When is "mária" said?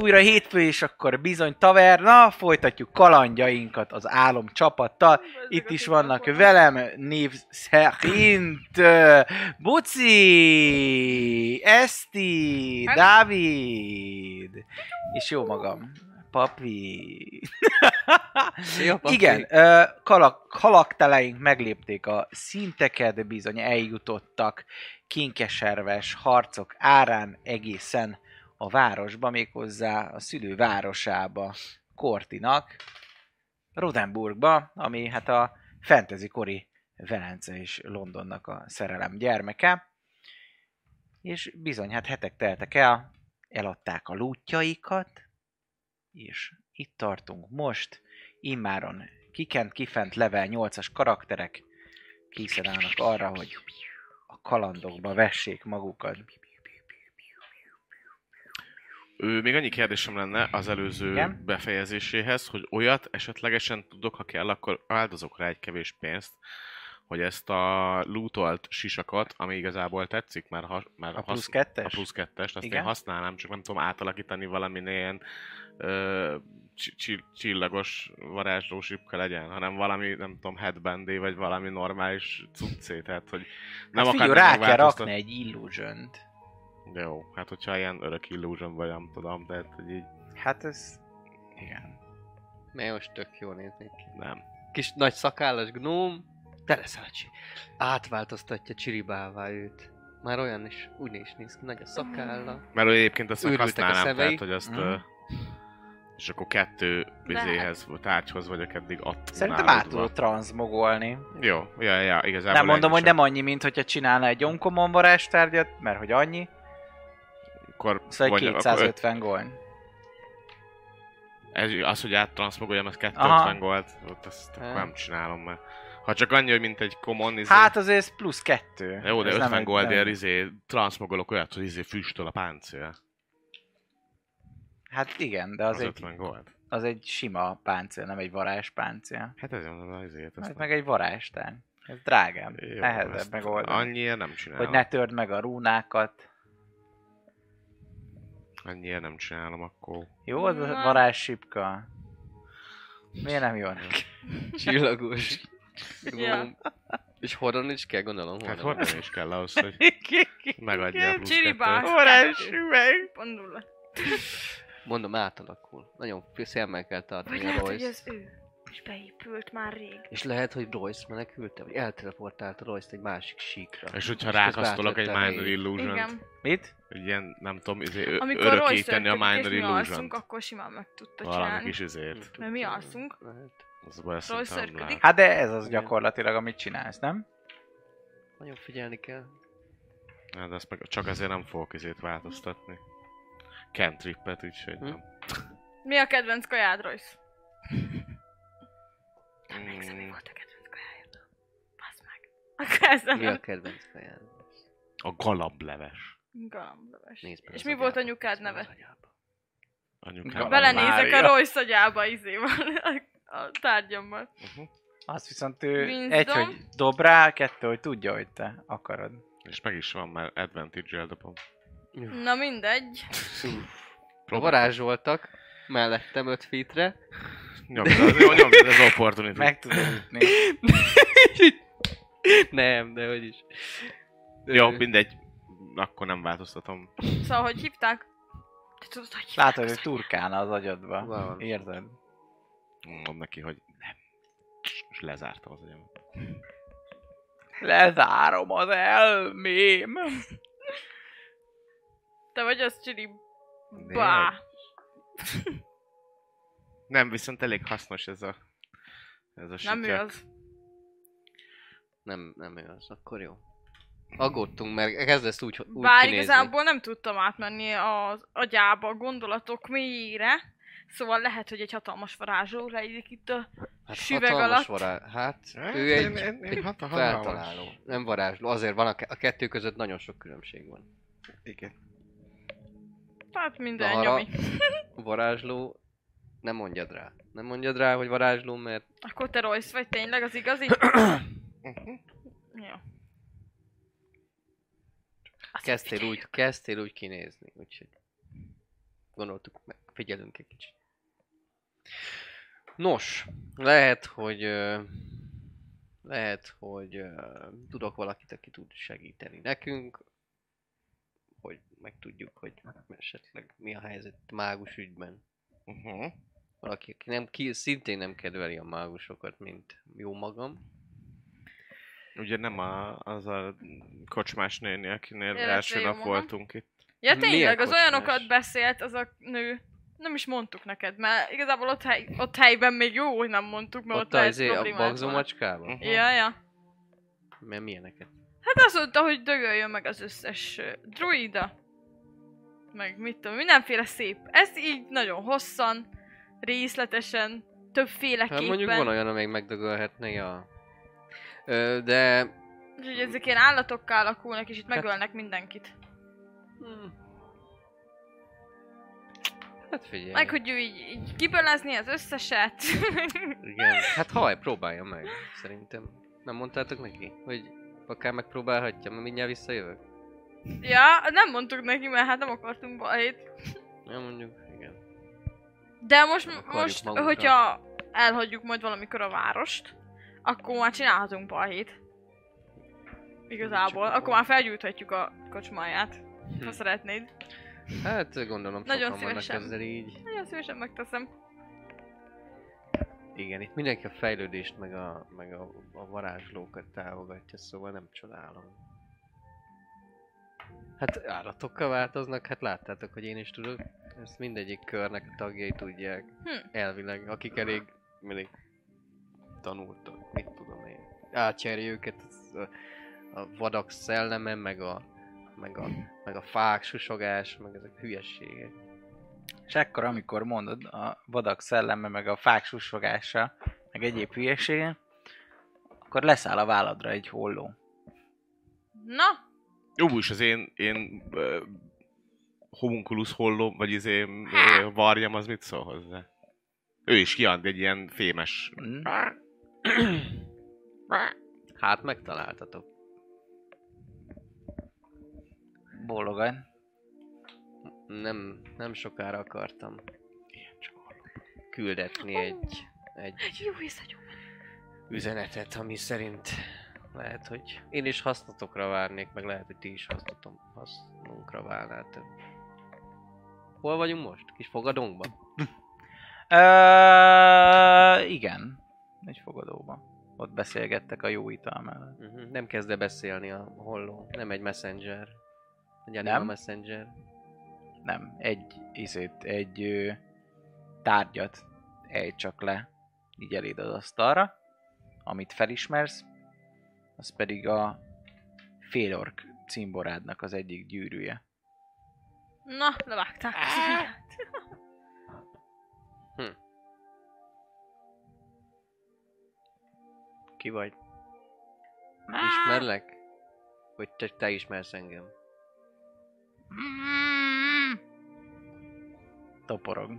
211.10-211.18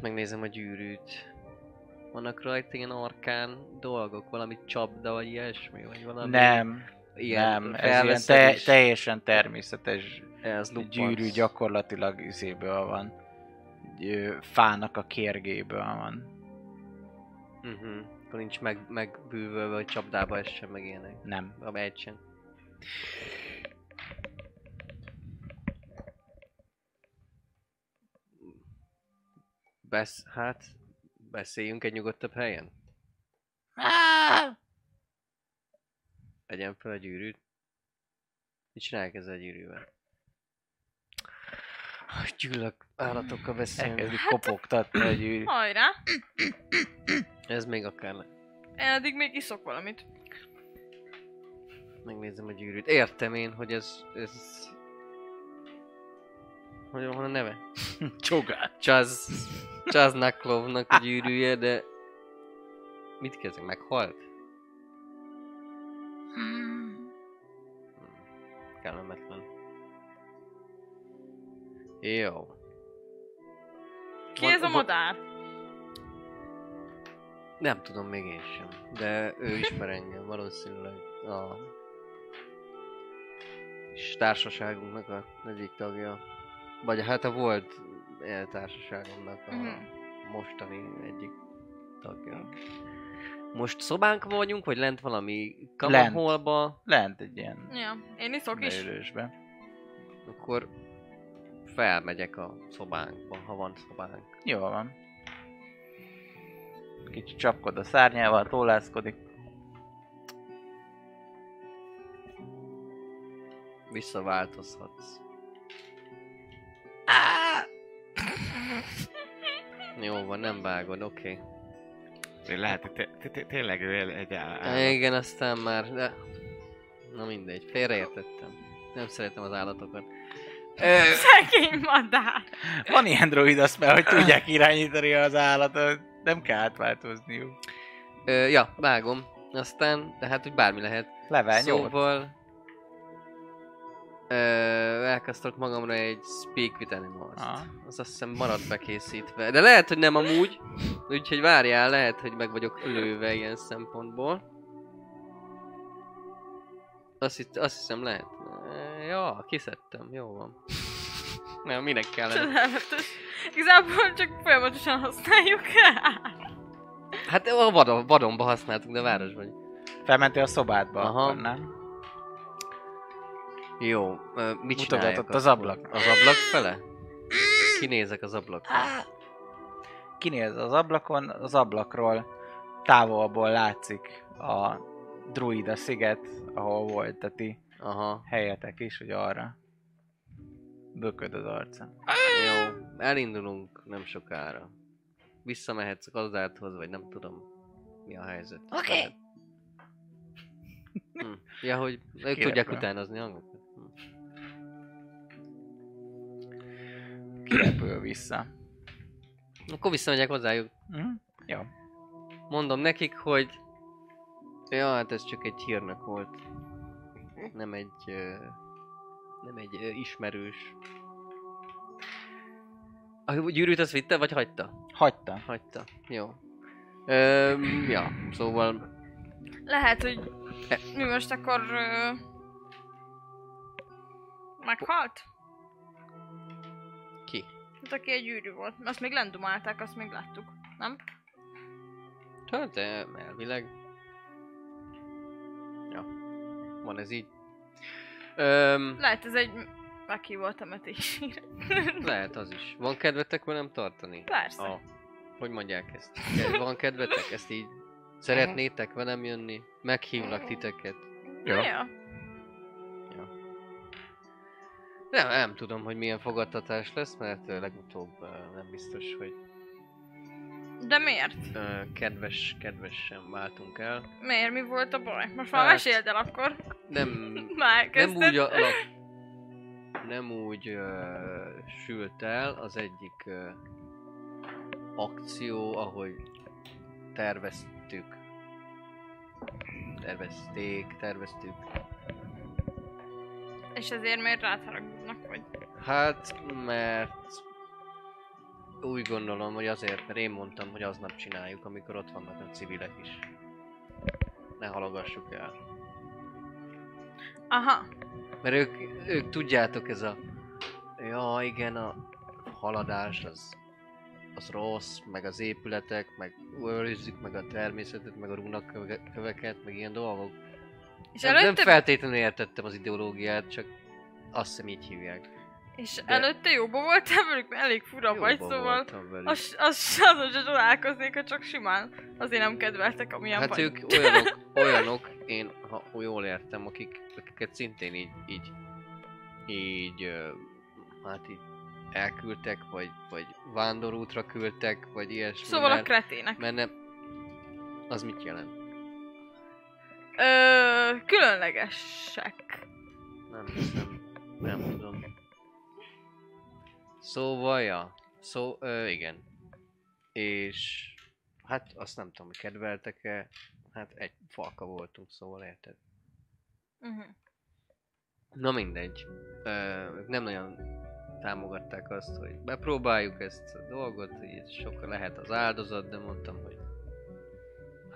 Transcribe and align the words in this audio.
Megnézem 0.00 0.42
a 0.42 0.46
gyűrűt. 0.46 1.34
Vannak 2.12 2.42
rajta 2.42 2.76
ilyen 2.76 2.90
arkán 2.90 3.78
dolgok, 3.80 4.30
valami 4.30 4.58
csapda, 4.64 5.12
vagy 5.12 5.26
ilyesmi, 5.26 5.84
vagy 5.84 6.04
valami... 6.04 6.30
Nem, 6.30 6.84
ilyen 7.16 7.62
nem, 7.62 7.74
ez 7.74 8.04
ilyen 8.04 8.20
te, 8.26 8.54
teljesen 8.64 9.22
természetes 9.24 10.22
ez 10.42 10.72
gyűrű 10.90 11.30
gyakorlatilag 11.30 12.20
izéből 12.20 12.84
van. 12.84 13.12
Fának 14.40 14.96
a 14.96 15.02
kérgéből 15.02 15.84
van. 15.84 16.38
Uh-huh. 17.62 18.06
Akkor 18.26 18.38
nincs 18.38 18.60
meg, 18.60 18.78
megbűvölve, 18.88 19.74
hogy 19.74 19.84
csapdába 19.84 20.38
essen 20.38 20.68
meg 20.68 20.84
ilyenek. 20.84 21.24
Nem. 21.24 21.54
A 21.60 21.76
egy 21.76 21.98
sem. 21.98 22.18
Besz, 29.80 30.24
hát, 30.34 30.64
beszéljünk 31.30 31.84
egy 31.84 31.92
nyugodtabb 31.92 32.32
helyen? 32.32 32.72
Vegyem 36.46 36.74
fel 36.74 36.92
a 36.92 36.96
gyűrűt. 36.96 37.38
Mit 38.72 38.82
csinálják 38.82 39.14
ezzel 39.14 39.34
a 39.34 39.38
gyűrűvel? 39.38 39.88
Gyűlök 42.38 42.86
állatokkal 42.96 43.54
beszélni. 43.54 43.90
Elkezdik 43.90 44.26
kopogtatni 44.28 45.00
a 45.00 45.12
gyűrű. 45.12 45.44
Hajrá! 45.44 45.90
Ez 47.46 47.64
még 47.64 47.84
akár 47.84 48.14
le. 48.14 48.24
Én 48.76 48.88
addig 48.88 49.14
még 49.14 49.34
iszok 49.34 49.64
valamit. 49.64 50.06
Megnézem 52.04 52.46
a 52.46 52.52
gyűrűt. 52.52 52.86
Értem 52.86 53.34
én, 53.34 53.52
hogy 53.52 53.72
ez... 53.72 54.04
ez... 54.14 54.30
Hogy 56.90 57.04
van 57.04 57.24
a 57.24 57.26
neve? 57.26 57.56
Csogát. 58.18 58.80
Chaz... 58.80 59.28
Chaz 59.90 60.12
Naklovnak 60.12 60.92
a 60.92 60.98
gyűrűje, 60.98 61.56
de... 61.56 61.84
Mit 63.20 63.36
kezdek? 63.36 63.64
Meghalt? 63.64 64.16
Hmm. 66.34 67.12
Kellemetlen. 68.82 69.42
Jó. 72.00 72.46
Ki 74.32 74.46
ez 74.46 74.62
a 74.62 74.68
madár? 74.68 75.16
Nem 77.58 77.82
tudom 77.82 78.06
még 78.06 78.24
én 78.24 78.40
sem, 78.40 78.68
de 78.92 79.34
ő 79.38 79.56
ismer 79.56 79.88
engem 79.88 80.26
valószínűleg 80.26 80.94
a 81.26 81.56
és 83.94 84.16
társaságunknak 84.16 85.08
a 85.08 85.24
egyik 85.46 85.70
tagja. 85.76 86.18
Vagy 86.84 87.06
hát 87.06 87.24
a 87.24 87.32
volt 87.32 87.80
eh, 88.24 88.46
társaságomnak 88.52 89.40
a 89.48 89.54
Mhm. 89.54 89.66
mostani 90.32 90.82
egyik 91.04 91.30
tagja. 92.02 92.48
Most 93.54 93.80
szobánk 93.80 94.24
vagyunk, 94.24 94.64
vagy 94.64 94.76
lent 94.76 95.00
valami 95.00 95.56
kamaholba, 95.76 96.80
Lent 96.84 97.20
egy 97.20 97.36
ilyen 97.36 97.68
Ja, 97.72 97.92
én 98.18 98.32
iszok 98.34 98.64
is. 98.64 98.82
leülősbe. 98.82 99.34
akkor 100.28 100.68
felmegyek 101.74 102.36
a 102.36 102.56
szobánkba, 102.68 103.36
ha 103.46 103.54
van 103.56 103.72
szobánk. 103.88 104.24
Jól 104.44 104.60
van. 104.70 104.92
Kicsit 107.10 107.38
csapkod 107.38 107.78
a 107.78 107.82
szárnyával, 107.84 108.46
tollászkodik. 108.48 109.14
Visszaváltozhatsz. 113.92 115.20
Jó 120.00 120.24
van, 120.24 120.40
nem 120.40 120.62
vágod, 120.62 121.02
oké. 121.02 121.38
Okay. 122.44 122.56
Lehet, 122.56 123.08
tényleg 123.48 123.82
ő 123.82 124.14
egy 124.16 124.34
állat. 124.34 124.90
Igen, 124.90 125.12
aztán 125.12 125.58
már, 125.58 125.92
de... 125.92 126.14
Na 127.16 127.24
mindegy, 127.24 127.64
félreértettem. 127.72 128.68
Nem 128.94 129.08
szeretem 129.08 129.42
az 129.42 129.52
állatokat. 129.52 130.02
Ö, 130.76 130.98
Szegény 131.02 131.80
madár! 131.80 132.42
Van 132.86 133.06
ilyen 133.06 133.28
droid 133.28 133.58
azt 133.58 133.78
mert 133.78 133.94
hogy 133.94 134.18
tudják 134.18 134.48
irányítani 134.48 135.14
az 135.14 135.34
állatot. 135.34 136.00
Nem 136.24 136.42
kell 136.42 136.58
átváltozniuk. 136.58 137.58
ö, 138.24 138.46
ja, 138.46 138.74
vágom. 138.76 139.24
Aztán, 139.52 140.16
de 140.20 140.26
hát, 140.26 140.42
hogy 140.42 140.54
bármi 140.54 140.80
lehet. 140.80 141.06
Level 141.28 141.62
8. 141.62 141.82
Szóval... 141.82 142.39
Ö, 144.32 144.34
elkezdtek 145.04 145.56
magamra 145.56 145.92
egy 145.92 146.22
Speak 146.22 146.78
with 146.78 146.96
Animals-t. 146.96 147.40
Aha. 147.40 147.60
Az 147.86 147.98
azt 147.98 148.10
hiszem 148.10 148.30
maradt 148.30 148.68
bekészítve. 148.68 149.50
De 149.50 149.60
lehet, 149.60 149.88
hogy 149.88 149.98
nem 149.98 150.14
amúgy. 150.14 150.60
Úgyhogy 151.08 151.40
várjál, 151.40 151.90
lehet, 151.90 152.20
hogy 152.20 152.34
meg 152.34 152.50
vagyok 152.50 152.84
lőve 152.84 153.34
ilyen 153.34 153.56
szempontból. 153.56 154.42
Azt, 157.18 157.36
hitt, 157.36 157.56
azt 157.56 157.76
hiszem 157.76 158.02
lehet. 158.02 158.26
Ja, 159.08 159.44
kiszedtem. 159.48 160.08
Jó 160.12 160.32
van. 160.32 160.64
Nem, 161.64 161.82
minek 161.82 162.04
kellene. 162.14 162.40
Csodálatos. 162.40 163.06
Igazából 163.54 164.12
csak 164.16 164.28
folyamatosan 164.42 164.98
használjuk. 165.00 165.60
Hát 167.28 167.46
a 167.46 167.70
vadon, 167.70 168.06
vadonba 168.06 168.44
használtuk, 168.44 168.92
de 168.92 169.00
városban. 169.00 169.54
Felmentél 170.04 170.42
a 170.42 170.46
szobádba, 170.46 171.00
Aha. 171.00 171.22
akkor 171.22 171.36
nem? 171.36 171.79
Jó, 173.82 174.18
ö, 174.36 174.52
mit 174.62 174.78
Mutogatott 174.78 175.34
az 175.34 175.46
ablak. 175.46 175.88
Az 175.92 176.02
ablak 176.06 176.34
fele? 176.34 176.78
Kinézek 177.80 178.22
az 178.22 178.34
ablakra. 178.34 178.74
Kinéz 180.18 180.56
az 180.56 180.72
ablakon, 180.72 181.30
az 181.30 181.54
ablakról 181.54 182.26
távolból 182.84 183.50
látszik 183.50 184.24
a 184.38 184.76
druida 185.32 185.76
sziget, 185.76 186.28
ahol 186.54 186.86
volt 186.86 187.24
a 187.24 187.30
ti 187.30 187.58
Aha, 187.78 188.22
helyetek 188.24 188.80
is, 188.80 188.98
hogy 188.98 189.10
arra 189.10 189.56
bököd 190.94 191.34
az 191.34 191.44
arca. 191.44 191.94
jó. 192.46 192.76
Elindulunk 192.98 193.82
nem 193.84 194.04
sokára. 194.04 194.70
Visszamehetsz 195.42 196.06
a 196.06 196.10
gazdáthoz, 196.10 196.76
vagy 196.76 196.88
nem 196.88 197.08
tudom, 197.08 197.42
mi 198.06 198.16
a 198.16 198.22
helyzet. 198.22 198.60
Oké. 198.70 198.92
Okay. 198.92 199.14
Hm. 201.12 201.32
Ja, 201.62 201.76
hogy 201.76 202.00
ők 202.14 202.38
tudják 202.38 202.70
utánozni 202.70 203.18
hangokat. 203.18 203.59
Kirepül 207.50 208.00
vissza. 208.00 208.46
Akkor 209.72 209.90
visszamegyek 209.90 210.28
hozzájuk. 210.28 210.70
Hm? 210.90 211.08
Jó. 211.46 211.58
Mondom 212.48 212.80
nekik, 212.80 213.16
hogy... 213.16 213.60
Ja, 214.68 214.86
hát 214.86 215.12
ez 215.12 215.24
csak 215.24 215.44
egy 215.44 215.62
hírnök 215.66 216.04
volt. 216.04 216.34
Nem 217.52 217.72
egy... 217.72 217.88
Nem 219.42 219.56
egy 219.56 219.96
ismerős. 219.98 220.74
A 223.24 223.32
gyűrűt 223.32 223.78
azt 223.78 223.92
vitte, 223.92 224.18
vagy 224.18 224.32
hagyta? 224.32 224.86
Hagyta. 224.92 225.38
Hagyta. 225.46 225.84
Jó. 226.08 226.34
Öm, 227.06 227.62
ja, 227.88 228.10
szóval... 228.32 228.98
Lehet, 229.64 230.02
hogy 230.02 230.32
mi 230.96 231.04
most 231.04 231.32
akkor... 231.32 231.60
Ö... 231.60 232.10
Meghalt? 234.64 235.24
Hát 237.90 238.00
aki 238.00 238.10
egy 238.12 238.22
gyűrű 238.24 238.52
volt. 238.52 238.74
Azt 238.84 239.00
még 239.00 239.12
lendumálták, 239.12 239.80
azt 239.80 239.96
még 239.96 240.10
láttuk. 240.10 240.44
Nem? 240.78 240.96
Hát, 242.50 242.70
de 242.70 243.06
elvileg... 243.26 243.66
Ja. 245.92 246.04
Van 246.84 246.98
ez 246.98 247.10
így. 247.10 247.26
Öm, 248.36 248.96
Lehet 248.98 249.24
ez 249.24 249.34
egy 249.34 249.50
meghívó 250.06 250.50
temetésére. 250.50 251.42
lehet 252.04 252.36
az 252.36 252.50
is. 252.52 252.76
Van 252.78 252.96
kedvetek 252.96 253.44
velem 253.44 253.72
tartani? 253.72 254.22
Persze. 254.24 254.62
A, 254.62 254.80
hogy 255.38 255.50
mondják 255.50 255.92
ezt? 255.94 256.10
Van 256.58 256.76
kedvetek? 256.76 257.30
Ezt 257.32 257.50
így 257.50 257.66
szeretnétek 258.18 258.92
velem 258.92 259.24
jönni? 259.24 259.60
Meghívlak 259.82 260.44
titeket? 260.44 260.94
Jó. 261.44 261.54
Ja. 261.54 261.86
Nem, 265.10 265.28
nem 265.28 265.54
tudom, 265.54 265.82
hogy 265.84 265.96
milyen 265.96 266.18
fogadtatás 266.18 266.92
lesz, 266.94 267.16
mert 267.16 267.46
legutóbb 267.46 268.18
nem 268.54 268.66
biztos, 268.70 269.04
hogy 269.18 269.34
De 270.86 270.98
miért? 270.98 271.34
kedves, 271.94 272.56
kedvesen 272.60 273.30
váltunk 273.30 273.78
el. 273.78 274.02
Miért? 274.20 274.52
Mi 274.52 274.62
volt 274.62 274.94
a 274.94 275.02
baj? 275.02 275.26
Most 275.36 275.50
már 275.52 275.62
Hát- 275.62 275.70
meséld 275.72 276.06
el 276.06 276.16
akkor. 276.16 276.56
Nem, 276.88 277.08
Már 277.56 277.90
nem 277.92 278.14
úgy 278.16 278.36
alak, 278.36 278.72
nem 280.08 280.30
úgy 280.30 280.68
ö, 280.68 281.04
sült 281.84 282.22
el 282.22 282.54
az 282.54 282.76
egyik 282.76 283.22
ö, 283.24 283.48
akció, 284.96 285.76
ahogy 285.76 286.14
terveztük. 287.14 288.04
Tervezték, 290.00 290.86
terveztük. 290.96 291.54
És 293.80 293.90
ezért 293.90 294.22
miért 294.22 294.40
rád 294.40 294.64
haragudnak, 294.64 295.26
vagy? 295.28 295.42
Hát, 295.84 296.34
mert 296.64 297.42
úgy 298.82 299.08
gondolom, 299.08 299.54
hogy 299.54 299.66
azért, 299.66 300.06
mert 300.06 300.18
én 300.18 300.30
mondtam, 300.30 300.70
hogy 300.70 300.82
aznap 300.82 301.16
csináljuk, 301.16 301.64
amikor 301.64 301.96
ott 301.96 302.10
vannak 302.10 302.40
a 302.40 302.50
civilek 302.50 302.90
is. 303.02 303.18
Ne 304.58 304.66
halogassuk 304.66 305.34
el. 305.34 305.54
Aha. 307.48 307.84
Mert 308.42 308.54
ők, 308.54 308.76
ők 309.06 309.30
tudjátok 309.30 309.88
ez 309.88 310.02
a... 310.02 310.16
Ja, 310.98 311.38
igen, 311.42 311.76
a 311.76 311.94
haladás 312.52 313.24
az, 313.24 313.56
az 314.34 314.50
rossz, 314.50 314.98
meg 315.12 315.24
az 315.24 315.40
épületek, 315.40 316.06
meg 316.18 316.34
őrizzük 316.62 317.20
meg 317.20 317.34
a 317.34 317.46
természetet, 317.46 318.16
meg 318.16 318.30
a 318.30 318.34
rúnaköveket, 318.34 319.64
meg 319.64 319.76
ilyen 319.76 319.92
dolgok. 319.92 320.32
És 321.12 321.22
Nem, 321.22 321.32
nem 321.34 321.42
előtte, 321.44 321.62
feltétlenül 321.62 322.16
értettem 322.16 322.64
az 322.64 322.74
ideológiát, 322.74 323.50
csak 323.50 323.66
azt 324.30 324.48
hiszem 324.48 324.68
így 324.68 324.84
hívják. 324.84 325.28
és 325.76 325.94
de- 325.94 326.02
előtte 326.14 326.50
jóba 326.50 326.82
voltál 326.82 327.24
velük, 327.28 327.48
mert 327.48 327.62
elég 327.62 327.82
fura 327.82 328.14
vagy, 328.14 328.38
szóval... 328.40 328.62
voltam. 328.62 329.08
Az, 329.24 329.56
az, 329.58 329.98
azon 330.00 330.30
se 330.30 330.42
csodálkoznék, 330.44 331.14
ha 331.14 331.24
csak 331.24 331.42
simán 331.42 331.94
azért 332.18 332.42
nem 332.42 332.56
kedveltek, 332.56 333.12
amilyen 333.12 333.40
Hát 333.40 333.48
vagy. 333.48 333.60
ők 333.60 333.78
olyanok, 333.98 334.38
olyanok, 334.54 335.10
én 335.26 335.50
ha 335.68 335.82
jól 336.00 336.24
értem, 336.24 336.66
akik, 336.66 337.00
akiket 337.16 337.54
szintén 337.54 337.94
így, 337.94 338.10
így, 338.26 338.50
így, 339.46 340.12
hát 341.04 341.20
így 341.30 341.38
elküldtek, 341.92 342.58
vagy, 342.70 342.90
vagy 343.10 343.26
vándorútra 343.52 344.26
küldtek, 344.26 344.86
vagy 344.92 345.10
ilyesmi. 345.12 345.44
Szóval 345.44 345.70
a 345.70 345.74
mert, 345.74 345.86
kretének. 345.86 346.38
mert 346.38 346.54
nem, 346.54 346.70
az 347.88 348.02
mit 348.02 348.22
jelent? 348.24 348.59
Ö, 350.20 350.96
különlegesek. 351.06 352.66
Nem 353.30 353.46
hiszem, 353.46 354.12
nem 354.40 354.60
tudom. 354.60 355.04
Szóval, 356.98 357.60
ja. 357.60 357.94
Szó, 358.20 358.56
ö, 358.60 358.86
igen. 358.86 359.24
És 360.12 360.88
hát 361.44 361.72
azt 361.74 361.96
nem 361.96 362.06
tudom, 362.12 362.26
hogy 362.26 362.38
kedveltek-e. 362.38 363.28
Hát 363.72 363.92
egy 363.94 364.12
falka 364.28 364.64
voltunk, 364.64 365.10
szóval 365.10 365.42
érted. 365.42 365.76
Uh-huh. 366.80 367.04
Na 368.32 368.50
mindegy. 368.50 369.06
Ö, 369.44 370.04
nem 370.06 370.22
nagyon 370.22 370.56
támogatták 371.20 371.90
azt, 371.90 372.16
hogy 372.16 372.38
bepróbáljuk 372.38 373.20
ezt 373.20 373.54
a 373.54 373.68
dolgot, 373.68 374.10
itt 374.22 374.50
sokkal 374.50 374.88
lehet 374.88 375.18
az 375.18 375.30
áldozat, 375.30 375.88
de 375.88 375.98
mondtam, 375.98 376.42
hogy 376.42 376.69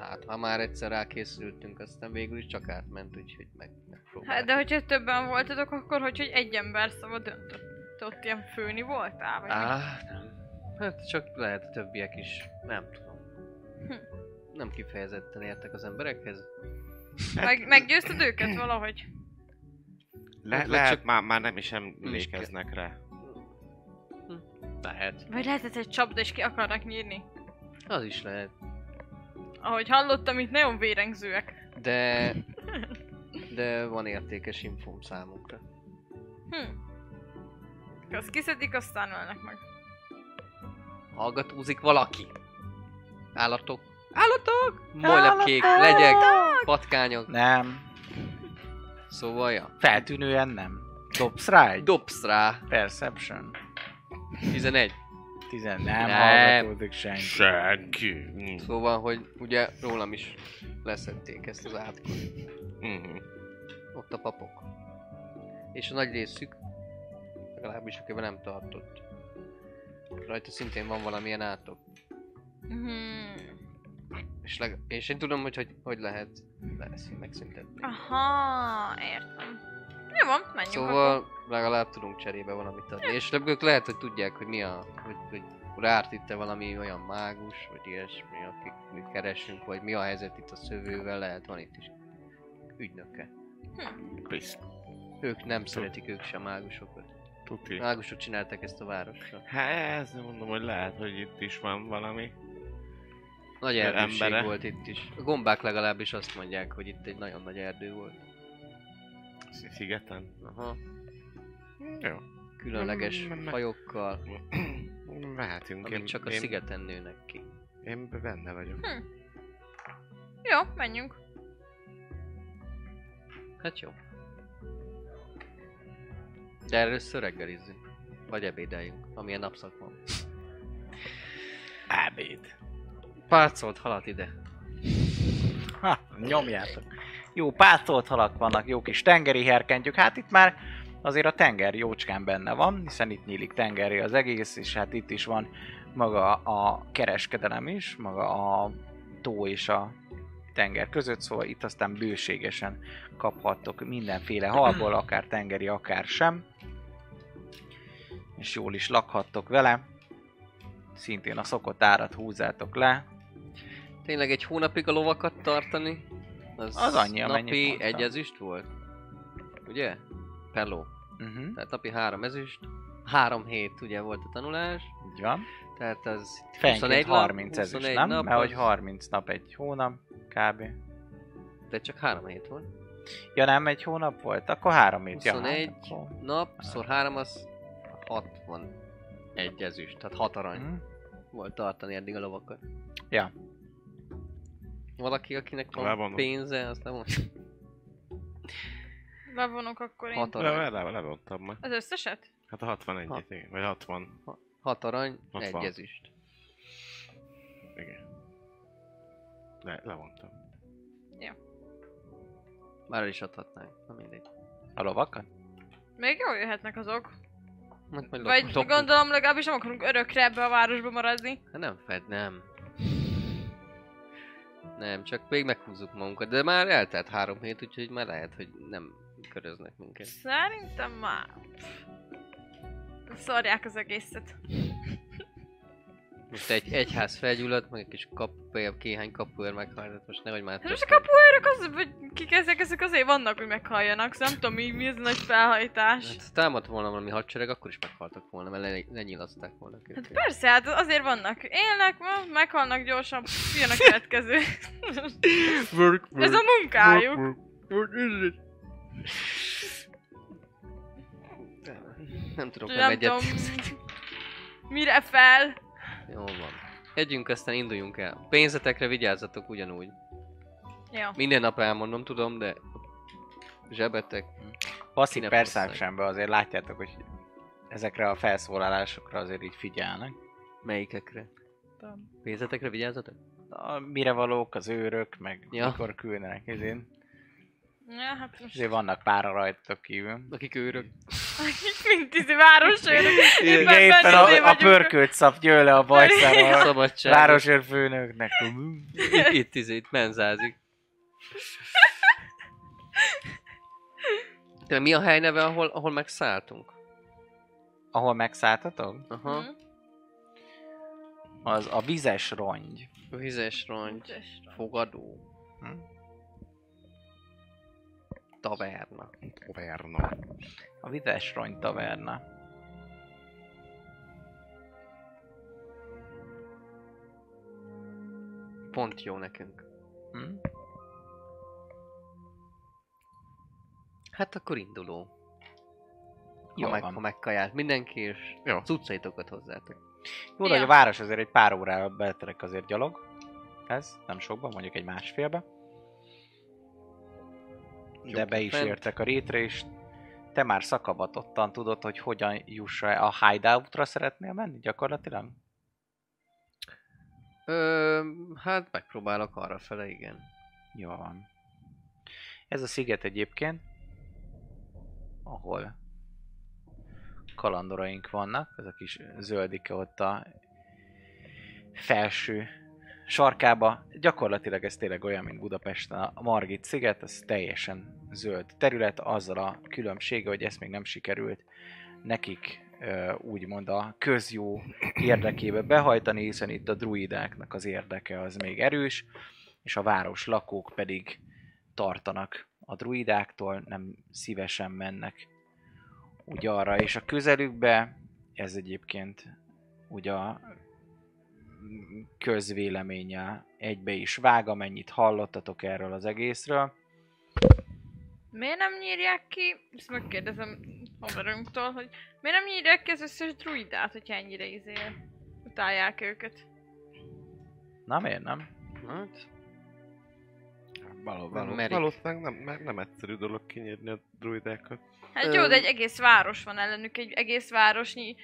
hát 0.08 0.24
ha 0.26 0.36
már 0.36 0.60
egyszer 0.60 0.90
rákészültünk, 0.90 1.78
aztán 1.78 2.12
végül 2.12 2.38
is 2.38 2.46
csak 2.46 2.68
átment, 2.68 3.16
úgyhogy 3.16 3.46
meg, 3.56 3.70
megpróbáltuk. 3.90 4.32
Hát 4.34 4.44
de 4.44 4.54
hogyha 4.54 4.84
többen 4.84 5.26
voltatok, 5.26 5.70
akkor 5.70 6.00
hogy, 6.00 6.18
hogy 6.18 6.30
egy 6.32 6.54
ember 6.54 6.90
szava 6.90 7.18
döntött? 7.18 7.72
Te 7.98 8.04
ott 8.06 8.24
ilyen 8.24 8.42
főni 8.42 8.82
voltál? 8.82 9.40
Vagy? 9.40 9.50
Á, 9.50 9.78
nem. 10.12 10.32
Hát 10.78 11.08
csak 11.08 11.36
lehet 11.36 11.64
a 11.64 11.70
többiek 11.70 12.16
is, 12.16 12.48
nem 12.66 12.84
tudom. 12.92 13.16
Hm. 13.88 13.94
Nem 14.52 14.70
kifejezetten 14.70 15.42
értek 15.42 15.72
az 15.72 15.84
emberekhez. 15.84 16.44
Meg, 17.34 17.66
meggyőzted 17.66 18.20
őket 18.20 18.56
valahogy? 18.56 19.06
Le, 20.42 20.56
Hát, 20.56 20.66
lehet, 20.66 20.90
csak- 20.90 21.04
már, 21.04 21.22
már 21.22 21.40
nem 21.40 21.56
is 21.56 21.72
emlékeznek 21.72 22.74
rá. 22.74 22.98
Lehet. 24.82 25.26
Vagy 25.30 25.44
lehetett 25.44 25.76
egy 25.76 25.88
csapda 25.88 26.20
és 26.20 26.32
ki 26.32 26.40
akarnak 26.40 26.84
nyírni? 26.84 27.24
Az 27.86 28.02
is 28.04 28.22
lehet. 28.22 28.50
Ahogy 29.60 29.88
hallottam, 29.88 30.38
itt 30.38 30.50
nagyon 30.50 30.78
vérengzőek. 30.78 31.68
De... 31.80 32.32
De 33.54 33.86
van 33.86 34.06
értékes 34.06 34.62
infóm 34.62 35.00
számukra. 35.00 35.60
Hm. 36.50 38.16
Azt 38.16 38.30
kiszedik, 38.30 38.74
aztán 38.74 39.08
ölnek 39.08 39.42
meg. 39.42 39.58
Hallgatózik 41.14 41.80
valaki? 41.80 42.26
Állatok? 43.34 43.80
Állatok! 44.12 44.90
Molylepkék, 44.92 45.62
legyek, 45.62 46.16
patkányok. 46.64 47.26
Nem. 47.26 47.82
Szóval, 49.08 49.52
ja. 49.52 49.76
Feltűnően 49.78 50.48
nem. 50.48 50.80
Dobsz 51.18 51.48
rá 51.48 51.70
egy? 51.70 51.82
Dobsz 51.82 52.22
rá. 52.24 52.58
Perception. 52.68 53.50
11. 54.52 54.94
Tizen 55.54 55.82
nem, 55.82 56.06
Nem. 56.06 56.20
hallgatódik 56.20 56.92
senki. 56.92 57.20
Senki. 57.20 58.12
Mm. 58.12 58.56
Szóval, 58.56 59.00
hogy 59.00 59.32
ugye 59.38 59.68
rólam 59.82 60.12
is 60.12 60.34
leszették 60.84 61.46
ezt 61.46 61.64
az 61.64 61.74
átkot. 61.76 62.10
Mhm. 62.80 63.16
Ott 63.94 64.12
a 64.12 64.18
papok. 64.18 64.62
És 65.72 65.90
a 65.90 65.94
nagy 65.94 66.10
részük, 66.12 66.56
legalábbis 67.54 67.96
akivel 67.96 68.22
nem 68.22 68.40
tartott. 68.42 69.02
Rajta 70.26 70.50
szintén 70.50 70.86
van 70.86 71.02
valamilyen 71.02 71.40
átok. 71.40 71.78
Hmm. 72.68 73.34
És, 74.42 74.58
leg- 74.58 74.78
és 74.88 75.08
én 75.08 75.18
tudom, 75.18 75.42
hogy 75.42 75.54
hogy, 75.56 75.74
hogy 75.82 75.98
lehet 75.98 76.28
lesz, 76.78 77.10
megszüntetni. 77.20 77.80
Aha, 77.80 78.94
értem. 79.00 79.60
Jó 80.20 80.26
van, 80.26 80.40
menjünk 80.54 80.74
Szóval 80.74 81.16
akkor. 81.16 81.26
legalább 81.48 81.90
tudunk 81.90 82.16
cserébe 82.16 82.52
valamit 82.52 82.92
adni. 82.92 83.12
És 83.12 83.32
ők 83.44 83.62
lehet, 83.62 83.84
hogy 83.84 83.96
tudják, 83.96 84.32
hogy 84.32 84.46
mi 84.46 84.62
a... 84.62 84.84
Hogy, 85.04 85.16
hogy 85.30 85.42
rárt 85.76 86.12
itt 86.12 86.28
valami 86.28 86.78
olyan 86.78 87.00
mágus, 87.00 87.68
vagy 87.70 87.80
ilyesmi, 87.92 88.36
akik 88.48 88.72
mi 88.92 89.02
keresünk, 89.12 89.64
vagy 89.64 89.82
mi 89.82 89.94
a 89.94 90.02
helyzet 90.02 90.38
itt 90.38 90.50
a 90.50 90.56
szövővel, 90.56 91.18
lehet 91.18 91.46
van 91.46 91.58
itt 91.58 91.76
is 91.78 91.90
ügynöke. 92.76 93.28
Bizt. 94.28 94.58
Ők 95.20 95.44
nem 95.44 95.64
szeretik 95.64 96.08
ők 96.08 96.22
sem 96.22 96.42
mágusokat. 96.42 97.04
Tuti. 97.44 97.78
Mágusok 97.78 98.18
csináltak 98.18 98.62
ezt 98.62 98.80
a 98.80 98.84
városra. 98.84 99.42
Hát, 99.44 100.00
ezt 100.00 100.14
mondom, 100.14 100.48
hogy 100.48 100.62
lehet, 100.62 100.96
hogy 100.96 101.18
itt 101.18 101.40
is 101.40 101.58
van 101.58 101.88
valami. 101.88 102.32
Nagy 103.60 103.78
erdőség 103.78 104.20
embere. 104.22 104.42
volt 104.42 104.64
itt 104.64 104.86
is. 104.86 105.08
A 105.18 105.22
gombák 105.22 105.62
legalábbis 105.62 106.12
azt 106.12 106.36
mondják, 106.36 106.72
hogy 106.72 106.86
itt 106.86 107.06
egy 107.06 107.16
nagyon 107.16 107.42
nagy 107.42 107.58
erdő 107.58 107.92
volt. 107.92 108.14
Sz- 109.54 109.72
Szigeten. 109.72 110.34
Aha. 110.42 110.76
Jó. 112.00 112.16
Különleges 112.56 113.26
mm, 113.26 113.32
mm. 113.32 113.46
fajokkal, 113.46 114.20
Mehetünk. 115.36 115.78
amik 115.86 115.98
Én, 115.98 116.04
csak 116.04 116.26
a 116.26 116.30
én, 116.30 116.38
szigeten 116.38 116.80
nőnek 116.80 117.24
ki. 117.26 117.44
én 117.84 118.08
benne 118.22 118.52
vagyok. 118.52 118.86
Jó, 120.42 120.60
menjünk. 120.76 121.14
Hát 123.62 123.80
jó. 123.80 123.92
De 126.68 126.78
először 126.78 127.20
reggelizzünk. 127.22 127.78
Vagy 128.28 128.44
ebédeljünk, 128.44 129.06
amilyen 129.14 129.40
napszak 129.40 129.78
van. 129.78 129.92
Ábéd. 131.88 132.56
Párcolt 133.28 133.78
halat 133.78 134.06
ide. 134.06 134.34
Ha, 135.80 135.98
nyomjátok. 136.18 136.84
Jó 137.34 137.50
pátolt 137.50 138.06
halak 138.06 138.38
vannak, 138.38 138.68
jó 138.68 138.82
kis 138.82 139.02
tengeri 139.02 139.44
herkentjük. 139.44 139.94
Hát 139.94 140.16
itt 140.16 140.30
már 140.30 140.56
azért 141.02 141.26
a 141.26 141.32
tenger 141.32 141.74
jócskán 141.74 142.24
benne 142.24 142.52
van, 142.52 142.80
hiszen 142.82 143.10
itt 143.10 143.26
nyílik 143.26 143.52
tengeri 143.52 143.98
az 143.98 144.12
egész, 144.12 144.56
és 144.56 144.74
hát 144.74 144.92
itt 144.92 145.10
is 145.10 145.24
van 145.24 145.48
maga 145.94 146.34
a 146.34 146.84
kereskedelem 146.92 147.68
is, 147.68 147.96
maga 147.96 148.28
a 148.28 148.70
tó 149.22 149.46
és 149.46 149.68
a 149.68 149.92
tenger 150.54 150.88
között, 150.88 151.20
szóval 151.20 151.44
itt 151.44 151.64
aztán 151.64 151.94
bőségesen 151.94 152.78
kaphattok 153.16 153.88
mindenféle 153.88 154.46
halból, 154.46 154.94
akár 154.94 155.24
tengeri, 155.24 155.68
akár 155.68 156.04
sem. 156.04 156.44
És 158.38 158.54
jól 158.54 158.74
is 158.74 158.88
lakhattok 158.88 159.48
vele. 159.48 159.80
Szintén 160.94 161.38
a 161.38 161.44
szokott 161.44 161.82
árat 161.82 162.14
húzátok 162.14 162.76
le, 162.76 163.04
Tényleg 164.06 164.30
egy 164.30 164.44
hónapig 164.44 164.88
a 164.88 164.92
lovakat 164.92 165.32
tartani? 165.42 166.04
Az, 166.56 166.76
Az 166.76 166.94
annyi, 166.94 167.20
amennyit 167.22 167.44
napi 167.44 167.66
mondtam. 167.66 167.86
egy 167.86 168.02
ezüst 168.02 168.38
volt? 168.38 168.64
Ugye? 169.68 169.96
Per 170.52 170.66
ló. 170.66 170.86
Uh-huh. 171.18 171.54
Tehát 171.54 171.70
napi 171.70 171.90
három 171.90 172.24
ezüst. 172.24 172.58
Három 173.04 173.44
hét 173.46 173.80
ugye 173.80 174.00
volt 174.00 174.20
a 174.24 174.28
tanulás. 174.32 174.82
Így 175.14 175.20
van. 175.20 175.40
Tehát 175.78 176.06
az 176.06 176.44
Fejenként 176.52 177.06
nap, 177.06 177.16
30 177.16 177.58
ezüst, 177.58 177.74
21 177.74 177.94
nem? 177.96 178.08
nap, 178.08 178.24
Mert 178.24 178.38
hogy 178.38 178.52
az- 178.52 178.58
30 178.58 179.06
nap 179.06 179.28
egy 179.28 179.54
hónap, 179.54 179.92
kb. 180.28 180.62
De 181.70 181.80
csak 181.80 181.98
három 181.98 182.26
hét 182.26 182.46
volt. 182.46 182.64
Ja 183.34 183.44
nem, 183.44 183.66
egy 183.66 183.82
hónap 183.82 184.22
volt? 184.22 184.48
Akkor 184.48 184.72
három 184.72 185.06
hét. 185.06 185.24
Ja, 185.24 185.32
21 185.32 185.66
hát 185.66 185.84
akkor... 185.90 186.08
nap, 186.22 186.48
szor 186.58 186.84
három 186.84 187.16
az 187.16 187.48
60 188.06 188.72
egy 189.34 189.62
ezüst, 189.62 189.98
tehát 189.98 190.16
hat 190.16 190.36
arany 190.36 190.60
Mhm. 190.60 190.74
volt 191.30 191.54
tartani 191.54 191.94
eddig 191.94 192.16
a 192.16 192.20
lovakat. 192.20 192.58
Ja. 193.08 193.30
Valaki, 194.96 195.34
akinek 195.36 195.74
van 195.74 195.84
Levonom. 195.84 196.14
pénze, 196.14 196.68
azt 196.68 196.82
nem 196.84 196.92
mond. 196.92 197.06
Levonok 199.34 199.80
akkor 199.80 200.08
én. 200.08 200.14
Hat 200.14 200.34
Le, 200.34 200.50
arany. 200.50 200.72
le, 200.72 200.90
levontam 200.90 201.42
már. 201.42 201.56
Az 201.60 201.70
összeset? 201.70 202.30
Hát 202.46 202.62
a 202.62 202.66
61 202.66 203.06
Ha. 203.06 203.22
igen. 203.28 203.48
Vagy 203.50 203.62
60. 203.64 204.20
Hat 204.60 204.84
arany, 204.84 205.18
Hat 205.32 205.42
egy 205.42 205.52
van. 205.52 205.64
ezüst. 205.64 206.10
Igen. 207.76 208.06
Le, 209.62 209.80
levontam. 209.84 210.42
Már 212.88 213.02
el 213.02 213.08
is 213.08 213.22
adhatnánk. 213.22 213.70
Na 213.88 213.94
mindegy. 213.94 214.26
A 214.74 214.82
lovakat? 214.82 215.24
Még 215.96 216.18
jól 216.18 216.36
jöhetnek 216.36 216.76
azok. 216.76 217.10
Majd, 217.90 218.10
majd 218.10 218.22
Vagy 218.22 218.42
lop- 218.42 218.54
lopunk. 218.54 218.70
gondolom 218.70 219.10
legalábbis 219.10 219.44
nem 219.44 219.54
akarunk 219.54 219.82
örökre 219.82 220.24
ebbe 220.24 220.44
a 220.44 220.48
városba 220.48 220.90
maradni. 220.90 221.40
Hát 221.52 221.60
nem 221.60 221.76
fed, 221.86 222.08
nem. 222.08 222.42
Nem, 224.78 225.04
csak 225.04 225.28
még 225.28 225.44
meghúzzuk 225.44 225.94
magunkat. 225.94 226.28
De 226.28 226.42
már 226.42 226.68
eltelt 226.68 227.08
három 227.08 227.40
hét, 227.40 227.62
úgyhogy 227.62 227.90
már 227.90 228.06
lehet, 228.06 228.34
hogy 228.34 228.48
nem 228.70 228.92
köröznek 229.28 229.72
minket. 229.76 230.06
Szerintem 230.06 230.92
már... 230.92 231.26
Szarják 233.14 233.64
az 233.64 233.76
egészet. 233.76 234.36
Most 236.34 236.50
egy 236.50 236.72
egyház 236.72 237.16
felgyulladt, 237.18 237.70
meg 237.70 237.80
egy 237.80 237.88
kis 237.88 238.08
kapu, 238.14 238.78
kéhány 238.78 239.10
kapuőr 239.12 239.52
meghalt, 239.52 239.90
hát 239.92 240.06
most 240.06 240.24
nehogy 240.24 240.42
már... 240.42 240.60
Hát 240.60 240.68
most 240.70 240.82
a 240.82 240.86
kapuőrök 240.86 241.46
az, 241.46 241.70
hogy 241.74 241.88
kik 242.14 242.32
ezek, 242.32 242.60
ezek 242.60 242.80
azért 242.80 243.06
vannak, 243.06 243.38
hogy 243.38 243.46
meghalljanak, 243.46 244.12
szóval 244.12 244.28
nem 244.28 244.38
tudom 244.38 244.54
mi, 244.54 244.70
mi 244.70 244.86
ez 244.86 244.96
a 244.96 245.00
nagy 245.00 245.16
felhajtás. 245.16 246.08
Hát, 246.08 246.32
támadt 246.32 246.66
volna 246.66 246.90
valami 246.90 247.10
hadsereg, 247.10 247.48
akkor 247.48 247.70
is 247.70 247.78
meghaltak 247.80 248.30
volna, 248.30 248.50
mert 248.50 248.62
le, 248.62 248.84
lenyilazták 248.92 249.52
volna 249.58 249.76
Hát 249.76 249.96
őket. 249.98 250.12
persze, 250.12 250.48
hát 250.48 250.66
azért 250.66 251.02
vannak. 251.02 251.42
Élnek, 251.42 251.96
meghalnak 252.32 252.82
gyorsan, 252.84 253.22
jön 253.60 253.70
a 253.70 253.74
következő. 253.84 254.38
Work, 255.78 256.06
Ez 256.14 256.32
a 256.34 256.42
munkájuk. 256.60 257.16
work, 257.16 257.36
work, 257.68 257.92
work. 257.92 258.34
Nem 262.36 262.50
tudok 262.50 262.68
nem 262.68 262.76
Nem 262.78 262.90
egyet. 262.90 263.22
mire 264.68 265.00
fel. 265.00 265.62
Jó 266.12 266.24
van. 266.24 266.52
Együnk, 266.94 267.28
aztán 267.28 267.54
induljunk 267.54 267.96
el. 267.96 268.26
Pénzetekre 268.28 268.86
vigyázzatok 268.86 269.48
ugyanúgy. 269.48 269.88
Jó. 270.92 271.08
Minden 271.16 271.40
nap 271.40 271.58
elmondom, 271.58 272.04
tudom, 272.04 272.38
de 272.38 272.54
zsebetek. 273.70 274.24
Passzív 274.94 275.14
Kinek 275.22 275.30
perceptionben 275.30 276.06
azért 276.06 276.28
látjátok, 276.28 276.76
hogy 276.76 276.96
ezekre 277.68 278.10
a 278.10 278.14
felszólalásokra 278.14 279.18
azért 279.18 279.42
így 279.42 279.54
figyelnek. 279.54 280.12
Melyikekre? 280.62 281.28
Pénzetekre 282.22 282.68
vigyázzatok? 282.70 283.14
A, 283.48 283.78
mire 283.78 284.12
valók 284.12 284.54
az 284.54 284.68
őrök, 284.68 285.16
meg 285.18 285.48
Ja. 285.50 285.62
ja. 285.62 285.66
mikor 285.66 285.94
küldenek 285.94 286.42
izén. 286.46 286.93
Ja, 287.88 288.16
hát 288.18 288.40
most... 288.40 288.54
Azért 288.54 288.70
vannak 288.70 289.02
pára 289.02 289.32
rajtatok 289.32 289.82
kívül. 289.82 290.20
Akik 290.30 290.54
őrök. 290.54 290.86
Akik 291.38 291.96
mint 291.96 292.10
tízi 292.10 292.34
városőrök. 292.34 293.12
Éppen, 293.42 293.78
éppen 293.80 294.14
a, 294.14 294.48
a 294.50 294.54
pörkölt 294.54 295.12
szap 295.12 295.38
győl 295.38 295.64
le 295.64 295.74
a 295.76 295.82
bajszára 295.84 296.58
a 296.58 296.64
Szabadság. 296.64 297.12
városőrfőnöknek. 297.12 298.30
itt 299.30 299.54
izé, 299.54 299.74
itt 299.76 299.90
menzázik. 299.90 300.56
De 304.66 304.78
mi 304.78 304.92
a 304.92 305.00
hely 305.00 305.20
neve, 305.20 305.44
ahol, 305.44 305.66
ahol 305.66 305.90
megszálltunk? 305.90 306.72
Ahol 307.90 308.14
megszálltatok? 308.14 308.96
Aha. 309.08 309.40
Mhm. 309.40 309.48
Az 311.42 311.68
a 311.72 311.80
vizes 311.80 312.30
rongy. 312.30 312.88
Vizes 313.10 313.64
rongy, 313.66 314.12
fogadó, 314.56 315.16
Hm? 315.60 315.66
Taverna. 318.48 319.10
Taverna. 319.46 320.10
A 320.80 320.88
vizes 320.88 321.34
rongy 321.34 321.58
taverna. 321.58 322.22
Pont 328.70 329.02
jó 329.02 329.16
nekünk. 329.16 329.64
Hm? 330.12 330.34
Hát 334.10 334.34
akkor 334.34 334.58
induló. 334.58 335.08
Jó 336.56 336.66
ha, 336.66 336.72
meg, 336.72 336.82
van. 336.82 336.94
ha 336.94 337.00
megkajált 337.00 337.52
mindenki, 337.54 338.00
és 338.00 338.36
Jó. 338.44 338.60
cuccaitokat 338.60 339.28
hozzátok. 339.28 339.76
Jó, 340.38 340.46
Ja. 340.46 340.52
hogy 340.52 340.62
a 340.62 340.66
város 340.66 341.00
azért 341.00 341.18
egy 341.18 341.30
pár 341.30 341.52
órára 341.52 341.88
beleterek 341.88 342.42
azért 342.42 342.66
gyalog. 342.66 343.06
Ez, 343.66 343.96
nem 344.06 344.18
sokban, 344.18 344.50
mondjuk 344.52 344.74
egy 344.74 344.84
másfélbe. 344.84 345.44
De 348.12 348.24
be 348.24 348.40
is 348.40 348.50
fent. 348.50 348.66
értek 348.66 348.98
a 348.98 349.02
rétre, 349.02 349.38
és 349.38 349.64
te 350.32 350.42
már 350.42 350.64
szakavatottan 350.64 351.52
tudod, 351.52 351.82
hogy 351.82 351.98
hogyan 351.98 352.42
juss 352.44 352.82
a 352.82 353.12
hideoutra 353.20 353.84
szeretnél 353.84 354.32
menni 354.32 354.60
gyakorlatilag? 354.60 355.30
Ö, 357.44 358.02
hát 358.34 358.68
megpróbálok 358.70 359.36
arra 359.36 359.58
fele, 359.58 359.86
igen. 359.88 360.18
Jó 360.74 360.88
van. 360.88 361.28
Ez 362.48 362.62
a 362.62 362.66
sziget 362.66 363.04
egyébként, 363.04 363.62
ahol 365.22 365.76
kalandoraink 367.34 368.10
vannak, 368.10 368.54
ez 368.56 368.66
a 368.66 368.72
kis 368.72 368.98
zöldike 369.18 369.74
ott 369.74 370.00
a 370.00 370.26
felső 371.72 372.48
sarkába. 373.06 373.86
Gyakorlatilag 374.00 374.64
ez 374.64 374.76
tényleg 374.76 375.04
olyan, 375.04 375.24
mint 375.24 375.40
Budapesten 375.40 375.98
a 375.98 376.22
Margit 376.22 376.64
sziget, 376.64 377.02
ez 377.02 377.22
teljesen 377.26 378.06
zöld 378.12 378.46
terület, 378.58 379.00
azzal 379.00 379.38
a 379.38 379.60
különbsége, 379.68 380.28
hogy 380.28 380.42
ezt 380.42 380.60
még 380.60 380.70
nem 380.70 380.84
sikerült 380.84 381.44
nekik 382.02 382.62
úgymond 383.18 383.68
a 383.68 383.94
közjó 383.98 384.62
érdekébe 384.94 385.62
behajtani, 385.62 386.22
hiszen 386.22 386.50
itt 386.50 386.68
a 386.68 386.74
druidáknak 386.74 387.54
az 387.54 387.64
érdeke 387.64 388.20
az 388.20 388.36
még 388.36 388.60
erős, 388.60 389.04
és 389.62 389.76
a 389.76 389.82
város 389.82 390.26
lakók 390.26 390.72
pedig 390.74 391.20
tartanak 391.74 392.48
a 392.60 392.76
druidáktól, 392.76 393.62
nem 393.64 393.96
szívesen 394.10 394.70
mennek 394.70 395.26
úgy 396.24 396.46
arra, 396.46 396.76
és 396.78 396.96
a 396.96 397.04
közelükbe 397.04 397.96
ez 398.34 398.54
egyébként 398.54 399.24
ugye 399.88 400.12
a 400.12 400.40
közvéleménnyel 402.18 403.46
egybe 403.58 403.92
is 403.92 404.16
vág, 404.16 404.48
amennyit 404.48 404.90
hallottatok 404.90 405.62
erről 405.62 405.92
az 405.92 406.04
egészről. 406.04 406.72
Miért 408.30 408.58
nem 408.58 408.78
nyírják 408.78 409.26
ki, 409.28 409.56
ezt 409.76 409.90
megkérdezem 409.90 410.58
haverunktól, 411.00 411.70
hogy 411.72 411.88
miért 412.20 412.36
nem 412.38 412.46
nyírják 412.46 412.82
ki 412.82 412.90
az 412.90 413.00
összes 413.00 413.34
druidát, 413.34 413.92
hogyha 413.92 414.14
ennyire 414.14 414.46
izél, 414.46 414.94
utálják 415.44 416.00
őket. 416.00 416.46
Na 417.84 417.98
miért 417.98 418.22
nem? 418.22 418.48
Hát, 418.88 419.28
Való, 421.04 421.22
Nem 421.22 421.30
való, 421.32 421.54
merik. 421.54 421.76
valószínűleg 421.76 422.20
nem, 422.20 422.34
nem, 422.44 422.62
nem 422.62 422.78
egyszerű 422.78 423.14
dolog 423.14 423.46
kinyírni 423.46 423.90
a 423.90 424.00
druidákat. 424.18 424.78
Hát 425.12 425.34
jó, 425.34 425.46
de 425.46 425.54
egy 425.54 425.64
egész 425.64 425.98
város 425.98 426.44
van 426.44 426.58
ellenük, 426.58 426.98
egy 426.98 427.12
egész 427.12 427.50
városnyi 427.50 428.16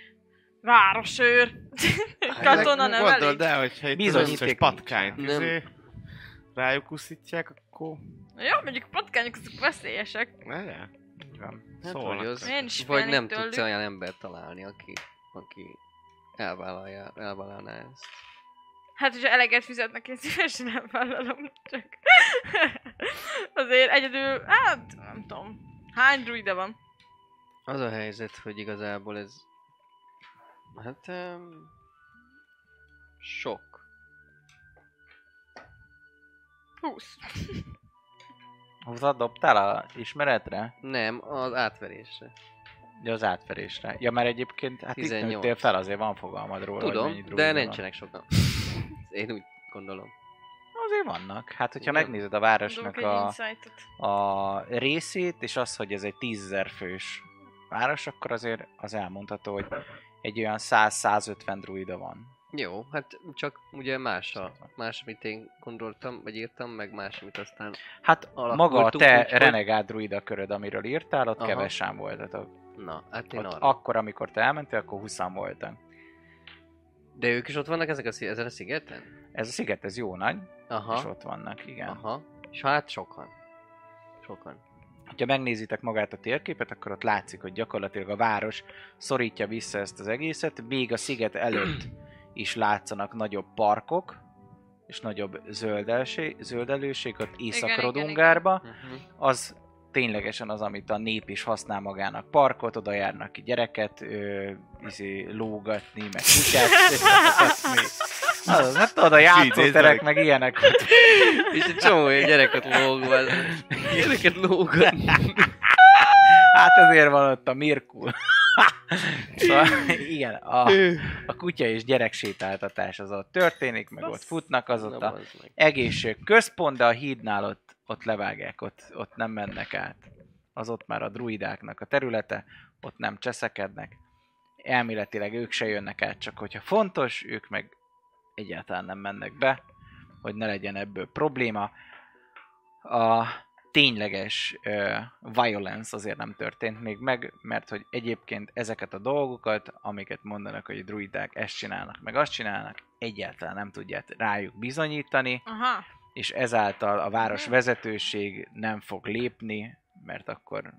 városőr. 0.61 1.53
Katona 2.35 2.87
nem 2.87 3.03
Gondold 3.03 3.40
elég. 3.40 3.53
el, 3.53 3.59
hogyha 3.59 3.88
itt 3.88 3.99
az 3.99 4.05
Bizonyíték 4.05 4.33
összes 4.35 4.47
nincs. 4.47 4.59
patkányt 4.59 5.16
Nem. 5.16 5.27
izé, 5.27 5.62
rájuk 6.55 6.90
uszítják, 6.90 7.51
akkor... 7.51 7.97
Jó, 8.37 8.61
mondjuk 8.62 8.85
a 8.85 8.88
patkányok 8.90 9.35
azok 9.35 9.61
veszélyesek. 9.61 10.45
Ne, 10.45 10.64
ne. 10.64 10.87
Van. 11.38 11.79
hát 11.83 11.93
vagy 11.93 12.27
az, 12.27 12.49
Én 12.49 12.64
is 12.64 12.87
vagy 12.87 13.07
nem 13.07 13.29
tőlük. 13.29 13.45
tudsz 13.45 13.59
olyan 13.59 13.81
embert 13.81 14.19
találni, 14.21 14.64
aki, 14.64 14.93
aki 15.33 15.66
elvállalja, 16.37 17.12
elvállalná 17.16 17.73
ezt. 17.73 18.05
Hát, 18.95 19.12
hogyha 19.12 19.29
eleget 19.29 19.64
fizetnek, 19.64 20.09
én 20.09 20.16
szívesen 20.16 20.69
elvállalom, 20.77 21.53
csak... 21.64 21.85
Azért 23.55 23.90
egyedül, 23.90 24.45
hát 24.47 24.95
nem 24.97 25.25
tudom. 25.27 25.61
Hány 25.95 26.23
druida 26.25 26.55
van? 26.55 26.77
Az 27.64 27.81
a 27.81 27.90
helyzet, 27.90 28.37
hogy 28.37 28.59
igazából 28.59 29.19
ez... 29.19 29.33
Hát... 30.85 31.09
Um, 31.09 31.79
sok. 33.20 33.61
20. 36.80 37.16
Húzat 38.85 39.16
dobtál 39.16 39.56
a 39.56 39.85
ismeretre? 39.94 40.74
Nem, 40.80 41.20
az 41.28 41.54
átverésre. 41.54 42.33
Ja, 43.02 43.12
az 43.12 43.24
átverésre. 43.24 43.96
Ja, 43.98 44.11
mert 44.11 44.26
egyébként 44.28 44.80
hát 44.80 44.96
itt 44.96 45.02
18. 45.02 45.33
nőttél 45.33 45.54
fel, 45.54 45.74
azért 45.74 45.98
van 45.98 46.14
fogalmad 46.14 46.64
róla, 46.64 46.83
hogy 46.83 46.92
Tudom, 46.92 47.11
mennyi 47.11 47.22
de 47.35 47.52
nincsenek 47.52 47.92
sokan. 47.92 48.24
Én 49.11 49.30
úgy 49.30 49.42
gondolom. 49.72 50.09
Azért 50.85 51.18
vannak. 51.18 51.52
Hát, 51.52 51.72
hogyha 51.72 51.90
Igen. 51.90 52.02
megnézed 52.02 52.35
a 52.35 52.40
városnak 52.40 52.96
a, 52.96 53.33
a 54.06 54.61
részét, 54.68 55.37
és 55.38 55.56
az, 55.56 55.76
hogy 55.76 55.92
ez 55.92 56.02
egy 56.02 56.14
10.000 56.20 56.70
fős 56.76 57.22
város, 57.68 58.06
akkor 58.06 58.33
azért 58.33 58.68
az 58.76 58.94
elmondható, 58.94 59.52
hogy 59.52 59.66
egy 60.20 60.38
olyan 60.38 60.56
100-150 60.59 61.59
druida 61.61 61.98
van. 61.98 62.39
Jó, 62.52 62.86
hát 62.92 63.18
csak 63.34 63.58
ugye 63.72 63.98
más, 63.98 64.34
a, 64.36 64.52
más, 64.76 65.02
amit 65.06 65.24
én 65.24 65.50
gondoltam, 65.60 66.20
vagy 66.22 66.36
írtam, 66.36 66.70
meg 66.70 66.92
más, 66.92 67.22
amit 67.22 67.38
aztán... 67.38 67.74
Hát 68.02 68.28
maga 68.34 68.84
a 68.84 68.90
te 68.90 69.18
úgyhogy- 69.18 69.38
renegád 69.38 69.86
druida 69.86 70.20
köröd, 70.20 70.50
amiről 70.50 70.84
írtál, 70.84 71.28
ott 71.28 71.38
Aha. 71.38 71.46
kevesen 71.46 71.96
voltatok. 71.96 72.48
Na, 72.76 73.02
hát 73.10 73.32
én 73.32 73.40
Ott 73.40 73.52
arra. 73.52 73.68
akkor, 73.68 73.96
amikor 73.96 74.30
te 74.30 74.40
elmentél, 74.40 74.78
akkor 74.78 75.00
20 75.00 75.18
voltak. 75.34 75.74
De 77.14 77.28
ők 77.28 77.48
is 77.48 77.56
ott 77.56 77.66
vannak 77.66 77.88
ezek 77.88 78.06
a, 78.06 78.24
ezen 78.24 78.46
a 78.46 78.50
szigeten? 78.50 79.02
Ez 79.32 79.48
a 79.48 79.50
sziget, 79.50 79.84
ez 79.84 79.96
jó 79.96 80.16
nagy, 80.16 80.36
Aha. 80.68 80.94
és 80.94 81.04
ott 81.04 81.22
vannak, 81.22 81.66
igen. 81.66 81.88
Aha. 81.88 82.22
És 82.50 82.60
hát 82.62 82.88
sokan. 82.88 83.28
Sokan. 84.24 84.56
Ha 85.18 85.26
megnézitek 85.26 85.80
magát 85.80 86.12
a 86.12 86.16
térképet, 86.16 86.70
akkor 86.70 86.92
ott 86.92 87.02
látszik, 87.02 87.40
hogy 87.40 87.52
gyakorlatilag 87.52 88.08
a 88.08 88.16
város 88.16 88.64
szorítja 88.96 89.46
vissza 89.46 89.78
ezt 89.78 90.00
az 90.00 90.08
egészet, 90.08 90.62
még 90.68 90.92
a 90.92 90.96
sziget 90.96 91.34
előtt 91.34 91.82
is 92.33 92.55
látszanak 92.55 93.14
nagyobb 93.14 93.47
parkok, 93.55 94.19
és 94.87 95.01
nagyobb 95.01 95.40
zöldelség, 95.49 96.37
zöldelőség 96.40 97.16
ott 97.21 97.35
Észak-Rodungárba. 97.37 98.62
Uh-huh. 98.64 99.29
Az 99.29 99.55
ténylegesen 99.93 100.51
az, 100.51 100.61
amit 100.61 100.90
a 100.90 100.99
nép 100.99 101.29
is 101.29 101.43
használ 101.43 101.81
magának. 101.81 102.31
Parkot, 102.31 102.77
oda 102.77 102.93
járnak 102.93 103.33
ki 103.33 103.43
gyereket, 103.43 104.01
ö, 104.01 104.51
izé, 104.87 105.29
lógatni, 105.33 106.03
meg 106.12 106.23
kutyát. 106.23 106.69
Az, 108.47 108.77
hát 108.77 108.95
tudod, 108.95 109.12
a 109.12 109.19
játszóterek, 109.19 110.03
meg 110.03 110.16
ilyenek. 110.16 110.59
És 111.53 111.64
egy 111.64 111.77
csomó 111.77 112.09
gyereket 112.09 112.64
lógva. 112.64 113.16
Gyereket 113.97 114.35
lógat. 114.35 114.95
Hát 116.53 116.77
ezért 116.77 117.11
van 117.11 117.31
ott 117.31 117.49
a 117.49 117.55
Mirkul. 117.55 118.11
szóval 119.37 119.66
igen, 119.88 120.35
a, 120.35 120.66
a 121.27 121.35
kutya 121.37 121.64
és 121.64 121.85
gyerek 121.85 122.12
sétáltatás 122.12 122.99
az 122.99 123.12
ott 123.12 123.33
történik, 123.33 123.90
meg 123.90 124.05
ott 124.05 124.23
futnak, 124.23 124.68
az 124.68 124.85
ott 124.85 125.03
a 125.03 125.18
egészség 125.55 126.25
központ, 126.25 126.77
de 126.77 126.87
a 126.87 126.90
hídnál 126.90 127.44
ott, 127.44 127.77
ott 127.87 128.05
levágják, 128.05 128.62
ott, 128.62 128.83
ott 128.94 129.16
nem 129.16 129.31
mennek 129.31 129.75
át. 129.75 129.96
Az 130.53 130.68
ott 130.68 130.87
már 130.87 131.03
a 131.03 131.09
druidáknak 131.09 131.81
a 131.81 131.85
területe, 131.85 132.44
ott 132.81 132.96
nem 132.96 133.18
cseszekednek. 133.18 133.96
Elméletileg 134.57 135.35
ők 135.35 135.53
se 135.53 135.66
jönnek 135.66 136.03
át, 136.03 136.18
csak 136.18 136.38
hogyha 136.38 136.61
fontos, 136.61 137.25
ők 137.27 137.49
meg 137.49 137.77
egyáltalán 138.35 138.85
nem 138.85 138.99
mennek 138.99 139.38
be, 139.38 139.62
hogy 140.23 140.35
ne 140.35 140.46
legyen 140.46 140.77
ebből 140.77 141.11
probléma. 141.12 141.70
A 142.83 143.25
tényleges 143.70 144.59
uh, 144.64 145.42
violence 145.42 145.96
azért 145.96 146.16
nem 146.16 146.35
történt 146.35 146.80
még 146.80 146.98
meg, 146.98 147.33
mert 147.42 147.68
hogy 147.68 147.87
egyébként 147.90 148.50
ezeket 148.54 148.94
a 148.94 148.98
dolgokat, 148.98 149.72
amiket 149.83 150.18
mondanak, 150.22 150.66
hogy 150.66 150.78
a 150.78 150.83
druidák 150.83 151.30
ezt 151.35 151.56
csinálnak, 151.56 152.00
meg 152.02 152.14
azt 152.14 152.33
csinálnak, 152.33 152.83
egyáltalán 152.98 153.54
nem 153.54 153.70
tudják 153.70 154.14
rájuk 154.16 154.59
bizonyítani, 154.59 155.42
Aha. 155.44 155.85
és 156.12 156.30
ezáltal 156.30 156.98
a 156.98 157.11
város 157.11 157.46
vezetőség 157.46 158.48
nem 158.52 158.80
fog 158.80 159.06
lépni, 159.06 159.78
mert 160.04 160.28
akkor 160.28 160.74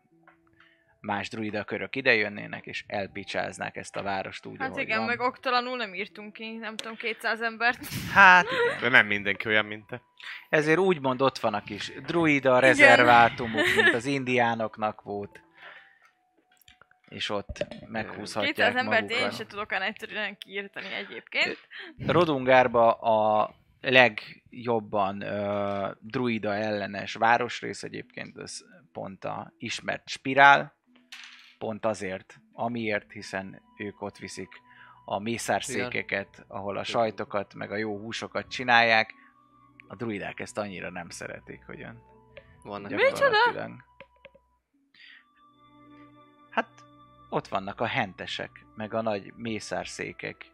más 1.01 1.29
druida 1.29 1.63
körök 1.63 1.95
idejönnének, 1.95 2.65
és 2.65 2.83
elpicsáznák 2.87 3.75
ezt 3.75 3.95
a 3.95 4.01
várost 4.01 4.45
úgy, 4.45 4.59
Hát 4.59 4.77
igen, 4.77 4.97
van. 4.97 5.07
meg 5.07 5.19
oktalanul 5.19 5.77
nem 5.77 5.93
írtunk 5.93 6.33
ki, 6.33 6.57
nem 6.57 6.75
tudom, 6.75 6.95
200 6.95 7.41
embert. 7.41 7.79
Hát 8.13 8.45
igen. 8.65 8.81
De 8.81 8.89
nem 8.89 9.07
mindenki 9.07 9.47
olyan, 9.47 9.65
mint 9.65 9.87
te. 9.87 10.01
Ezért 10.49 10.79
úgymond 10.79 11.21
ott 11.21 11.37
van 11.37 11.53
a 11.53 11.63
kis 11.63 11.91
druida 12.05 12.59
rezervátumuk, 12.59 13.75
mint 13.75 13.93
az 13.93 14.05
indiánoknak 14.05 15.01
volt. 15.01 15.41
És 17.09 17.29
ott 17.29 17.65
meghúzhatják 17.87 18.55
200 18.55 18.75
embert 18.75 19.01
magukat. 19.01 19.23
én 19.23 19.31
se 19.31 19.45
tudok 19.45 19.71
olyan 19.71 19.83
egyszerűen 19.83 20.37
kiírtani 20.37 20.93
egyébként. 20.93 21.57
Rodungárba 22.07 22.93
a 22.93 23.53
legjobban 23.81 25.23
uh, 25.23 25.91
druida 25.99 26.55
ellenes 26.55 27.13
városrész 27.13 27.83
egyébként 27.83 28.37
az 28.37 28.65
pont 28.91 29.25
a 29.25 29.53
ismert 29.57 30.09
spirál, 30.09 30.79
pont 31.61 31.85
azért, 31.85 32.39
amiért, 32.53 33.11
hiszen 33.11 33.61
ők 33.77 34.01
ott 34.01 34.17
viszik 34.17 34.49
a 35.05 35.19
mészárszékeket, 35.19 36.45
ahol 36.47 36.77
a 36.77 36.83
sajtokat, 36.83 37.53
meg 37.53 37.71
a 37.71 37.75
jó 37.75 37.97
húsokat 37.97 38.47
csinálják. 38.47 39.13
A 39.87 39.95
druidák 39.95 40.39
ezt 40.39 40.57
annyira 40.57 40.89
nem 40.89 41.09
szeretik, 41.09 41.63
hogy 41.65 41.81
ön 41.81 42.01
Vannak 42.63 42.89
gyakorlatilag. 42.89 43.83
Hát 46.49 46.67
ott 47.29 47.47
vannak 47.47 47.81
a 47.81 47.85
hentesek, 47.85 48.65
meg 48.75 48.93
a 48.93 49.01
nagy 49.01 49.33
mészárszékek. 49.35 50.50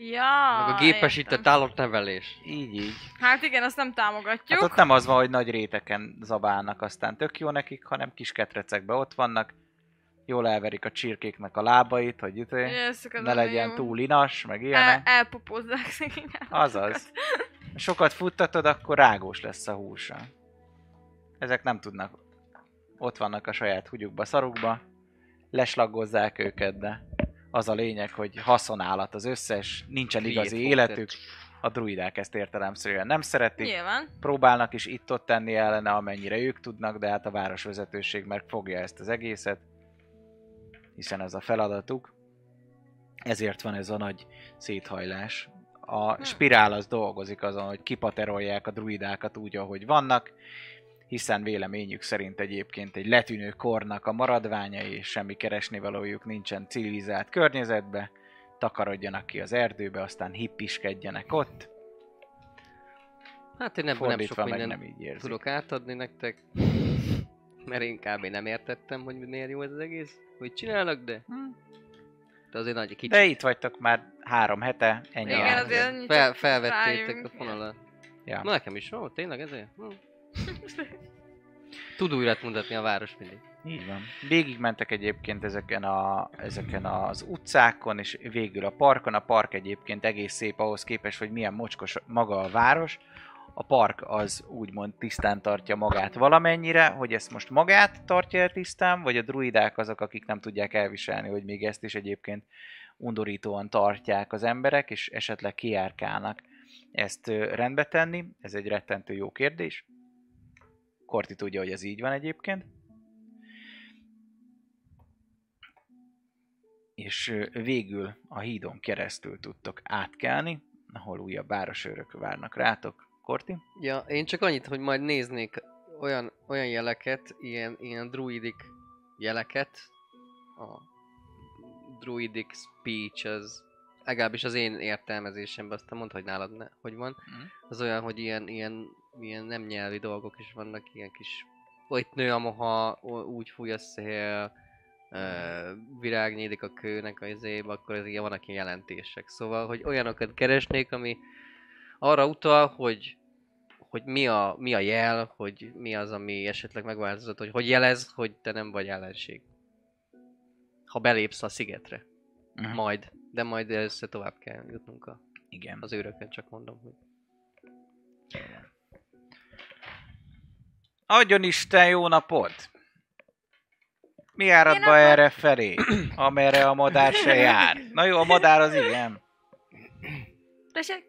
Ja, 0.00 0.64
Meg 0.66 0.74
a 0.74 0.78
gépesített 0.78 1.38
értem. 1.38 1.52
állatnevelés. 1.52 2.38
Így, 2.46 2.74
így. 2.74 2.94
Hát 3.20 3.42
igen, 3.42 3.62
azt 3.62 3.76
nem 3.76 3.92
támogatjuk. 3.92 4.58
Hát 4.60 4.70
ott 4.70 4.76
nem 4.76 4.90
az 4.90 5.06
van, 5.06 5.16
hogy 5.16 5.30
nagy 5.30 5.50
réteken 5.50 6.16
zabálnak, 6.22 6.82
aztán 6.82 7.16
tök 7.16 7.38
jó 7.38 7.50
nekik, 7.50 7.84
hanem 7.84 8.14
kis 8.14 8.32
ketrecekbe 8.32 8.94
ott 8.94 9.14
vannak, 9.14 9.54
jól 10.26 10.48
elverik 10.48 10.84
a 10.84 10.90
csirkéknek 10.90 11.56
a 11.56 11.62
lábait, 11.62 12.20
hogy 12.20 12.36
itt 12.36 12.52
Ezek 12.52 13.22
ne 13.22 13.34
legyen 13.34 13.74
túl 13.74 13.98
inas, 13.98 14.46
meg 14.46 14.60
El, 14.62 14.66
ilyenek. 14.66 15.08
elpopozzák 15.08 15.86
szegény 15.86 16.28
Azaz. 16.48 17.12
Sokat 17.74 18.12
futtatod, 18.12 18.66
akkor 18.66 18.96
rágós 18.96 19.40
lesz 19.40 19.68
a 19.68 19.74
húsa. 19.74 20.16
Ezek 21.38 21.62
nem 21.62 21.80
tudnak. 21.80 22.18
Ott 22.98 23.16
vannak 23.16 23.46
a 23.46 23.52
saját 23.52 23.88
húgyukba, 23.88 24.24
szarukba. 24.24 24.80
Leslaggozzák 25.50 26.38
őket, 26.38 26.78
de 26.78 27.07
az 27.50 27.68
a 27.68 27.74
lényeg, 27.74 28.10
hogy 28.10 28.36
haszonállat 28.36 29.14
az 29.14 29.24
összes, 29.24 29.84
nincsen 29.88 30.24
igazi 30.24 30.66
életük. 30.66 31.10
A 31.60 31.68
druidák 31.68 32.18
ezt 32.18 32.34
értelemszerűen 32.34 33.06
nem 33.06 33.20
szeretik. 33.20 33.66
Nyilván. 33.66 34.08
próbálnak 34.20 34.74
is 34.74 34.86
itt-ott 34.86 35.26
tenni 35.26 35.54
ellene, 35.54 35.90
amennyire 35.90 36.38
ők 36.38 36.60
tudnak, 36.60 36.98
de 36.98 37.08
hát 37.08 37.26
a 37.26 37.30
városvezetőség 37.30 38.24
megfogja 38.24 38.78
ezt 38.78 39.00
az 39.00 39.08
egészet, 39.08 39.60
hiszen 40.94 41.20
ez 41.20 41.34
a 41.34 41.40
feladatuk. 41.40 42.14
Ezért 43.14 43.62
van 43.62 43.74
ez 43.74 43.90
a 43.90 43.96
nagy 43.96 44.26
széthajlás. 44.56 45.48
A 45.80 46.24
spirál 46.24 46.72
az 46.72 46.86
dolgozik 46.86 47.42
azon, 47.42 47.66
hogy 47.66 47.82
kipaterolják 47.82 48.66
a 48.66 48.70
druidákat 48.70 49.36
úgy, 49.36 49.56
ahogy 49.56 49.86
vannak, 49.86 50.32
hiszen 51.08 51.42
véleményük 51.42 52.02
szerint 52.02 52.40
egyébként 52.40 52.96
egy 52.96 53.06
letűnő 53.06 53.50
kornak 53.50 54.06
a 54.06 54.12
maradványai, 54.12 54.92
és 54.92 55.06
semmi 55.06 55.34
keresnivalójuk 55.34 56.24
nincsen 56.24 56.66
civilizált 56.68 57.28
környezetbe, 57.28 58.10
takarodjanak 58.58 59.26
ki 59.26 59.40
az 59.40 59.52
erdőbe, 59.52 60.02
aztán 60.02 60.32
hippiskedjenek 60.32 61.32
ott, 61.32 61.68
Hát 63.58 63.78
én 63.78 63.88
ebből 63.88 64.08
nem 64.08 64.18
sok 64.20 64.44
mindent 64.44 64.66
nem 64.68 64.82
így 64.82 65.00
érzik. 65.00 65.20
tudok 65.20 65.46
átadni 65.46 65.94
nektek. 65.94 66.36
Mert 67.64 67.82
én 67.82 67.98
kb. 67.98 68.26
nem 68.26 68.46
értettem, 68.46 69.02
hogy 69.02 69.16
miért 69.16 69.50
jó 69.50 69.62
ez 69.62 69.70
az 69.72 69.78
egész. 69.78 70.16
Hogy 70.38 70.52
csinálnak, 70.52 71.04
de... 71.04 71.24
De 72.50 72.58
azért 72.58 72.76
nagy 72.76 72.88
kicsit. 72.88 73.10
De 73.10 73.24
itt 73.24 73.40
vagytok 73.40 73.78
már 73.80 74.12
három 74.20 74.60
hete, 74.60 75.00
ennyi. 75.12 75.30
Igen, 75.30 75.58
a- 75.58 75.60
azért 75.60 76.04
Fel, 76.06 76.32
felvettétek 76.32 77.24
a 77.24 77.28
fonalat. 77.28 77.74
Ja. 78.24 78.40
Na 78.42 78.50
nekem 78.50 78.76
is, 78.76 78.92
ó, 78.92 79.08
tényleg 79.08 79.40
ezért? 79.40 79.68
Hm. 79.76 79.86
Tud 81.96 82.14
újra 82.14 82.36
mutatni 82.42 82.74
a 82.74 82.82
város 82.82 83.16
mindig. 83.18 83.38
Így 83.64 83.86
van. 83.86 84.00
Végigmentek 84.28 84.90
egyébként 84.90 85.44
ezeken, 85.44 85.82
a, 85.82 86.30
ezeken 86.36 86.84
az 86.84 87.24
utcákon, 87.28 87.98
és 87.98 88.18
végül 88.30 88.64
a 88.64 88.70
parkon. 88.70 89.14
A 89.14 89.20
park 89.20 89.54
egyébként 89.54 90.04
egész 90.04 90.32
szép 90.32 90.58
ahhoz 90.58 90.84
képest, 90.84 91.18
hogy 91.18 91.30
milyen 91.30 91.54
mocskos 91.54 91.94
maga 92.06 92.40
a 92.40 92.48
város. 92.48 92.98
A 93.54 93.62
park 93.62 94.02
az 94.06 94.44
úgymond 94.48 94.94
tisztán 94.94 95.42
tartja 95.42 95.76
magát 95.76 96.14
valamennyire, 96.14 96.86
hogy 96.86 97.12
ezt 97.12 97.32
most 97.32 97.50
magát 97.50 98.04
tartja 98.04 98.40
el 98.40 98.50
tisztán, 98.50 99.02
vagy 99.02 99.16
a 99.16 99.22
druidák 99.22 99.78
azok, 99.78 100.00
akik 100.00 100.26
nem 100.26 100.40
tudják 100.40 100.74
elviselni, 100.74 101.28
hogy 101.28 101.44
még 101.44 101.64
ezt 101.64 101.84
is 101.84 101.94
egyébként 101.94 102.44
undorítóan 102.96 103.70
tartják 103.70 104.32
az 104.32 104.42
emberek, 104.42 104.90
és 104.90 105.08
esetleg 105.08 105.54
kiárkálnak 105.54 106.42
ezt 106.92 107.26
rendbe 107.26 107.84
tenni. 107.84 108.24
Ez 108.40 108.54
egy 108.54 108.66
rettentő 108.66 109.14
jó 109.14 109.30
kérdés. 109.30 109.84
Korti 111.08 111.34
tudja, 111.34 111.60
hogy 111.60 111.70
ez 111.70 111.82
így 111.82 112.00
van 112.00 112.12
egyébként. 112.12 112.64
és 116.98 117.34
végül 117.52 118.14
a 118.28 118.38
hídon 118.38 118.80
keresztül 118.80 119.40
tudtok 119.40 119.80
átkelni, 119.82 120.62
ahol 120.92 121.18
újabb 121.18 121.48
városőrök 121.48 122.12
várnak 122.12 122.56
rátok. 122.56 123.08
Korti? 123.22 123.56
Ja, 123.80 123.98
én 123.98 124.24
csak 124.24 124.42
annyit, 124.42 124.66
hogy 124.66 124.78
majd 124.78 125.00
néznék 125.00 125.62
olyan, 126.00 126.32
olyan 126.46 126.66
jeleket, 126.66 127.34
ilyen, 127.40 127.76
ilyen 127.80 128.10
druidik 128.10 128.54
jeleket. 129.18 129.68
A 130.58 130.80
druidic 131.98 132.58
speech 132.58 133.26
az 133.26 133.62
legalábbis 134.04 134.44
az 134.44 134.54
én 134.54 134.74
értelmezésemben, 134.74 135.78
aztán 135.78 135.98
mondd, 135.98 136.12
hogy 136.12 136.24
nálad 136.24 136.56
ne, 136.56 136.66
hogy 136.80 136.94
van. 136.94 137.16
Mhm. 137.26 137.46
Az 137.68 137.80
olyan, 137.80 138.02
hogy 138.02 138.18
ilyen, 138.18 138.48
ilyen, 138.48 138.86
ilyen 139.20 139.44
nem 139.44 139.62
nyelvi 139.62 139.98
dolgok 139.98 140.34
is 140.38 140.52
vannak, 140.52 140.94
ilyen 140.94 141.10
kis... 141.10 141.46
Itt 141.88 142.14
nő 142.14 142.32
a 142.32 142.38
moha, 142.38 142.98
úgy 143.26 143.50
fúj 143.50 143.72
a 143.72 143.78
szél, 143.78 144.52
virág 146.00 146.34
nyílik 146.34 146.62
a 146.62 146.72
kőnek 146.72 147.20
a 147.20 147.26
izébe, 147.26 147.72
akkor 147.72 147.94
ez 147.94 148.06
ilyen 148.06 148.22
vannak 148.22 148.46
ilyen 148.46 148.64
jelentések. 148.64 149.28
Szóval, 149.28 149.66
hogy 149.66 149.82
olyanokat 149.84 150.34
keresnék, 150.34 150.92
ami 150.92 151.16
arra 151.98 152.26
utal, 152.26 152.66
hogy 152.66 153.16
hogy 153.88 154.04
mi 154.04 154.26
a, 154.26 154.54
mi 154.58 154.74
a 154.74 154.78
jel, 154.78 155.32
hogy 155.36 155.72
mi 155.74 155.94
az, 155.94 156.12
ami 156.12 156.46
esetleg 156.46 156.84
megváltozott, 156.84 157.38
hogy 157.38 157.50
hogy 157.50 157.68
jelez, 157.68 158.12
hogy 158.12 158.34
te 158.34 158.52
nem 158.52 158.70
vagy 158.70 158.88
ellenség. 158.88 159.42
Ha 160.86 160.98
belépsz 160.98 161.42
a 161.42 161.48
szigetre. 161.48 162.04
Mhm. 162.54 162.74
Majd. 162.74 163.12
De 163.32 163.42
majd 163.42 163.70
össze 163.70 164.06
tovább 164.06 164.38
kell 164.38 164.64
jutnunk 164.70 165.06
a, 165.06 165.20
Igen. 165.48 165.78
az 165.80 165.92
őrökön, 165.92 166.30
csak 166.30 166.50
mondom, 166.50 166.80
hogy... 166.82 166.94
Adjon 171.10 171.42
Isten 171.42 171.88
jó 171.88 172.08
napot! 172.08 172.70
Mi 174.32 174.50
árad 174.50 174.74
Jó 174.74 174.80
be 174.80 174.86
napot! 174.86 175.00
erre 175.08 175.30
felé, 175.30 175.74
amerre 176.16 176.68
a 176.68 176.74
madár 176.74 177.12
se 177.12 177.34
jár? 177.34 177.76
Na 177.92 178.04
jó, 178.04 178.18
a 178.18 178.24
madár 178.24 178.60
az 178.60 178.74
igen. 178.74 179.20
Tessék? 180.72 181.04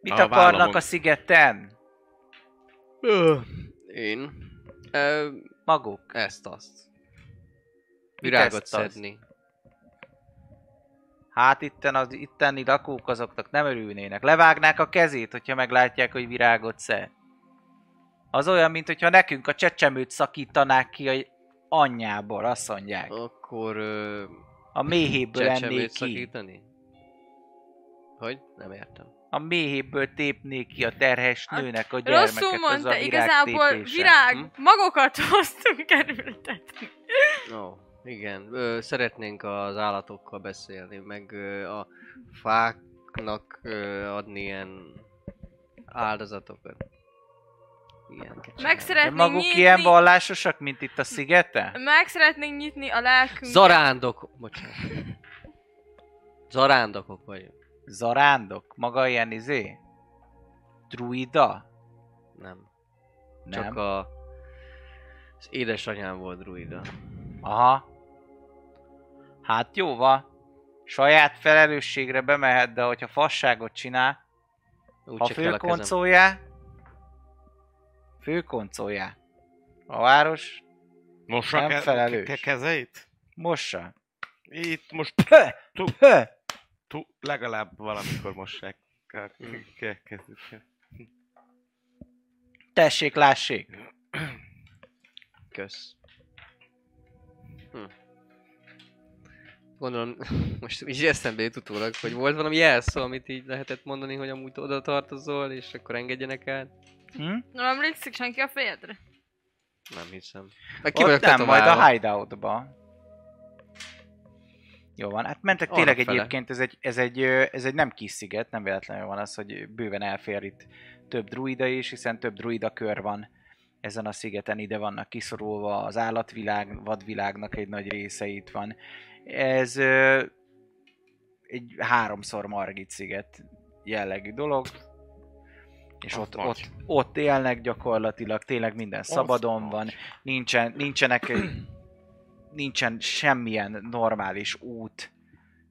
Mit 0.00 0.12
A 0.12 0.22
akarnak 0.22 0.52
vállamok. 0.52 0.74
a 0.74 0.80
szigeten? 0.80 1.72
Én? 3.86 4.30
Ö, 4.90 5.30
Maguk. 5.64 6.00
ezt-azt. 6.12 6.78
Virágot 8.20 8.62
ezt 8.62 8.74
azt? 8.74 8.90
szedni. 8.90 9.18
Hát 11.30 11.62
itten 11.62 11.94
az 11.94 12.12
itteni 12.12 12.64
lakók 12.64 13.08
azoknak 13.08 13.50
nem 13.50 13.66
örülnének. 13.66 14.22
Levágnák 14.22 14.80
a 14.80 14.88
kezét, 14.88 15.32
hogyha 15.32 15.54
meglátják, 15.54 16.12
hogy 16.12 16.26
virágot 16.26 16.78
szed. 16.78 17.10
Az 18.34 18.48
olyan, 18.48 18.70
mint 18.70 18.86
hogyha 18.86 19.08
nekünk 19.08 19.46
a 19.46 19.54
csecsemőt 19.54 20.10
szakítanák 20.10 20.90
ki 20.90 21.08
a 21.08 21.14
anyjából, 21.68 22.44
azt 22.44 22.68
mondják. 22.68 23.12
Akkor... 23.12 23.76
Ö, 23.76 24.24
A 24.72 24.82
méhéből 24.82 25.48
ennék 25.48 25.80
ki. 25.86 25.88
szakítani? 25.98 26.62
Hogy? 28.18 28.38
Nem 28.56 28.72
értem. 28.72 29.06
A 29.30 29.38
méhéből 29.38 30.14
tépnék 30.14 30.66
ki 30.66 30.84
a 30.84 30.92
terhes 30.98 31.46
Hát, 31.48 31.60
nőnek 31.62 31.92
a 31.92 31.98
gyermeket. 31.98 32.30
Rosszul 32.30 32.54
az 32.54 32.60
mondta, 32.70 32.88
a 32.90 32.96
igazából 32.96 33.68
virág, 33.82 34.36
Hm? 34.36 34.62
magokat 34.62 35.16
hoztunk 35.16 35.90
erőltetni. 35.90 36.88
Ó, 37.54 37.76
igen. 38.04 38.48
Ö, 38.52 38.80
szeretnénk 38.80 39.42
az 39.42 39.76
állatokkal 39.76 40.38
beszélni, 40.38 40.96
meg 40.96 41.32
ö, 41.32 41.68
a 41.68 41.86
fáknak 42.42 43.58
ö, 43.62 44.04
adni 44.06 44.40
ilyen 44.40 44.94
áldozatokat. 45.86 46.84
Ilyen 48.20 48.42
Meg 48.62 48.76
De 48.76 48.82
szeretnénk 48.82 49.16
maguk 49.16 49.40
nyitni, 49.40 49.58
ilyen 49.58 49.82
vallásosak, 49.82 50.58
mint 50.58 50.82
itt 50.82 50.98
a 50.98 51.04
szigete? 51.04 51.70
meg 51.84 52.06
szeretnénk 52.06 52.56
nyitni 52.56 52.88
a 52.90 53.00
lelkünket. 53.00 53.48
Zarándok... 53.48 54.30
Bocsánat. 54.38 54.74
Zarándokok 56.50 57.24
vagyunk. 57.24 57.66
Zarándok? 57.86 58.74
Maga 58.76 59.06
ilyen 59.06 59.30
izé? 59.32 59.78
Druida? 60.88 61.70
Nem. 62.38 62.58
Nem. 63.44 63.62
Csak 63.62 63.76
a... 63.76 63.98
Az 65.38 65.46
édesanyám 65.50 66.18
volt 66.18 66.38
druida. 66.38 66.80
Aha. 67.40 67.88
Hát 69.42 69.76
jó 69.76 69.96
van. 69.96 70.32
Saját 70.84 71.38
felelősségre 71.38 72.20
bemehet, 72.20 72.72
de 72.72 72.82
hogyha 72.82 73.06
fasságot 73.08 73.72
csinál, 73.72 74.24
Úgy 75.04 75.18
ha 75.18 75.26
se 75.26 75.34
kell 75.34 75.52
a 75.52 75.56
kezem. 75.56 75.76
főkoncolja, 75.76 76.38
főkoncolja. 78.24 79.16
A 79.86 80.00
város 80.00 80.62
Mossa 81.26 81.60
Nem 81.60 81.68
ke- 81.68 81.82
felelős. 81.82 82.26
ke- 82.26 82.40
kezeit? 82.40 83.08
mossa. 83.34 83.94
Itt 84.42 84.92
most 84.92 85.14
Pö! 85.28 85.46
tú, 85.72 85.84
Pö! 85.98 86.22
tú, 86.86 87.06
legalább 87.20 87.76
valamikor 87.76 88.34
mossák. 88.34 88.76
Tessék, 92.72 93.14
lássék. 93.14 93.76
Kösz. 95.48 95.96
Hm. 97.72 97.78
Gondolom, 99.78 100.16
most 100.60 100.88
így 100.88 101.04
eszembe 101.04 101.42
jut 101.42 101.56
utólag, 101.56 101.94
hogy 101.94 102.12
volt 102.12 102.36
valami 102.36 102.56
jelszó, 102.56 103.02
amit 103.02 103.28
így 103.28 103.46
lehetett 103.46 103.84
mondani, 103.84 104.14
hogy 104.14 104.28
amúgy 104.28 104.52
oda 104.54 104.80
tartozol, 104.80 105.52
és 105.52 105.74
akkor 105.74 105.94
engedjenek 105.94 106.46
el. 106.46 106.78
Hm? 107.16 107.38
Nem 107.52 107.64
emlékszik 107.64 108.14
senki 108.14 108.40
a 108.40 108.48
fejedre? 108.48 108.98
Nem 109.94 110.06
hiszem. 110.10 110.48
Meg 110.82 110.92
ki 110.92 111.02
Ott 111.02 111.08
vagyok 111.08 111.24
nem, 111.38 111.46
majd 111.46 111.66
a 111.66 111.88
hideoutba. 111.88 112.82
Jó 114.96 115.08
van, 115.10 115.24
hát 115.24 115.38
mentek 115.40 115.70
Arra 115.70 115.76
tényleg 115.76 116.04
fele. 116.04 116.18
egyébként, 116.18 116.50
ez 116.50 116.58
egy, 116.58 116.76
ez, 116.80 116.98
egy, 116.98 117.22
ez 117.22 117.64
egy 117.64 117.74
nem 117.74 117.90
kis 117.90 118.10
sziget, 118.10 118.50
nem 118.50 118.62
véletlenül 118.62 119.06
van 119.06 119.18
az, 119.18 119.34
hogy 119.34 119.68
bőven 119.68 120.02
elfér 120.02 120.42
itt 120.42 120.66
több 121.08 121.28
druida 121.28 121.66
is, 121.66 121.90
hiszen 121.90 122.20
több 122.20 122.34
druida 122.34 122.70
kör 122.70 123.02
van 123.02 123.28
ezen 123.80 124.06
a 124.06 124.12
szigeten, 124.12 124.58
ide 124.58 124.78
vannak 124.78 125.08
kiszorulva 125.08 125.82
az 125.82 125.96
állatvilág, 125.96 126.84
vadvilágnak 126.84 127.56
egy 127.56 127.68
nagy 127.68 127.90
része 127.90 128.26
itt 128.26 128.50
van. 128.50 128.76
Ez 129.24 129.76
egy 131.46 131.74
háromszor 131.78 132.46
Margit 132.46 132.90
sziget 132.90 133.44
jellegű 133.84 134.32
dolog, 134.32 134.66
és 136.04 136.16
ott, 136.16 136.36
nagy. 136.36 136.46
ott, 136.46 136.70
ott 136.86 137.16
élnek 137.16 137.60
gyakorlatilag, 137.60 138.42
tényleg 138.42 138.74
minden 138.74 139.02
szabadon 139.02 139.68
van, 139.68 139.88
nincsen, 140.22 140.74
nincsenek, 140.76 141.32
nincsen 142.52 143.00
semmilyen 143.00 143.86
normális 143.90 144.60
út, 144.60 145.12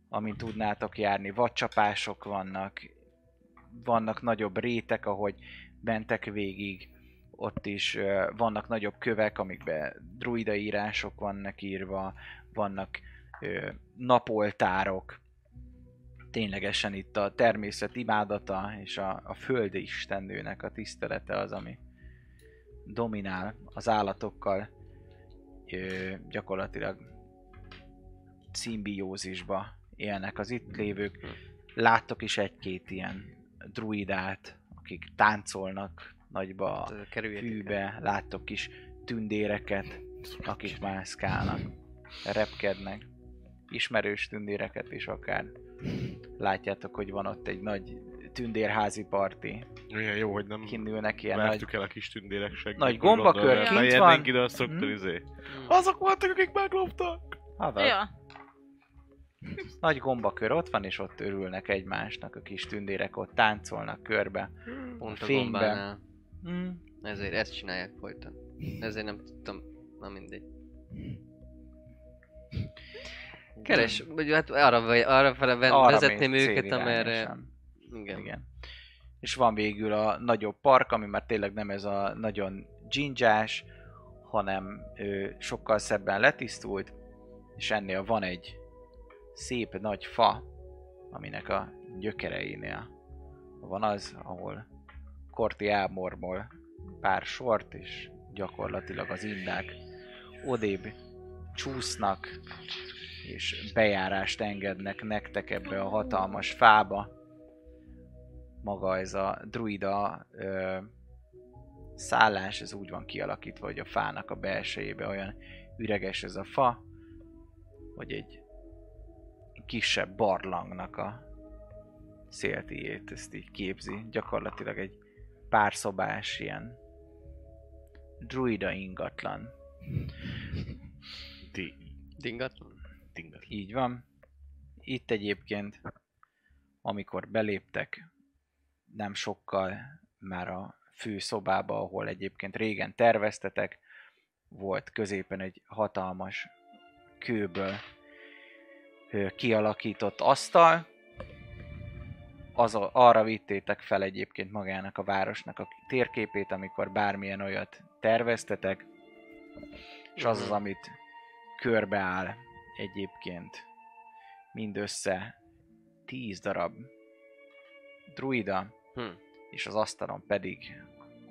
amin 0.09 0.35
tudnátok 0.37 0.97
járni. 0.97 1.31
Vadcsapások 1.31 2.23
vannak, 2.23 2.81
vannak 3.83 4.21
nagyobb 4.21 4.57
rétek, 4.57 5.05
ahogy 5.05 5.35
mentek 5.81 6.25
végig, 6.25 6.89
ott 7.31 7.65
is 7.65 7.97
vannak 8.37 8.67
nagyobb 8.67 8.95
kövek, 8.97 9.39
amikben 9.39 10.15
druida 10.17 10.55
írások 10.55 11.19
vannak 11.19 11.61
írva, 11.61 12.13
vannak 12.53 12.99
napoltárok, 13.95 15.21
ténylegesen 16.33 16.93
itt 16.93 17.17
a 17.17 17.33
természet 17.35 17.95
imádata 17.95 18.71
és 18.83 18.97
a, 18.97 19.21
a 19.23 19.33
földi 19.33 19.81
istennőnek 19.81 20.63
a 20.63 20.71
tisztelete 20.71 21.37
az, 21.37 21.51
ami 21.51 21.77
dominál 22.85 23.55
az 23.65 23.89
állatokkal 23.89 24.69
ö, 25.71 26.13
gyakorlatilag 26.29 26.97
szimbiózisba 28.51 29.65
élnek 29.95 30.39
az 30.39 30.49
itt 30.49 30.75
lévők. 30.75 31.17
Láttok 31.73 32.21
is 32.21 32.37
egy-két 32.37 32.91
ilyen 32.91 33.23
druidát, 33.71 34.59
akik 34.75 35.05
táncolnak 35.15 36.15
nagyba 36.29 36.83
a 36.83 36.93
Hát, 36.93 37.25
fűbe, 37.25 37.97
láttok 38.01 38.49
is 38.49 38.69
tündéreket, 39.05 39.99
akik 40.43 40.79
mászkálnak, 40.79 41.59
repkednek, 42.33 43.05
ismerős 43.73 44.27
tündéreket 44.27 44.91
is 44.91 45.07
akár. 45.07 45.45
Látjátok, 46.38 46.95
hogy 46.95 47.12
van 47.12 47.25
ott 47.25 47.47
egy 47.47 47.59
nagy 47.62 47.97
tündérházi 48.33 49.03
parti, 49.09 49.65
Milyen 49.93 50.17
jó, 50.17 50.31
hogy 50.31 50.45
nem 50.47 50.63
kinülnek 50.63 51.23
ilyen 51.23 51.38
nagy 51.38 51.65
el 51.71 51.81
a 51.81 51.88
kis 51.88 52.09
tündérek 52.09 52.53
segít. 52.55 52.79
nagy 52.79 52.97
gombakör 52.97 53.63
kint 53.67 53.97
van. 53.97 54.25
ide, 54.25 54.41
azt 54.41 54.55
szokta 54.55 54.86
Hm? 54.86 54.91
izé. 54.91 55.15
Hm. 55.15 55.71
Azok 55.71 55.97
voltak, 55.97 56.31
akik 56.31 56.51
megloptak. 56.51 57.38
Haver. 57.57 57.86
Ja. 57.86 58.09
Nagy 59.79 59.97
gombakör 59.97 60.51
ott 60.51 60.69
van, 60.69 60.83
és 60.83 60.99
ott 60.99 61.19
örülnek 61.19 61.67
egymásnak, 61.67 62.36
a 62.36 62.41
kis 62.41 62.65
tündérek 62.65 63.17
ott 63.17 63.31
táncolnak 63.36 64.03
körbe. 64.03 64.51
Pont 64.97 65.21
a 65.21 65.25
fényben. 65.25 65.99
Mm. 66.49 66.69
Ezért 67.01 67.33
ezt 67.33 67.55
csinálják 67.57 67.91
folyton. 67.99 68.33
Ezért 68.79 69.05
nem 69.05 69.17
tudtam. 69.17 69.62
Na 69.99 70.09
mindegy. 70.09 70.43
Keres, 73.61 74.03
vagy 74.07 74.31
hát 74.31 74.49
arra, 74.49 75.07
arra 75.17 75.35
fele 75.35 75.55
vezetném 75.55 76.33
őket, 76.33 76.71
amerre... 76.71 77.37
Igen. 77.91 78.19
Igen. 78.19 78.47
És 79.19 79.35
van 79.35 79.53
végül 79.53 79.93
a 79.93 80.17
nagyobb 80.17 80.55
park, 80.61 80.91
ami 80.91 81.05
már 81.05 81.23
tényleg 81.25 81.53
nem 81.53 81.69
ez 81.69 81.83
a 81.83 82.13
nagyon 82.15 82.65
dzsindzsás, 82.87 83.65
hanem 84.29 84.81
ő, 84.95 85.35
sokkal 85.39 85.77
szebben 85.77 86.19
letisztult, 86.19 86.93
és 87.55 87.71
ennél 87.71 88.03
van 88.03 88.23
egy 88.23 88.57
szép 89.33 89.79
nagy 89.79 90.05
fa, 90.05 90.43
aminek 91.11 91.49
a 91.49 91.71
gyökereinél 91.99 92.89
van 93.59 93.83
az, 93.83 94.15
ahol 94.23 94.67
Korti 95.31 95.69
elmormol 95.69 96.47
pár 97.01 97.21
sort, 97.21 97.73
és 97.73 98.09
gyakorlatilag 98.33 99.09
az 99.09 99.23
indák 99.23 99.65
odébb 100.45 100.93
csúsznak, 101.55 102.27
és 103.23 103.71
bejárást 103.73 104.41
engednek 104.41 105.01
nektek 105.01 105.49
ebbe 105.49 105.82
a 105.82 105.89
hatalmas 105.89 106.51
fába. 106.51 107.09
Maga 108.61 108.97
ez 108.97 109.13
a 109.13 109.41
druida 109.45 110.28
ö, 110.32 110.78
szállás, 111.95 112.61
ez 112.61 112.74
úgy 112.74 112.89
van 112.89 113.05
kialakítva, 113.05 113.65
hogy 113.65 113.80
a 113.80 113.86
fának 113.86 114.32
a 114.32 114.36
belsejébe 114.36 115.07
olyan 115.07 115.36
üreges 115.78 116.24
ez 116.24 116.36
a 116.36 116.43
fa, 116.43 116.84
hogy 117.95 118.11
egy 118.11 118.41
kisebb 119.65 120.15
barlangnak 120.15 120.97
a 120.97 121.21
széltiét 122.30 123.11
ezt 123.11 123.34
így 123.34 123.51
képzi. 123.51 124.05
Gyakorlatilag 124.09 124.78
egy 124.78 124.97
pár 125.49 125.74
szobás 125.74 126.39
ilyen 126.39 126.78
druida 128.19 128.71
ingatlan. 128.71 129.49
Ti. 131.51 131.74
Dingatlan? 132.17 132.72
Tingat. 133.14 133.45
Így 133.47 133.74
van. 133.74 134.05
Itt 134.80 135.11
egyébként, 135.11 135.82
amikor 136.82 137.28
beléptek, 137.28 138.07
nem 138.95 139.14
sokkal 139.14 139.78
már 140.20 140.47
a 140.47 140.76
fő 140.95 141.20
szobába, 141.20 141.80
ahol 141.80 142.07
egyébként 142.07 142.55
régen 142.55 142.95
terveztetek, 142.95 143.80
volt 144.49 144.89
középen 144.89 145.39
egy 145.39 145.61
hatalmas 145.66 146.47
kőből 147.18 147.74
kialakított 149.36 150.20
asztal, 150.22 150.88
az, 152.53 152.76
arra 152.76 153.24
vittétek 153.24 153.82
fel 153.82 154.03
egyébként 154.03 154.51
magának 154.51 154.97
a 154.97 155.03
városnak 155.03 155.59
a 155.59 155.68
térképét, 155.88 156.51
amikor 156.51 156.91
bármilyen 156.91 157.41
olyat 157.41 157.82
terveztetek, 157.99 158.86
és 160.16 160.24
az 160.24 160.39
az, 160.39 160.45
Mhm. 160.45 160.53
amit 160.53 160.89
körbeáll 161.59 162.36
egyébként 162.78 163.65
mindössze 164.53 165.41
10 166.05 166.39
darab 166.39 166.74
druida, 168.15 168.65
Hm. 168.93 169.01
és 169.49 169.65
az 169.67 169.76
asztalon 169.76 170.24
pedig 170.28 170.82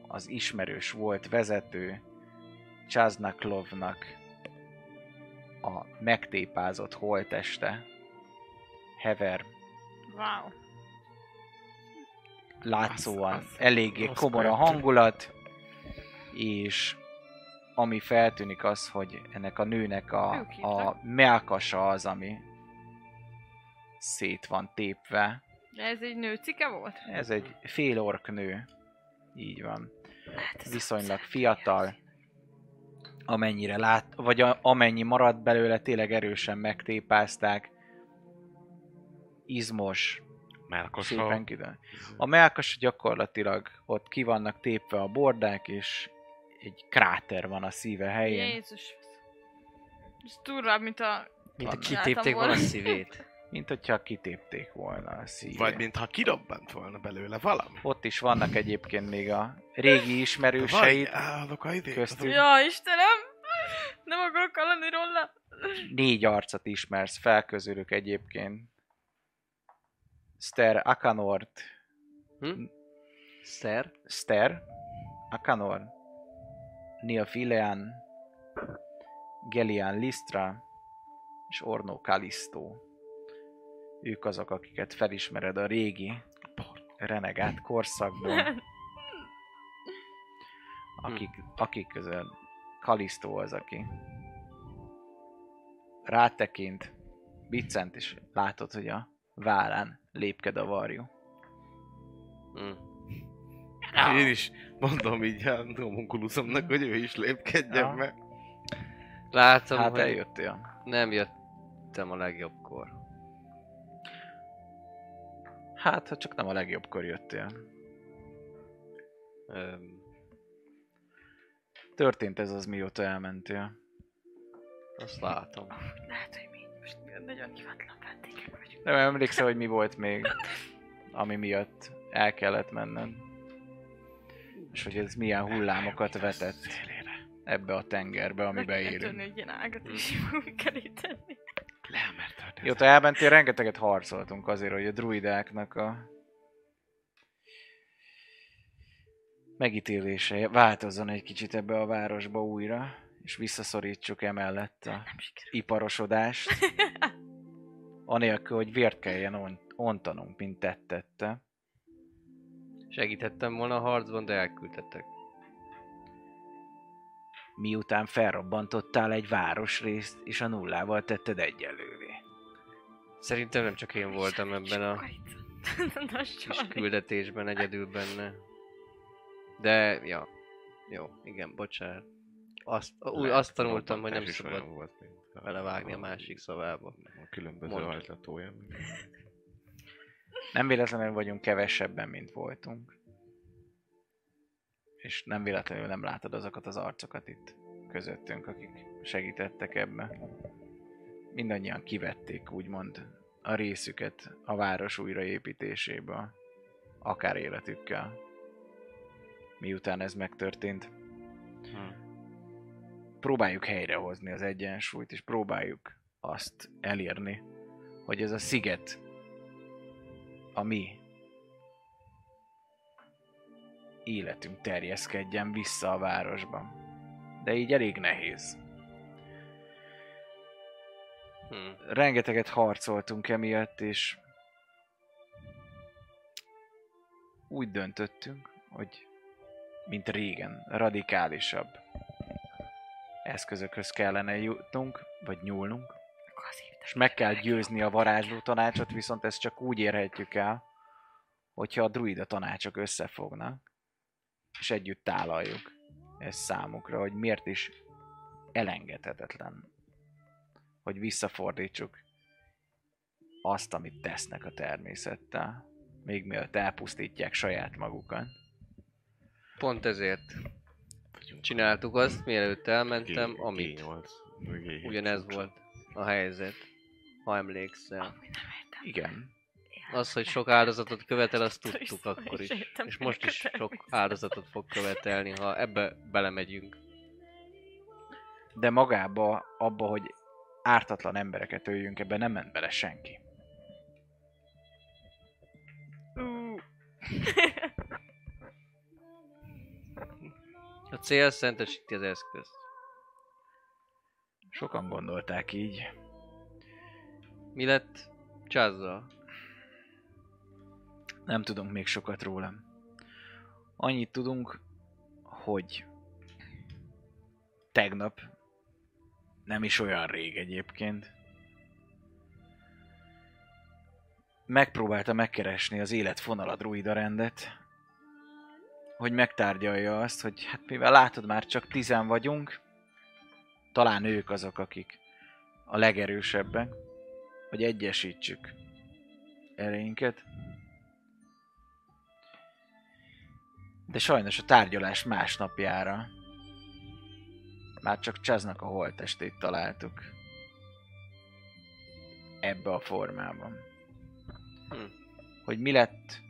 az 0.09 0.29
ismerős 0.29 0.91
volt 0.91 1.29
vezető 1.29 2.03
Csáznaklovnak 2.89 4.07
a 5.63 5.85
megtépázott 6.01 6.95
holteste, 6.95 7.85
Hever 8.99 9.45
Wow. 10.17 10.53
látszóan 12.63 13.33
Az- 13.33 13.45
az- 13.45 13.57
eléggé 13.61 14.07
az 14.07 14.19
komor 14.19 14.47
a 14.47 14.55
hangulat, 14.55 15.33
és 16.35 16.97
ami 17.75 18.01
feltűnik 18.01 18.65
az, 18.65 18.89
hogy 18.89 19.21
ennek 19.33 19.59
a 19.59 19.65
nőnek 19.65 20.13
a, 20.13 20.47
a 20.63 20.97
melkasa 21.03 21.89
az, 21.89 22.07
ami 22.07 22.39
szét 23.99 24.47
van 24.47 24.71
tépve. 24.75 25.43
Ez 25.77 26.03
egy 26.03 26.17
nőcike 26.17 26.69
volt? 26.69 26.97
Ez 27.13 27.31
egy 27.31 27.57
fél 27.63 28.01
ork 28.01 28.31
nő. 28.33 28.65
Így 29.35 29.63
van. 29.63 29.91
Hát 30.37 30.63
ez 30.65 30.73
Viszonylag 30.73 31.19
fiatal. 31.19 31.95
Amennyire 33.25 33.79
lát, 33.79 34.07
vagy 34.17 34.41
a, 34.41 34.59
amennyi 34.63 35.03
maradt 35.03 35.43
belőle, 35.43 35.79
tényleg 35.79 36.13
erősen 36.13 36.59
megtépázták. 36.59 37.71
Izmos, 39.47 40.23
Melkosról. 40.69 41.21
szépen 41.21 41.45
kidő. 41.45 41.79
A 42.17 42.27
melkas 42.27 42.79
gyakorlatilag 42.79 43.69
ott 43.87 44.09
ki 44.09 44.23
vannak 44.23 44.61
tépve 44.61 45.01
a 45.01 45.09
bordák, 45.09 45.69
és 45.69 46.11
egy 46.65 46.85
kráter 46.89 47.49
van 47.49 47.63
a 47.65 47.71
szíve 47.71 48.09
helyén. 48.11 48.47
Jézus. 48.47 48.95
Ez 50.25 50.39
durvább, 50.43 50.81
mint 50.81 51.01
a... 51.01 51.27
Mint 51.57 51.73
a 51.73 51.79
kitépték 51.79 52.35
volna 52.35 52.53
a 52.53 52.57
szívét. 52.57 53.25
Mint 53.51 53.69
hogyha 53.69 54.03
kitépték 54.03 54.73
volna 54.73 55.11
a 55.11 55.27
szívét. 55.27 55.59
Vagy 55.59 55.77
mintha 55.77 56.07
kirobbant 56.07 56.73
volna 56.73 56.99
belőle 56.99 57.39
valami. 57.39 57.79
Ott 57.83 58.05
is 58.05 58.19
vannak 58.19 58.55
egyébként 58.55 59.09
még 59.11 59.31
a 59.31 59.55
régi 59.73 60.21
ismerőseid. 60.21 61.09
Állok 61.13 61.65
a 61.65 61.73
idén. 61.75 61.95
köztük. 61.95 62.31
Ja, 62.31 62.61
Istenem! 62.67 63.19
Nem 64.05 64.19
akarok 64.21 64.57
hallani 64.57 64.91
róla. 64.91 65.33
Négy 65.95 66.25
arcot 66.25 66.67
ismersz 66.67 67.19
fel 67.19 67.45
közülük 67.45 67.91
egyébként. 67.91 68.71
Ster 70.39 70.81
Akanort, 70.85 71.63
Hm? 72.41 72.65
Szer? 73.43 73.93
Ster, 74.07 74.63
Akanor, 75.31 75.83
Nilfilean, 77.03 77.93
Gelian 79.49 79.99
Listra 79.99 80.65
és 81.49 81.67
Orno 81.67 82.01
Kalisto. 82.01 82.77
Ők 84.03 84.25
azok, 84.25 84.51
akiket 84.51 84.95
felismered 84.95 85.57
a 85.57 85.67
régi 85.67 86.23
renegát 86.97 87.61
korszakból. 87.61 88.63
Akik, 91.03 91.31
akik 91.57 91.87
közül 91.87 92.27
Kalisto 92.81 93.41
az, 93.41 93.53
aki 93.53 93.87
rátekint, 96.03 96.93
biccent, 97.49 97.97
és 97.97 98.17
látod, 98.33 98.73
hogy 98.73 98.89
a 98.89 99.09
vállán 99.35 100.01
lépked 100.13 100.57
a 100.57 100.65
varjú. 100.65 101.11
Hm. 102.55 102.92
Én 104.17 104.27
is 104.27 104.51
mondom 104.79 105.25
így 105.25 105.47
a 105.47 105.65
homunculusomnak, 105.77 106.67
hogy 106.67 106.83
ő 106.83 106.95
is 106.95 107.17
lépkedjen 107.17 107.89
Ja. 107.89 107.95
be. 107.95 108.15
Látom, 109.31 109.79
Hát 109.79 109.91
hogy 109.91 110.01
eljöttél. 110.01 110.81
nem 110.85 111.13
jöttem 111.13 112.11
a 112.11 112.17
legjobbkor. 112.17 112.93
Hát, 115.75 116.09
ha 116.09 116.17
csak 116.17 116.35
nem 116.35 116.47
a 116.47 116.53
legjobbkor 116.53 117.05
jöttél. 117.05 117.47
Öm, 119.47 120.01
Történt 121.95 122.39
ez 122.39 122.51
az, 122.51 122.65
mióta 122.67 123.03
elmentél. 123.03 123.73
azt 124.99 125.21
látom. 125.21 125.67
Lehet, 126.09 126.37
hogy 126.37 126.49
mi 126.51 126.59
most 126.81 126.97
nagyon 127.27 127.55
hivatlan 127.55 127.97
vendégek 128.05 128.51
vagyunk. 128.65 128.85
Nem 128.85 128.95
emlékszel, 128.95 129.45
hogy 129.45 129.57
mi 129.57 129.67
volt 129.67 129.97
még, 129.97 130.27
ami 131.13 131.37
miatt 131.37 131.91
el 132.11 132.35
kellett 132.35 132.71
menned. 132.71 133.09
És 134.73 134.83
hogy 134.83 134.97
ez 134.97 135.15
milyen 135.15 135.43
hullámokat 135.43 136.21
vetett 136.21 136.67
ebbe 137.45 137.75
a 137.75 137.83
tengerbe, 137.83 138.47
amiben 138.47 138.81
élünk. 138.81 139.21
egy 139.21 139.37
ilyen 139.37 139.49
ágat 139.49 139.89
is 139.89 140.17
fogunk 140.31 140.65
elé 140.65 140.93
tenni. 141.01 141.37
Mióta 142.63 142.85
elmentél, 142.85 143.29
rengeteget 143.29 143.77
harcoltunk 143.77 144.49
azért, 144.49 144.73
hogy 144.73 144.87
a 144.87 144.93
druidáknak 144.93 145.75
a 145.75 146.11
megítélése 149.57 150.49
változzon 150.49 151.09
egy 151.09 151.23
kicsit 151.23 151.55
ebbe 151.55 151.81
a 151.81 151.87
városba 151.87 152.45
újra, 152.45 152.95
és 153.23 153.37
visszaszorítsuk 153.37 154.23
emellett 154.23 154.85
a 154.87 154.91
Nem 154.91 155.05
iparosodást, 155.51 156.51
anélkül, 158.05 158.57
hogy 158.57 158.73
vért 158.73 158.99
kelljen 158.99 159.35
on- 159.35 159.61
ontanunk, 159.77 160.39
mint 160.39 160.59
tettette. 160.59 161.41
Segítettem 162.95 163.57
volna 163.57 163.77
a 163.77 163.81
harcban, 163.81 164.25
de 164.25 164.33
elküldtetek. 164.33 165.05
Miután 167.55 168.07
felrobbantottál 168.07 169.13
egy 169.13 169.29
városrészt, 169.29 170.19
és 170.25 170.41
a 170.41 170.47
nullával 170.47 171.05
tetted 171.05 171.39
egyelővé. 171.39 172.11
Szerintem 173.21 173.65
nem 173.65 173.75
csak 173.75 173.95
én 173.95 174.13
voltam 174.13 174.53
ebben 174.53 174.83
a 174.83 175.01
kis 176.15 176.67
küldetésben 176.69 177.49
egyedül 177.49 177.87
benne. 177.87 178.35
De, 179.61 180.01
ja. 180.05 180.29
Jó, 180.91 181.11
igen, 181.25 181.55
bocsánat. 181.55 182.05
Azt, 182.65 182.93
úgy, 182.99 183.29
azt 183.29 183.55
tanultam, 183.55 184.01
hogy 184.01 184.11
nem 184.11 184.23
is 184.23 184.35
szabad 184.35 184.53
olyan 184.53 184.75
volt, 184.75 184.93
belevágni 185.43 185.93
a 185.93 185.99
másik 185.99 186.39
szavába. 186.39 186.95
A 187.23 187.29
különböző 187.31 187.73
Mondd. 187.73 187.87
ajtlatója. 187.87 188.53
Nem 190.53 190.67
véletlenül 190.67 191.13
vagyunk 191.13 191.41
kevesebben, 191.41 192.09
mint 192.09 192.31
voltunk. 192.31 192.97
És 194.97 195.23
nem 195.25 195.43
véletlenül 195.43 195.87
nem 195.87 196.03
látod 196.03 196.35
azokat 196.35 196.67
az 196.67 196.77
arcokat 196.77 197.29
itt 197.29 197.55
közöttünk, 197.89 198.47
akik 198.47 198.71
segítettek 199.03 199.75
ebbe. 199.75 200.19
Mindannyian 201.35 201.83
kivették, 201.83 202.51
úgymond, 202.51 203.07
a 203.43 203.55
részüket 203.55 204.37
a 204.45 204.57
város 204.57 204.99
újraépítéséből, 204.99 206.31
akár 206.99 207.37
életükkel. 207.37 208.19
Miután 209.59 210.01
ez 210.01 210.15
megtörtént. 210.15 210.91
Próbáljuk 213.21 213.65
helyrehozni 213.65 214.33
az 214.33 214.43
egyensúlyt, 214.43 215.13
és 215.13 215.21
próbáljuk 215.21 215.93
azt 216.21 216.71
elérni, 216.81 217.43
hogy 218.05 218.23
ez 218.23 218.31
a 218.31 218.39
sziget 218.39 219.01
a 220.53 220.63
mi 220.63 220.99
életünk 224.05 224.61
terjeszkedjen 224.61 225.53
vissza 225.53 225.93
a 225.93 225.99
városban. 225.99 226.81
De 227.45 227.55
így 227.55 227.73
elég 227.73 227.97
nehéz. 227.97 228.57
Hm. 231.49 231.93
Rengeteget 231.93 232.49
harcoltunk 232.49 233.29
emiatt, 233.29 233.81
és 233.81 234.19
úgy 237.49 237.71
döntöttünk, 237.71 238.51
hogy 238.71 239.07
mint 239.87 240.09
régen, 240.09 240.65
radikálisabb 240.69 241.69
eszközökhöz 243.23 243.91
kellene 243.91 244.37
jutnunk, 244.37 245.01
vagy 245.25 245.39
nyúlnunk, 245.43 245.95
és 246.83 246.95
meg 246.95 247.15
kell 247.15 247.35
győzni 247.35 247.83
a 247.83 247.91
varázsló 247.91 248.39
tanácsot, 248.41 248.93
viszont 248.93 249.25
ezt 249.25 249.41
csak 249.41 249.61
úgy 249.61 249.79
érhetjük 249.79 250.35
el, 250.35 250.63
hogyha 251.55 251.85
a 251.85 251.89
druida 251.89 252.25
tanácsok 252.25 252.77
összefognak, 252.77 253.73
és 254.59 254.71
együtt 254.71 255.05
tálaljuk 255.05 255.73
ezt 256.19 256.39
számukra, 256.39 256.99
hogy 256.99 257.13
miért 257.13 257.47
is 257.47 257.71
elengedhetetlen, 258.53 259.73
hogy 260.83 260.99
visszafordítsuk 260.99 261.99
azt, 263.43 263.75
amit 263.75 264.03
tesznek 264.03 264.45
a 264.45 264.51
természettel, 264.51 265.71
még 266.05 266.25
mielőtt 266.25 266.57
elpusztítják 266.57 267.33
saját 267.33 267.77
magukat. 267.77 268.27
Pont 269.59 269.85
ezért 269.87 270.33
csináltuk 271.41 271.97
azt, 271.97 272.25
mielőtt 272.25 272.67
elmentem, 272.67 273.35
amit 273.39 273.81
G8. 273.81 274.09
vagy 274.39 274.61
G7 274.63 274.87
ugyanez 274.87 275.25
volt 275.35 275.53
a 275.93 276.05
helyzet, 276.05 276.72
ha 277.25 277.37
emlékszel. 277.37 278.01
Amúgy 278.01 278.13
nem 278.21 278.45
értem. 278.63 278.81
Igen, 278.83 279.31
az, 279.93 280.13
hogy 280.13 280.27
sok 280.27 280.49
áldozatot 280.49 281.05
követel, 281.05 281.43
azt 281.43 281.63
tudtuk 281.63 282.05
akkor 282.05 282.41
és 282.41 282.51
is. 282.51 282.69
És 282.85 282.99
most 282.99 283.25
is 283.25 283.49
sok 283.53 283.85
áldozatot 283.91 284.47
fog 284.51 284.67
követelni, 284.67 285.31
ha 285.31 285.59
ebbe 285.59 285.97
belemegyünk. 286.11 286.77
De 288.55 288.71
magába, 288.71 289.45
abba, 289.59 289.87
hogy 289.87 290.15
ártatlan 290.63 291.17
embereket 291.17 291.69
öljünk, 291.69 291.99
ebben 291.99 292.19
nem 292.19 292.33
ment 292.33 292.53
bele 292.53 292.71
senki. 292.71 293.21
A 300.91 300.97
cél 300.97 301.31
szentesíti 301.31 301.95
az 301.95 302.03
eszközt. 302.03 302.57
Sokan 304.51 304.89
gondolták 304.89 305.53
így. 305.53 306.02
Mi 307.55 307.65
lett 307.65 308.11
Csázzal? 308.47 309.07
Nem 311.25 311.43
tudunk 311.43 311.73
még 311.73 311.87
sokat 311.87 312.23
róla. 312.23 312.55
Annyit 313.77 314.13
tudunk, 314.13 314.61
hogy 315.23 315.85
tegnap, 317.73 318.21
nem 319.45 319.65
is 319.65 319.81
olyan 319.81 320.07
rég 320.07 320.37
egyébként, 320.37 321.13
megpróbálta 324.47 325.13
megkeresni 325.13 325.81
az 325.81 325.93
életfonal 325.93 326.49
a 326.49 326.57
druida 326.57 326.93
rendet, 326.93 327.59
hogy 328.97 329.13
megtárgyalja 329.13 330.01
azt, 330.01 330.21
hogy 330.21 330.45
hát 330.45 330.61
mivel 330.67 330.93
látod 330.93 331.27
már 331.27 331.47
csak 331.47 331.67
tizen 331.67 332.07
vagyunk, 332.07 332.61
talán 333.73 334.05
ők 334.05 334.31
azok, 334.31 334.59
akik 334.59 334.99
a 335.65 335.77
legerősebbek, 335.77 336.92
hogy 337.53 337.63
egyesítsük 337.63 338.53
ereinket. 339.55 340.25
De 343.87 343.99
sajnos 343.99 344.39
a 344.39 344.45
tárgyalás 344.45 345.05
másnapjára 345.05 346.07
már 347.83 347.99
csak 347.99 348.21
Csaznak 348.21 348.63
a 348.63 348.67
holttestét 348.67 349.35
találtuk. 349.39 350.01
Ebbe 352.41 352.71
a 352.71 352.81
formában. 352.81 353.57
Hm. 354.69 354.77
Hogy 355.45 355.59
mi 355.59 355.73
lett 355.73 356.21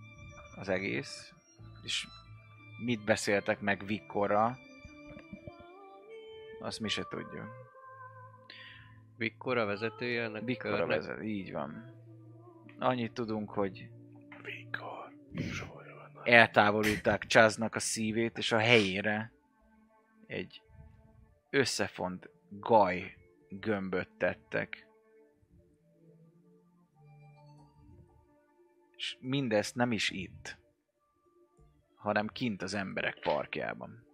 az 0.57 0.69
egész, 0.69 1.33
és 1.83 2.07
mit 2.85 3.05
beszéltek 3.05 3.61
meg 3.61 3.87
Vikkorral, 3.87 4.59
azt 6.61 6.81
mi 6.81 6.89
se 6.89 7.07
tudjuk. 7.09 7.62
Vikkor 9.23 9.59
a 9.59 9.65
vezetője 9.65 10.23
ennek 10.23 10.43
a 10.43 10.45
Vikor 10.45 10.71
a 10.71 10.77
körnek? 10.77 10.97
vezet, 10.97 11.23
így 11.23 11.53
van. 11.53 11.95
Annyit 12.79 13.13
tudunk, 13.13 13.51
hogy 13.51 13.89
van. 16.15 16.25
eltávolították 16.25 17.25
Chaznak 17.27 17.75
a 17.75 17.79
szívét, 17.79 18.39
és 18.39 18.53
a 18.53 18.59
helyére 18.59 19.33
egy 20.27 20.63
összefont 21.51 22.31
gaj 22.49 23.17
gömböt 23.49 24.09
tettek. 24.19 24.87
És 28.97 29.17
mindezt 29.21 29.75
nem 29.75 29.93
is 29.93 30.11
itt, 30.11 30.59
hanem 31.95 32.27
kint 32.27 32.63
az 32.63 32.75
emberek 32.75 33.19
parkjában. 33.21 34.05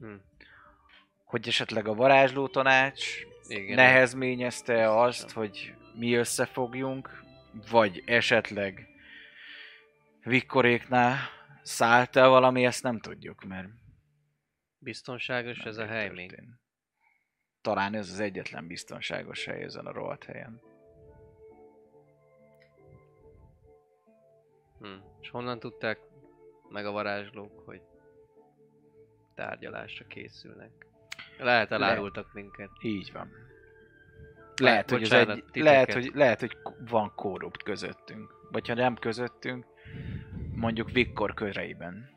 Hm. 0.00 0.14
Hogy 1.26 1.48
esetleg 1.48 1.88
a 1.88 1.94
varázsló 1.94 2.48
tanács 2.48 3.20
Igen. 3.48 3.74
nehezményezte 3.74 5.00
azt, 5.00 5.30
hogy 5.30 5.74
mi 5.94 6.14
összefogjunk, 6.14 7.22
vagy 7.70 8.02
esetleg 8.06 8.88
Vikkoréknál 10.22 11.16
szállt 11.62 12.16
el 12.16 12.28
valami, 12.28 12.64
ezt 12.64 12.82
nem 12.82 13.00
tudjuk, 13.00 13.44
mert 13.44 13.68
Biztonságos 14.78 15.58
ez 15.58 15.76
a 15.76 15.86
hely 15.86 16.08
még? 16.08 16.42
Talán 17.60 17.94
ez 17.94 18.10
az 18.10 18.20
egyetlen 18.20 18.66
biztonságos 18.66 19.44
hely 19.44 19.62
ezen 19.62 19.86
a 19.86 19.92
rohadt 19.92 20.24
helyen. 20.24 20.60
Hm. 24.78 24.86
És 25.20 25.30
honnan 25.30 25.58
tudták 25.58 25.98
meg 26.68 26.86
a 26.86 26.90
varázslók, 26.90 27.60
hogy 27.64 27.82
tárgyalásra 29.34 30.06
készülnek? 30.06 30.86
Lehet 31.38 31.72
elárultak 31.72 32.32
minket. 32.32 32.70
Így 32.80 33.12
van. 33.12 33.30
Lehet, 34.56 34.90
hogy, 34.90 35.00
bocsánat, 35.00 35.36
egy, 35.36 35.44
titeket. 35.44 35.72
lehet, 35.72 35.92
hogy, 35.92 36.10
lehet, 36.14 36.40
hogy 36.40 36.56
van 36.88 37.12
korrupt 37.14 37.62
közöttünk. 37.62 38.34
Vagy 38.50 38.68
ha 38.68 38.74
nem 38.74 38.94
közöttünk, 38.94 39.66
mondjuk 40.54 40.90
Vikkor 40.90 41.34
köreiben. 41.34 42.14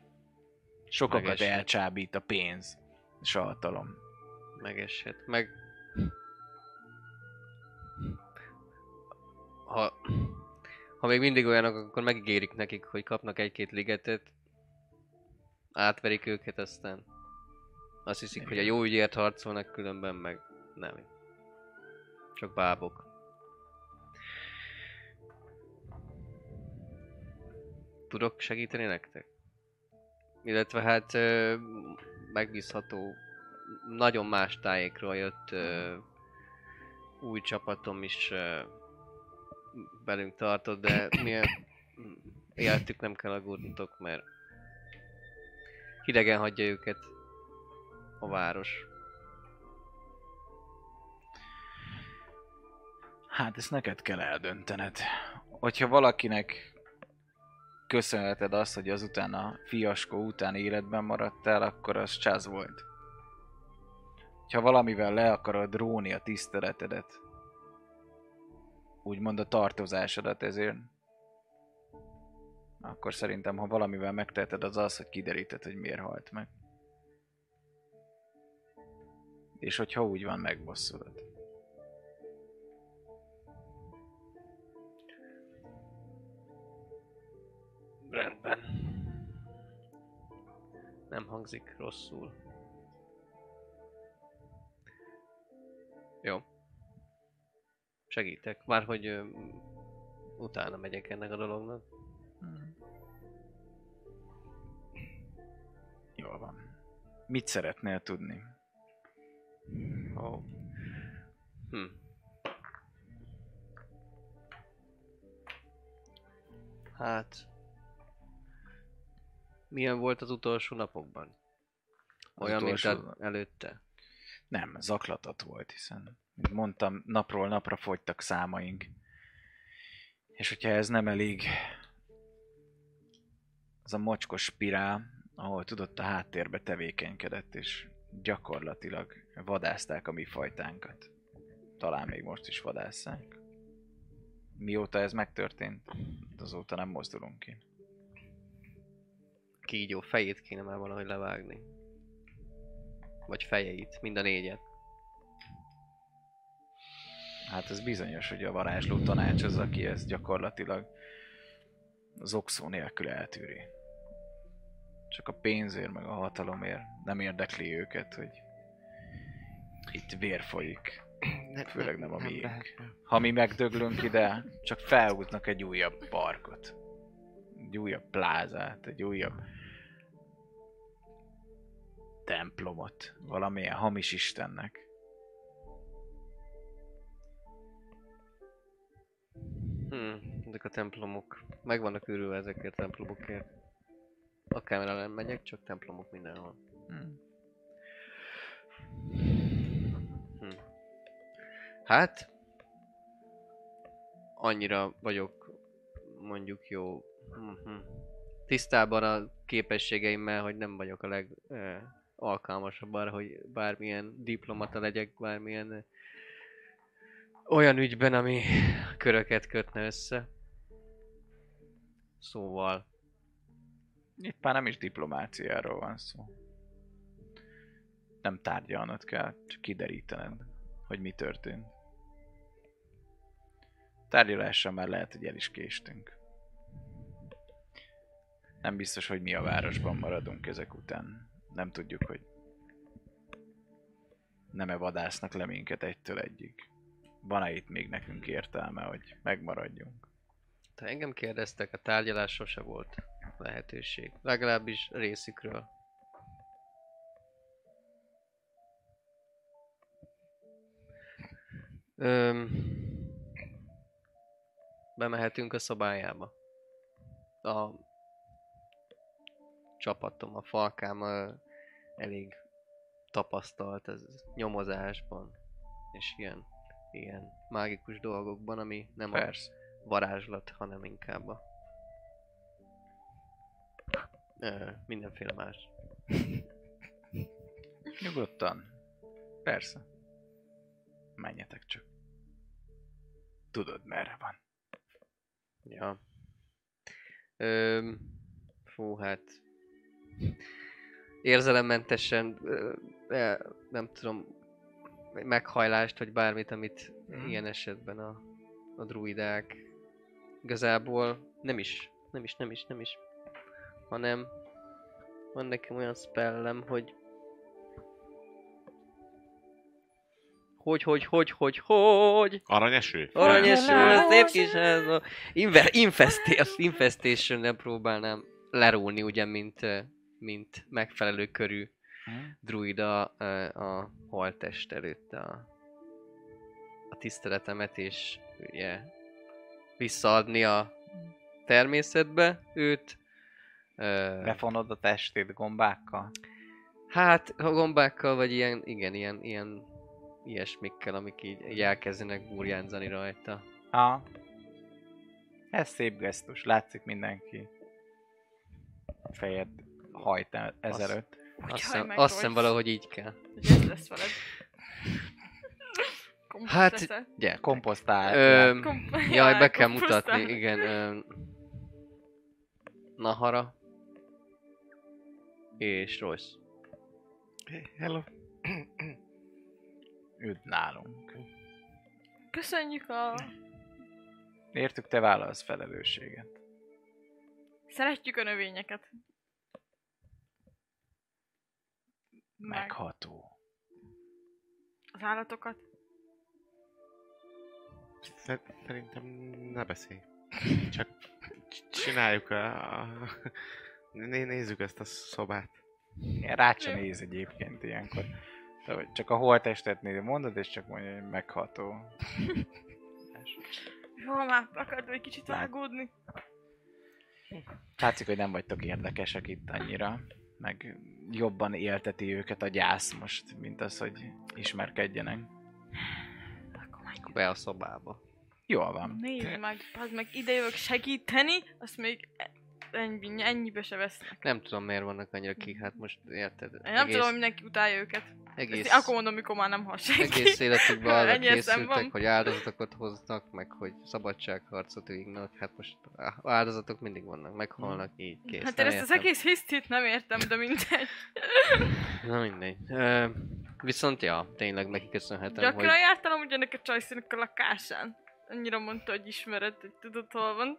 Sokakat 0.88 1.22
Megesett. 1.22 1.48
elcsábít 1.48 2.14
a 2.14 2.20
pénz 2.20 2.78
és 3.22 3.34
a 3.34 3.42
hatalom. 3.42 3.94
Megeshet. 4.62 5.16
Meg... 5.26 5.48
Ha... 9.66 9.92
Ha 10.98 11.06
még 11.06 11.20
mindig 11.20 11.46
olyanok, 11.46 11.76
akkor 11.76 12.02
megígérik 12.02 12.52
nekik, 12.52 12.84
hogy 12.84 13.02
kapnak 13.02 13.38
egy-két 13.38 13.70
ligetet, 13.70 14.22
átverik 15.72 16.26
őket, 16.26 16.58
aztán 16.58 17.04
azt 18.04 18.20
hiszik, 18.20 18.48
hogy 18.48 18.58
a 18.58 18.62
jó 18.62 18.82
ügyért 18.82 19.14
harcolnak, 19.14 19.72
különben 19.72 20.14
meg 20.14 20.40
nem. 20.74 20.94
Csak 22.34 22.54
bábok. 22.54 23.08
Tudok 28.08 28.40
segíteni 28.40 28.84
nektek? 28.84 29.26
Illetve 30.42 30.82
hát 30.82 31.14
ö, 31.14 31.56
megbízható, 32.32 33.14
nagyon 33.88 34.26
más 34.26 34.58
tájékról 34.58 35.16
jött 35.16 35.50
ö, 35.50 35.96
új 37.20 37.40
csapatom 37.40 38.02
is 38.02 38.30
ö, 38.30 38.60
velünk 40.04 40.36
tartott, 40.36 40.80
de 40.80 41.08
mi 41.22 41.40
életük 42.54 43.00
nem 43.00 43.14
kell 43.14 43.32
aggódnotok, 43.32 43.98
mert 43.98 44.22
hidegen 46.04 46.38
hagyja 46.38 46.64
őket 46.64 46.98
a 48.20 48.28
város. 48.28 48.86
Hát 53.28 53.56
ezt 53.56 53.70
neked 53.70 54.02
kell 54.02 54.20
eldöntened. 54.20 54.96
Hogyha 55.48 55.88
valakinek 55.88 56.72
köszönheted 57.86 58.52
azt, 58.52 58.74
hogy 58.74 58.88
azután 58.88 59.34
a 59.34 59.54
fiaskó 59.66 60.24
után 60.24 60.54
életben 60.54 61.04
maradtál, 61.04 61.62
akkor 61.62 61.96
az 61.96 62.16
csáz 62.16 62.46
volt. 62.46 62.84
Ha 64.52 64.60
valamivel 64.60 65.14
le 65.14 65.32
akarod 65.32 65.74
róni 65.74 66.12
a 66.12 66.18
tiszteletedet, 66.18 67.20
úgymond 69.02 69.38
a 69.38 69.44
tartozásodat 69.44 70.42
ezért, 70.42 70.76
akkor 72.80 73.14
szerintem, 73.14 73.56
ha 73.56 73.66
valamivel 73.66 74.12
megteheted, 74.12 74.64
az 74.64 74.76
az, 74.76 74.96
hogy 74.96 75.08
kideríted, 75.08 75.62
hogy 75.62 75.74
miért 75.74 76.00
halt 76.00 76.30
meg. 76.32 76.48
És 79.60 79.76
hogyha 79.76 80.04
úgy 80.04 80.24
van, 80.24 80.38
megbosszulod. 80.38 81.22
Rendben. 88.10 88.58
Nem 91.08 91.26
hangzik 91.26 91.74
rosszul. 91.78 92.32
Jó. 96.22 96.42
Segítek. 98.06 98.66
Már 98.66 98.84
hogy 98.84 99.06
ö, 99.06 99.24
utána 100.38 100.76
megyek 100.76 101.10
ennek 101.10 101.30
a 101.30 101.36
dolognak. 101.36 101.82
Jól 106.14 106.38
van. 106.38 106.54
Mit 107.26 107.46
szeretnél 107.46 108.00
tudni? 108.00 108.58
Oh. 110.14 110.42
Hm. 111.70 111.84
Hát... 116.92 117.48
Milyen 119.68 119.98
volt 119.98 120.22
az 120.22 120.30
utolsó 120.30 120.76
napokban? 120.76 121.36
Olyan, 122.34 122.62
mint 122.62 122.78
utolsó- 122.78 123.06
a- 123.08 123.16
előtte? 123.18 123.82
Nem, 124.48 124.76
zaklatott 124.80 125.42
volt, 125.42 125.70
hiszen, 125.70 126.18
mint 126.34 126.54
mondtam, 126.54 127.02
napról 127.06 127.48
napra 127.48 127.76
fogytak 127.76 128.20
számaink. 128.20 128.84
És 130.26 130.48
hogyha 130.48 130.68
ez 130.68 130.88
nem 130.88 131.08
elég, 131.08 131.42
az 133.82 133.92
a 133.92 133.98
mocskos 133.98 134.42
spirál, 134.42 135.24
ahol 135.34 135.64
tudott 135.64 135.98
a 135.98 136.02
háttérbe 136.02 136.58
tevékenykedett, 136.58 137.54
és 137.54 137.88
gyakorlatilag 138.22 139.12
vadázták 139.44 140.08
a 140.08 140.12
mi 140.12 140.24
fajtánkat. 140.24 141.10
Talán 141.78 142.08
még 142.08 142.22
most 142.22 142.48
is 142.48 142.60
vadásszák. 142.60 143.38
Mióta 144.56 144.98
ez 144.98 145.12
megtörtént, 145.12 145.82
azóta 146.38 146.76
nem 146.76 146.88
mozdulunk 146.88 147.38
ki. 147.38 147.56
Kígyó 149.60 150.00
fejét 150.00 150.40
kéne 150.40 150.62
már 150.62 150.78
valahogy 150.78 151.06
levágni. 151.06 151.62
Vagy 153.26 153.42
fejeit, 153.42 153.98
mind 154.00 154.16
a 154.16 154.22
négyet. 154.22 154.60
Hát 157.50 157.70
ez 157.70 157.80
bizonyos, 157.80 158.28
hogy 158.28 158.44
a 158.44 158.52
varázsló 158.52 158.98
tanács 158.98 159.42
az, 159.42 159.58
aki 159.58 159.86
ezt 159.86 160.06
gyakorlatilag 160.06 160.86
az 162.18 162.34
okszó 162.34 162.68
nélkül 162.68 163.08
eltűri. 163.08 163.60
Csak 165.10 165.28
a 165.28 165.32
pénzért, 165.32 165.92
meg 165.92 166.04
a 166.04 166.12
hatalomért 166.12 166.82
nem 167.04 167.20
érdekli 167.20 167.74
őket, 167.78 168.14
hogy 168.14 168.42
itt 169.92 170.18
vér 170.18 170.40
folyik. 170.40 171.02
Főleg 171.66 171.98
nem 171.98 172.12
a 172.12 172.18
miénk. 172.18 172.74
Ha 173.04 173.18
mi 173.18 173.30
megdöglünk 173.30 174.02
ide, 174.02 174.44
csak 174.62 174.78
felhúznak 174.78 175.46
egy 175.46 175.64
újabb 175.64 176.08
parkot. 176.08 176.74
Egy 177.58 177.78
újabb 177.78 178.10
plázát, 178.10 178.86
egy 178.86 179.02
újabb 179.02 179.42
templomot. 182.24 183.14
Valamilyen 183.18 183.74
hamis 183.74 184.12
istennek. 184.12 184.88
Hmm, 189.88 190.42
ezek 190.46 190.64
a 190.64 190.68
templomok. 190.68 191.44
Meg 191.62 191.80
vannak 191.80 192.08
őrülve 192.08 192.36
ezekért 192.36 192.72
a 192.78 192.82
templomokért. 192.82 193.59
Akármire 194.54 194.94
nem 194.94 195.12
megyek, 195.12 195.42
csak 195.42 195.64
templomok 195.64 196.10
mindenhol. 196.10 196.54
Hm. 196.86 196.94
Hm. 200.38 200.56
Hát, 201.84 202.30
annyira 204.34 204.94
vagyok 205.00 205.52
mondjuk 206.18 206.68
jó 206.68 207.02
mhm, 207.28 207.76
tisztában 208.46 209.02
a 209.02 209.30
képességeimmel, 209.46 210.42
hogy 210.42 210.56
nem 210.56 210.76
vagyok 210.76 211.02
a 211.02 211.08
leg 211.08 211.28
eh, 211.48 211.82
alkalmasabb 212.16 212.94
arra, 212.94 213.10
hogy 213.10 213.40
bármilyen 213.46 214.14
diplomata 214.24 214.80
legyek, 214.80 215.12
bármilyen 215.18 215.72
eh, 215.72 215.84
olyan 217.44 217.78
ügyben, 217.78 218.14
ami 218.14 218.42
köröket 218.96 219.46
kötne 219.46 219.84
össze. 219.84 220.28
Szóval, 222.18 222.86
Itt 224.22 224.40
már 224.40 224.54
nem 224.54 224.66
is 224.66 224.76
diplomáciáról 224.76 225.78
van 225.78 225.96
szó. 225.96 226.24
Nem 228.22 228.40
tárgyalnod 228.42 229.04
kell, 229.04 229.34
csak 229.46 229.60
kiderítened, 229.60 230.40
hogy 230.86 231.00
mi 231.00 231.12
történt. 231.12 231.66
Tárgyalással 234.08 234.72
már 234.72 234.88
lehet, 234.88 235.12
hogy 235.12 235.26
el 235.26 235.34
is 235.34 235.50
késtünk. 235.50 236.18
Nem 238.62 238.76
biztos, 238.76 239.06
hogy 239.06 239.22
mi 239.22 239.34
a 239.34 239.42
városban 239.42 239.96
maradunk 239.96 240.46
ezek 240.46 240.74
után. 240.74 241.28
Nem 241.54 241.70
tudjuk, 241.70 242.04
hogy 242.06 242.20
nem-e 244.50 244.76
vadásznak 244.76 245.32
le 245.32 245.46
minket 245.46 245.82
egytől 245.82 246.18
egyig. 246.18 246.54
Van-e 247.20 247.52
itt 247.52 247.68
még 247.68 247.88
nekünk 247.88 248.26
értelme, 248.26 248.82
hogy 248.82 249.16
megmaradjunk? 249.22 250.08
ha 250.76 250.86
engem 250.86 251.12
kérdeztek, 251.12 251.72
a 251.72 251.78
tárgyalás 251.78 252.32
sose 252.32 252.60
volt 252.60 252.94
lehetőség. 253.36 254.12
Legalábbis 254.22 254.88
részükről. 254.92 255.64
Öm, 261.96 262.50
bemehetünk 264.96 265.52
a 265.52 265.58
szobájába. 265.58 266.32
A 267.42 267.70
csapatom, 269.78 270.36
a 270.36 270.42
falkám 270.42 271.02
ö, 271.02 271.32
elég 271.96 272.34
tapasztalt 273.10 273.88
ez 273.88 274.02
nyomozásban, 274.34 275.30
és 275.92 276.14
ilyen, 276.16 276.46
ilyen 276.92 277.32
mágikus 277.48 278.00
dolgokban, 278.00 278.58
ami 278.58 278.88
nem 278.94 279.10
a 279.12 279.12
Persze. 279.12 279.52
varázslat, 279.84 280.50
hanem 280.50 280.84
inkább 280.84 281.28
a 281.28 281.49
ö, 284.38 284.70
mindenféle 284.86 285.32
más. 285.32 285.68
Nyugodtan. 288.00 288.64
Persze. 289.42 289.86
Menjetek 291.14 291.64
csak. 291.64 291.84
Tudod, 293.50 293.84
merre 293.84 294.16
van. 294.20 294.38
Ja. 295.62 296.00
Ö, 297.36 297.92
fú, 298.64 298.94
hát 298.96 299.22
érzelemmentesen 301.22 302.38
ö, 302.42 302.74
nem 303.70 303.92
tudom 303.92 304.26
meghajlást, 305.12 305.98
vagy 305.98 306.12
bármit, 306.12 306.50
amit 306.50 306.92
Mhm. 307.06 307.26
ilyen 307.28 307.46
esetben 307.46 307.98
a, 307.98 308.22
a 308.76 308.84
druidák 308.84 309.56
igazából 310.42 311.32
nem 311.42 311.58
is, 311.58 311.90
nem 312.10 312.24
is, 312.24 312.34
nem 312.34 312.50
is, 312.50 312.64
nem 312.64 312.80
is, 312.80 312.98
hanem 313.90 314.26
van 315.34 315.46
nekem 315.46 315.76
olyan 315.76 315.94
spellem, 315.94 316.64
hogy 316.68 316.94
hogy, 320.56 320.82
hogy, 320.82 321.04
hogy, 321.04 321.30
hogy, 321.30 321.58
hogy, 321.58 322.42
Aranyeső? 322.44 323.10
Aranyeső, 323.12 323.96
szép 324.08 324.26
kis 324.26 324.52
ez 324.52 324.86
a... 324.86 325.02
Inver, 325.32 325.68
infestation, 325.70 326.46
infestation 326.56 327.56
próbálnám 327.56 328.24
lerúlni, 328.50 329.02
ugye, 329.02 329.24
mint, 329.24 329.60
mint 330.18 330.66
megfelelő 330.68 331.26
körű 331.26 331.68
druida 332.40 333.14
ö, 333.18 333.44
a 333.48 333.90
holttest 334.08 334.72
előtt 334.72 335.12
a, 335.12 335.48
a 336.90 336.96
tiszteletemet, 336.96 337.78
és 337.78 338.18
ugye 338.52 338.80
visszaadni 339.76 340.44
a 340.44 340.72
természetbe 341.46 342.40
őt. 342.54 342.98
Ö, 343.80 344.20
Befonod 344.24 344.70
a 344.70 344.76
testét 344.76 345.32
gombákkal? 345.32 346.10
Hát, 346.88 347.34
ha 347.38 347.50
gombákkal, 347.52 348.16
vagy 348.16 348.32
ilyen, 348.32 348.62
igen, 348.64 348.94
ilyen, 348.94 349.18
ilyen 349.22 349.62
ilyesmikkel, 350.24 350.94
amik 350.94 351.22
így, 351.22 351.46
így 351.50 351.60
elkezdenek 351.60 352.28
burjánzani 352.28 352.88
rajta. 352.88 353.42
Ha. 353.70 354.02
Ez 355.50 355.68
szép 355.68 355.98
gesztus, 355.98 356.44
látszik 356.44 356.84
mindenki. 356.84 357.48
Fejed 359.12 359.48
hajt 359.92 360.34
el 360.34 360.54
ezelőtt. 360.60 361.16
Azt 361.48 361.62
hiszem, 361.62 361.86
meg, 361.86 361.98
azt 361.98 362.14
hiszem 362.14 362.32
valahogy 362.32 362.66
így 362.66 362.88
kell. 362.88 363.12
Ez 363.42 363.68
lesz 363.68 363.88
veled. 363.88 364.06
Komposzt 366.28 366.52
Hát, 366.52 366.72
leszel. 366.72 367.06
Gyere. 367.16 367.36
Komposztál. 367.40 368.60
Kom- 368.62 368.90
jaj, 369.10 369.38
be 369.38 369.50
kell 369.50 369.68
mutatni, 369.68 370.20
igen. 370.22 370.60
Öm, 370.60 371.04
Nahara. 372.96 373.54
És 375.60 376.00
Royce. 376.00 376.38
Hello. 377.76 378.02
Üdv 380.18 380.44
nálunk. 380.44 381.12
Köszönjük 382.30 382.88
a... 382.88 383.14
Értük, 384.52 384.86
te 384.86 385.00
vállalsz 385.00 385.42
felelősséget. 385.42 386.40
Szeretjük 387.68 388.16
a 388.16 388.22
növényeket. 388.22 388.90
Meg 392.36 392.58
Megható. 392.58 393.24
az 394.92 395.02
állatokat. 395.02 395.56
Szer- 398.16 398.54
Szerintem 398.66 399.04
ne 399.52 399.64
beszélj. 399.64 400.00
Csak 400.70 400.88
csináljuk 401.70 402.30
a... 402.30 402.86
Né- 403.92 404.26
nézzük 404.26 404.60
ezt 404.60 404.80
a 404.80 404.84
szobát. 404.84 405.50
Ilyen 406.00 406.36
Rád 406.36 406.60
se 406.60 406.74
néz 406.74 407.00
egyébként 407.00 407.62
ilyenkor. 407.62 408.04
Csak 408.92 409.10
a 409.10 409.16
holttestet 409.16 409.82
nézi, 409.82 409.98
mondod, 409.98 410.36
és 410.36 410.48
csak 410.48 410.66
mondja, 410.68 410.92
hogy 410.92 411.10
megható. 411.10 411.74
Jó, 414.06 414.14
már 414.14 414.48
akarod 414.54 414.88
egy 414.88 415.00
kicsit 415.00 415.28
Lát- 415.28 415.38
vágódni. 415.38 415.90
Látszik, 417.76 418.06
hogy 418.06 418.16
nem 418.16 418.32
vagytok 418.32 418.64
érdekesek 418.64 419.26
itt 419.28 419.50
annyira. 419.50 420.00
Meg 420.38 420.78
jobban 421.10 421.54
élteti 421.54 422.14
őket 422.14 422.42
a 422.42 422.48
gyász 422.48 422.92
most, 422.94 423.38
mint 423.38 423.60
az, 423.60 423.78
hogy 423.78 424.04
ismerkedjenek. 424.34 425.18
Be 427.12 427.28
a 427.28 427.34
szobába. 427.34 428.00
Jól 428.46 428.72
van. 428.72 428.96
nézd 429.00 429.38
meg, 429.38 429.56
az 429.80 429.90
meg 429.92 430.06
ide 430.12 430.32
jövök 430.32 430.52
segíteni, 430.52 431.32
azt 431.58 431.76
még 431.76 432.08
ennyi, 432.74 433.22
ennyibe 433.22 433.62
se 433.62 433.76
vesznek. 433.76 434.16
Nem 434.22 434.40
tudom 434.42 434.64
miért 434.64 434.82
vannak 434.82 435.08
annyira 435.12 435.34
kik, 435.34 435.60
hát 435.60 435.72
most 435.76 435.98
érted. 436.10 436.52
Én 436.64 436.72
nem 436.72 436.86
tudom, 436.86 437.02
hogy 437.02 437.12
mindenki 437.12 437.44
utálja 437.44 437.78
őket. 437.78 438.02
egész, 438.34 438.64
Ezt 438.64 438.82
akkor 438.82 438.94
mondom, 438.94 439.14
mikor 439.14 439.36
már 439.36 439.48
nem 439.48 439.64
hal 439.64 439.76
senki. 439.76 440.02
egész 440.02 440.40
életükben 440.40 440.94
arra 441.08 441.18
készültek, 441.18 441.92
hogy 441.92 442.04
áldozatokat 442.04 442.74
hoznak, 442.74 443.32
meg 443.32 443.50
hogy 443.50 443.72
szabadságharcot 443.84 444.86
vívnak. 444.86 445.30
Hát 445.38 445.50
most 445.56 445.76
áldozatok 446.22 446.80
mindig 446.80 447.04
vannak, 447.04 447.34
meghalnak 447.34 447.90
így, 447.96 448.18
kész. 448.26 448.42
Hát 448.42 448.58
én 448.58 448.66
ezt 448.66 448.80
az 448.82 448.90
egész 448.90 449.22
hisztit 449.22 449.68
nem 449.68 449.84
értem, 449.84 450.18
de 450.28 450.36
mindegy. 450.36 450.88
Na 452.06 452.20
mindegy. 452.20 452.56
Ö, 452.68 453.06
viszont 453.62 454.02
ja, 454.02 454.34
tényleg 454.36 454.68
neki 454.68 454.88
köszönhetem, 454.88 455.44
Gyakran 455.44 455.70
hogy 455.70 455.78
jártam 455.80 456.12
amúgy 456.12 456.32
ennek 456.32 456.52
a 456.52 456.60
csajszínek 456.62 457.12
a 457.12 457.16
lakásán. 457.16 457.96
Annyira 458.28 458.58
mondta, 458.58 458.90
hogy 458.90 459.06
ismered, 459.06 459.54
hogy 459.60 459.72
tudod 459.80 460.12
hol 460.12 460.34
van. 460.34 460.58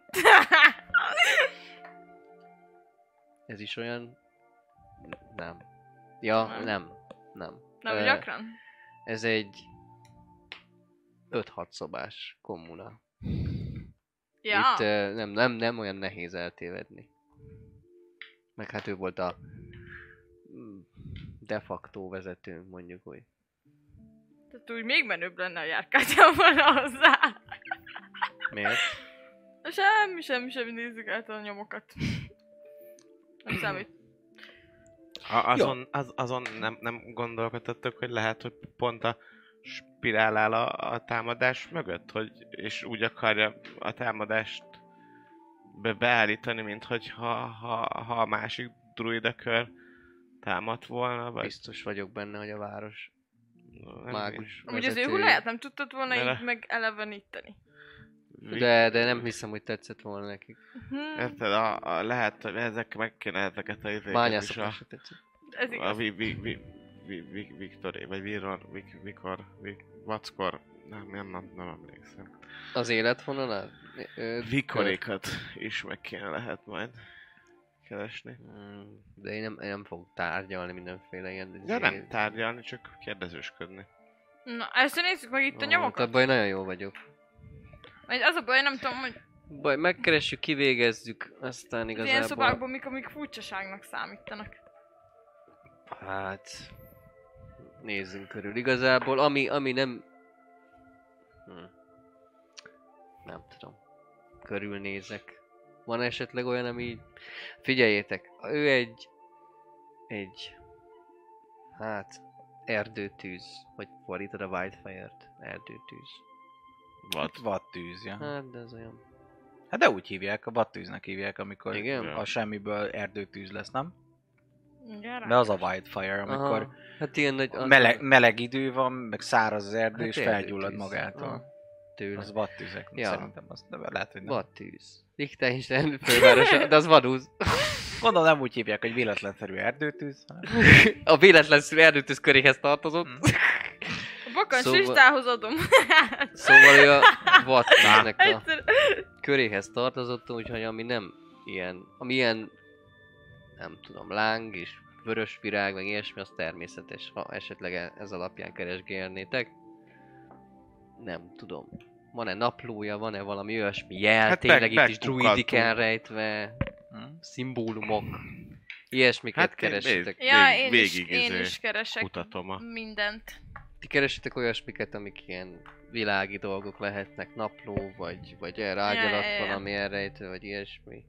ez 3.52 3.60
is 3.60 3.76
olyan... 3.76 4.18
Nem. 5.36 5.62
Ja, 6.20 6.46
Nem. 6.46 6.64
nem. 6.64 6.90
Nem. 7.34 7.60
nem, 7.80 7.96
Ö, 7.96 8.04
gyakran? 8.04 8.44
Ez 9.04 9.24
egy 9.24 9.56
5-6 11.30 11.70
szobás 11.70 12.38
kommuna. 12.40 13.00
Ja. 14.40 14.60
Itt 14.72 14.78
nem, 15.14 15.30
nem, 15.30 15.52
nem 15.52 15.78
olyan 15.78 15.96
nehéz 15.96 16.34
eltévedni. 16.34 17.10
Meg 18.54 18.70
hát 18.70 18.86
ő 18.86 18.94
volt 18.94 19.18
a 19.18 19.38
mm, 20.52 20.80
de 21.40 21.60
facto 21.60 22.08
vezetőnk, 22.08 22.68
mondjuk 22.68 23.06
úgy. 23.06 23.22
Tehát 24.50 24.70
úgy 24.70 24.84
még 24.84 25.04
menőbb 25.04 25.38
lenne, 25.38 25.58
ha 25.58 25.66
járkáltam 25.66 26.34
volna 26.34 26.80
hozzá. 26.80 27.42
Miért? 28.50 28.78
Semmi, 29.62 30.20
semmi, 30.20 30.50
semmi, 30.50 30.70
nézzük 30.70 31.08
át 31.08 31.28
a 31.28 31.40
nyomokat. 31.40 31.92
Nem 33.44 33.56
számít. 33.56 33.88
A, 35.30 35.50
azon, 35.50 35.88
az, 35.90 36.12
azon 36.16 36.42
nem, 36.58 36.76
nem 36.80 37.02
gondolkodtatok, 37.12 37.98
hogy 37.98 38.10
lehet, 38.10 38.42
hogy 38.42 38.52
pont 38.76 39.04
a 39.04 39.16
spirál 39.62 40.36
áll 40.36 40.52
a, 40.52 40.92
a 40.92 41.04
támadás 41.04 41.68
mögött, 41.68 42.10
hogy, 42.10 42.32
és 42.50 42.84
úgy 42.84 43.02
akarja 43.02 43.60
a 43.78 43.92
támadást 43.92 44.64
be, 45.80 45.92
beállítani, 45.92 46.62
mint 46.62 46.84
hogy 46.84 47.10
ha, 47.10 47.34
ha, 47.34 48.02
ha 48.02 48.20
a 48.20 48.26
másik 48.26 48.70
druidakör 48.94 49.70
támadt 50.40 50.86
volna, 50.86 51.30
vagy... 51.30 51.44
Biztos 51.44 51.82
vagyok 51.82 52.12
benne, 52.12 52.38
hogy 52.38 52.50
a 52.50 52.58
város 52.58 53.12
mágus 54.04 54.62
Amúgy 54.66 54.84
az 54.84 54.96
ő 54.96 55.04
hulláját 55.04 55.44
nem 55.44 55.58
tudtad 55.58 55.92
volna 55.92 56.14
így 56.14 56.44
meg 56.44 56.64
eleveníteni. 56.68 57.56
De, 58.50 58.90
de 58.90 59.04
nem 59.04 59.22
hiszem, 59.24 59.50
hogy 59.50 59.62
tetszett 59.62 60.00
volna 60.00 60.26
nekik. 60.26 60.56
Hm, 60.88 61.20
Érted, 61.20 61.52
a, 61.52 61.78
a, 61.98 62.02
lehet, 62.02 62.42
hogy 62.42 62.56
ezek 62.56 62.94
meg 62.94 63.16
kéne 63.16 63.38
ezeket 63.40 63.84
a 63.84 63.88
izéket 63.90 64.06
is 64.06 64.12
Bányászok 64.12 64.56
a, 64.64 64.72
tetszett. 64.88 65.18
ez 65.50 65.70
a 65.70 65.74
igaz. 65.74 65.96
vi, 65.96 66.10
vi, 66.10 66.34
vi, 66.34 66.58
vi, 67.06 67.20
vi, 67.20 67.54
Viktoré, 67.58 68.04
vagy 68.04 68.20
Viron, 68.22 68.60
Vik, 68.72 68.96
Vikor, 69.02 69.38
Vik, 69.60 69.84
Vackor, 70.04 70.60
nem, 70.88 71.08
nem, 71.10 71.26
nem, 71.30 71.52
nem 71.56 71.68
emlékszem. 71.68 72.38
Az 72.74 72.88
életvonalát? 72.88 73.70
Vikorékat 74.50 75.26
is 75.54 75.82
meg 75.82 76.00
kéne 76.00 76.28
lehet 76.28 76.66
majd 76.66 76.90
keresni. 77.88 78.36
Mm, 78.42 78.80
De 79.14 79.30
én 79.30 79.42
nem, 79.42 79.58
én 79.62 79.68
nem 79.68 79.84
fogok 79.84 80.12
tárgyalni 80.14 80.72
mindenféle 80.72 81.30
ilyen... 81.32 81.62
De 81.66 81.78
nem 81.78 82.06
tárgyalni, 82.08 82.62
csak 82.62 82.96
kérdezősködni. 83.04 83.86
Na, 84.44 84.68
ezt 84.72 85.00
nézzük 85.00 85.30
meg 85.30 85.44
itt 85.44 85.60
a 85.60 85.64
Ó, 85.64 85.68
nyomokat. 85.68 86.06
Abban 86.06 86.20
én 86.20 86.26
nagyon 86.26 86.46
jó 86.46 86.64
vagyok. 86.64 86.94
Mert 88.06 88.22
az 88.22 88.34
a 88.34 88.40
baj, 88.40 88.62
nem 88.62 88.78
tudom, 88.78 88.96
hogy 88.96 89.20
Baj, 89.60 89.76
megkeressük, 89.76 90.40
kivégezzük, 90.40 91.32
aztán 91.40 91.80
az 91.80 91.88
ilyen 91.88 92.06
igazából... 92.06 92.26
szobákban 92.26 92.70
mik, 92.70 92.86
amik 92.86 93.08
furcsaságnak 93.08 93.84
számítanak. 93.84 94.56
Hát... 96.00 96.48
Nézzünk 97.82 98.28
körül. 98.28 98.56
Igazából, 98.56 99.18
ami, 99.18 99.48
ami 99.48 99.72
nem... 99.72 100.04
Hm. 101.44 101.64
Nem 103.24 103.44
tudom. 103.58 103.78
Körülnézek. 104.42 105.40
Van 105.84 106.00
esetleg 106.00 106.46
olyan, 106.46 106.64
ami... 106.64 106.98
Figyeljétek, 107.62 108.28
ő 108.42 108.68
egy... 108.68 109.08
Egy... 110.06 110.56
Hát... 111.78 112.20
Erdőtűz. 112.64 113.44
Hogy 113.74 113.88
fordítod 114.04 114.40
a 114.40 114.46
Wildfire-t? 114.46 115.28
Erdőtűz. 115.40 116.10
Vad. 117.10 117.30
Vattűz, 117.42 118.04
ja. 118.04 118.16
Hát, 118.20 118.50
de 118.50 118.58
ez 118.58 118.72
olyan... 118.72 119.00
Hát 119.68 119.80
de 119.80 119.90
úgy 119.90 120.06
hívják, 120.06 120.46
a 120.46 120.50
vattűznek 120.50 121.04
hívják, 121.04 121.38
amikor 121.38 121.76
Igen? 121.76 122.06
a 122.06 122.24
semmiből 122.24 122.88
erdőtűz 122.90 123.50
lesz, 123.50 123.70
nem? 123.70 123.94
Igen, 124.98 125.28
De 125.28 125.36
az 125.36 125.48
a 125.50 125.54
wildfire, 125.60 126.22
amikor 126.22 126.62
Aha. 126.62 126.74
Hát 126.98 127.16
ilyen 127.16 127.34
nagy... 127.34 127.50
az- 127.52 127.66
meleg, 127.66 128.00
meleg 128.00 128.40
idő 128.40 128.72
van, 128.72 128.92
meg 128.92 129.20
száraz 129.20 129.66
az 129.66 129.74
erdő, 129.74 129.98
Hát 130.04 130.16
és 130.16 130.22
felgyullad 130.22 130.74
magától. 130.76 131.22
Aha. 131.28 131.44
Tőle. 131.96 132.18
Az 132.18 132.32
vattűzek, 132.32 132.88
Ja. 132.94 133.08
szerintem. 133.08 133.44
Azt, 133.48 133.64
de 133.68 133.76
lehet, 133.90 134.12
hogy 134.12 134.22
nem. 134.22 134.34
Vattűz. 134.34 135.04
Liechtenstein 135.16 135.98
fővárosa, 136.02 136.66
de 136.66 136.76
az 136.76 136.86
vadúz. 136.86 137.30
Gondolom 138.00 138.28
nem 138.28 138.40
úgy 138.40 138.54
hívják, 138.54 138.80
hogy 138.80 138.94
véletlenszerű 138.94 139.54
erdőtűz, 139.54 140.24
hanem 140.28 140.64
A 141.04 141.16
véletlenszerű 141.16 141.80
erdőtűz 141.80 142.18
köréhez 142.18 142.58
tartozott. 142.58 143.08
Mm. 143.08 143.16
A 144.32 144.34
bakan 144.34 144.60
Szóval- 144.62 144.78
Kristához 144.80 145.26
adom. 145.26 145.52
Szóval 146.32 146.74
ő 146.84 146.90
a 146.90 147.00
vattűznek 147.44 148.14
a 148.18 148.22
Egyszer... 148.22 148.64
köréhez 149.20 149.70
tartozott, 149.74 150.30
úgyhogy 150.30 150.62
ami 150.62 150.82
nem 150.82 151.12
ilyen, 151.44 151.84
ami 151.98 152.14
ilyen, 152.14 152.50
nem 153.58 153.78
tudom, 153.82 154.10
láng 154.12 154.56
és 154.56 154.70
vörös 155.04 155.38
virág, 155.42 155.74
meg 155.74 155.86
ilyesmi, 155.86 156.20
az 156.20 156.32
természetes, 156.36 157.10
ha 157.14 157.26
esetleg 157.30 157.74
e- 157.74 157.92
ez 157.98 158.12
alapján 158.12 158.52
keresgélnétek. 158.52 159.48
Nem 161.04 161.34
tudom. 161.36 161.68
Van-e 162.12 162.34
naplója, 162.34 162.98
van-e 162.98 163.20
valami 163.20 163.54
olyasmi 163.60 163.98
jel, 164.00 164.28
Hát 164.28 164.40
tényleg 164.40 164.60
meg- 164.60 164.70
itt 164.72 164.78
is 164.78 164.78
megpukkadtunk. 164.98 165.20
druidik 165.22 165.52
elrejtve, 165.52 166.54
Hm? 166.90 166.98
szimbólumok, 167.20 168.04
ilyesmiket 168.88 169.40
Hát 169.40 169.50
én- 169.62 169.68
keresitek. 169.68 170.16
Ja, 170.24 170.54
én 170.56 170.72
is, 170.72 170.92
végig 170.94 171.10
én 171.10 171.30
izé 171.32 171.40
is 171.40 171.58
keresek 171.58 172.02
Kutatom 172.02 172.50
a... 172.50 172.58
mindent. 172.60 173.40
Ti 173.82 173.88
keresitek 173.88 174.36
olyasmiket, 174.36 174.94
amik 174.94 175.28
ilyen 175.28 175.60
világi 175.90 176.36
dolgok 176.36 176.78
lehetnek, 176.78 177.34
napló, 177.34 177.92
vagy, 177.96 178.36
vagy 178.38 178.60
erre 178.60 178.80
Ja, 178.80 178.86
ágyalat 178.86 179.24
ja, 179.24 179.30
ja. 179.30 179.46
valami 179.46 179.74
elrejtő, 179.74 180.28
vagy 180.28 180.44
ilyesmi. 180.44 181.04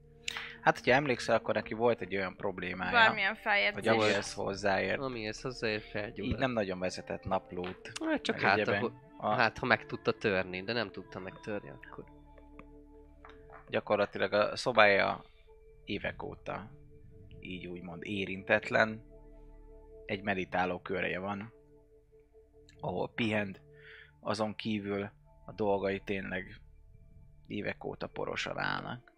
Hát, 0.60 0.78
hogyha 0.78 0.94
emlékszel, 0.94 1.36
akkor 1.36 1.54
neki 1.54 1.74
volt 1.74 2.00
egy 2.00 2.16
olyan 2.16 2.36
problémája, 2.36 3.08
hogy 3.08 3.38
feljegyzés. 3.38 3.86
amihez 3.86 4.32
hozzáért. 4.32 5.00
Amihez 5.00 5.40
hozzáér 5.40 5.80
felgyullad. 5.80 6.32
Így 6.32 6.38
nem 6.38 6.52
nagyon 6.52 6.78
vezetett 6.78 7.24
naplót. 7.24 7.92
Hát 8.06 8.22
csak 8.22 8.40
hát, 8.40 8.68
A, 9.16 9.28
hát, 9.28 9.58
ha 9.58 9.66
meg 9.66 9.86
tudta 9.86 10.12
törni, 10.12 10.62
de 10.62 10.72
nem 10.72 10.90
tudta 10.90 11.18
megtörni, 11.18 11.70
akkor... 11.70 12.04
Gyakorlatilag 13.68 14.32
a 14.32 14.56
szobája 14.56 15.24
évek 15.84 16.22
óta 16.22 16.70
így 17.40 17.66
úgymond 17.66 18.04
érintetlen. 18.04 19.02
Egy 20.06 20.22
meditáló 20.22 20.78
köreje 20.78 21.18
van, 21.18 21.52
ahol 22.84 23.10
pihent, 23.14 23.60
azon 24.20 24.54
kívül 24.54 25.10
a 25.46 25.52
dolgai 25.52 26.00
tényleg 26.00 26.60
évek 27.46 27.84
óta 27.84 28.06
porosan 28.06 28.58
állnak. 28.58 29.12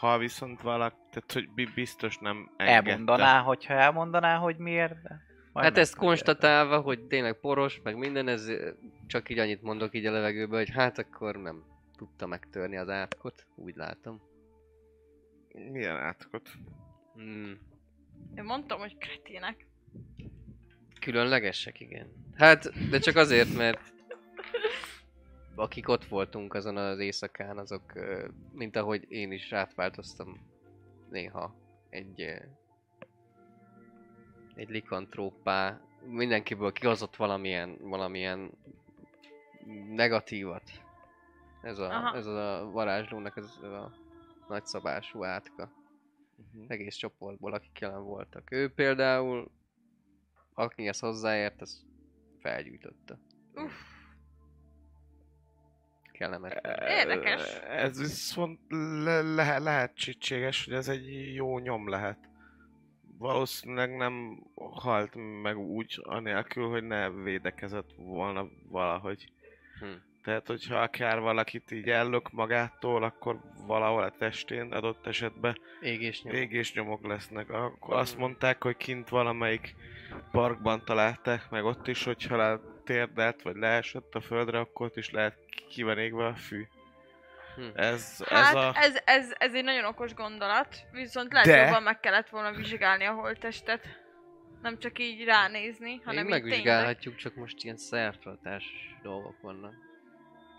Ha 0.00 0.18
viszont 0.18 0.62
valaki, 0.62 0.96
tehát 1.10 1.32
hogy 1.32 1.50
bi- 1.50 1.72
biztos 1.74 2.18
nem 2.18 2.50
engedte. 2.56 2.90
Elmondaná, 2.90 3.40
hogyha 3.40 3.74
elmondaná, 3.74 4.36
hogy 4.36 4.56
miért, 4.56 5.02
de... 5.02 5.20
majd 5.52 5.66
Hát 5.66 5.78
ezt 5.78 5.96
konstatálva, 5.96 6.80
hogy 6.80 7.06
tényleg 7.06 7.40
poros, 7.40 7.80
meg 7.82 7.96
minden, 7.96 8.28
ez 8.28 8.50
csak 9.06 9.28
így 9.28 9.38
annyit 9.38 9.62
mondok 9.62 9.94
így 9.94 10.06
a 10.06 10.10
levegőbe, 10.10 10.56
hogy 10.56 10.70
hát 10.70 10.98
akkor 10.98 11.36
nem 11.36 11.64
tudta 11.96 12.26
megtörni 12.26 12.76
az 12.76 12.88
átkot, 12.88 13.46
úgy 13.54 13.74
látom. 13.76 14.20
Milyen 15.70 15.96
átkot? 15.96 16.50
Hmm. 17.14 17.58
Én 18.34 18.44
mondtam, 18.44 18.78
hogy 18.78 18.96
kretének. 18.98 19.66
Különlegesek, 21.00 21.80
igen. 21.80 22.06
Hát, 22.34 22.88
de 22.90 22.98
csak 22.98 23.16
azért, 23.16 23.56
mert 23.56 23.92
akik 25.54 25.88
ott 25.88 26.04
voltunk 26.04 26.54
azon 26.54 26.76
az 26.76 26.98
éjszakán, 26.98 27.58
azok, 27.58 27.82
mint 28.52 28.76
ahogy 28.76 29.04
én 29.08 29.32
is 29.32 29.52
átváltoztam 29.52 30.48
néha 31.10 31.54
egy 31.90 32.40
egy 34.54 34.68
likantróppá, 34.68 35.80
mindenkiből 36.04 36.72
kihozott 36.72 37.16
valamilyen, 37.16 37.76
valamilyen 37.80 38.50
negatívat. 39.88 40.62
Ez 41.62 41.78
a, 41.78 41.84
Aha. 41.84 42.16
ez 42.16 42.26
a 42.26 42.68
varázslónak 42.72 43.36
ez 43.36 43.56
a 43.62 43.92
nagyszabású 44.48 45.24
átka. 45.24 45.72
Egész 46.66 46.94
csoportból, 46.94 47.52
akik 47.52 47.78
jelen 47.78 48.02
voltak. 48.02 48.50
Ő 48.50 48.72
például, 48.72 49.50
aki 50.60 50.88
ezt 50.88 51.00
hozzáért, 51.00 51.60
az 51.60 51.86
felgyújtotta. 52.40 53.18
Uff. 53.54 53.72
kellemetlen. 56.12 56.88
Érdekes. 56.88 57.54
Ez 57.68 57.98
viszont 57.98 58.60
le, 59.04 59.22
le, 59.22 59.58
lehetséges, 59.58 60.64
hogy 60.64 60.74
ez 60.74 60.88
egy 60.88 61.34
jó 61.34 61.58
nyom 61.58 61.88
lehet. 61.88 62.18
Valószínűleg 63.18 63.96
nem 63.96 64.46
halt 64.56 65.14
meg 65.42 65.58
úgy, 65.58 66.00
anélkül, 66.02 66.68
hogy 66.68 66.82
ne 66.82 67.10
védekezett 67.10 67.90
volna 67.96 68.48
valahogy. 68.68 69.32
Hm. 69.78 70.09
Tehát, 70.24 70.46
hogyha 70.46 70.76
akár 70.76 71.20
valakit 71.20 71.70
így 71.70 71.88
ellök 71.88 72.30
magától, 72.30 73.02
akkor 73.02 73.40
valahol 73.66 74.02
a 74.02 74.10
testén 74.18 74.72
adott 74.72 75.06
esetben 75.06 75.60
Égés 75.80 76.22
nyom. 76.22 76.34
égésnyomok 76.34 77.06
lesznek. 77.06 77.50
Akkor 77.50 77.96
azt 77.96 78.18
mondták, 78.18 78.62
hogy 78.62 78.76
kint 78.76 79.08
valamelyik 79.08 79.74
parkban 80.30 80.84
találták 80.84 81.50
meg 81.50 81.64
ott 81.64 81.86
is, 81.86 82.04
hogyha 82.04 82.36
le 82.36 82.60
térdelt, 82.84 83.42
vagy 83.42 83.56
leesett 83.56 84.14
a 84.14 84.20
földre, 84.20 84.58
akkor 84.58 84.86
ott 84.86 84.96
is 84.96 85.10
lehet 85.10 85.36
ki 85.68 85.82
van 85.82 85.98
égve 85.98 86.26
a 86.26 86.34
fű. 86.34 86.66
Hm. 87.56 87.62
Ez, 87.74 88.24
Hát 88.28 88.48
ez 88.48 88.62
a... 88.62 88.72
ez, 88.74 89.00
ez, 89.04 89.32
ez 89.38 89.54
egy 89.54 89.64
nagyon 89.64 89.84
okos 89.84 90.14
gondolat, 90.14 90.76
viszont 90.92 91.32
lehet 91.32 91.48
De- 91.48 91.64
jobban 91.64 91.82
meg 91.82 92.00
kellett 92.00 92.28
volna 92.28 92.52
vizsgálni 92.52 93.04
a 93.04 93.12
holttestet. 93.12 93.98
Nem 94.62 94.78
csak 94.78 94.98
így 94.98 95.24
ránézni, 95.24 95.90
Még 95.90 96.00
hanem 96.04 96.24
így 96.24 96.30
tényleg. 96.30 96.42
megvizsgálhatjuk, 96.42 97.16
csak 97.16 97.34
most 97.34 97.64
ilyen 97.64 97.76
szertartás 97.76 98.64
dolgok 99.02 99.40
vannak. 99.40 99.74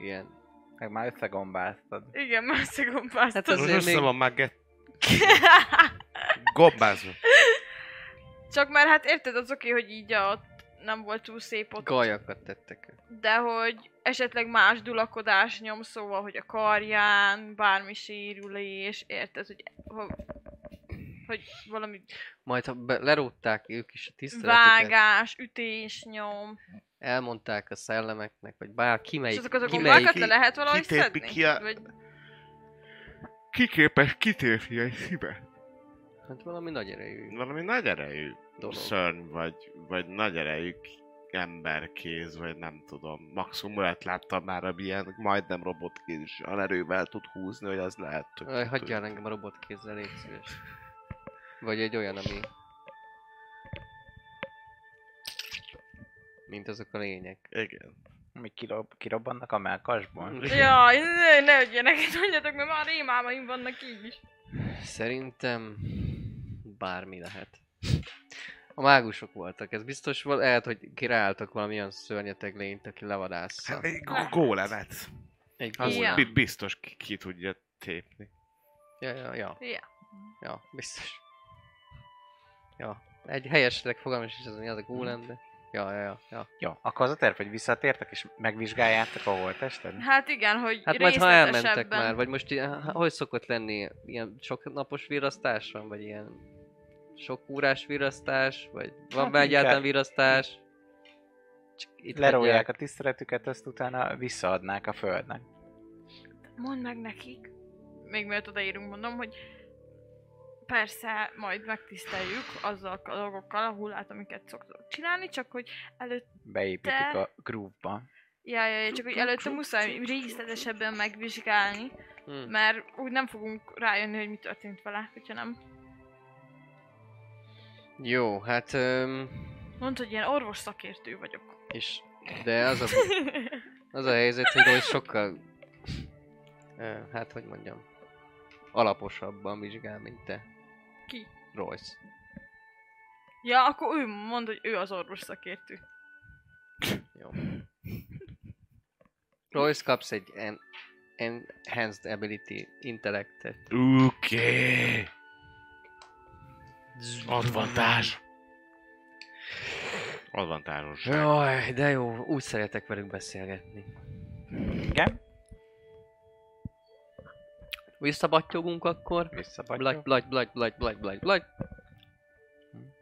Ilyen. 0.02 0.40
Meg 0.78 0.90
már 0.90 1.14
összegombáztad. 1.16 2.04
Igen, 2.12 2.44
már 2.44 2.64
szigombáztam. 2.64 3.32
Hát 3.34 3.48
Most 3.48 3.60
azért 3.60 3.78
össze 3.78 3.92
még- 3.94 4.02
van 4.02 4.16
már 4.16 4.34
get... 4.34 4.54
gombázva. 6.54 7.12
Csak 8.54 8.70
mert 8.70 8.88
hát 8.88 9.06
érted, 9.06 9.36
az 9.36 9.52
oké, 9.52 9.70
hogy 9.70 9.90
így 9.90 10.14
ott 10.14 10.44
nem 10.84 11.02
volt 11.02 11.22
túl 11.24 11.40
szép 11.40 11.74
ott, 11.74 11.86
Gajakat 11.86 12.38
tettek. 12.44 12.94
de 13.22 13.36
hogy 13.36 13.90
esetleg 14.02 14.48
más 14.48 14.82
dulakodás 14.82 15.60
nyom, 15.60 15.82
szóval, 15.82 16.22
hogy 16.22 16.38
a 16.38 16.44
karján 16.46 17.56
bármi 17.56 17.94
sérülés, 17.94 19.04
érted, 19.08 19.48
hogy, 19.48 19.64
hogy, 19.86 20.10
hogy 21.28 21.42
valami 21.70 22.02
Majd 22.44 22.66
ha 22.66 22.74
be, 22.74 22.98
lerótták 22.98 23.66
ők 23.68 23.94
is 23.94 24.08
a 24.08 24.14
tiszteletüket, 24.16 24.90
vágás, 24.90 25.36
ütés 25.38 26.04
nyom, 26.04 26.60
elmondták 27.02 27.70
a 27.70 27.76
szellemeknek, 27.76 28.56
vagy 28.58 28.70
bár 28.70 29.02
ki 29.02 29.16
és 29.16 29.22
melyik, 29.22 29.40
azokat 29.40 29.62
a 29.62 29.66
ki 29.66 29.72
gombákat 29.76 30.16
le 30.16 30.26
lehet 30.26 30.56
valahogy 30.56 30.84
szedni? 30.84 31.20
ki 31.20 31.44
a- 31.44 31.60
Vagy 31.62 31.78
Ki 33.52 33.68
képes 33.68 34.16
kitépni 34.18 34.80
egy 34.80 34.94
szíve? 34.94 35.50
hát 36.28 36.44
valami 36.44 36.72
nagy 36.72 36.90
erejű 36.90 37.36
Valami 37.36 37.62
nagy 37.62 37.86
erejű 37.86 38.32
dolog. 38.60 38.76
szörny, 38.76 39.28
vagy, 39.30 39.56
vagy 39.88 40.08
nagy 40.08 40.38
erejű 40.38 40.76
emberkéz, 41.32 42.38
vagy 42.38 42.56
nem 42.58 42.84
tudom. 42.88 43.32
Maximum 43.34 43.78
olyat 43.78 44.04
láttam 44.04 44.44
már, 44.44 44.64
ami 44.64 44.84
ilyen 44.84 45.16
majdnem 45.18 45.64
robotkéz 45.64 46.20
is 46.22 46.42
olyan 46.48 46.60
erővel 46.60 47.06
tud 47.06 47.26
húzni, 47.26 47.68
hogy 47.68 47.78
az 47.78 47.96
lehet, 47.96 48.26
hogy... 48.36 48.48
Aj, 48.48 48.66
hagyjál 48.66 49.06
engem 49.06 49.26
a 49.26 49.30
robotkézzel, 49.30 49.96
légy 49.96 50.16
szíves. 50.24 50.52
Vagy 51.60 51.80
egy 51.80 51.96
olyan, 51.96 52.18
ami... 52.18 52.40
Mint 56.52 56.68
azok 56.68 56.88
a 56.92 56.98
lények. 56.98 57.48
Igen. 57.50 57.96
Mi 58.34 58.50
kirob, 58.50 58.94
kirobbannak 58.98 59.52
a 59.52 59.58
melkasból? 59.58 60.46
Jaj, 60.46 60.98
ne, 61.00 61.40
ne 61.40 61.64
ilyeneket 61.72 62.14
mondjatok, 62.20 62.54
mert 62.56 62.70
már 62.70 62.86
rémámaim 62.86 63.46
vannak 63.46 63.82
így 63.84 64.06
is. 64.06 64.20
Szerintem 64.82 65.78
bármi 66.78 67.20
lehet. 67.20 67.48
A 68.76 68.82
mágusok 68.82 69.34
voltak, 69.34 69.72
ez 69.74 69.84
biztos 69.84 70.24
volt, 70.24 70.40
lehet, 70.40 70.66
hogy 70.66 70.80
királltak 70.94 71.52
valamilyen 71.54 71.92
szörnyeteg 71.92 72.56
lényt, 72.56 72.88
aki 72.88 73.06
levadásza. 73.06 73.74
Hát 73.74 73.84
egy 73.84 74.04
go- 74.04 74.30
gólemet. 74.30 74.94
Egy 75.58 75.76
Az 75.78 76.00
biztos 76.34 76.80
ki, 76.80 76.96
ki 76.96 77.18
tudja 77.18 77.56
tépni. 77.80 78.30
Ja, 79.00 79.10
ja, 79.10 79.36
ja, 79.36 79.58
Ja. 79.60 79.88
ja, 80.42 80.62
biztos. 80.72 81.20
Ja, 82.78 83.02
egy 83.26 83.46
helyesleg 83.46 83.98
fogalmas 83.98 84.40
is 84.40 84.46
az, 84.46 84.58
hogy 84.58 84.68
az 84.68 84.78
a 84.78 84.82
gólem, 84.82 85.26
de... 85.28 85.40
Ja, 85.72 85.92
ja, 85.94 86.02
ja, 86.02 86.20
ja. 86.30 86.48
Jó, 86.60 86.72
akkor 86.82 87.06
az 87.06 87.12
a 87.12 87.16
terv, 87.16 87.36
hogy 87.36 87.50
visszatértek 87.50 88.12
és 88.12 88.28
megvizsgáljátok 88.38 89.26
a 89.26 89.30
holttested? 89.32 89.94
Hát 90.00 90.28
igen, 90.28 90.58
hogy 90.58 90.82
Hát 90.86 90.98
majd 91.00 91.16
ha 91.16 91.32
elmentek 91.32 91.88
már, 91.90 92.16
vagy 92.16 92.28
most 92.28 92.52
ilyen, 92.52 92.82
hogy 92.82 93.12
szokott 93.12 93.46
lenni? 93.46 93.90
Ilyen 94.06 94.36
sok 94.40 94.74
napos 94.74 95.08
virasztás 95.08 95.72
van, 95.72 95.88
vagy 95.88 96.02
ilyen 96.02 96.30
sok 97.16 97.50
órás 97.50 97.86
virasztás, 97.86 98.70
vagy 98.72 98.94
van 99.16 99.26
Hát 99.26 99.44
egyáltalán 99.44 99.82
virasztás? 99.82 100.60
Csak 101.76 101.92
itt 101.96 102.18
Lerolják 102.18 102.56
hagyják. 102.56 102.70
a 102.76 102.78
tiszteletüket, 102.80 103.48
azt 103.48 103.68
utána 103.68 104.16
visszaadnák 104.16 104.88
a 104.88 104.94
földnek. 104.94 105.42
Mondd 106.56 106.82
meg 106.82 106.98
nekik, 106.98 107.52
még 108.04 108.26
mielőtt 108.26 108.48
odaírunk, 108.48 108.90
mondom, 108.90 109.16
hogy 109.18 109.36
persze 110.72 111.32
majd 111.36 111.66
megtiszteljük 111.66 112.46
azzal 112.62 113.02
a 113.04 113.16
dolgokkal, 113.16 113.66
a 113.66 113.72
hullát, 113.74 114.12
amiket 114.12 114.48
szoktok 114.48 114.88
csinálni, 114.90 115.30
csak 115.30 115.52
hogy 115.52 115.70
előtt, 115.98 116.26
Beépítik 116.44 117.14
a 117.14 117.30
groove-ba. 117.44 118.02
ja, 118.44 118.68
ja, 118.68 118.80
ja, 118.80 118.92
csak 118.94 119.06
hogy 119.06 119.18
előtte 119.18 119.50
muszáj 119.50 120.00
részletesebben 120.06 120.94
megvizsgálni, 120.94 121.92
Hm. 122.26 122.50
mert 122.50 122.78
úgy 122.98 123.12
nem 123.12 123.28
fogunk 123.28 123.62
rájönni, 123.80 124.18
hogy 124.18 124.30
mi 124.30 124.36
történt 124.38 124.82
vele, 124.82 125.10
hogyha 125.14 125.34
nem. 125.34 125.56
Jó, 127.98 128.40
hát... 128.40 128.74
Öm, 128.74 129.30
Mondd, 129.80 129.98
hogy 129.98 130.12
ilyen 130.12 130.28
orvos 130.28 130.58
szakértő 130.58 131.18
vagyok. 131.18 131.66
és, 131.68 132.00
de 132.44 132.66
az 132.66 132.82
a, 132.82 132.86
az 133.98 134.06
a 134.06 134.12
helyzet, 134.12 134.48
hogy 134.48 134.82
sokkal... 134.82 135.38
hát, 137.14 137.32
hogy 137.32 137.44
mondjam... 137.44 137.82
Alaposabban 138.72 139.60
vizsgál, 139.60 140.00
mint 140.00 140.24
te. 140.26 140.44
Ki? 141.12 141.28
Royce. 141.54 141.94
Ja, 143.44 143.66
akkor 143.66 144.00
ő 144.00 144.08
mond, 144.08 144.48
hogy 144.48 144.60
ő 144.62 144.78
az 144.78 144.92
orvos 144.92 145.20
szakértő. 145.20 145.80
Jó. 147.14 147.30
Royce 149.50 149.84
kapsz 149.84 150.12
egy 150.12 150.32
en, 150.36 150.60
enhanced 151.16 152.12
ability 152.12 152.68
intellektet. 152.80 153.58
Oké. 154.06 154.06
Okay. 154.06 155.08
Advantás. 157.28 158.20
Jaj, 161.06 161.74
de 161.74 161.90
jó, 161.90 162.18
úgy 162.26 162.42
szeretek 162.42 162.88
velük 162.88 163.08
beszélgetni. 163.08 163.86
Igen? 164.90 165.22
Visszabattyogunk 168.02 168.84
akkor. 168.84 169.30
Blagy, 169.30 169.36
Visszabagyok. 169.36 170.04
blagy, 170.04 170.28
blagy, 170.28 170.50
blagy, 170.52 170.74
blagy, 170.78 170.98
blagy, 170.98 171.20
blagy. 171.20 171.44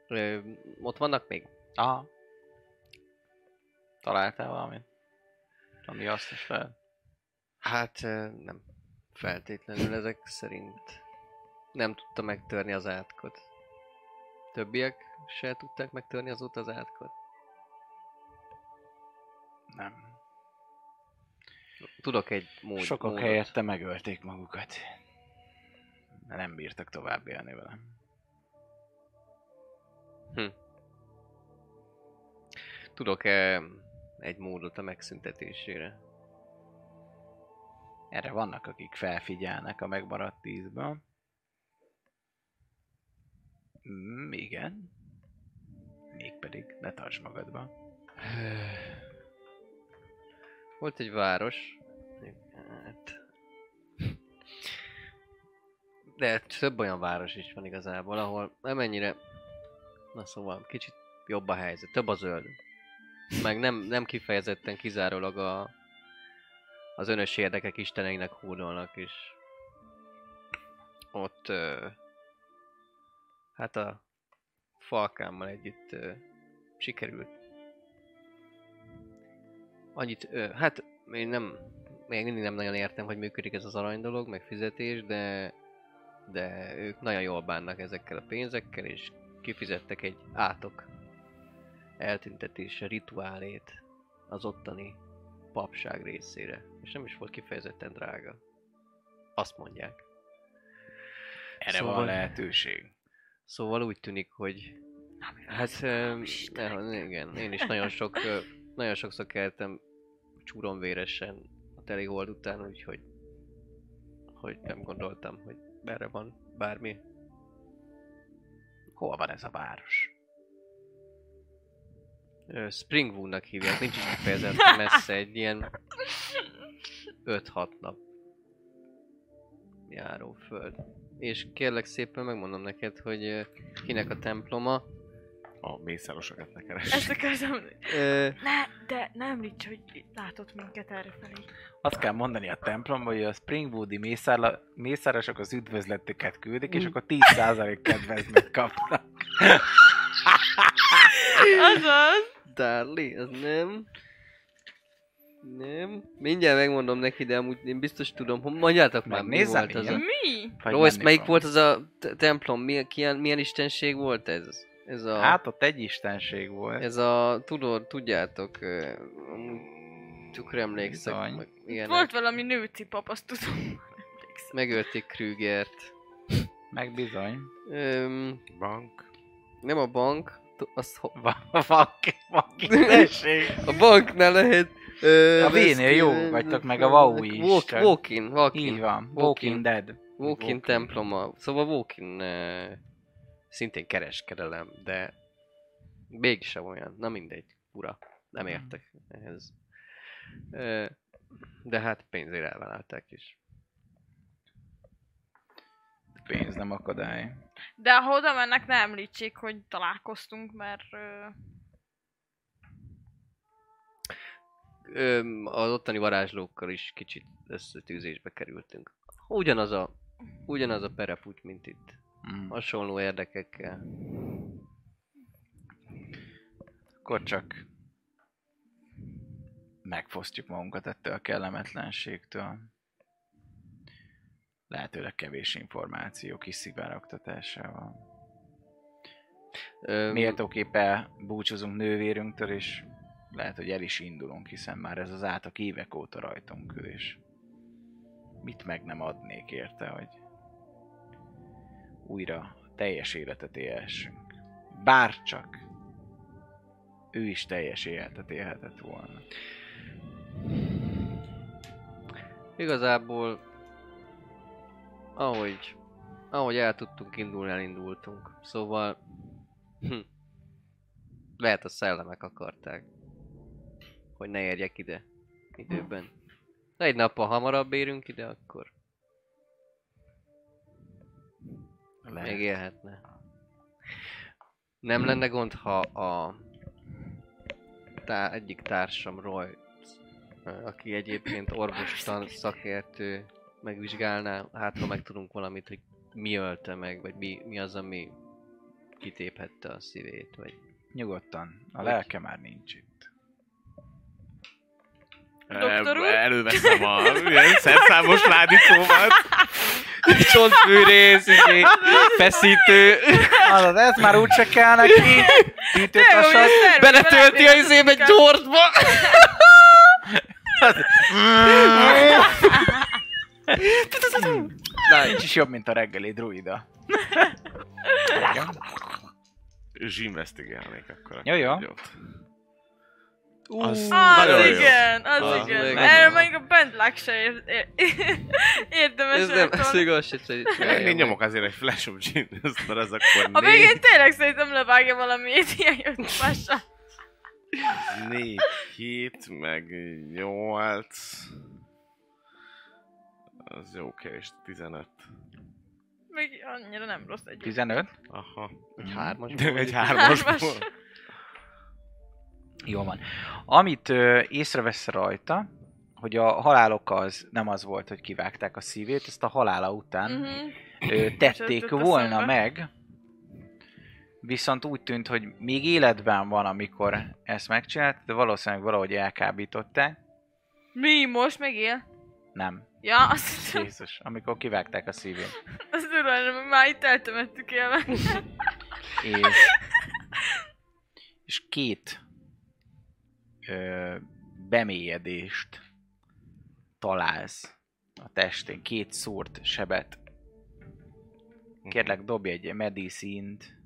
Ö, 0.08 0.39
ott 0.82 0.97
vannak 0.97 1.28
még? 1.28 1.47
Aha. 1.74 2.06
Találtál 4.02 4.50
valamit? 4.50 4.86
Ami 5.86 6.08
azt 6.08 6.32
is 6.32 6.41
fel. 6.41 6.78
Hát 7.60 8.02
nem 8.43 8.62
feltétlenül 9.14 9.93
ezek 9.93 10.18
szerint. 10.26 11.04
Nem 11.72 11.93
tudta 11.93 12.22
megtörni 12.22 12.74
az 12.74 12.88
átkot. 12.88 13.39
Többiek 14.54 14.95
se 15.28 15.54
tudták 15.54 15.91
megtörni 15.91 16.30
azóta 16.30 16.60
az 16.60 16.70
átkot. 16.70 17.12
Nem. 19.76 20.09
Tudok 22.01 22.30
egy 22.30 22.47
mód, 22.61 22.80
Sokak 22.80 23.09
módot. 23.09 23.23
helyette 23.23 23.61
megölték 23.61 24.21
magukat. 24.21 24.73
De 26.27 26.36
nem 26.36 26.55
bírtak 26.55 26.89
tovább 26.89 27.27
élni 27.27 27.53
vele. 27.53 27.80
Tudok-e 32.93 33.61
egy 34.19 34.38
módot 34.38 34.77
a 34.77 34.82
megszüntetésére? 34.82 35.99
Erre 38.09 38.32
vannak, 38.32 38.67
akik 38.67 38.93
felfigyelnek 38.93 39.82
a 39.82 39.88
megmaradt 39.88 40.41
tízből. 40.41 40.97
Mm, 43.89 44.32
igen. 44.32 44.91
Mégpedig 46.15 46.65
ne 46.82 46.93
tarts 46.93 47.21
magadba. 47.21 47.91
Volt 50.80 50.99
egy 50.99 51.11
város. 51.11 51.77
Hát... 52.55 53.19
De 56.15 56.39
több 56.39 56.80
olyan 56.80 56.99
város 56.99 57.36
is 57.36 57.53
van 57.53 57.65
igazából, 57.65 58.17
ahol 58.17 58.55
nem 58.61 58.80
ennyire... 58.80 59.15
Na 60.13 60.25
szóval, 60.25 60.65
kicsit 60.67 60.93
jobb 61.27 61.47
a 61.47 61.53
helyzet, 61.53 61.91
több 61.91 62.07
a 62.07 62.13
zöld. 62.13 62.45
Meg 63.43 63.59
nem, 63.59 63.75
nem 63.75 64.05
kifejezetten 64.05 64.77
kizárólag 64.77 65.38
a, 65.38 65.69
az 66.95 67.07
önös 67.07 67.38
érdekek 67.38 67.77
isteneinek 67.77 68.32
hódolnak 68.32 68.95
is. 68.95 69.11
Ott... 71.11 71.47
Ö, 71.47 71.88
hát 73.53 73.75
a 73.75 74.01
falkámmal 74.80 75.47
együtt 75.47 75.91
ö, 75.91 76.11
sikerült 76.77 77.39
annyit, 80.00 80.30
hát 80.54 80.84
én 81.12 81.28
nem 81.28 81.58
még 82.08 82.24
mindig 82.24 82.43
nem 82.43 82.54
nagyon 82.54 82.76
értem, 82.76 83.06
hogy 83.06 83.18
működik 83.18 83.54
ez 83.54 83.66
az 83.66 83.76
arany 83.76 84.02
dolog, 84.02 84.28
meg 84.28 84.41
fizetés, 84.41 85.04
de, 85.04 85.54
de 86.32 86.76
ők 86.78 87.02
nagyon 87.02 87.22
jól 87.22 87.41
bánnak 87.41 87.80
ezekkel 87.80 88.18
a 88.18 88.24
pénzekkel, 88.28 88.86
és 88.86 89.12
kifizettek 89.41 90.02
egy 90.02 90.18
átok 90.34 90.86
eltüntetése 91.97 92.88
rituálét 92.88 93.84
az 94.30 94.45
ottani 94.45 94.95
papság 95.54 96.04
részére. 96.04 96.66
És 96.84 96.91
nem 96.91 97.06
is 97.06 97.16
volt 97.18 97.32
kifejezetten 97.32 97.93
drága. 97.93 98.36
Azt 99.36 99.58
mondják. 99.58 100.04
Erre 101.60 101.78
Szóval- 101.78 101.95
van 101.95 102.06
lehetőség. 102.06 102.91
Szóval 103.45 103.82
úgy 103.82 104.00
tűnik, 104.00 104.32
hogy... 104.32 104.74
Hát, 105.47 105.70
öm, 105.82 106.24
ne, 106.54 107.04
igen, 107.04 107.36
én 107.36 107.52
is 107.52 107.62
nagyon 107.62 107.89
sok, 107.89 108.18
nagyon 108.76 108.95
sokszor 108.95 109.26
keltem 109.26 109.80
csúronvéresen 110.50 111.50
a 111.76 111.84
teli 111.84 112.06
hold 112.06 112.30
után, 112.30 112.66
úgyhogy 112.66 113.00
hogy 114.34 114.60
nem 114.60 114.82
gondoltam, 114.82 115.41
hogy 115.43 115.58
erre 115.84 116.08
van 116.08 116.54
bármi. 116.58 117.00
Hol 118.93 119.18
van 119.18 119.30
ez 119.30 119.43
a 119.43 119.50
város? 119.50 120.10
Springwoodnak 122.70 123.43
hívják, 123.43 123.80
nincs 123.80 123.97
is 123.97 124.10
kifejezetten 124.10 124.78
messze, 124.78 125.14
egy 125.14 125.36
ilyen 125.36 125.70
5-6 127.26 127.80
nap 127.80 127.97
járó 129.89 130.34
föld. 130.34 130.76
És 131.18 131.47
kérlek 131.54 131.86
szépen 131.86 132.26
megmondom 132.26 132.62
neked, 132.62 132.97
hogy 133.00 133.47
kinek 133.86 134.10
a 134.10 134.20
temploma. 134.20 134.84
A 135.62 135.78
mészárosokat 135.84 136.53
ne 136.53 136.62
keres. 136.62 136.91
Ezt 136.93 137.10
akartam... 137.10 137.57
Ö, 137.95 138.28
Ne, 138.43 138.86
de 138.88 139.12
ne 139.14 139.26
említs, 139.26 139.68
hogy 139.68 139.80
látott 140.16 140.55
minket 140.55 140.91
errefelé. 140.91 141.34
Azt 141.82 141.99
kell 141.99 142.12
mondani 142.12 142.49
a 142.49 142.60
templomban, 142.64 143.14
hogy 143.14 143.24
a 143.24 143.34
Springwoodi 143.34 143.97
mészárla, 143.97 144.60
mészárosok 144.76 145.39
az 145.39 145.53
üdvözletüket 145.53 146.39
küldik, 146.39 146.74
és 146.74 146.86
akkor 146.86 147.03
10% 147.07 147.80
kedvezményt 147.82 148.51
kapnak. 148.51 149.03
Azaz! 151.76 152.38
Darli, 152.55 153.16
az 153.16 153.30
nem. 153.41 153.86
Nem. 155.57 156.03
Mindjárt 156.18 156.57
megmondom 156.57 156.99
neki, 156.99 157.26
de 157.26 157.38
amúgy 157.38 157.57
én 157.66 157.80
biztos 157.80 158.12
tudom, 158.14 158.41
hogy 158.41 158.53
mondjátok 158.53 159.05
már, 159.05 159.24
mi 159.24 159.43
volt 159.45 159.76
az 159.76 159.88
a... 159.88 159.97
Mi? 159.97 160.51
Menni 160.64 161.03
melyik 161.03 161.26
volt 161.26 161.43
az 161.43 161.55
a 161.55 161.82
te- 161.99 162.16
templom? 162.16 162.62
Milyen, 162.62 162.88
milyen, 162.95 163.18
milyen 163.18 163.39
istenség 163.39 163.95
volt 163.95 164.28
ez? 164.30 164.68
Ez 164.90 165.04
a... 165.04 165.18
Hát 165.20 165.48
ott 165.48 165.64
egy 165.64 165.80
istenség 165.80 166.50
volt. 166.50 166.84
Ez 166.84 166.98
a, 166.98 167.42
tudod, 167.46 167.88
tudjátok, 167.88 168.58
tökre 170.32 170.62
emlékszek, 170.62 171.14
meg 171.36 171.48
ilyenek. 171.66 171.90
Volt 171.90 172.12
valami 172.12 172.42
nőci 172.44 172.86
pap, 172.86 173.10
azt 173.10 173.26
tudom. 173.28 173.80
Megölték 174.52 175.06
Krügert. 175.06 175.94
Meg 176.72 176.94
bizony. 176.94 177.38
Öm, 177.72 178.42
Bank. 178.60 178.92
nem 179.62 179.78
a 179.78 179.86
bank, 179.88 180.40
t- 180.58 180.70
az 180.76 180.98
ho- 180.98 181.14
Van, 181.22 181.64
van 181.68 181.88
istenség. 182.58 183.44
a 183.66 183.74
banknál 183.78 184.32
lehet... 184.32 184.70
Ö, 185.02 185.44
A 185.44 185.50
V-nél 185.50 185.90
jó 185.90 186.30
vagytok, 186.30 186.64
meg 186.64 186.82
a 186.82 186.88
Wow 186.90 187.24
is. 187.24 187.40
Walkin, 187.72 188.28
Walkin. 188.32 188.74
Így 188.74 188.80
van. 188.80 189.12
Walking. 189.14 189.16
Walking 189.16 189.62
Dead. 189.62 189.96
Walkin 190.18 190.62
temploma. 190.62 191.34
Szóval 191.38 191.66
Walkin 191.68 192.22
uh, 192.22 192.64
szintén 193.50 193.88
kereskedelem, 193.88 194.70
de 194.84 195.14
mégsem 196.08 196.66
olyan. 196.66 196.95
Na 196.97 197.10
mindegy, 197.10 197.56
ura. 197.72 197.97
Nem 198.30 198.45
Mhm. 198.45 198.54
értek 198.54 198.93
ehhez. 199.08 199.54
Ö, 200.52 200.86
de 201.64 201.80
hát 201.80 202.06
pénzért 202.10 202.52
elvállalták 202.52 203.12
is. 203.12 203.38
Pénz 206.24 206.56
nem 206.56 206.72
akadály. 206.72 207.34
De 207.76 208.02
ha 208.02 208.18
oda 208.18 208.34
mennek, 208.34 208.66
ne 208.66 208.76
említsék, 208.76 209.38
hogy 209.38 209.62
találkoztunk, 209.68 210.52
mert... 210.52 210.93
Ö... 210.93 211.26
Az 215.43 215.72
ottani 215.72 215.97
varázslókkal 215.97 216.70
is 216.70 216.91
kicsit 216.95 217.26
összetűzésbe 217.47 218.30
kerültünk. 218.30 218.91
Ugyanaz 219.28 219.72
a, 219.72 219.89
ugyanaz 220.45 220.84
a 220.84 220.89
perepút, 220.89 221.43
mint 221.43 221.68
itt. 221.68 221.93
Mm. 222.28 222.49
Hasonló 222.49 222.99
érdekekkel. 222.99 223.86
Akkor 226.97 227.24
csak 227.24 227.65
megfosztjuk 229.82 230.47
magunkat 230.47 230.88
ettől 230.88 231.13
a 231.13 231.20
kellemetlenségtől. 231.20 232.57
Lehetőleg 234.67 235.15
kevés 235.15 235.55
információ 235.55 236.38
kiszivárogtatásával. 236.38 238.07
Ö, 239.82 240.11
Méltóképpen 240.11 241.09
búcsúzunk 241.28 241.76
nővérünktől, 241.76 242.51
és 242.51 242.84
lehet, 243.32 243.55
hogy 243.55 243.70
el 243.70 243.82
is 243.82 243.99
indulunk, 243.99 244.47
hiszen 244.47 244.78
már 244.78 244.97
ez 244.97 245.11
az 245.11 245.24
átok 245.24 245.59
évek 245.59 245.95
óta 245.95 246.20
rajtunk 246.20 246.76
ül, 246.76 246.86
és 246.86 247.17
mit 248.43 248.63
meg 248.63 248.84
nem 248.84 249.01
adnék 249.01 249.51
érte, 249.51 249.88
hogy 249.88 250.07
újra 252.10 252.55
teljes 252.76 253.14
életet 253.14 253.57
élhessünk. 253.57 254.34
Bár 254.84 255.24
csak 255.24 255.57
ő 257.12 257.28
is 257.28 257.45
teljes 257.45 257.86
életet 257.86 258.30
élhetett 258.30 258.80
volna. 258.80 259.20
Igazából, 262.55 263.39
ahogy, 265.14 265.76
ahogy 266.30 266.55
el 266.55 266.76
tudtunk 266.76 267.18
indulni, 267.18 267.51
elindultunk. 267.51 268.32
Szóval, 268.41 268.97
hm, 269.80 269.99
lehet 271.38 271.66
a 271.66 271.70
szellemek 271.70 272.24
akarták, 272.24 272.84
hogy 274.18 274.30
ne 274.30 274.41
érjek 274.41 274.78
ide 274.78 275.03
időben. 275.55 276.10
Ha 276.78 276.84
egy 276.84 276.95
nappal 276.95 277.28
hamarabb 277.28 277.74
érünk 277.74 278.07
ide, 278.07 278.26
akkor 278.26 278.72
Lehet. 282.10 282.30
még 282.30 282.39
élhetne. 282.39 283.01
Nem 284.80 285.05
lenne 285.05 285.28
gond, 285.28 285.53
ha 285.53 285.80
a 285.80 286.36
tá- 288.05 288.34
egyik 288.34 288.62
társam 288.62 289.20
Roy, 289.20 289.57
aki 290.43 290.93
egyébként 290.93 291.51
orvostan 291.51 292.28
szakértő, 292.28 293.26
megvizsgálná, 293.62 294.45
hát 294.53 294.78
ha 294.78 294.86
meg 294.86 295.01
tudunk 295.01 295.34
valamit, 295.34 295.68
hogy 295.68 295.80
mi 296.14 296.36
ölte 296.36 296.76
meg, 296.76 297.01
vagy 297.01 297.16
mi, 297.16 297.41
mi 297.45 297.60
az, 297.60 297.76
ami 297.76 298.12
kitéphette 298.99 299.70
a 299.70 299.80
szívét, 299.80 300.36
vagy... 300.36 300.57
Nyugodtan, 300.93 301.70
a 301.72 301.82
lelke 301.82 302.20
már 302.20 302.39
nincs 302.39 302.74
itt. 302.74 302.89
Doktor 305.50 305.97
úr? 305.97 306.06
Előveszem 306.06 306.84
a 306.84 307.02
szerszámos 307.58 308.26
ládítómat. 308.26 309.14
Csontfűrész, 310.32 311.28
izé, 311.28 311.66
feszítő, 312.18 312.97
Hallod, 313.50 313.78
ez 313.78 313.97
már 313.97 314.16
úgyse 314.18 314.47
kell 314.47 314.76
neki. 314.76 315.24
Tűtőtasat. 315.74 316.50
beletölti 316.80 317.45
a 317.45 317.54
izébe 317.54 317.93
gyorsba! 317.93 318.60
Na, 324.89 325.06
Nincs 325.06 325.24
is 325.24 325.36
jobb, 325.36 325.50
mint 325.50 325.68
a 325.68 325.74
reggeli 325.74 326.12
druida. 326.12 326.68
Zsinvesztigálnék 329.74 330.86
akkor. 330.89 331.22
Jó, 331.24 331.36
jó. 331.36 331.60
Jót. 331.60 331.82
Az 333.58 333.88
Az 333.91 334.28
jó. 334.30 334.54
igen, 334.56 335.02
az, 335.06 335.22
Az 335.22 335.47
igen. 335.47 335.74
meg- 335.74 335.78
Erről 335.89 336.14
még 336.20 336.36
a 336.36 336.39
Bentlák 336.39 336.97
se 336.97 337.22
ér, 337.22 337.43
ér, 337.45 337.68
érdemes 338.70 339.20
ez 339.20 339.28
nem, 339.28 339.50
ez 339.52 339.74
igaz, 339.74 340.06
se 340.06 340.34
Én 340.80 340.95
nyomok 340.95 341.22
azért 341.22 341.43
egy 341.45 341.54
flash 341.54 341.89
of 341.89 341.97
gin, 341.97 342.28
mert 342.68 342.80
ez 342.80 342.91
akkor 342.91 343.30
A 343.32 343.39
végén 343.41 343.80
tényleg 343.80 344.12
szerintem 344.12 344.52
levágja 344.54 344.95
valamiért 344.95 345.54
ilyen 345.58 345.76
jött 345.84 345.97
másra. 346.22 346.56
négy, 348.10 348.39
hét, 348.76 349.28
meg 349.39 349.64
nyolc. 350.12 350.97
Az 353.43 353.76
jó 353.76 353.93
kevés, 353.93 354.30
15. 354.45 354.88
Még 356.08 356.43
annyira 356.64 356.86
nem 356.86 357.04
rossz 357.08 357.26
egy. 357.26 357.38
15. 357.38 357.86
Aha. 358.08 358.52
Egy 358.78 358.91
hármas. 358.95 359.34
De 359.34 359.54
egy 359.54 359.72
Hármas. 359.72 360.22
hármas. 360.24 360.58
Jó 362.66 362.84
van. 362.84 362.99
Amit 363.45 363.89
ö, 363.89 364.22
észrevesz 364.28 364.88
rajta, 364.88 365.49
hogy 365.95 366.16
a 366.16 366.32
halálok 366.32 366.91
az 366.91 367.28
nem 367.32 367.47
az 367.47 367.64
volt, 367.64 367.88
hogy 367.89 368.01
kivágták 368.01 368.57
a 368.57 368.62
szívét, 368.62 369.03
ezt 369.07 369.24
a 369.24 369.28
halála 369.28 369.72
után 369.72 370.12
Mhm. 370.12 370.91
ö, 370.91 371.10
tették 371.18 371.70
volna 371.70 372.26
meg, 372.26 372.70
viszont 374.22 374.66
úgy 374.66 374.82
tűnt, 374.82 375.07
hogy 375.07 375.24
még 375.39 375.66
életben 375.66 376.30
van, 376.30 376.45
amikor 376.45 377.16
ezt 377.24 377.47
megcsinált, 377.47 377.97
de 378.05 378.14
valószínűleg 378.14 378.64
valahogy 378.64 378.93
elkábították. 378.93 379.99
Mi 380.74 381.05
most 381.05 381.39
megél? 381.39 381.88
Nem. 382.34 382.68
Ja, 382.82 383.07
azt 383.07 383.53
Jézus, 383.53 383.99
amikor 384.03 384.38
kivágták 384.38 384.88
a 384.88 384.91
szívét. 384.91 385.43
azt 385.72 385.88
tudom, 385.89 386.47
már 386.47 386.68
itt 386.68 386.84
eltemettük 386.84 387.51
élve. 387.51 387.84
És, 389.03 389.36
és 391.26 391.43
két 391.49 391.99
ö, 393.50 393.95
bemélyedést 394.50 395.62
találsz 396.80 397.58
a 398.04 398.10
testén, 398.14 398.62
két 398.62 398.93
szórt 398.93 399.43
sebet. 399.43 400.00
Kérlek, 401.70 402.02
dobj 402.02 402.30
egy 402.30 402.54
medicine-t. 402.54 403.58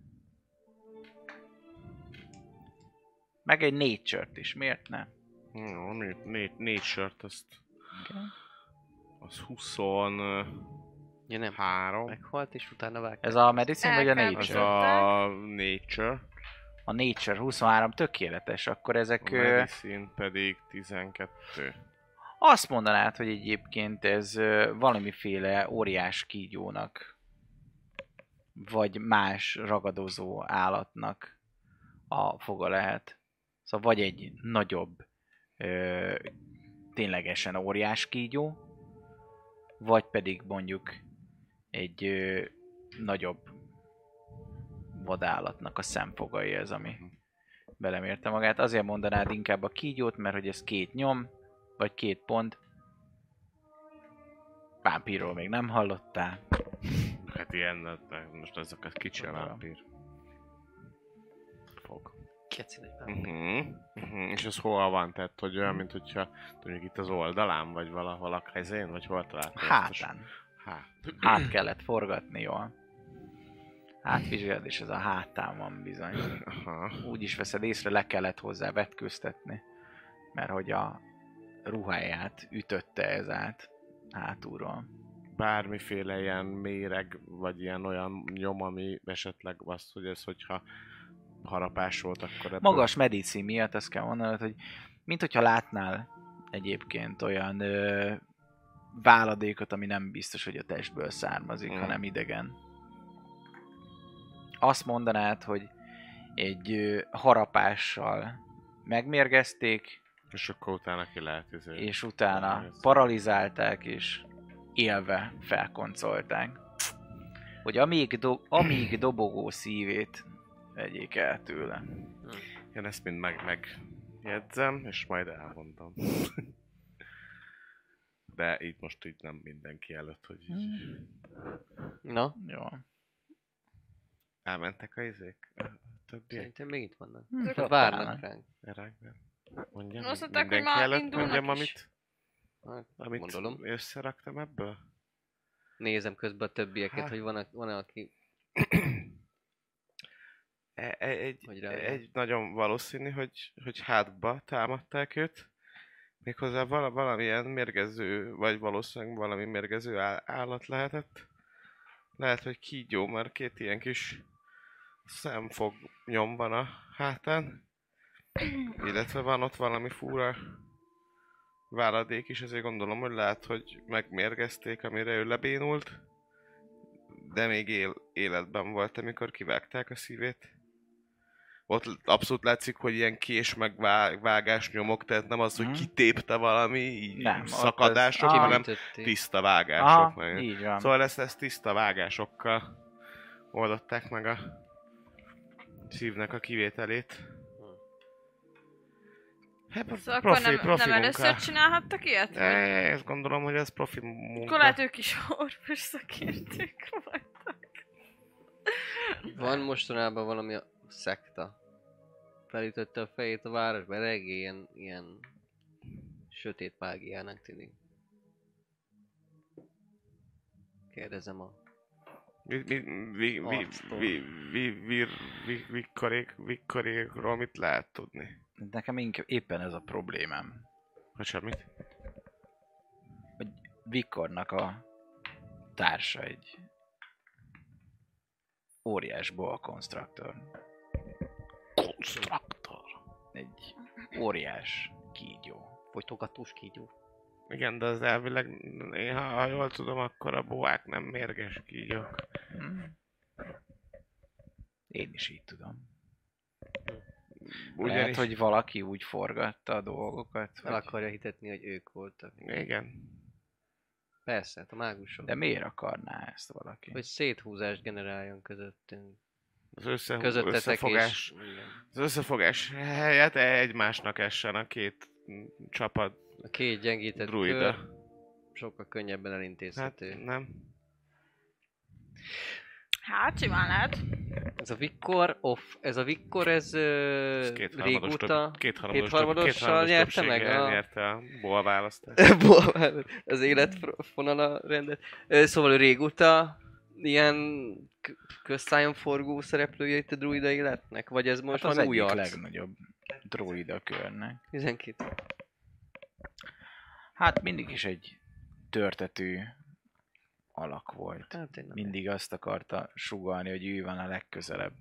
Meg 3.43 3.63
egy 3.63 3.73
nature-t 3.73 4.37
is, 4.37 4.53
miért 4.53 4.89
ne? 4.89 5.07
Jó, 5.53 5.91
négy, 5.91 6.17
négy, 6.25 6.51
négy 6.57 6.81
sört, 6.81 7.23
azt... 7.23 7.45
Okay. 8.03 8.21
Az 9.19 9.39
23... 9.39 10.81
Ja 11.27 11.39
nem, 11.39 11.53
meghalt 12.05 12.55
és 12.55 12.71
utána 12.71 13.01
vágták. 13.01 13.25
Ez 13.25 13.35
a 13.35 13.51
medicine 13.51 13.95
vagy 13.95 14.07
a 14.07 14.13
nature? 14.13 14.61
a 14.61 15.27
Nature. 15.27 16.21
A 16.85 16.91
nature 16.91 17.39
23 17.39 17.91
tökéletes, 17.91 18.67
akkor 18.67 18.95
A 18.95 18.99
ezek... 18.99 19.31
ö, 19.31 19.55
Medicine 19.57 20.09
pedig 20.15 20.57
12. 20.69 21.73
Azt 22.39 22.69
mondanád, 22.69 23.15
hogy 23.15 23.27
egyébként 23.27 24.05
ez 24.05 24.35
valamiféle 24.79 25.69
óriás 25.69 26.25
kígyónak, 26.25 27.17
vagy 28.53 28.97
más 28.97 29.55
ragadozó 29.55 30.43
állatnak 30.47 31.37
a 32.07 32.39
foga 32.39 32.67
lehet. 32.67 33.17
Szóval 33.63 33.93
vagy 33.93 34.03
egy 34.03 34.31
nagyobb, 34.41 35.05
ö, 35.57 36.15
ténylegesen 36.93 37.55
óriás 37.55 38.05
kígyó, 38.07 38.57
vagy 39.77 40.03
pedig 40.03 40.41
mondjuk 40.47 40.93
egy 41.69 42.03
ö, 42.03 42.45
nagyobb 42.97 43.52
vadállatnak 45.05 45.77
a 45.77 45.81
szemfogai 45.81 46.53
ez, 46.53 46.71
ami 46.71 46.95
belemérte 47.77 48.29
magát. 48.29 48.59
Azért 48.59 48.83
mondanád 48.83 49.31
inkább 49.31 49.63
a 49.63 49.67
kígyót, 49.67 50.17
mert 50.17 50.35
hogy 50.35 50.47
ez 50.47 50.63
két 50.63 50.93
nyom, 50.93 51.29
vagy 51.77 51.93
két 51.93 52.19
pont. 52.25 52.57
Vámpírról 54.81 55.33
még 55.33 55.49
nem 55.49 55.69
hallottál. 55.69 56.39
Hát 57.35 57.53
ilyen, 57.53 57.83
de 57.83 58.27
most 58.31 58.57
ezeket 58.57 58.97
kicsi 58.97 59.25
a 59.25 59.31
vámpír. 59.31 59.83
Fog. 61.83 62.11
Keci 62.47 62.79
egy. 62.81 63.17
Uh-huh. 63.17 63.65
Uh-huh. 63.95 64.31
És 64.31 64.45
ez 64.45 64.57
hol 64.57 64.89
van? 64.89 65.13
Tehát, 65.13 65.39
hogy 65.39 65.57
olyan, 65.57 65.75
mint 65.75 65.91
hogyha 65.91 66.29
mondjuk 66.63 66.83
itt 66.83 66.97
az 66.97 67.09
oldalán, 67.09 67.73
vagy 67.73 67.89
valahol 67.89 68.33
a 68.33 68.41
kezén, 68.53 68.91
vagy 68.91 69.05
hol 69.05 69.25
találtad? 69.25 69.55
a 69.55 69.65
Hátán. 69.65 70.25
Hát. 70.65 70.87
Hát 71.19 71.49
kellett 71.49 71.81
forgatni 71.81 72.41
jól. 72.41 72.82
Átvizsgálod, 74.03 74.65
és 74.65 74.81
ez 74.81 74.89
a 74.89 74.97
hátán 74.97 75.57
van 75.57 75.81
bizony. 75.83 76.13
Aha. 76.45 76.91
Úgy 77.05 77.21
is 77.21 77.35
veszed 77.35 77.63
észre, 77.63 77.89
le 77.89 78.07
kellett 78.07 78.39
hozzá 78.39 78.71
vetköztetni. 78.71 79.61
Mert 80.33 80.49
hogy 80.49 80.71
a 80.71 81.01
ruháját 81.63 82.47
ütötte 82.51 83.09
ez 83.09 83.29
át 83.29 83.69
hátulról. 84.11 84.85
Bármiféle 85.35 86.21
ilyen 86.21 86.45
méreg, 86.45 87.19
vagy 87.25 87.61
ilyen 87.61 87.85
olyan 87.85 88.23
nyom, 88.33 88.61
ami 88.61 88.99
esetleg 89.05 89.55
azt, 89.65 89.93
hogy 89.93 90.05
ez, 90.05 90.23
hogyha 90.23 90.63
harapás 91.43 92.01
volt, 92.01 92.23
akkor 92.23 92.45
ebből... 92.45 92.59
Magas 92.61 92.95
medicin 92.95 93.45
miatt 93.45 93.75
ezt 93.75 93.89
kell 93.89 94.03
mondanod, 94.03 94.39
hogy 94.39 94.55
mint 95.03 95.19
hogyha 95.19 95.41
látnál 95.41 96.07
egyébként 96.49 97.21
olyan 97.21 97.59
ö, 97.59 98.13
váladékot, 99.01 99.73
ami 99.73 99.85
nem 99.85 100.11
biztos, 100.11 100.43
hogy 100.43 100.57
a 100.57 100.63
testből 100.63 101.09
származik, 101.09 101.73
mm. 101.73 101.79
hanem 101.79 102.03
idegen. 102.03 102.62
Azt 104.63 104.85
mondanád, 104.85 105.43
hogy 105.43 105.69
egy 106.35 106.99
harapással 107.11 108.39
megmérgezték, 108.83 110.01
És 110.29 110.49
akkor 110.49 110.73
utána 110.73 111.05
ki 111.13 111.19
lehet 111.19 111.51
izé. 111.51 111.75
és 111.77 112.03
utána 112.03 112.63
Ez- 112.63 112.81
paralizálták, 112.81 113.85
és 113.85 114.21
élve 114.73 115.33
felkoncolták. 115.39 116.59
Hogy 117.63 117.77
amíg, 117.77 118.19
do- 118.19 118.45
amíg 118.49 118.97
dobogó 118.99 119.49
szívét 119.49 120.25
vegyék 120.73 121.15
el 121.15 121.43
tőle. 121.43 121.83
Én 122.73 122.85
ezt 122.85 123.03
mind 123.03 123.19
meg, 123.19 123.41
megjegyzem, 123.45 124.85
és 124.85 125.05
majd 125.05 125.27
elmondom. 125.27 125.93
De 128.35 128.57
így 128.61 128.75
most 128.79 129.05
így 129.05 129.15
nem 129.21 129.39
mindenki 129.43 129.93
előtt, 129.93 130.25
hogy 130.25 130.49
így 130.49 130.97
Na, 132.01 132.35
Jó. 132.47 132.63
Elmentek 134.43 134.97
a 134.97 135.01
izék? 135.01 135.51
A 135.55 135.63
Többiek? 136.05 136.39
szerintem 136.41 136.67
még 136.67 136.81
itt 136.83 136.95
vannak. 136.97 137.25
Hm, 137.29 137.45
Csak 137.51 137.67
várnak 137.69 137.99
állnak. 137.99 138.19
ránk. 138.19 138.45
Erákban? 138.61 139.15
Mondjam, 139.71 140.05
Azt 140.05 140.21
mondták, 140.21 140.49
hogy 140.49 140.61
már 140.61 140.81
előtt 140.81 141.13
mondjam, 141.15 141.43
is. 141.43 141.49
amit, 141.49 141.89
Hát, 142.63 142.85
amit 142.97 143.19
Gondolom. 143.19 143.65
összeraktam 143.67 144.37
ebből? 144.37 144.77
Nézem 145.77 146.15
közben 146.15 146.47
a 146.47 146.51
többieket, 146.51 146.99
Hát. 146.99 147.09
hogy 147.09 147.19
van, 147.19 147.47
van-e, 147.51 147.75
aki... 147.75 148.11
E- 150.73 150.95
e- 150.99 151.07
Egy, 151.07 151.43
Hogy 151.45 151.63
egy 151.63 152.09
nagyon 152.13 152.53
valószínű, 152.53 153.09
hogy, 153.09 153.53
hogy 153.63 153.79
hátba 153.79 154.41
támadták 154.45 155.15
őt. 155.15 155.49
Méghozzá 156.17 156.63
vala, 156.63 156.89
valamilyen 156.91 157.45
mérgező, 157.45 158.31
vagy 158.33 158.59
valószínűleg 158.59 159.15
valami 159.15 159.45
mérgező 159.45 159.97
á- 159.99 160.29
állat 160.29 160.65
lehetett. 160.65 161.27
Lehet, 162.15 162.43
hogy 162.43 162.59
kígyó, 162.59 163.07
mert 163.07 163.31
két 163.31 163.59
ilyen 163.59 163.79
kis 163.79 164.21
szemfog 165.05 165.73
nyom 166.05 166.35
van 166.35 166.53
a 166.53 166.67
hátán. 166.97 167.67
Illetve 168.83 169.21
van 169.21 169.41
ott 169.43 169.55
valami 169.55 169.89
fura 169.89 170.35
váladék 171.69 172.29
is, 172.29 172.41
ezért 172.41 172.63
gondolom, 172.63 172.99
hogy 172.99 173.11
lehet, 173.11 173.45
hogy 173.45 173.81
megmérgezték, 173.87 174.83
amire 174.83 175.11
ő 175.11 175.23
lebénult. 175.25 175.91
De 177.33 177.47
még 177.47 177.67
él, 177.67 177.93
életben 178.13 178.71
volt, 178.71 178.97
amikor 178.97 179.31
kivágták 179.31 179.89
a 179.89 179.95
szívét. 179.95 180.37
Ott 181.65 181.85
abszolút 182.03 182.43
látszik, 182.43 182.75
hogy 182.75 182.93
ilyen 182.93 183.17
kés 183.17 183.55
meg 183.55 183.75
vá- 183.77 184.19
vágás 184.21 184.71
nyomok, 184.71 185.05
tehát 185.05 185.27
nem 185.27 185.39
az, 185.39 185.57
hogy 185.57 185.65
Mhm. 185.65 185.75
kitépte 185.75 186.35
valami 186.35 186.79
így 186.79 187.17
Nem, 187.17 187.45
szakadások, 187.45 188.29
Ah. 188.29 188.37
hanem 188.37 188.61
Kiütötték. 188.61 189.05
tiszta 189.05 189.41
vágások. 189.41 189.87
Aha, 189.87 190.13
meg. 190.15 190.43
így 190.43 190.63
van. 190.63 190.79
Szóval 190.79 191.01
ezt, 191.01 191.19
ezt 191.19 191.37
tiszta 191.37 191.73
vágásokkal 191.73 192.77
oldották 193.51 194.09
meg 194.09 194.25
a 194.25 194.37
szívnek 195.93 196.33
a 196.33 196.39
kivételét. 196.39 197.19
Hát, 199.69 199.97
Szóval 199.97 200.19
akkor 200.19 200.41
nem, 200.41 200.59
nem 200.77 200.91
először 200.91 201.25
munka. 201.25 201.41
csinálhattak 201.41 202.05
ilyet? 202.05 202.35
E, 202.37 202.43
ezt 202.91 203.05
gondolom, 203.05 203.43
hogy 203.43 203.55
ez 203.55 203.69
profi 203.69 203.97
Akkor 203.97 204.09
munka. 204.11 204.57
lehet 204.57 204.79
ők 204.79 204.97
is 204.97 205.17
orvos 205.29 205.79
szakértők 205.79 206.89
voltak. 207.03 207.25
Van 209.35 209.59
mostanában 209.59 210.25
valami 210.25 210.53
a 210.53 210.67
szekta. 210.87 211.61
Felütötte 212.47 213.01
a 213.01 213.07
fejét 213.07 213.45
a 213.45 213.49
városban, 213.49 213.99
reggé 213.99 214.37
ilyen, 214.37 214.69
ilyen 214.73 215.19
sötét 216.29 216.75
mágiának 216.79 217.41
tűnik. 217.41 217.71
Kérdezem 220.91 221.41
a... 221.41 221.53
Mi, 222.43 222.63
mi, 222.67 222.79
vi, 223.11 223.39
vi, 223.39 223.55
Arctól. 223.55 223.97
vi, 223.97 224.23
vi, 224.51 224.69
vi, 224.69 225.05
vi, 225.45 225.65
vikkorék, 225.69 226.35
vikkorékról 226.37 227.35
mit 227.35 227.57
lehet 227.57 227.87
tudni? 227.91 228.41
Nekem 228.71 228.97
inkább 228.97 229.25
éppen 229.27 229.61
ez 229.61 229.73
a 229.73 229.79
problémám. 229.79 230.61
Hogy 231.13 231.25
semmit? 231.25 231.65
Vikornak 233.83 234.51
a 234.51 234.85
társa 235.75 236.21
egy 236.21 236.59
óriás 238.83 239.29
boa 239.29 239.57
konstruktor. 239.57 240.35
Konstruktor. 241.75 242.83
Egy 243.31 243.75
óriás 244.19 244.91
kígyó. 245.11 245.87
Folytogatós 245.91 246.53
kígyó. 246.53 247.02
Igen, 247.49 247.77
de 247.77 247.85
az 247.85 248.01
elvileg, 248.01 248.47
én, 248.93 249.15
ha, 249.15 249.21
ha 249.21 249.45
jól 249.45 249.69
tudom, 249.69 249.97
akkor 249.97 250.33
a 250.33 250.43
boák 250.43 250.85
nem 250.85 251.03
mérges 251.03 251.61
kígyók. 251.65 252.15
Hm. 252.49 252.79
Én 254.87 255.09
is 255.13 255.29
így 255.29 255.43
tudom. 255.43 255.91
Ugyanis, 257.75 258.01
Lehet, 258.01 258.15
hogy 258.15 258.37
valaki 258.37 258.81
úgy 258.81 259.03
forgatta 259.03 259.75
a 259.75 259.81
dolgokat, 259.81 260.51
El 260.63 260.73
hogy... 260.73 260.83
akarja 260.85 261.07
hitetni, 261.07 261.49
hogy 261.49 261.63
ők 261.63 261.91
voltak. 261.91 262.33
Igen. 262.37 263.11
Persze, 264.23 264.59
hát 264.59 264.71
a 264.71 264.75
mágusok. 264.75 265.25
De 265.25 265.35
miért 265.35 265.63
akarná 265.63 266.31
ezt 266.35 266.51
valaki? 266.51 266.91
Hogy 266.91 267.03
széthúzást 267.03 267.81
generáljon 267.81 268.41
közöttünk. 268.41 269.17
Az 269.75 269.85
össze, 269.85 270.17
összefogás, 270.45 271.31
és... 271.31 271.33
Az 271.91 271.97
összefogás 271.97 272.69
helyett 272.71 273.35
egymásnak 273.35 274.19
essen 274.19 274.55
a 274.55 274.67
két 274.67 275.09
csapat 275.69 276.22
A 276.41 276.47
két 276.49 276.79
gyengített 276.81 277.27
druida. 277.27 277.59
kör, 277.59 277.75
sokkal 278.53 278.85
könnyebben 278.89 279.31
Hát 279.31 279.39
elintézhető. 279.41 280.13
nem. 280.23 280.47
Hát, 283.01 283.39
simán 283.39 283.67
lehet. 283.67 283.97
Ez 284.55 284.69
a 284.69 284.75
Vikkor, 284.75 285.37
off, 285.41 285.75
ez 285.81 285.97
a 285.97 286.03
Vikkor, 286.03 286.47
ez, 286.47 286.73
ö, 286.73 287.39
Ez 287.39 287.75
régóta... 287.75 288.51
kétharmadossal 288.57 289.43
kétharmados 289.43 289.61
nyerte 289.89 290.21
meg 290.21 290.41
a- 290.45 290.69
nyerte 290.69 291.09
a 291.09 291.21
bol 291.41 291.63
választást. 291.63 292.35
az 293.25 293.41
életfonala 293.41 294.59
rendet. 294.67 294.99
Szóval 295.27 295.71
ő 295.71 295.75
régóta 295.75 296.57
ilyen 296.95 297.35
közszájon 298.43 298.93
forgó 298.93 299.41
szereplője 299.41 299.97
itt 299.97 300.11
a 300.11 300.15
druida 300.15 300.51
életnek? 300.51 301.09
Vagy 301.09 301.27
ez 301.27 301.39
most 301.39 301.61
Hát 301.61 301.71
az 301.71 301.77
van 301.77 301.87
új 301.87 301.99
egyik 301.99 302.11
arc? 302.17 302.31
legnagyobb 302.31 302.71
droida 303.23 303.79
körnek. 303.79 304.35
12. 304.49 305.05
Hát 307.13 307.41
mindig 307.41 307.69
is 307.69 307.85
egy 307.85 308.17
törtető 308.69 309.55
alak 310.51 310.91
volt. 310.91 311.33
Hát 311.33 311.63
Mindig 311.73 312.09
azt 312.09 312.33
akarta 312.33 312.91
sugalni, 312.93 313.49
hogy 313.49 313.65
ő 313.65 313.83
van 313.83 313.97
a 313.97 314.07
legközelebb 314.07 314.73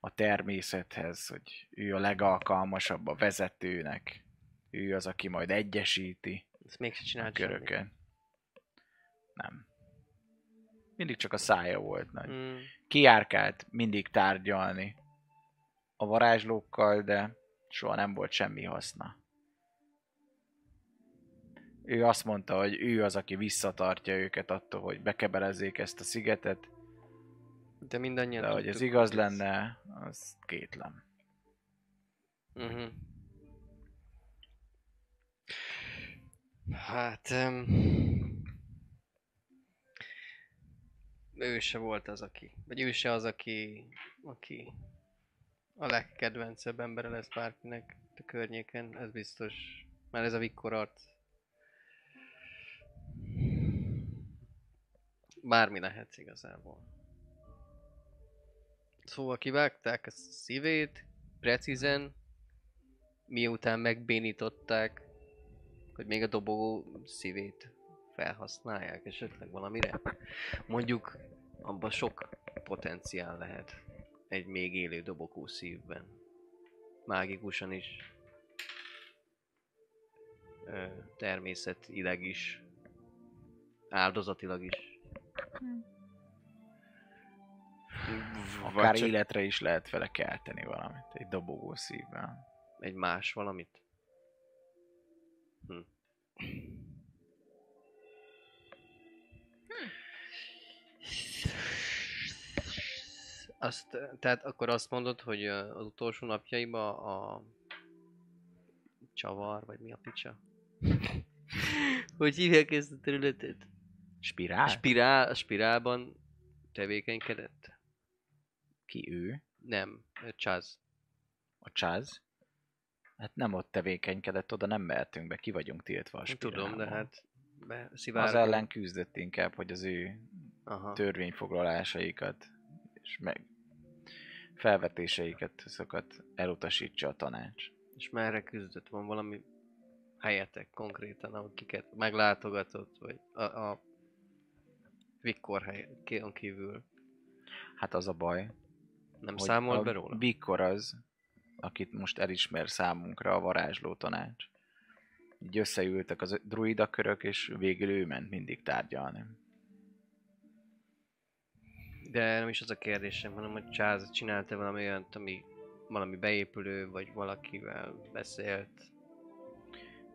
a 0.00 0.10
természethez, 0.10 1.26
hogy 1.26 1.66
ő 1.70 1.94
a 1.94 1.98
legalkalmasabb 1.98 3.06
a 3.06 3.14
vezetőnek. 3.14 4.24
Ő 4.70 4.94
az, 4.94 5.06
aki 5.06 5.28
majd 5.28 5.50
egyesíti 5.50 6.46
Ezt 6.66 6.78
mégse 6.78 7.24
a 7.24 7.32
köröket. 7.32 7.86
Nem. 9.34 9.66
Mindig 10.96 11.16
csak 11.16 11.32
a 11.32 11.36
szája 11.36 11.78
volt 11.78 12.12
nagy. 12.12 12.28
Mm. 12.28 12.56
Kiárkált 12.88 13.66
mindig 13.70 14.08
tárgyalni 14.08 14.96
a 15.96 16.06
varázslókkal, 16.06 17.02
de 17.02 17.34
soha 17.68 17.94
nem 17.94 18.14
volt 18.14 18.32
semmi 18.32 18.64
haszna. 18.64 19.16
Ő 21.86 22.04
azt 22.04 22.24
mondta, 22.24 22.56
hogy 22.58 22.80
ő 22.80 23.04
az, 23.04 23.16
aki 23.16 23.36
visszatartja 23.36 24.16
őket 24.16 24.50
attól, 24.50 24.80
hogy 24.80 25.00
bekebelezzék 25.00 25.78
ezt 25.78 26.00
a 26.00 26.04
szigetet, 26.04 26.68
De 27.88 27.98
mindannyian 27.98 28.42
de 28.42 28.48
hogy 28.48 28.68
ez 28.68 28.80
igaz 28.80 29.10
ez- 29.10 29.16
lenne, 29.16 29.80
az 30.00 30.36
kétlem. 30.46 31.02
Mhm. 32.54 32.84
Hát... 36.72 37.30
Um, 37.30 38.42
ő 41.34 41.58
se 41.58 41.78
volt 41.78 42.08
az, 42.08 42.22
aki... 42.22 42.52
Vagy 42.66 42.80
ő 42.80 42.92
se 42.92 43.12
az, 43.12 43.24
aki... 43.24 43.86
Aki 44.22 44.72
a 45.76 45.86
legkedvencebb 45.86 46.80
embere 46.80 47.08
lesz 47.08 47.28
bárkinek 47.34 47.96
a 48.18 48.22
környéken, 48.26 48.98
ez 48.98 49.10
biztos. 49.10 49.54
Mert 50.10 50.24
ez 50.26 50.32
a 50.32 50.38
Vikkor 50.38 50.72
arc. 50.72 51.02
Bármi 55.42 55.80
lehet 55.80 56.16
igazából. 56.16 56.78
Szóval 59.04 59.38
kivágták 59.38 60.06
a 60.06 60.10
szívét, 60.10 61.04
precízen, 61.40 62.14
miután 63.26 63.80
megbénították, 63.80 65.02
hogy 65.94 66.06
még 66.06 66.22
a 66.22 66.26
dobogó 66.26 67.00
szívét 67.04 67.70
felhasználják 68.14 69.06
esetleg 69.06 69.50
valamire. 69.50 70.00
Mondjuk 70.66 71.16
abban 71.60 71.90
sok 71.90 72.28
potenciál 72.64 73.38
lehet 73.38 73.82
egy 74.28 74.46
még 74.46 74.74
élő 74.74 75.02
dobogó 75.02 75.46
szívben. 75.46 76.06
Mágikusan 77.04 77.72
is, 77.72 78.14
természetileg 81.16 82.22
is, 82.22 82.62
áldozatilag 83.96 84.62
is. 84.62 85.00
Akár 88.62 88.94
csak- 88.94 89.08
életre 89.08 89.42
is 89.42 89.60
lehet 89.60 89.90
vele 89.90 90.06
kelteni 90.06 90.64
valamit, 90.64 91.06
egy 91.12 91.28
dobogó 91.28 91.74
szívvel. 91.74 92.46
Egy 92.78 92.94
más 92.94 93.32
valamit. 93.32 93.82
Hm. 95.66 95.78
Azt, 103.58 103.98
tehát 104.18 104.44
akkor 104.44 104.68
azt 104.68 104.90
mondod, 104.90 105.20
hogy 105.20 105.46
az 105.46 105.84
utolsó 105.84 106.26
napjaiban 106.26 106.94
a 106.94 107.42
csavar, 109.12 109.64
vagy 109.64 109.78
mi 109.78 109.92
a 109.92 109.98
picsa? 110.02 110.38
hogy 112.18 112.34
hívják 112.34 112.70
ezt 112.70 112.92
a 112.92 113.00
területet? 113.00 113.66
Spirál? 114.26 114.66
Spirál, 114.68 115.34
spirálban 115.34 116.16
tevékenykedett? 116.72 117.72
Ki 118.86 119.12
ő? 119.12 119.42
Nem, 119.58 120.04
Chaz. 120.36 120.78
A 121.58 121.70
Chaz? 121.70 122.22
Hát 123.16 123.34
nem 123.34 123.52
ott 123.52 123.70
tevékenykedett, 123.70 124.52
oda 124.52 124.66
nem 124.66 124.82
mehetünk 124.82 125.26
be, 125.28 125.36
ki 125.36 125.50
vagyunk 125.50 125.82
tiltva 125.82 126.18
a 126.18 126.24
Tudom, 126.38 126.76
de 126.76 126.88
hát 126.88 127.22
be, 127.66 127.88
Az 127.92 128.00
szivárgó. 128.00 128.38
ellen 128.38 128.66
küzdött 128.66 129.16
inkább, 129.16 129.54
hogy 129.54 129.70
az 129.70 129.82
ő 129.82 130.20
Aha. 130.64 130.92
törvényfoglalásaikat 130.92 132.50
és 133.02 133.18
meg 133.18 133.46
felvetéseiket 134.54 135.62
azokat 135.64 136.24
elutasítsa 136.34 137.08
a 137.08 137.14
tanács. 137.14 137.70
És 137.96 138.10
merre 138.10 138.42
küzdött? 138.42 138.88
Van 138.88 139.06
valami 139.06 139.42
helyetek 140.18 140.70
konkrétan, 140.70 141.34
ahol 141.34 141.52
kiket 141.54 141.94
meglátogatott, 141.94 142.98
vagy 142.98 143.20
a, 143.32 143.42
a 143.42 143.80
Vikkor 145.26 145.62
hely, 145.62 145.88
ki- 146.04 146.32
kívül 146.32 146.82
Hát 147.76 147.94
az 147.94 148.08
a 148.08 148.12
baj, 148.12 148.50
nem 149.20 149.34
a 149.68 149.82
be 149.82 149.92
róla? 149.92 150.16
Vikor 150.16 150.60
az, 150.60 150.96
akit 151.56 151.92
most 151.92 152.18
elismer 152.18 152.70
számunkra 152.70 153.34
a 153.34 153.40
varázsló 153.40 153.94
tanács. 153.94 154.44
Így 155.38 155.58
összeültek 155.58 156.22
az 156.22 156.40
druidakörök, 156.42 157.22
és 157.22 157.52
végül 157.58 157.90
ő 157.90 158.06
ment 158.06 158.30
mindig 158.30 158.62
tárgyalni. 158.62 159.24
De 162.10 162.38
nem 162.38 162.48
is 162.48 162.60
az 162.60 162.70
a 162.70 162.78
kérdésem, 162.78 163.32
hanem 163.32 163.52
hogy 163.52 163.68
Charles 163.68 164.10
csinálta 164.10 164.56
valami 164.56 164.80
olyant, 164.80 165.16
ami 165.16 165.44
valami 165.88 166.16
beépülő, 166.16 166.88
vagy 166.88 167.12
valakivel 167.12 167.94
beszélt. 168.12 168.92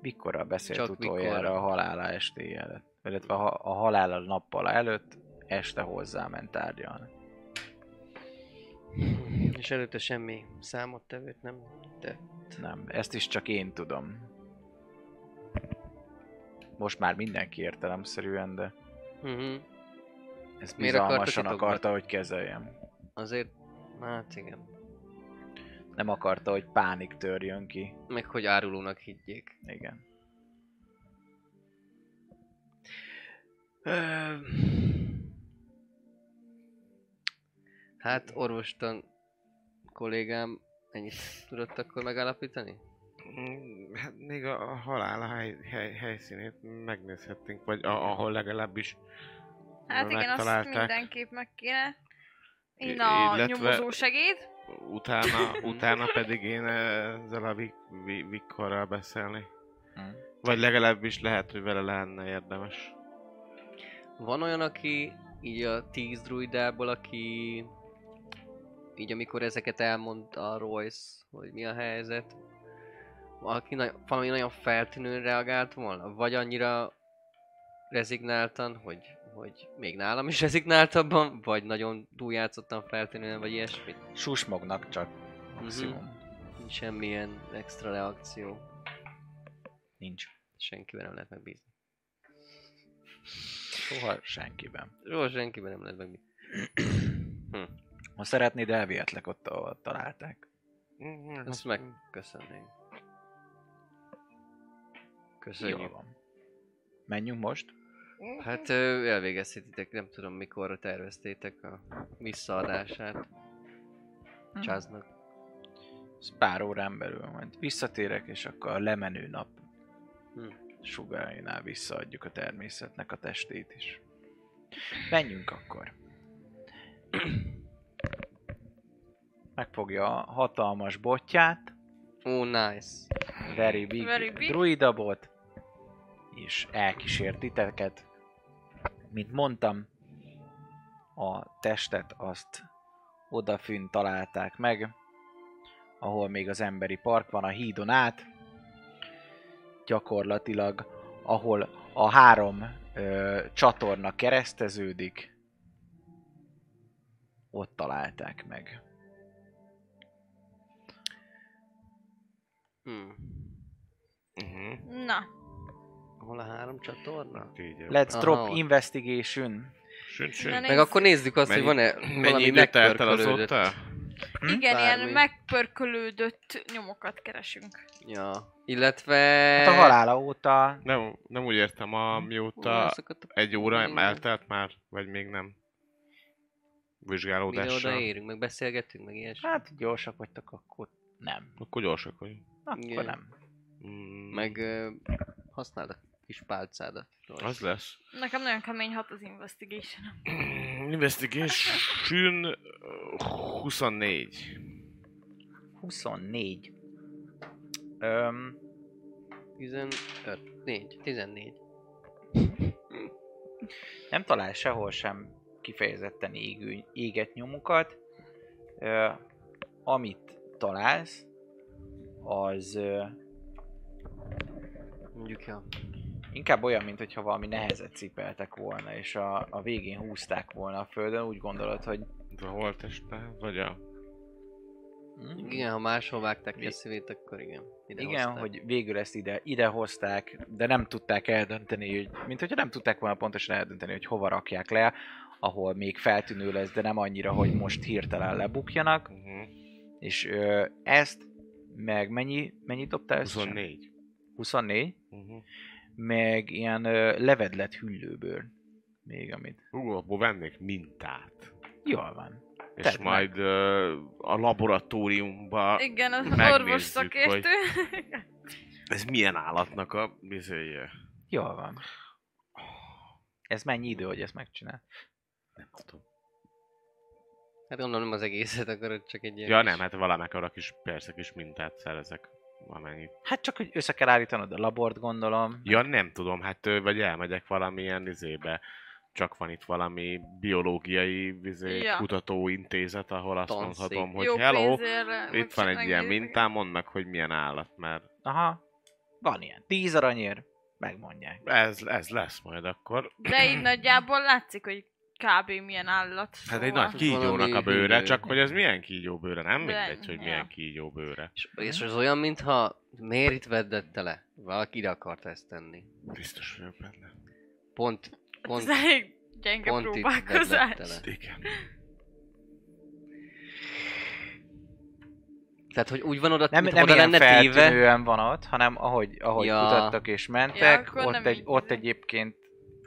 Vikorral 0.01 0.43
beszélt 0.43 0.79
Csak 0.79 0.89
utoljára 0.89 1.39
Vikkorral. 1.39 1.55
a 1.55 1.59
halála 1.59 2.03
esté 2.03 2.55
előtt. 2.55 2.90
Illetve 3.03 3.33
a, 3.33 3.59
a 3.63 3.73
halála 3.73 4.19
nappal 4.19 4.69
előtt, 4.69 5.17
este 5.47 5.81
hozzáment 5.81 6.51
tárgyalni. 6.51 7.09
És 9.51 9.71
előtte 9.71 9.97
semmi 9.97 10.45
számottevőt 10.59 11.41
nem 11.41 11.55
tett. 11.99 12.19
Nem, 12.61 12.83
ezt 12.87 13.13
is 13.13 13.27
csak 13.27 13.47
én 13.47 13.73
tudom. 13.73 14.29
Most 16.77 16.99
már 16.99 17.15
mindenki 17.15 17.61
értelemszerűen, 17.61 18.55
de 18.55 18.73
Uh-huh. 19.23 19.61
ezt 20.59 20.77
Miért 20.77 20.95
akarta 20.95 21.23
bizalmasan 21.23 21.45
akarta, 21.45 21.91
hogy 21.91 22.05
kezeljem. 22.05 22.69
Azért, 23.13 23.49
hát 23.99 24.35
igen. 24.35 24.59
Nem 25.95 26.09
akarta, 26.09 26.51
hogy 26.51 26.65
pánik 26.65 27.13
törjön 27.17 27.67
ki. 27.67 27.93
Meg 28.07 28.25
hogy 28.25 28.45
árulónak 28.45 28.97
higgyék. 28.97 29.59
Igen. 29.65 29.99
Hát 37.97 38.31
orvostan 38.33 39.03
kollégám 39.93 40.59
ennyit 40.91 41.13
tudott 41.49 41.77
akkor 41.77 42.03
megállapítani? 42.03 42.75
Mm, 43.39 43.93
Hát 43.93 44.13
még 44.17 44.45
a 44.45 44.71
a 44.71 44.75
halál 44.75 45.21
hely, 45.35 45.57
hely, 45.69 45.93
helyszínét 45.93 46.53
megnézhettünk, 46.85 47.65
vagy 47.65 47.85
a, 47.85 48.09
ahol 48.11 48.31
legalábbis 48.31 48.97
Hát 49.87 50.11
igen, 50.11 50.29
azt 50.29 50.63
mindenképp 50.69 51.31
meg 51.31 51.49
kéne. 51.55 51.95
Én 52.77 52.95
I- 52.95 52.99
a 52.99 53.45
nyomozó 53.45 53.89
segéd. 53.89 54.37
Utána, 54.89 55.51
utána 55.73 56.05
pedig 56.13 56.43
én 56.43 56.65
ezzel 56.65 57.45
a 57.45 57.53
Vik- 57.53 57.73
Vi- 58.05 58.25
Vikkorral 58.29 58.85
beszélni. 58.85 59.45
Hm. 59.93 60.01
Vagy 60.41 60.57
legalábbis 60.57 61.21
lehet, 61.21 61.51
hogy 61.51 61.61
vele 61.61 61.81
lenne 61.81 62.27
érdemes. 62.27 62.93
Van 64.21 64.41
olyan, 64.41 64.61
aki 64.61 65.13
így 65.41 65.63
a 65.63 65.89
tíz 65.89 66.21
druidából, 66.21 66.87
aki 66.87 67.65
így 68.95 69.11
amikor 69.11 69.41
ezeket 69.41 69.79
elmondta 69.79 70.51
a 70.51 70.57
Royce, 70.57 71.23
hogy 71.31 71.51
mi 71.51 71.65
a 71.65 71.73
helyzet, 71.73 72.35
aki 73.39 73.75
nagy, 73.75 73.91
valami 74.07 74.27
nagyon 74.27 74.49
feltűnően 74.49 75.21
reagált 75.21 75.73
volna, 75.73 76.13
vagy 76.13 76.33
annyira 76.33 76.93
rezignáltan, 77.89 78.77
hogy, 78.77 79.01
hogy 79.33 79.69
még 79.77 79.95
nálam 79.95 80.27
is 80.27 80.41
rezignáltabban, 80.47 81.41
vagy 81.43 81.63
nagyon 81.63 82.07
túljátszottan 82.17 82.83
feltűnően, 82.83 83.39
vagy 83.39 83.51
ilyesmit. 83.51 83.97
Susmognak 84.13 84.89
csak 84.89 85.07
maximum. 85.61 86.19
Nincs 86.57 86.73
semmilyen 86.73 87.41
extra 87.53 87.91
reakció. 87.91 88.57
Nincs. 89.97 90.25
Senkivel 90.57 91.05
nem 91.05 91.13
lehet 91.13 91.29
megbízni. 91.29 91.73
Soha 93.91 94.19
senkiben. 94.21 94.91
Róla 95.03 95.29
senkiben 95.29 95.71
nem 95.71 95.81
lehet 95.81 95.97
meg. 95.97 96.19
Ha 98.15 98.23
szeretnéd, 98.23 98.69
elvihetlek 98.69 99.27
ott, 99.27 99.47
ahol 99.47 99.79
találták. 99.81 100.47
Azt 101.45 101.65
megköszönnénk. 101.65 102.67
Köszönjük. 105.39 105.79
Jól 105.79 105.89
van. 105.89 106.15
Menjünk 107.05 107.39
most? 107.39 107.73
Hát 108.39 108.69
elvégezhetitek, 108.69 109.91
nem 109.91 110.09
tudom 110.09 110.33
mikorra 110.33 110.79
terveztétek 110.79 111.63
a 111.63 111.81
visszaadását. 112.17 113.27
Csáznak. 114.61 115.05
Ez 116.19 116.37
pár 116.37 116.61
órán 116.61 116.97
belül 116.97 117.25
majd 117.25 117.59
visszatérek, 117.59 118.27
és 118.27 118.45
akkor 118.45 118.71
a 118.71 118.79
lemenő 118.79 119.27
nap 119.27 119.47
Hm. 120.33 120.47
Sugárainál 120.81 121.61
visszaadjuk 121.61 122.23
a 122.23 122.31
természetnek 122.31 123.11
a 123.11 123.15
testét 123.15 123.73
is. 123.77 124.01
Menjünk 125.09 125.51
akkor. 125.51 125.93
Megfogja 129.55 130.05
a 130.23 130.31
hatalmas 130.31 130.97
botját, 130.97 131.73
Oh, 132.23 132.45
nice. 132.45 133.07
Very 133.55 133.85
Big, 133.85 134.05
Very 134.05 134.29
big. 134.29 134.49
druidabot, 134.49 135.29
és 136.35 136.67
elkísért 136.71 137.39
titeket. 137.39 138.05
Mint 139.09 139.31
mondtam, 139.31 139.87
a 141.15 141.59
testet 141.59 142.13
azt 142.17 142.63
odafűn 143.29 143.89
találták 143.91 144.57
meg, 144.57 144.89
ahol 145.99 146.29
még 146.29 146.49
az 146.49 146.61
emberi 146.61 146.95
park 146.95 147.29
van 147.29 147.43
a 147.43 147.47
hídon 147.49 147.89
át, 147.89 148.25
gyakorlatilag, 149.85 150.85
ahol 151.23 151.69
a 151.93 152.09
három 152.09 152.65
ö, 152.93 153.39
csatorna 153.53 154.15
kereszteződik, 154.15 155.35
ott 157.51 157.71
találták 157.75 158.45
meg. 158.47 158.81
Hm. 162.83 162.91
Uh-huh. 164.35 165.05
Na, 165.05 165.39
Hol 166.25 166.39
a 166.39 166.43
három 166.43 166.79
csatorna? 166.79 167.51
Így. 167.59 167.75
Let's 167.89 168.11
Aha, 168.11 168.19
drop 168.19 168.49
ott. 168.49 168.57
investigation. 168.57 169.65
Sőt, 170.07 170.27
Na, 170.27 170.33
sőt. 170.33 170.61
Meg 170.67 170.79
akkor 170.79 171.01
nézzük 171.01 171.35
azt, 171.35 171.53
hogy 171.53 171.63
van-e 171.63 171.93
Mennyi 171.93 172.21
valami 172.21 172.43
idő 172.43 172.65
telt 172.65 172.99
el 172.99 173.05
megpörkölődött. 173.05 173.49
Azóta? 174.21 174.51
igen, 174.57 174.77
ilyen 174.79 174.97
Bármi. 174.97 175.11
megpörkölődött 175.11 176.63
nyomokat 176.73 177.21
keresünk. 177.21 177.85
Ja. 178.05 178.31
Illetve... 178.65 179.15
Hát 179.57 179.67
a 179.67 179.71
halála 179.73 180.17
óta 180.19 180.79
Nem, 180.83 181.15
nem 181.27 181.45
úgy 181.45 181.55
értem, 181.55 181.93
a, 181.93 182.11
Hol 182.11 182.21
mióta 182.21 182.85
azokat 182.85 183.23
a- 183.23 183.39
egy 183.39 183.55
óra 183.57 183.99
eltelt 183.99 184.47
már, 184.47 184.71
vagy 184.89 185.07
még 185.07 185.27
nem? 185.27 185.43
Mire 187.03 187.13
Vizsgálódással. 187.13 187.91
odaérünk, 187.91 188.25
meg 188.27 188.37
beszélgetünk, 188.37 189.05
meg 189.05 189.15
ilyesmi. 189.15 189.49
Hát, 189.49 189.75
gyorsak 189.77 190.17
vagytok, 190.17 190.51
akkor 190.51 190.87
nem. 191.17 191.51
Akkor 191.57 191.81
gyorsak 191.81 192.19
vagyunk. 192.19 192.41
Akkor 192.63 192.83
Igen. 192.83 193.05
nem. 193.05 193.27
Mm, 193.87 194.33
Meg 194.33 194.57
ö, 194.57 194.89
használd 195.51 195.89
a 195.89 195.95
kis 196.25 196.41
pálcádat. 196.47 197.07
Az 197.27 197.59
lesz. 197.59 197.97
Nekem 198.19 198.41
nagyon 198.41 198.61
kemény 198.61 198.93
hat 198.93 199.11
az 199.11 199.21
investigation 199.21 200.05
Investigation 200.91 202.45
uh, 202.45 203.61
24. 203.61 204.59
24. 205.79 206.71
Öm, 207.99 208.57
15, 209.57 209.95
4, 210.65 210.99
14. 211.03 211.53
nem 214.09 214.23
talál 214.23 214.53
sehol 214.53 214.91
sem 214.91 215.27
kifejezetten 215.61 216.33
égő, 216.33 216.83
éget 216.93 217.33
nyomukat. 217.33 217.97
Ö, 218.79 219.09
amit 219.83 220.39
találsz, 220.57 221.25
az 222.23 222.75
ö, 222.75 223.03
Mondjuk, 225.13 225.45
ja. 225.45 225.63
Inkább 226.31 226.63
olyan, 226.63 226.83
mint 226.83 226.97
hogyha 226.97 227.21
valami 227.21 227.47
nehezet 227.47 227.95
cipeltek 227.95 228.55
volna, 228.55 228.95
és 228.95 229.15
a, 229.15 229.47
a 229.49 229.61
végén 229.61 229.97
húzták 229.97 230.51
volna 230.51 230.79
a 230.79 230.85
földön, 230.91 231.23
úgy 231.25 231.37
gondolod, 231.37 231.83
hogy 231.83 231.99
De 232.35 232.45
a 232.45 232.49
holteste, 232.49 233.33
vagy 233.39 233.57
a... 233.59 233.77
hm, 235.17 235.45
Igen, 235.49 235.71
ha 235.71 235.79
máshol 235.79 236.21
vágták 236.21 236.55
ki 236.55 236.65
a 236.65 236.71
szívét, 236.71 237.09
akkor 237.09 237.41
igen. 237.41 237.63
Ide 237.87 238.01
Igen, 238.01 238.15
hozták. 238.25 238.39
hogy 238.39 238.61
végül 238.65 238.97
ezt 238.97 239.15
ide, 239.15 239.39
ide 239.43 239.65
hozták, 239.65 240.47
de 240.49 240.65
nem 240.67 240.85
tudták 240.85 241.27
eldönteni, 241.27 241.95
hogy, 241.97 242.09
mint 242.27 242.39
hogyha 242.39 242.55
nem 242.55 242.69
tudták 242.69 242.99
volna 242.99 243.15
pontosan 243.15 243.55
eldönteni, 243.55 243.91
hogy 243.91 244.05
hova 244.05 244.27
rakják 244.27 244.69
le, 244.69 244.93
ahol 245.39 245.73
még 245.73 245.97
feltűnő 245.97 246.51
lesz, 246.51 246.71
de 246.71 246.81
nem 246.81 246.97
annyira, 246.97 247.31
hogy 247.33 247.53
most 247.53 247.83
hirtelen 247.83 248.35
lebukjanak, 248.35 249.09
Uh-huh. 249.09 249.47
és 249.99 250.25
ö, 250.25 250.65
ezt, 250.83 251.27
meg 251.75 252.09
mennyi, 252.09 252.53
mennyit 252.65 252.89
dobtál 252.89 253.19
összesen? 253.19 253.47
24. 253.47 253.89
24, 254.35 254.95
Uh-huh. 255.09 255.43
Meg 255.95 256.49
ilyen 256.49 256.85
ö, 256.85 257.19
levedlet 257.19 257.73
hüllőből 257.73 258.43
még, 259.03 259.33
amit 259.33 259.61
Hú, 259.69 259.89
abból 259.91 260.17
vennék 260.17 260.59
mintát. 260.59 261.53
jól 261.83 262.13
van. 262.13 262.43
És 262.75 262.83
Tedd 262.83 263.01
majd 263.01 263.37
uh, 263.39 263.45
a 264.17 264.35
laboratóriumba 264.37 265.77
Igen, 265.81 266.13
az 266.13 266.27
megnézzük, 266.27 266.53
orvos 266.53 266.81
szakértő. 266.81 267.49
ez 268.85 269.03
milyen 269.03 269.35
állatnak 269.35 269.93
a 269.93 270.17
bizéje. 270.21 270.89
Jól 271.29 271.55
van. 271.55 271.77
Ez 273.41 273.63
mennyi 273.63 273.87
idő, 273.89 274.05
hogy 274.05 274.21
ezt 274.21 274.33
megcsinál? 274.33 274.83
Nem 275.55 275.67
tudom. 275.85 276.01
Hát 277.69 277.79
gondolom 277.79 278.11
az 278.11 278.21
egészet, 278.21 278.67
akkor 278.67 279.03
csak 279.05 279.23
egy 279.23 279.37
ilyen 279.37 279.49
Ja 279.49 279.59
kis- 279.61 279.69
nem, 279.69 279.79
hát 279.79 279.91
valamekkora 279.93 280.49
kis, 280.49 280.73
persze 280.83 281.13
kis 281.13 281.33
mintát 281.33 281.77
szerezek. 281.77 282.29
Amennyit. 282.67 283.11
Hát 283.23 283.41
csak, 283.41 283.57
hogy 283.57 283.69
össze 283.73 283.93
kell 283.93 284.09
állítanod 284.09 284.51
a 284.51 284.57
labort, 284.57 284.99
gondolom. 284.99 285.59
Ja 285.63 285.81
nem 285.81 286.11
tudom, 286.11 286.41
hát 286.41 286.65
vagy 286.65 287.01
elmegyek 287.01 287.47
valamilyen 287.47 288.07
izébe. 288.07 288.61
Csak 289.13 289.37
van 289.37 289.49
itt 289.49 289.63
valami 289.63 290.19
biológiai 290.39 291.39
izé, 291.43 291.77
Ja. 291.81 291.97
kutatóintézet, 291.97 293.11
ahol 293.11 293.37
azt 293.37 293.47
Tanszék. 293.47 293.65
mondhatom, 293.65 294.13
hogy 294.13 294.25
Jó 294.25 294.35
hello, 294.37 294.75
pénzért, 294.75 295.33
itt 295.33 295.55
meg 295.55 295.65
van 295.65 295.67
egy 295.77 295.87
ilyen 295.87 296.05
mintám, 296.05 296.51
mondd 296.51 296.69
meg, 296.69 296.87
hogy 296.87 297.05
milyen 297.05 297.31
állat, 297.31 297.69
mert 297.77 298.03
Aha, 298.21 298.61
van 299.19 299.41
ilyen. 299.41 299.63
10 299.67 299.95
aranyér, 299.95 300.43
megmondják. 300.77 301.41
ez, 301.45 301.81
ez 301.85 302.09
lesz 302.09 302.41
majd 302.43 302.65
akkor. 302.65 303.11
De 303.17 303.45
így 303.51 303.61
nagyjából 303.71 304.21
látszik, 304.21 304.65
hogy 304.65 304.85
kb. 305.25 305.65
milyen 305.65 305.87
állat. 305.87 306.37
Hát 306.47 306.61
egy 306.61 306.67
szóval- 306.67 306.83
nagy 306.85 306.95
kígyónak 306.95 307.53
a 307.55 307.61
bőre, 307.61 308.03
csak 308.03 308.23
hogy 308.23 308.37
ez 308.37 308.51
milyen 308.51 308.81
kígyó 308.81 309.17
bőre, 309.19 309.41
nem 309.41 309.65
De- 309.65 309.87
mindegy, 309.87 310.05
hogy 310.05 310.15
ja. 310.15 310.21
milyen 310.21 310.47
kígyó 310.47 310.89
bőre. 310.91 311.31
És, 311.33 311.47
és 311.55 311.81
az 311.81 311.95
olyan, 311.95 312.17
mintha 312.17 312.81
miért 312.97 313.33
itt 313.33 313.45
veddette 313.45 314.01
le? 314.01 314.25
Valaki 314.35 314.77
ide 314.77 314.89
akart 314.89 315.25
ezt 315.25 315.47
tenni. 315.49 315.83
Biztos 316.13 316.55
vagyok 316.57 316.75
benne. 316.79 317.11
Pont, 317.73 318.05
Ez 318.31 318.39
pont, 318.41 318.69
elég 318.69 319.13
gyenge 319.41 319.69
pont 319.69 319.85
itt 319.85 319.91
próbálkozás. 319.91 320.77
le. 320.77 320.85
Igen. 321.03 321.41
Tehát, 325.73 325.89
hogy 325.89 326.01
úgy 326.01 326.19
van 326.19 326.31
oda, 326.31 326.47
Nem, 326.51 326.63
nem 326.63 326.83
oda 326.83 326.95
lenne 326.95 327.17
téve. 327.17 327.51
feltűnően 327.53 328.03
van 328.03 328.19
ott, 328.19 328.45
hanem 328.45 328.75
ahogy, 328.77 329.17
ahogy 329.19 329.45
Ja. 329.45 329.59
kutattak 329.61 330.07
és 330.07 330.27
mentek, 330.27 330.91
Ja, 330.95 331.03
ott, 331.05 331.11
nem 331.11 331.25
egy, 331.25 331.37
így 331.37 331.41
ott 331.45 331.71
egyébként 331.71 332.35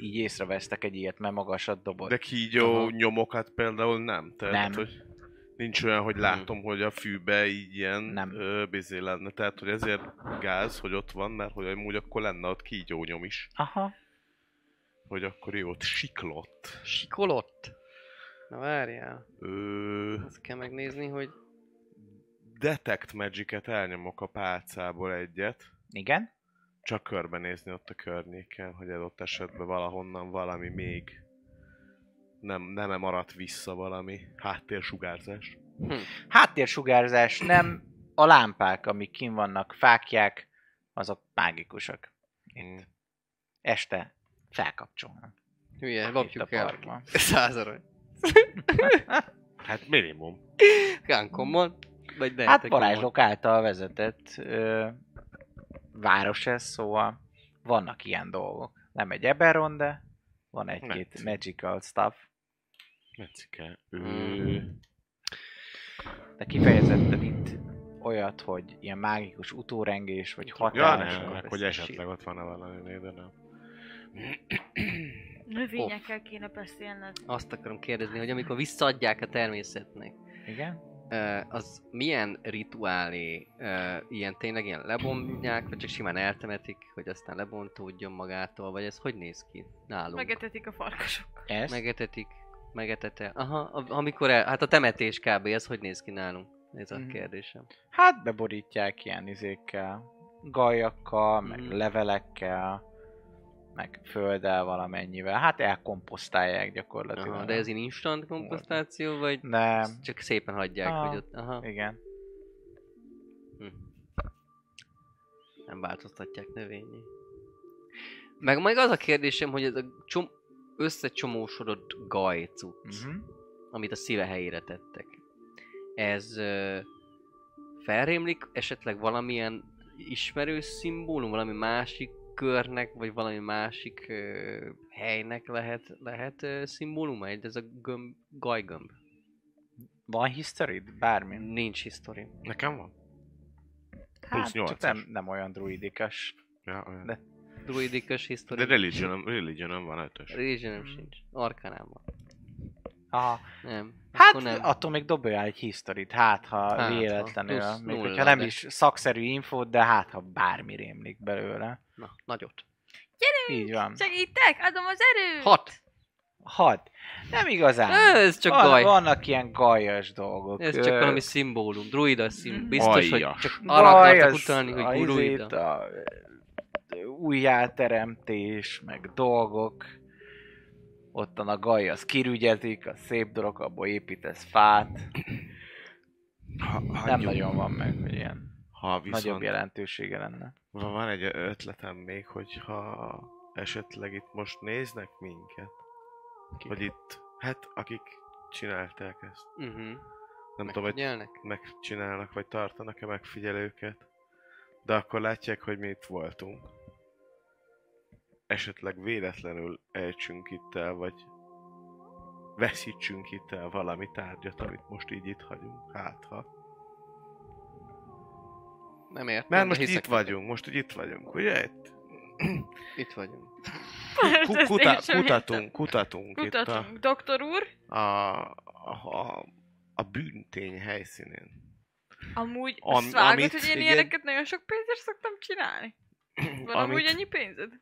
így 0.04 0.14
észrevesztek 0.16 0.84
egy 0.84 0.94
ilyet, 0.94 1.18
mert 1.18 1.34
magasat 1.34 1.82
dobott. 1.82 2.08
De 2.08 2.16
kígyó 2.16 2.74
Aha. 2.74 2.90
nyomokat 2.90 3.50
például 3.50 4.04
nem. 4.04 4.34
Tehát, 4.38 4.54
Nem. 4.54 4.72
Hogy 4.72 5.02
nincs 5.56 5.82
olyan, 5.82 6.02
hogy 6.02 6.16
látom, 6.16 6.62
hogy 6.62 6.82
a 6.82 6.90
fűbe 6.90 7.46
így 7.46 7.76
ilyen 7.76 8.02
Nem. 8.02 8.34
Ö, 8.34 8.64
bizé 8.70 8.98
lenne. 8.98 9.30
Tehát, 9.30 9.58
hogy 9.58 9.68
ezért 9.68 10.02
gáz, 10.40 10.78
hogy 10.78 10.94
ott 10.94 11.10
van, 11.10 11.30
mert 11.30 11.52
hogy 11.52 11.66
amúgy 11.66 11.94
akkor 11.94 12.22
lenne 12.22 12.48
ott 12.48 12.62
kígyó 12.62 13.04
nyom 13.04 13.24
is. 13.24 13.48
Aha. 13.54 13.92
Hogy 15.08 15.24
akkor 15.24 15.56
jó, 15.56 15.68
ott 15.68 15.82
siklott. 15.82 16.80
Sikolott. 16.84 17.72
Na 18.48 18.58
várjál. 18.58 19.26
Ö, 19.38 20.16
Azt 20.26 20.40
kell 20.40 20.56
megnézni, 20.56 21.06
hogy 21.06 21.28
detect 22.58 23.12
magic 23.12 23.68
elnyomok 23.68 24.20
a 24.20 24.26
pálcából 24.26 25.12
egyet. 25.12 25.64
Igen? 25.90 26.30
Csak 26.84 27.02
körbenézni 27.02 27.72
ott 27.72 27.88
a 27.88 27.94
környéken, 27.94 28.72
hogy 28.72 28.90
adott 28.90 29.20
esetben 29.20 29.66
valahonnan 29.66 30.30
valami 30.30 30.68
még 30.68 31.22
nem, 32.40 32.62
nem 32.62 33.00
maradt 33.00 33.32
vissza 33.32 33.74
valami 33.74 34.20
háttérsugárzás. 34.36 35.58
Háttérsugárzás 36.28 37.40
nem, 37.40 37.82
a 38.14 38.26
lámpák, 38.26 38.86
amik 38.86 39.10
kin 39.10 39.34
vannak, 39.34 39.74
fákják, 39.78 40.48
azok 40.92 41.20
mágikusak. 41.34 42.12
Mm. 42.60 42.76
Este 43.60 44.14
felkapcsolnak. 44.50 45.34
hülye, 45.80 46.06
Itt 46.06 46.12
lopjuk 46.12 46.52
el. 46.52 46.78
Száz 47.04 47.56
arany. 47.56 47.82
Hát 49.56 49.88
minimum. 49.88 50.38
Uncommon. 51.08 51.78
Vagy 52.18 52.32
Hát 52.36 52.68
varázslók 52.68 53.18
által 53.18 53.62
vezetett 53.62 54.38
ö, 54.38 54.88
város 55.94 56.46
ez, 56.46 56.62
szóval 56.62 57.20
vannak 57.62 58.04
ilyen 58.04 58.30
dolgok. 58.30 58.72
Nem 58.92 59.10
egy 59.10 59.24
Eberron, 59.24 59.76
de 59.76 60.02
van 60.50 60.68
egy-két 60.68 61.24
magical 61.24 61.80
stuff, 61.80 62.16
Mecike. 63.16 63.78
Mm. 63.96 64.04
Ő... 64.04 64.74
de 66.36 66.44
kifejezetten 66.44 67.22
itt 67.22 67.58
olyat, 68.00 68.40
hogy 68.40 68.76
ilyen 68.80 68.98
mágikus 68.98 69.52
utórengés, 69.52 70.34
vagy 70.34 70.46
Ja, 70.46 70.54
hatás. 70.56 71.16
nem, 71.16 71.30
meg 71.30 71.48
hogy 71.48 71.62
esetleg 71.62 72.06
ott 72.08 72.22
van-e 72.22 72.42
valami, 72.42 72.98
de 72.98 73.10
nem. 73.10 73.32
Növényekkel 75.46 76.22
kéne 76.22 76.48
beszélned. 76.48 77.16
Azt 77.26 77.52
akarom 77.52 77.78
kérdezni, 77.78 78.18
hogy 78.18 78.30
amikor 78.30 78.56
visszaadják 78.56 79.20
a 79.20 79.26
természetnek, 79.26 80.12
Igen? 80.46 80.80
Az 81.48 81.82
milyen 81.90 82.38
rituálé, 82.42 83.46
ilyen 84.08 84.36
tényleg 84.38 84.64
ilyen 84.66 84.82
lebontják, 84.84 85.68
vagy 85.68 85.78
csak 85.78 85.90
simán 85.90 86.16
eltemetik, 86.16 86.76
hogy 86.94 87.08
aztán 87.08 87.36
lebontódjon 87.36 88.12
magától, 88.12 88.70
vagy 88.70 88.84
ez 88.84 88.98
hogy 88.98 89.14
néz 89.14 89.46
ki 89.52 89.64
nálunk? 89.86 90.14
Megetetik 90.16 90.66
a 90.66 90.72
farkasok. 90.72 91.26
Ez? 91.46 91.70
Megetetik, 91.70 92.26
megetete. 92.72 93.32
Aha, 93.34 93.58
amikor 93.88 94.30
el, 94.30 94.44
hát 94.44 94.62
a 94.62 94.66
temetés 94.66 95.18
kb. 95.18 95.46
ez 95.46 95.66
hogy 95.66 95.80
néz 95.80 96.00
ki 96.00 96.10
nálunk? 96.10 96.48
Ez 96.74 96.90
a 96.90 96.98
Mhm. 96.98 97.08
kérdésem. 97.08 97.66
Hát 97.90 98.22
beborítják 98.22 99.04
ilyen 99.04 99.28
izékkel, 99.28 100.02
gajakkal, 100.42 101.40
meg 101.40 101.60
Mhm. 101.60 101.72
levelekkel, 101.76 102.82
meg 103.74 104.00
földdel 104.04 104.64
valamennyivel. 104.64 105.38
Hát 105.38 105.60
elkomposztálják 105.60 106.72
gyakorlatilag. 106.72 107.34
Aha, 107.34 107.44
de 107.44 107.54
ez 107.54 107.66
ilyen 107.66 107.78
instant 107.78 108.26
komposztáció, 108.26 109.18
vagy 109.18 109.38
Nem, 109.42 109.90
csak 110.02 110.18
szépen 110.18 110.54
hagyják, 110.54 110.88
Ah. 110.92 111.08
hogy 111.08 111.16
ott, 111.16 111.34
aha, 111.34 111.66
igen. 111.66 111.98
hm. 113.58 113.66
nem 115.66 115.80
változtatják 115.80 116.48
növényi. 116.54 117.02
Meg 118.38 118.62
meg 118.62 118.76
az 118.76 118.90
a 118.90 118.96
kérdésem, 118.96 119.50
hogy 119.50 119.64
ez 119.64 119.74
a 119.74 119.84
csom- 120.06 120.30
összecsomósodott 120.76 121.96
gaj 122.08 122.50
cucc, 122.54 123.04
Uh-huh. 123.04 123.22
amit 123.70 123.92
a 123.92 123.96
szíve 123.96 124.24
helyére 124.24 124.60
tettek. 124.60 125.06
Ez 125.94 126.36
ö, 126.36 126.78
felrémlik 127.84 128.48
esetleg 128.52 128.98
valamilyen 128.98 129.64
ismerős 129.96 130.64
szimbólum, 130.64 131.30
valami 131.30 131.52
másik 131.52 132.10
körnek, 132.34 132.92
vagy 132.92 133.12
valami 133.12 133.38
másik 133.38 134.06
ö, 134.08 134.70
helynek 134.90 135.46
lehet, 135.46 135.82
lehet 135.98 136.42
ö, 136.42 136.62
szimbóluma? 136.64 137.26
Egy- 137.28 137.44
Ez 137.44 137.56
a 137.56 137.62
gömb, 137.82 138.16
gajgömb. 138.30 138.90
Van 140.06 140.28
history 140.28 140.82
Bármi? 140.98 141.36
Nincs 141.36 141.82
history. 141.82 142.26
Nekem 142.42 142.76
van? 142.76 142.92
Hát, 144.20 144.30
Plusz 144.30 144.52
csak 144.52 144.68
8 144.68 144.82
nem, 144.82 145.04
nem 145.08 145.28
olyan 145.28 145.52
druidikas. 145.52 146.34
Ja, 146.64 146.84
olyan. 146.88 147.06
De- 147.06 147.20
Druidikus 147.66 148.26
history. 148.26 148.60
De 148.60 148.66
religionom, 148.66 149.24
religionom 149.28 149.84
van 149.84 149.98
ötös. 149.98 150.34
Religionom 150.34 150.86
sincs. 150.86 151.16
Arkánám 151.32 151.86
van. 151.90 152.02
Aha. 153.14 153.40
Nem. 153.62 153.94
Hát 154.12 154.42
nem. 154.42 154.58
attól 154.62 154.90
még 154.90 155.04
dobja 155.04 155.42
egy 155.42 155.56
historyt, 155.56 156.12
hát 156.12 156.46
ha 156.46 156.76
Hát, 156.76 156.80
ha. 156.92 156.98
véletlenül, 156.98 157.58
Plusz 157.58 157.78
még 157.78 157.96
nulla, 157.96 158.08
hogyha 158.08 158.24
nem 158.24 158.38
de- 158.38 158.44
is 158.44 158.66
szakszerű 158.68 159.20
infót, 159.20 159.70
de 159.70 159.84
hát 159.84 160.10
ha 160.10 160.20
bármi 160.20 160.76
rémlik 160.76 161.22
belőle. 161.22 161.80
Na, 161.94 162.10
nagyot. 162.24 162.64
Így 163.50 163.72
van. 163.72 163.94
Segítek, 163.96 164.56
adom 164.60 164.84
az 164.86 164.98
erőt! 165.14 165.42
Hat! 165.42 165.70
Hat. 166.44 166.90
Nem 167.30 167.46
igazán. 167.46 167.90
Ez 168.16 168.38
csak 168.38 168.52
Van, 168.52 168.64
gaj. 168.64 168.82
Vannak 168.82 169.26
ilyen 169.26 169.52
gajas 169.52 170.12
dolgok. 170.12 170.62
Ez 170.62 170.74
csak 170.74 170.98
valami 170.98 171.20
szimbólum, 171.20 171.88
druida 171.90 172.30
szim. 172.30 172.54
Mm. 172.54 172.68
Biztos, 172.68 173.10
hogy 173.10 173.22
Aljas. 173.22 173.40
csak 173.40 173.60
arra 173.66 173.90
akartak 173.90 174.32
utalni, 174.32 174.72
hogy 174.82 175.02
druida. 175.02 175.74
a 175.78 175.86
újjáteremtés, 177.18 178.82
meg 178.86 179.10
dolgok. 179.14 179.84
Ottan 181.16 181.48
a 181.48 181.58
gaj, 181.58 181.88
az 181.88 182.04
kirügyezik, 182.04 182.86
a 182.86 182.96
szép 182.96 183.32
dolog, 183.32 183.60
abból 183.60 183.86
építesz 183.86 184.44
fát. 184.44 184.98
Ha, 186.58 186.80
Nem 186.80 186.94
hagyjuk. 186.94 187.24
nagyon 187.24 187.56
van 187.56 187.70
meg, 187.70 187.98
hogy 188.00 188.12
ilyen 188.12 188.52
Ha 188.70 189.00
viszont 189.00 189.24
nagyobb 189.24 189.42
jelentősége 189.42 190.18
lenne. 190.18 190.54
van 190.70 190.92
van 190.92 191.08
egy 191.08 191.22
ötletem 191.22 191.96
még, 191.96 192.26
hogy 192.26 192.52
ha 192.56 193.20
esetleg 193.54 194.12
itt 194.12 194.32
most 194.32 194.60
néznek 194.60 195.08
minket, 195.20 195.70
Kik? 196.58 196.68
hogy 196.68 196.80
itt, 196.80 197.20
hát 197.38 197.58
akik 197.74 198.02
csinálták 198.50 199.16
ezt, 199.32 199.46
Uh-huh. 199.56 200.00
nem 200.56 200.66
tudom, 200.66 200.82
hogy 200.82 201.28
megcsinálnak, 201.42 202.32
vagy 202.32 202.46
tartanak-e 202.46 203.06
megfigyelőket, 203.06 204.06
de 204.82 204.94
akkor 204.94 205.20
látják, 205.20 205.62
hogy 205.62 205.78
mi 205.78 205.88
itt 205.88 206.04
voltunk. 206.04 206.58
Esetleg 208.46 209.02
véletlenül 209.02 209.80
ejtsünk 209.90 210.50
itt 210.50 210.74
el, 210.74 210.92
vagy 210.92 211.14
veszítsünk 212.56 213.30
itt 213.30 213.50
el 213.52 213.68
valami 213.68 214.08
tárgyat, 214.12 214.60
amit 214.60 214.88
most 214.88 215.10
így 215.10 215.26
itt 215.26 215.40
hagyunk, 215.40 215.92
hát 215.96 216.24
ha. 216.24 216.46
Nem 219.10 219.28
értem, 219.28 219.46
Mert 219.48 219.66
most 219.66 219.80
itt 219.80 220.04
vagyunk, 220.06 220.46
most 220.48 220.68
úgy 220.68 220.74
itt 220.74 220.92
vagyunk, 220.92 221.34
ugye? 221.34 221.64
Itt, 221.64 221.92
Itt 222.96 223.12
vagyunk. 223.12 223.48
kuta, 224.66 225.00
sem 225.00 225.20
kutatunk, 225.20 225.72
kutatunk, 225.72 226.36
Kutatunk, 226.36 226.98
doktor 226.98 227.42
úr. 227.42 227.62
itt 227.62 227.90
a, 227.90 228.40
a, 228.64 228.90
a, 229.04 229.46
a 229.94 230.02
bűntény 230.02 230.80
helyszínén. 230.80 231.50
Amúgy 232.34 232.78
Am- 232.80 232.94
azt 232.94 233.12
vágod, 233.12 233.32
amit- 233.38 233.52
hogy 233.52 233.64
én 233.64 233.70
igen. 233.70 233.82
ilyeneket 233.82 234.22
nagyon 234.22 234.44
sok 234.44 234.66
pénzért 234.66 234.98
szoktam 234.98 235.32
csinálni? 235.38 235.94
Van 236.64 236.76
amúgy 236.76 236.92
Amit- 237.02 237.08
ennyi 237.08 237.24
pénzed? 237.24 237.72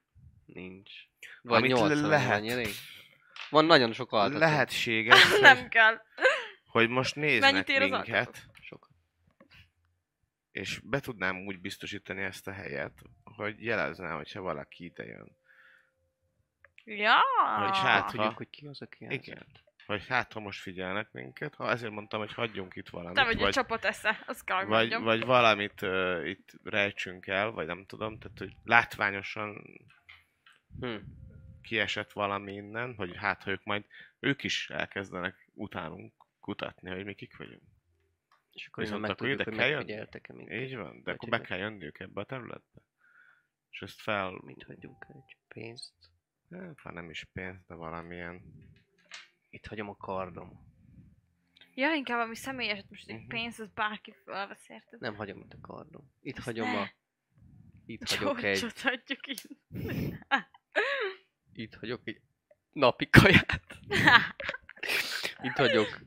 Nincs. 0.53 0.91
Vagy 1.43 1.59
Amit 1.59 1.71
80 1.71 2.09
lehet. 2.09 2.49
elég? 2.49 2.75
Van 3.51 3.65
nagyon 3.65 3.93
sok 3.93 4.13
altató. 4.13 4.39
Lehetséges, 4.39 5.29
Nem 5.41 5.57
hogy, 5.57 5.69
kell. 5.69 6.01
hogy 6.67 6.89
most 6.89 7.15
néznek 7.15 7.53
Mennyit 7.53 7.69
ér 7.69 7.83
az 7.83 7.91
minket? 7.91 8.47
Sok. 8.61 8.89
és 10.53 10.81
be 10.85 11.01
tudnám 11.01 11.47
úgy 11.47 11.61
biztosítani 11.61 12.23
ezt 12.23 12.47
a 12.47 12.53
helyet, 12.53 13.03
hogy 13.25 13.65
jeleznám, 13.65 14.17
hogyha 14.17 14.41
valaki 14.41 14.85
ide 14.85 15.05
jön. 15.05 15.37
Ja. 16.85 17.21
Hogy 17.59 17.77
Hát 17.77 17.87
hát, 17.87 18.11
tudjuk, 18.11 18.37
hogy 18.37 18.51
ki 18.51 18.67
az, 18.67 18.83
aki 18.83 19.05
igen. 19.05 19.19
elzert. 19.19 19.63
Vagy 19.87 20.07
hát, 20.07 20.33
ha 20.33 20.41
most 20.41 20.61
figyelnek 20.61 21.13
minket, 21.13 21.55
ha 21.55 21.71
ezért 21.71 21.93
mondtam, 21.93 22.21
hogy 22.21 22.33
hagyjunk 22.33 22.77
itt 22.77 22.89
valamit, 22.89 23.17
Te 23.17 23.25
vagy 23.25 23.37
a 23.39 23.41
vagy, 23.41 23.53
csapat 23.53 23.85
esze, 23.85 24.25
azt 24.27 24.45
kell, 24.45 24.57
hogy 24.57 24.67
vagy, 24.67 24.79
mondjam. 24.79 25.03
vagy 25.03 25.25
valamit 25.25 25.83
uh, 25.83 26.23
itt 26.29 26.53
rejtsünk 26.65 27.27
el, 27.27 27.51
vagy 27.51 27.67
nem 27.67 27.85
tudom, 27.87 28.19
tehát 28.19 28.39
hogy 28.39 28.53
látványosan 28.65 29.65
Hm. 30.81 30.97
kiesett 31.63 32.13
valami 32.13 32.53
innen, 32.53 32.95
hogy 32.95 33.17
hát, 33.17 33.43
ha 33.43 33.51
ők 33.51 33.65
majd, 33.65 33.85
ők 34.21 34.43
is 34.43 34.71
elkezdenek 34.71 35.51
utánunk 35.55 36.15
kutatni, 36.41 36.91
hogy 36.91 37.05
mi 37.05 37.15
kik 37.15 37.37
vagyunk. 37.37 37.63
És 38.53 38.67
akkor 38.67 38.83
Viszont 38.85 39.05
akkor 39.05 39.17
tudjuk, 39.17 39.35
ide 39.41 39.45
hogy 39.45 39.55
kell 39.59 39.69
jönni? 39.69 39.79
megfigyeltek-e 39.79 40.33
minket. 40.33 40.61
Így 40.61 40.77
van, 40.77 40.95
de 40.97 41.01
Vagy 41.05 41.15
akkor 41.15 41.29
be 41.29 41.41
kell 41.41 41.59
jönniük 41.59 41.99
ebbe 42.01 42.21
a 42.21 42.25
területbe. 42.25 42.81
És 43.71 43.83
ezt 43.83 44.01
fel, 44.01 44.31
Mit 44.45 44.63
hagyjunk 44.65 45.07
egy 45.09 45.37
pénzt? 45.49 45.93
hát, 46.51 46.79
ha 46.81 46.93
nem 46.93 47.11
is 47.11 47.25
pénz, 47.33 47.67
de 47.67 47.75
valamilyen 47.75 48.43
Itt 49.51 49.67
hagyom 49.67 49.89
a 49.89 49.97
kardom. 49.97 50.71
Ja, 51.75 51.95
inkább 51.95 52.17
valami 52.17 52.35
személyes, 52.37 52.85
most 52.89 53.09
egy 53.09 53.17
Mhm. 53.19 53.27
pénz, 53.29 53.61
az 53.61 53.69
bárki 53.75 54.15
felvesz, 54.25 54.69
érted? 54.69 55.01
Nem 55.01 55.15
hagyom 55.15 55.41
itt 55.41 55.53
a 55.53 55.59
kardom. 55.61 56.13
Itt 56.21 56.37
Ezt 56.37 56.45
hagyom 56.45 56.71
ne. 56.71 56.81
a... 56.81 56.91
Itt 57.87 58.09
hagyok 58.09 58.43
egy... 58.43 58.65
Hagyjuk 58.83 59.27
így. 59.27 59.43
Itt 61.63 61.75
hagyok 61.75 62.01
egy 62.05 62.21
napi 62.73 63.09
kaját. 63.11 63.79
Itt 65.43 65.57
hagyok... 65.57 66.01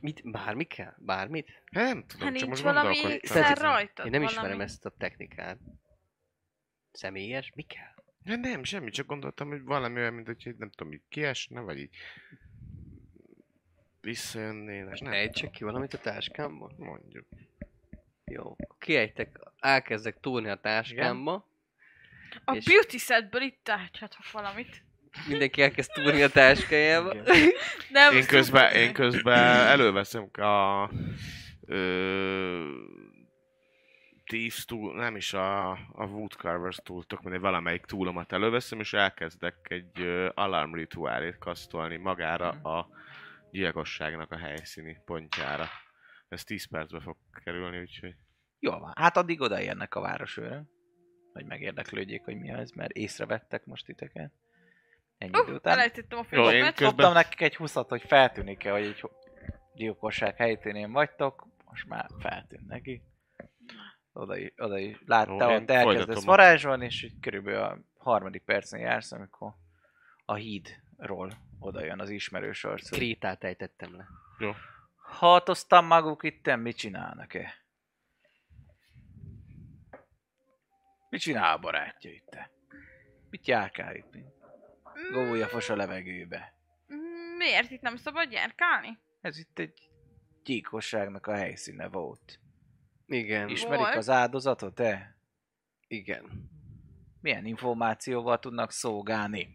Mit? 0.00 0.30
Bármi 0.30 0.64
kell? 0.64 0.94
Bármit? 0.98 1.62
Nem 1.70 2.06
tudom, 2.06 2.26
Ha 2.26 2.32
csak 2.32 2.32
nincs 2.32 2.46
most 2.46 2.62
valami 2.62 3.18
szer 3.22 3.58
rajtad. 3.58 4.04
Én 4.04 4.10
nem 4.10 4.20
valami... 4.20 4.36
ismerem 4.36 4.60
ezt 4.60 4.84
a 4.86 4.90
technikát. 4.90 5.58
Személyes? 6.92 7.52
Mi 7.54 7.62
kell? 7.62 7.94
Ja, 8.22 8.36
nem, 8.36 8.64
semmi, 8.64 8.90
csak 8.90 9.06
gondoltam, 9.06 9.48
hogy 9.48 9.62
valami 9.62 10.00
olyan, 10.00 10.14
mint 10.14 10.26
hogy 10.26 10.54
nem 10.58 10.70
tudom, 10.70 10.92
így 10.92 11.02
kiesne, 11.08 11.60
vagy 11.60 11.78
így 11.78 11.96
visszajönnének. 14.00 15.00
Nem, 15.00 15.12
ejtsek 15.12 15.50
ki 15.50 15.64
valamit 15.64 15.94
a 15.94 15.98
táskámból? 15.98 16.74
mondjuk. 16.78 17.26
Jó. 18.24 18.56
Kiejtek, 18.78 19.40
elkezdek 19.58 20.20
túlni 20.20 20.48
a 20.48 20.60
táskámba. 20.60 21.48
A 22.44 22.54
és- 22.54 22.64
beauty 22.64 22.96
setből 22.98 23.42
itt 23.42 23.60
tárgyhatok 23.62 24.30
valamit. 24.32 24.82
Mindenki 25.28 25.62
elkezd 25.62 25.90
túlni 25.92 26.22
a 26.22 26.28
táskájába. 26.28 27.14
Nem, 27.90 28.16
Én 28.16 28.26
közben, 28.26 28.72
én 28.72 28.92
közben 28.92 29.66
előveszem 29.66 30.30
a 30.32 30.90
ö, 31.66 32.68
Thieves 34.24 34.64
tool, 34.64 34.94
nem 34.94 35.16
is 35.16 35.32
a, 35.32 35.70
a 35.70 36.06
Woodcarvers 36.06 36.78
tooltok, 36.82 37.22
mindegy 37.22 37.40
valamelyik 37.40 37.84
túlomat 37.84 38.32
előveszem, 38.32 38.80
és 38.80 38.92
elkezdek 38.92 39.56
egy 39.68 40.00
ö, 40.00 40.30
alarm 40.34 40.74
rituálét 40.74 41.38
kasztolni 41.38 41.96
magára 41.96 42.48
a 42.48 42.88
gyilkosságnak 43.50 44.32
a 44.32 44.36
helyszíni 44.36 44.96
pontjára. 45.04 45.68
Ez 46.28 46.44
10 46.44 46.68
percbe 46.68 47.00
fog 47.00 47.16
kerülni, 47.44 47.80
úgyhogy... 47.80 48.14
Jó 48.58 48.78
van. 48.78 48.92
Hát 48.96 49.16
addig 49.16 49.40
odaérnek 49.40 49.94
a 49.94 50.00
városőre. 50.00 50.62
Hogy 51.34 51.44
megérdeklődjék, 51.44 52.24
hogy 52.24 52.36
mi 52.36 52.52
az, 52.52 52.70
mert 52.70 52.90
észrevettek 52.92 53.64
most 53.66 53.84
titeket. 53.84 54.32
Ennyi 55.18 55.30
idő 55.42 55.50
Uh, 55.50 55.54
után. 55.54 55.72
elejtettem 55.72 56.18
a 56.18 56.24
Jó, 56.30 56.42
én 56.44 56.50
filmet. 56.50 56.74
közben- 56.74 56.96
Dobtam 56.96 57.12
nekik 57.12 57.40
egy 57.40 57.56
20 57.56 57.74
hogy 57.74 58.02
feltűnik-e, 58.02 58.70
hogy 58.70 58.82
egy 58.84 59.02
gyilkosság 59.74 60.36
helyténén 60.36 60.92
vagytok. 60.92 61.46
Most 61.64 61.86
már 61.86 62.06
feltűnt 62.18 62.66
neki. 62.66 63.02
Oda, 64.12 64.36
is- 64.36 64.52
oda 64.56 64.78
is 64.78 64.96
látta, 65.06 65.32
Jó, 65.32 65.38
hogy 65.38 65.60
én 65.60 65.76
elkezdesz 65.76 66.24
varázsolni, 66.24 66.84
és 66.84 67.02
így 67.02 67.20
körülbelül 67.20 67.60
a 67.62 67.78
harmadik 67.98 68.42
percen 68.42 68.80
jársz, 68.80 69.12
amikor 69.12 69.52
a 70.24 70.34
hídról 70.34 71.32
oda 71.58 71.84
jön 71.84 72.00
az 72.00 72.10
ismerős 72.10 72.64
arc. 72.64 72.90
Krétát 72.90 73.44
ejtettem 73.44 73.96
le. 73.96 74.06
Hatoztam 74.96 75.86
maguk 75.86 76.22
itt, 76.22 76.56
mit 76.56 76.76
csinálnak-e? 76.76 77.54
Mit 81.14 81.22
csinál 81.22 81.54
a 81.54 81.58
barátja 81.58 82.10
itt? 82.10 82.38
Mit 83.30 83.46
járkál 83.46 83.94
itt? 83.96 84.16
Gólja 85.12 85.46
fos 85.46 85.68
a 85.68 85.76
levegőbe. 85.76 86.54
Mm, 86.94 87.36
Miért 87.36 87.70
itt 87.70 87.80
nem 87.80 87.96
szabad 87.96 88.32
járkálni? 88.32 88.98
Ez 89.20 89.38
itt 89.38 89.58
egy 89.58 89.90
gyilkosságnak 90.44 91.26
a 91.26 91.34
helyszíne 91.34 91.88
volt. 91.88 92.40
Igen, 93.06 93.48
Ismerik 93.48 93.78
Volt. 93.78 93.94
az 93.96 94.08
áldozatot, 94.10 94.74
te? 94.74 95.16
igen. 95.86 96.50
Milyen 97.20 97.44
információval 97.46 98.38
tudnak 98.38 98.70
szolgálni? 98.72 99.54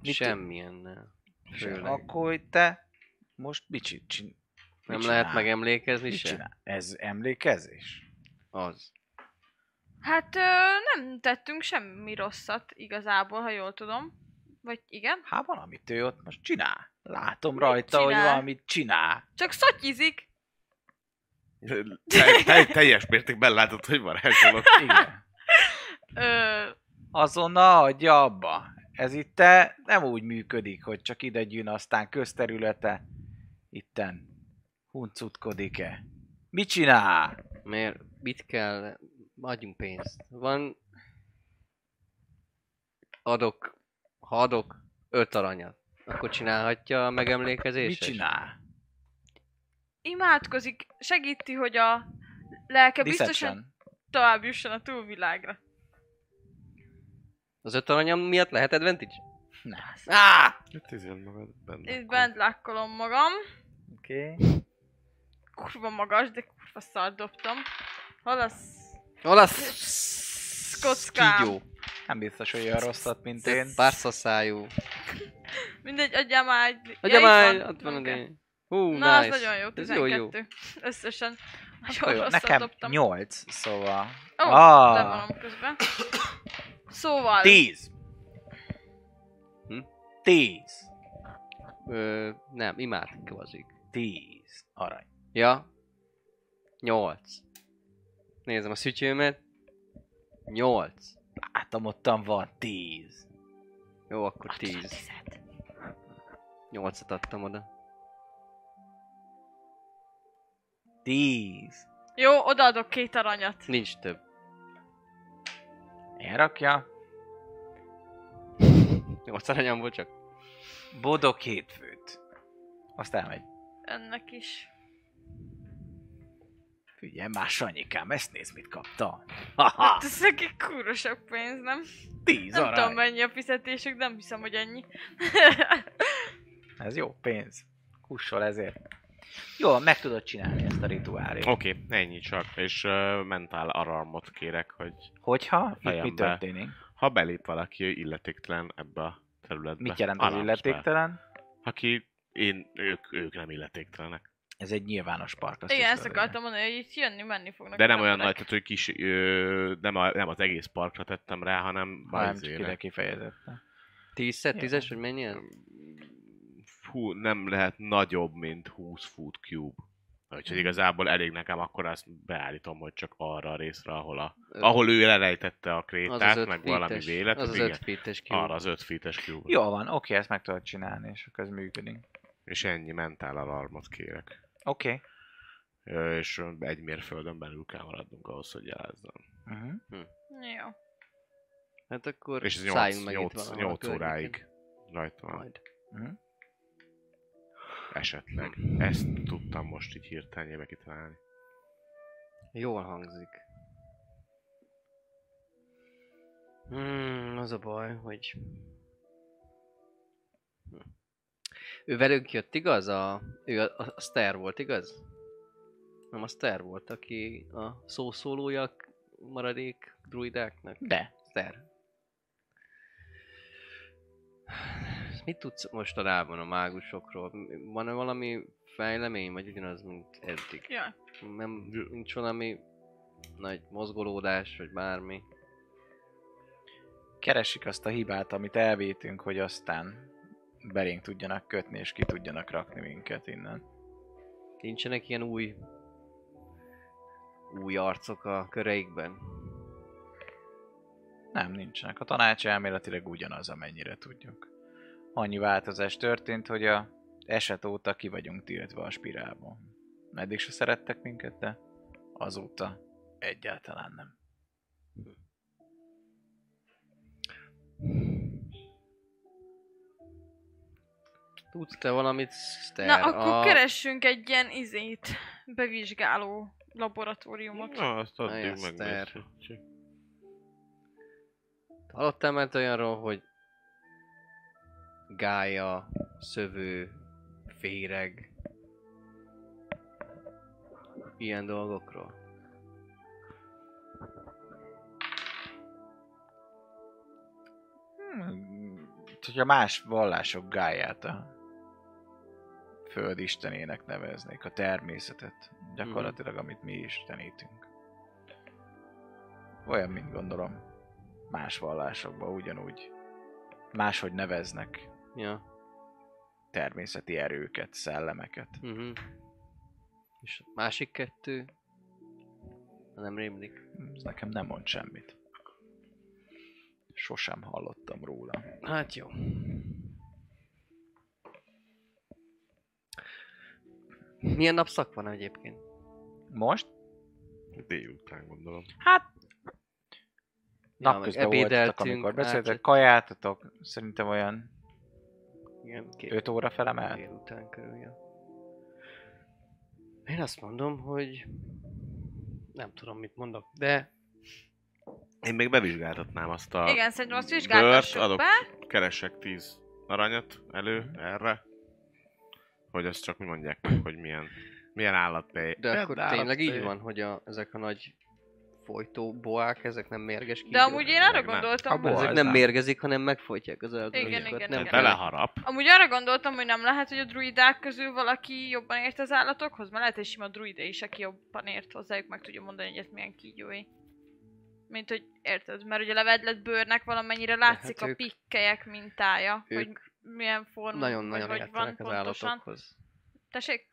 Mit 0.00 0.14
Semmilyen. 0.14 1.08
Sem. 1.52 1.72
Főleg. 1.74 1.92
Akkor 1.92 2.40
te 2.50 2.88
most 3.34 3.64
mit 3.68 3.82
csin- 3.82 4.08
csin- 4.08 4.36
Nem 4.86 5.00
lehet 5.00 5.20
csinál? 5.26 5.34
megemlékezni 5.34 6.08
Mit 6.08 6.18
se? 6.18 6.28
csinál? 6.28 6.56
Ez 6.62 6.94
emlékezés? 6.98 8.10
Az. 8.50 8.92
Hát 10.00 10.36
ö, 10.36 10.40
nem 10.94 11.20
tettünk 11.20 11.62
semmi 11.62 12.14
rosszat 12.14 12.64
igazából, 12.74 13.40
ha 13.40 13.50
jól 13.50 13.72
tudom. 13.74 14.12
Vagy 14.62 14.80
igen? 14.86 15.20
Hát 15.24 15.46
valamit 15.46 15.90
ő 15.90 16.06
ott 16.06 16.24
most 16.24 16.42
csinál. 16.42 16.92
Látom 17.02 17.58
rajta, 17.58 17.98
hogy 17.98 18.12
csinál? 18.12 18.30
valamit 18.30 18.62
csinál. 18.66 19.28
Csak 19.34 19.52
szotyizik. 19.52 20.28
Te, 22.06 22.42
te, 22.44 22.64
teljes 22.64 23.06
mértékben 23.06 23.52
látod, 23.52 23.84
hogy 23.84 24.00
varázsolok. 24.00 24.64
Igen. 24.82 25.24
Ö, 26.14 26.68
Azonnal 27.10 27.84
adja 27.84 28.22
abba. 28.22 28.64
Ez 28.92 29.14
itt 29.14 29.34
te 29.34 29.76
nem 29.84 30.04
úgy 30.04 30.22
működik, 30.22 30.84
hogy 30.84 31.00
csak 31.00 31.22
ide 31.22 31.44
gyűn, 31.44 31.68
aztán 31.68 32.08
közterülete 32.08 33.04
itten 33.70 34.28
huncutkodik-e. 34.90 36.04
Mit 36.50 36.68
csinál? 36.68 37.44
Mert 37.62 37.96
mit 38.20 38.44
kell, 38.46 38.96
adjunk 39.40 39.76
pénzt. 39.76 40.24
Van, 40.28 40.76
adok, 43.22 43.76
ha 44.20 44.40
adok 44.40 44.84
öt 45.08 45.34
aranyat, 45.34 45.76
akkor 46.04 46.30
csinálhatja 46.30 47.06
a 47.06 47.10
megemlékezést? 47.10 48.00
Mit 48.00 48.10
csinál? 48.10 48.60
imádkozik, 50.02 50.86
segíti, 50.98 51.52
hogy 51.52 51.76
a 51.76 52.06
lelke 52.66 53.02
biztosan 53.02 53.74
tovább 54.10 54.44
jusson 54.44 54.72
a 54.72 54.82
túlvilágra. 54.82 55.58
Az 57.62 57.74
öt 57.74 57.88
aranyam 57.88 58.20
miatt 58.20 58.50
lehet 58.50 58.72
advantage? 58.72 59.14
Na, 59.62 59.76
Á! 60.06 60.56
Mit 60.72 60.90
izél 60.90 61.14
magad 61.14 61.48
benne? 61.64 61.98
Itt 61.98 62.06
bent 62.06 62.36
lakkolom 62.36 62.90
magam. 62.90 63.32
oké. 63.96 64.32
Okay. 64.32 64.64
Kurva 65.54 65.90
magas, 65.90 66.30
de 66.30 66.40
kurva 66.40 66.80
szar 66.80 67.14
dobtam. 67.14 67.56
Hol 68.22 68.40
az? 68.40 68.79
Hol 69.22 69.38
az? 69.38 70.78
Kockám. 70.82 71.36
Kígyó. 71.36 71.62
Nem 72.06 72.18
biztos, 72.18 72.50
hogy 72.50 72.60
olyan 72.60 72.78
rosszat, 72.78 73.22
mint 73.22 73.46
én. 73.46 73.72
Párszaszájú. 73.76 74.66
Mindegy, 75.82 76.14
adjál 76.14 76.44
már 76.44 76.68
egy... 76.70 76.98
Itt 77.12 77.20
már, 77.20 77.66
ott 77.68 77.80
van 77.80 78.06
a. 78.06 78.10
Hú, 78.68 78.90
Na, 78.92 79.20
nice. 79.20 79.34
az 79.34 79.40
nagyon 79.40 79.56
jó, 79.56 79.66
Ez 79.66 79.72
12. 79.74 80.06
jó, 80.08 80.16
jó. 80.16 80.28
Összesen. 80.82 81.36
Nagyon 81.80 82.14
jó, 82.22 82.28
nekem 82.28 82.58
dobtam. 82.58 82.90
8, 82.90 83.52
szóval... 83.52 84.06
Ó, 84.44 84.48
oh, 84.48 84.54
Ah. 84.54 84.94
levonom 84.94 85.38
közben. 85.40 85.76
Szóval... 86.88 87.42
10! 87.42 87.90
Hm? 89.66 89.78
10! 90.22 90.60
Ö, 91.90 92.30
nem, 92.52 92.78
imádkozik. 92.78 93.66
10 93.90 94.64
arany. 94.74 95.06
Ja. 95.32 95.66
Nyolc. 96.80 97.36
Nézem 98.44 98.70
a 98.70 98.74
szütyőmet. 98.74 99.40
Nyolc. 100.44 101.12
Látom, 101.52 101.84
ottan 101.84 102.22
van 102.22 102.50
10. 102.58 103.26
Jó, 104.08 104.24
akkor 104.24 104.56
tíz. 104.56 105.10
Nyolcat 106.70 107.10
adtam 107.10 107.42
oda. 107.42 107.64
10. 111.02 111.86
Jó, 112.14 112.44
odaadok 112.44 112.88
két 112.88 113.14
aranyat. 113.14 113.66
Nincs 113.66 113.96
több. 113.96 114.18
Elrakja. 116.16 116.86
Nyolc 119.24 119.48
aranyam 119.48 119.80
volt 119.80 119.94
csak. 119.94 120.08
Bodog 121.00 121.38
hétfőt. 121.38 122.20
Azt 122.96 123.14
elmegy. 123.14 123.42
Ennek 123.82 124.32
is. 124.32 124.69
Figyelj 127.00 127.28
már, 127.32 127.48
Sanyikám, 127.48 128.10
ezt 128.10 128.32
nézd, 128.32 128.54
mit 128.54 128.68
kaptam. 128.68 129.22
Haha, 129.56 129.98
Ez 130.02 130.20
neki 130.20 130.46
kurva 130.58 130.94
sok 130.94 131.26
pénz, 131.26 131.60
nem? 131.62 131.80
10 132.24 132.52
Nem 132.52 132.74
tudom 132.74 132.92
mennyi 132.92 133.22
a 133.22 133.28
fizetésük, 133.28 133.96
de 133.96 134.06
nem 134.06 134.14
hiszem, 134.14 134.40
hogy 134.40 134.54
ennyi. 134.54 134.84
Ez 136.78 136.96
jó 136.96 137.16
pénz. 137.20 137.64
Kussol 138.06 138.44
ezért. 138.44 138.76
Jó, 139.58 139.78
meg 139.78 140.00
tudod 140.00 140.22
csinálni 140.22 140.64
ezt 140.64 140.82
a 140.82 140.86
rituálét. 140.86 141.46
Oké, 141.46 141.68
okay, 141.70 141.98
ennyi 142.00 142.18
csak. 142.18 142.46
És 142.54 142.84
uh, 142.84 143.24
mentál 143.24 143.68
alarmot 143.68 144.30
kérek, 144.30 144.70
hogy 144.70 144.94
Hogyha? 145.20 145.70
Itt 145.70 145.82
mi 145.82 145.90
Fejembe. 145.90 146.28
történik? 146.28 146.68
ha 147.00 147.08
belép 147.08 147.46
valaki 147.46 147.98
illetéktelen 147.98 148.72
ebbe 148.74 149.02
a 149.02 149.22
területbe. 149.40 149.82
Mit 149.82 149.98
jelent 149.98 150.20
az 150.20 150.34
illetéktelen? 150.34 151.20
Aki 151.62 152.06
én, 152.32 152.70
ők, 152.74 153.12
ők 153.12 153.34
nem 153.34 153.50
illetéktelenek. 153.50 154.29
Ez 154.60 154.72
egy 154.72 154.84
nyilvános 154.84 155.34
park. 155.34 155.62
azt 155.62 155.72
Igen, 155.72 155.90
ezt 155.90 156.04
akartam 156.04 156.42
mondani, 156.42 156.62
hogy 156.62 156.78
itt 156.78 156.94
jönni, 156.94 157.22
menni 157.22 157.50
fognak. 157.50 157.78
De 157.78 157.84
az 157.84 157.90
nem 157.90 158.00
olyan 158.00 158.16
nagy, 158.16 158.32
tehát 158.34 158.50
hogy 158.50 158.62
kis, 158.62 158.92
ö, 158.98 159.74
nem, 159.80 159.96
a, 159.96 160.10
nem 160.10 160.28
az 160.28 160.40
egész 160.40 160.66
parkra 160.66 161.04
tettem 161.04 161.42
rá, 161.42 161.60
hanem 161.60 162.06
Ha 162.10 162.20
nem 162.20 162.40
csak 162.40 162.58
ide 162.58 162.76
kifejezetten. 162.76 163.62
Tízszer, 164.14 164.54
tízes, 164.54 164.88
vagy 164.88 164.98
mennyi 164.98 165.24
ez? 165.24 165.36
Fú, 166.64 167.12
nem 167.12 167.48
lehet 167.48 167.74
nagyobb, 167.78 168.34
mint 168.34 168.68
20 168.68 169.04
foot 169.04 169.36
cube. 169.36 169.74
Úgyhogy 170.30 170.56
igazából 170.56 171.08
elég 171.08 171.30
nekem, 171.30 171.58
akkor 171.58 171.86
azt 171.86 172.04
beállítom, 172.26 172.78
hogy 172.78 172.92
csak 172.92 173.14
arra 173.16 173.50
a 173.50 173.56
részre, 173.56 173.92
ahol, 173.92 174.18
a, 174.18 174.36
ahol 174.50 174.90
ő 174.90 175.04
elejtette 175.04 175.74
a 175.74 175.78
az 175.78 175.84
krétát, 175.86 176.36
öt 176.36 176.48
meg 176.48 176.62
valami 176.62 176.98
vélet. 176.98 177.38
Az 177.38 177.48
az 177.48 177.54
igen, 177.54 177.68
öt 177.68 177.76
feet-es 177.76 178.22
cube. 178.22 178.40
arra 178.40 178.54
az 178.54 178.64
5 178.64 178.82
feet-es 178.82 179.16
cube. 179.16 179.52
Jó 179.52 179.62
van, 179.62 179.88
oké, 179.88 180.14
ezt 180.14 180.28
meg 180.28 180.42
tudod 180.42 180.62
csinálni, 180.62 181.10
és 181.12 181.26
akkor 181.26 181.44
ez 181.44 181.50
működik. 181.50 181.98
És 182.44 182.64
ennyi 182.64 182.92
mentál 182.92 183.36
alarmot 183.36 183.88
kérek. 183.88 184.49
Oké. 184.64 185.00
Ö, 185.84 186.18
És 186.18 186.42
egy 186.58 186.80
mérföldön 186.80 187.38
belül 187.38 187.64
kell 187.64 187.82
maradnunk 187.82 188.26
ahhoz, 188.26 188.52
hogy 188.52 188.66
jelezzem. 188.66 189.12
Uh-huh. 189.44 189.72
Jó. 190.56 190.66
Hát 191.88 192.06
akkor 192.06 192.44
És 192.44 192.56
ez 192.56 192.62
szálljunk 192.72 193.04
8, 193.04 193.04
meg 193.04 193.14
8, 193.14 193.32
itt 193.32 193.38
valahol 193.38 193.64
a 193.64 193.66
8 193.68 193.78
környéken. 193.78 194.06
óráig 194.08 194.46
rajta 194.90 195.26
van. 195.26 195.36
Majd. 195.36 195.60
Uh-huh. 195.90 196.18
Esetleg. 197.92 198.58
Ezt 198.78 199.06
tudtam 199.24 199.66
most 199.66 199.96
így 199.96 200.04
hirtelenjébe 200.04 200.66
kitalálni. 200.66 201.16
Jól 202.52 202.82
hangzik. 202.82 203.28
Hmm, 206.68 207.38
az 207.38 207.52
a 207.52 207.58
baj, 207.58 207.94
hogy... 207.94 208.34
Hm. 210.70 210.76
Ő 211.84 211.96
velünk 211.96 212.32
jött, 212.32 212.54
igaz? 212.54 212.88
A, 212.88 213.20
ő 213.44 213.60
a, 213.60 213.72
a 213.96 214.00
Ster 214.00 214.36
volt, 214.36 214.58
igaz? 214.58 215.04
Nem 216.10 216.22
a 216.22 216.28
Ster 216.28 216.62
volt, 216.62 216.90
aki 216.90 217.46
a 217.52 217.82
szószólója 217.86 218.62
a 218.62 218.74
maradék 219.18 219.96
druidáknak? 220.08 220.76
De. 220.80 221.12
Ster. 221.28 221.68
Mit 225.24 225.38
tudsz 225.38 225.70
mostanában 225.72 226.38
a 226.38 226.44
mágusokról? 226.44 227.32
Van-e 227.72 227.92
valami 227.92 228.44
fejlemény, 228.64 229.32
vagy 229.32 229.48
ugyanaz, 229.48 229.82
mint 229.82 230.18
eddig? 230.20 230.66
Jaj. 230.68 230.94
Nem, 231.36 231.50
nincs 231.90 232.14
valami 232.14 232.60
nagy 233.36 233.60
mozgolódás, 233.70 234.56
vagy 234.56 234.72
bármi. 234.72 235.22
Keresik 237.18 237.66
azt 237.66 237.86
a 237.86 237.88
hibát, 237.88 238.32
amit 238.32 238.56
elvétünk, 238.56 239.20
hogy 239.20 239.38
aztán 239.38 240.10
belénk 240.62 241.02
tudjanak 241.02 241.48
kötni, 241.48 241.78
és 241.78 241.92
ki 241.92 242.04
tudjanak 242.04 242.50
rakni 242.50 242.80
minket 242.80 243.26
innen. 243.26 243.62
Nincsenek 244.60 245.08
ilyen 245.08 245.22
új 245.22 245.54
új 247.52 247.76
arcok 247.76 248.24
a 248.24 248.46
köreikben? 248.50 249.18
Nem, 251.32 251.52
nincsenek. 251.52 252.00
A 252.00 252.04
tanács 252.04 252.46
elméletileg 252.46 253.08
ugyanaz, 253.08 253.48
amennyire 253.48 253.96
tudjuk. 253.96 254.48
Annyi 255.12 255.38
változás 255.38 255.96
történt, 255.96 256.46
hogy 256.46 256.66
a 256.66 256.88
eset 257.26 257.64
óta 257.64 257.94
ki 257.94 258.08
vagyunk 258.08 258.44
tiltva 258.44 258.82
a 258.82 258.90
spirálból. 258.90 259.58
Eddig 260.14 260.38
se 260.38 260.50
szerettek 260.50 261.02
minket, 261.02 261.38
de 261.38 261.58
azóta 262.12 262.80
egyáltalán 263.18 263.92
nem. 263.96 264.18
Tudsz 271.50 271.78
te 271.78 271.90
valamit, 271.90 272.32
Ster? 272.32 272.86
Na, 272.86 273.06
akkor 273.06 273.32
a... 273.32 273.40
keressünk 273.40 274.04
egy 274.04 274.28
ilyen 274.28 274.50
izét, 274.50 275.08
bevizsgáló 275.46 276.54
laboratóriumot. 276.72 277.76
Na, 277.76 277.96
azt 277.96 278.18
addig 278.20 278.60
megnézhetjük. 278.62 279.60
Hallottál 281.92 282.32
már 282.32 282.48
te 282.48 282.58
olyanról, 282.58 283.00
hogy 283.00 283.22
gája, 285.16 285.88
szövő, 286.18 286.90
féreg, 287.58 288.32
ilyen 291.16 291.46
dolgokról? 291.46 292.14
Hmm, 297.96 298.88
hogyha 299.24 299.44
más 299.44 299.80
vallások 299.80 300.48
gáját 300.48 301.04
a 301.04 301.39
föld 302.90 303.18
istenének 303.18 303.86
neveznék, 303.86 304.44
a 304.44 304.50
természetet, 304.50 305.50
gyakorlatilag 305.74 306.36
amit 306.36 306.62
mi 306.62 306.72
istenítünk. 306.72 307.68
Olyan, 309.66 309.90
mint 309.90 310.12
gondolom, 310.12 310.62
más 311.30 311.58
vallásokban 311.58 312.34
ugyanúgy 312.34 312.90
máshogy 313.72 314.12
neveznek 314.12 314.88
Ja. 315.16 315.42
természeti 316.50 317.16
erőket, 317.16 317.74
szellemeket. 317.74 318.48
Uh-huh. 318.62 318.92
És 320.20 320.42
a 320.44 320.50
másik 320.54 320.90
kettő? 320.90 321.44
Nem 322.94 323.16
rémlik. 323.16 323.68
Ez 323.94 324.02
nekem 324.02 324.28
nem 324.28 324.46
mond 324.46 324.66
semmit. 324.66 325.16
Sosem 326.92 327.42
hallottam 327.42 328.04
róla. 328.04 328.42
Hát 328.62 328.94
jó. 328.94 329.06
Milyen 334.20 334.54
napszak 334.54 334.94
van 334.94 335.08
egyébként? 335.08 335.58
Most? 336.30 336.66
Délután 337.66 338.26
gondolom. 338.26 338.62
Hát 338.78 339.02
Ja, 340.82 340.90
napközben 340.90 341.24
voltatok, 341.24 341.50
ebédeltünk, 341.50 341.88
amikor 341.90 342.14
beszéltek, 342.14 342.54
át- 342.54 342.60
kajátatok, 342.60 343.52
szerintem 343.60 344.08
olyan 344.08 344.50
Igen, 345.64 345.90
két 345.96 346.12
5 346.12 346.28
óra 346.28 346.50
felemelt. 346.50 346.96
délután 346.96 347.48
körül, 347.48 347.76
ja. 347.76 347.96
Én 350.04 350.20
azt 350.20 350.40
mondom, 350.40 350.78
hogy 350.78 351.26
nem 352.52 352.72
tudom, 352.74 352.98
mit 352.98 353.16
mondok, 353.16 353.44
de 353.58 353.92
Én 355.20 355.34
még 355.34 355.50
bevizsgáltatnám 355.50 356.30
azt 356.30 356.54
a 356.54 356.70
Igen, 356.70 356.90
szerintem 356.90 357.18
azt 357.18 357.28
bört, 357.28 357.40
vizsgáltassuk 357.40 358.02
adok, 358.02 358.16
be. 358.16 358.66
keresek 358.66 359.18
10 359.18 359.58
aranyat 359.86 360.40
elő 360.50 360.90
erre, 360.94 361.42
hogy 362.70 362.86
azt 362.86 363.04
csak 363.04 363.18
mi 363.18 363.26
mondják 363.26 363.58
meg, 363.62 363.80
hogy 363.82 363.96
milyen, 363.96 364.28
milyen 364.74 364.94
állatpej. 364.94 365.56
De 365.60 365.80
akkor 365.80 365.98
állatpej. 365.98 366.18
tényleg 366.18 366.40
így 366.40 366.62
van, 366.62 366.78
hogy 366.78 367.00
a, 367.00 367.22
ezek 367.24 367.54
a 367.54 367.58
nagy 367.58 367.94
folytó 368.64 369.14
boák, 369.20 369.64
ezek 369.64 369.88
nem 369.88 370.00
mérges 370.00 370.42
De 370.42 370.46
kígyók? 370.48 370.62
amúgy 370.66 370.88
én 370.88 371.00
arra 371.02 371.12
nem. 371.12 371.24
gondoltam, 371.24 371.72
A 371.72 371.80
hogy... 371.80 371.92
Ezek 371.92 372.08
ez 372.08 372.14
nem 372.14 372.24
nem. 372.24 372.32
mérgezik, 372.32 372.80
hanem 372.80 373.00
megfojtják 373.02 373.62
az 373.62 373.74
állatokat. 373.74 374.00
Igen, 374.08 374.26
igen, 374.26 374.48
nem 374.48 374.60
igen. 374.60 374.70
Beleharap. 374.70 375.36
Amúgy 375.42 375.66
arra 375.68 375.88
gondoltam, 375.88 376.34
hogy 376.34 376.46
nem 376.46 376.62
lehet, 376.62 376.88
hogy 376.88 376.98
a 376.98 377.04
druidák 377.04 377.58
közül 377.58 377.92
valaki 377.92 378.48
jobban 378.48 378.78
ért 378.78 378.98
az 378.98 379.10
állatokhoz, 379.12 379.68
mert 379.68 379.80
lehet, 379.80 379.94
hogy 379.94 380.04
sima 380.04 380.28
druide 380.28 380.62
is, 380.62 380.82
aki 380.82 381.00
jobban 381.00 381.46
ért 381.46 381.72
hozzájuk, 381.72 382.08
meg 382.08 382.20
tudja 382.20 382.42
mondani, 382.42 382.68
hogy 382.68 382.78
ez 382.78 382.90
milyen 382.92 383.14
kígyói. 383.14 383.62
Mint 384.68 384.88
hogy 384.88 385.04
érted, 385.22 385.66
mert 385.66 385.82
ugye 385.82 385.90
a 385.90 385.94
levedlet 385.94 386.42
bőrnek 386.42 386.84
valamennyire 386.84 387.34
látszik 387.36 387.78
hát 387.78 387.88
a 387.88 387.90
ők- 387.90 387.96
pikkelyek 387.96 388.66
mintája, 388.66 389.44
hogy 389.48 389.56
ők 389.68 389.78
milyen 390.02 390.44
forma, 390.44 390.78
Nagyon-nagyon 390.78 391.28
vagy 391.28 391.40
hogy 391.40 391.50
van 391.50 391.68
értenek 391.68 391.80
az 391.80 391.94
pontosan. 391.94 392.28
állatokhoz. 392.28 392.76
Tessék? 393.30 393.68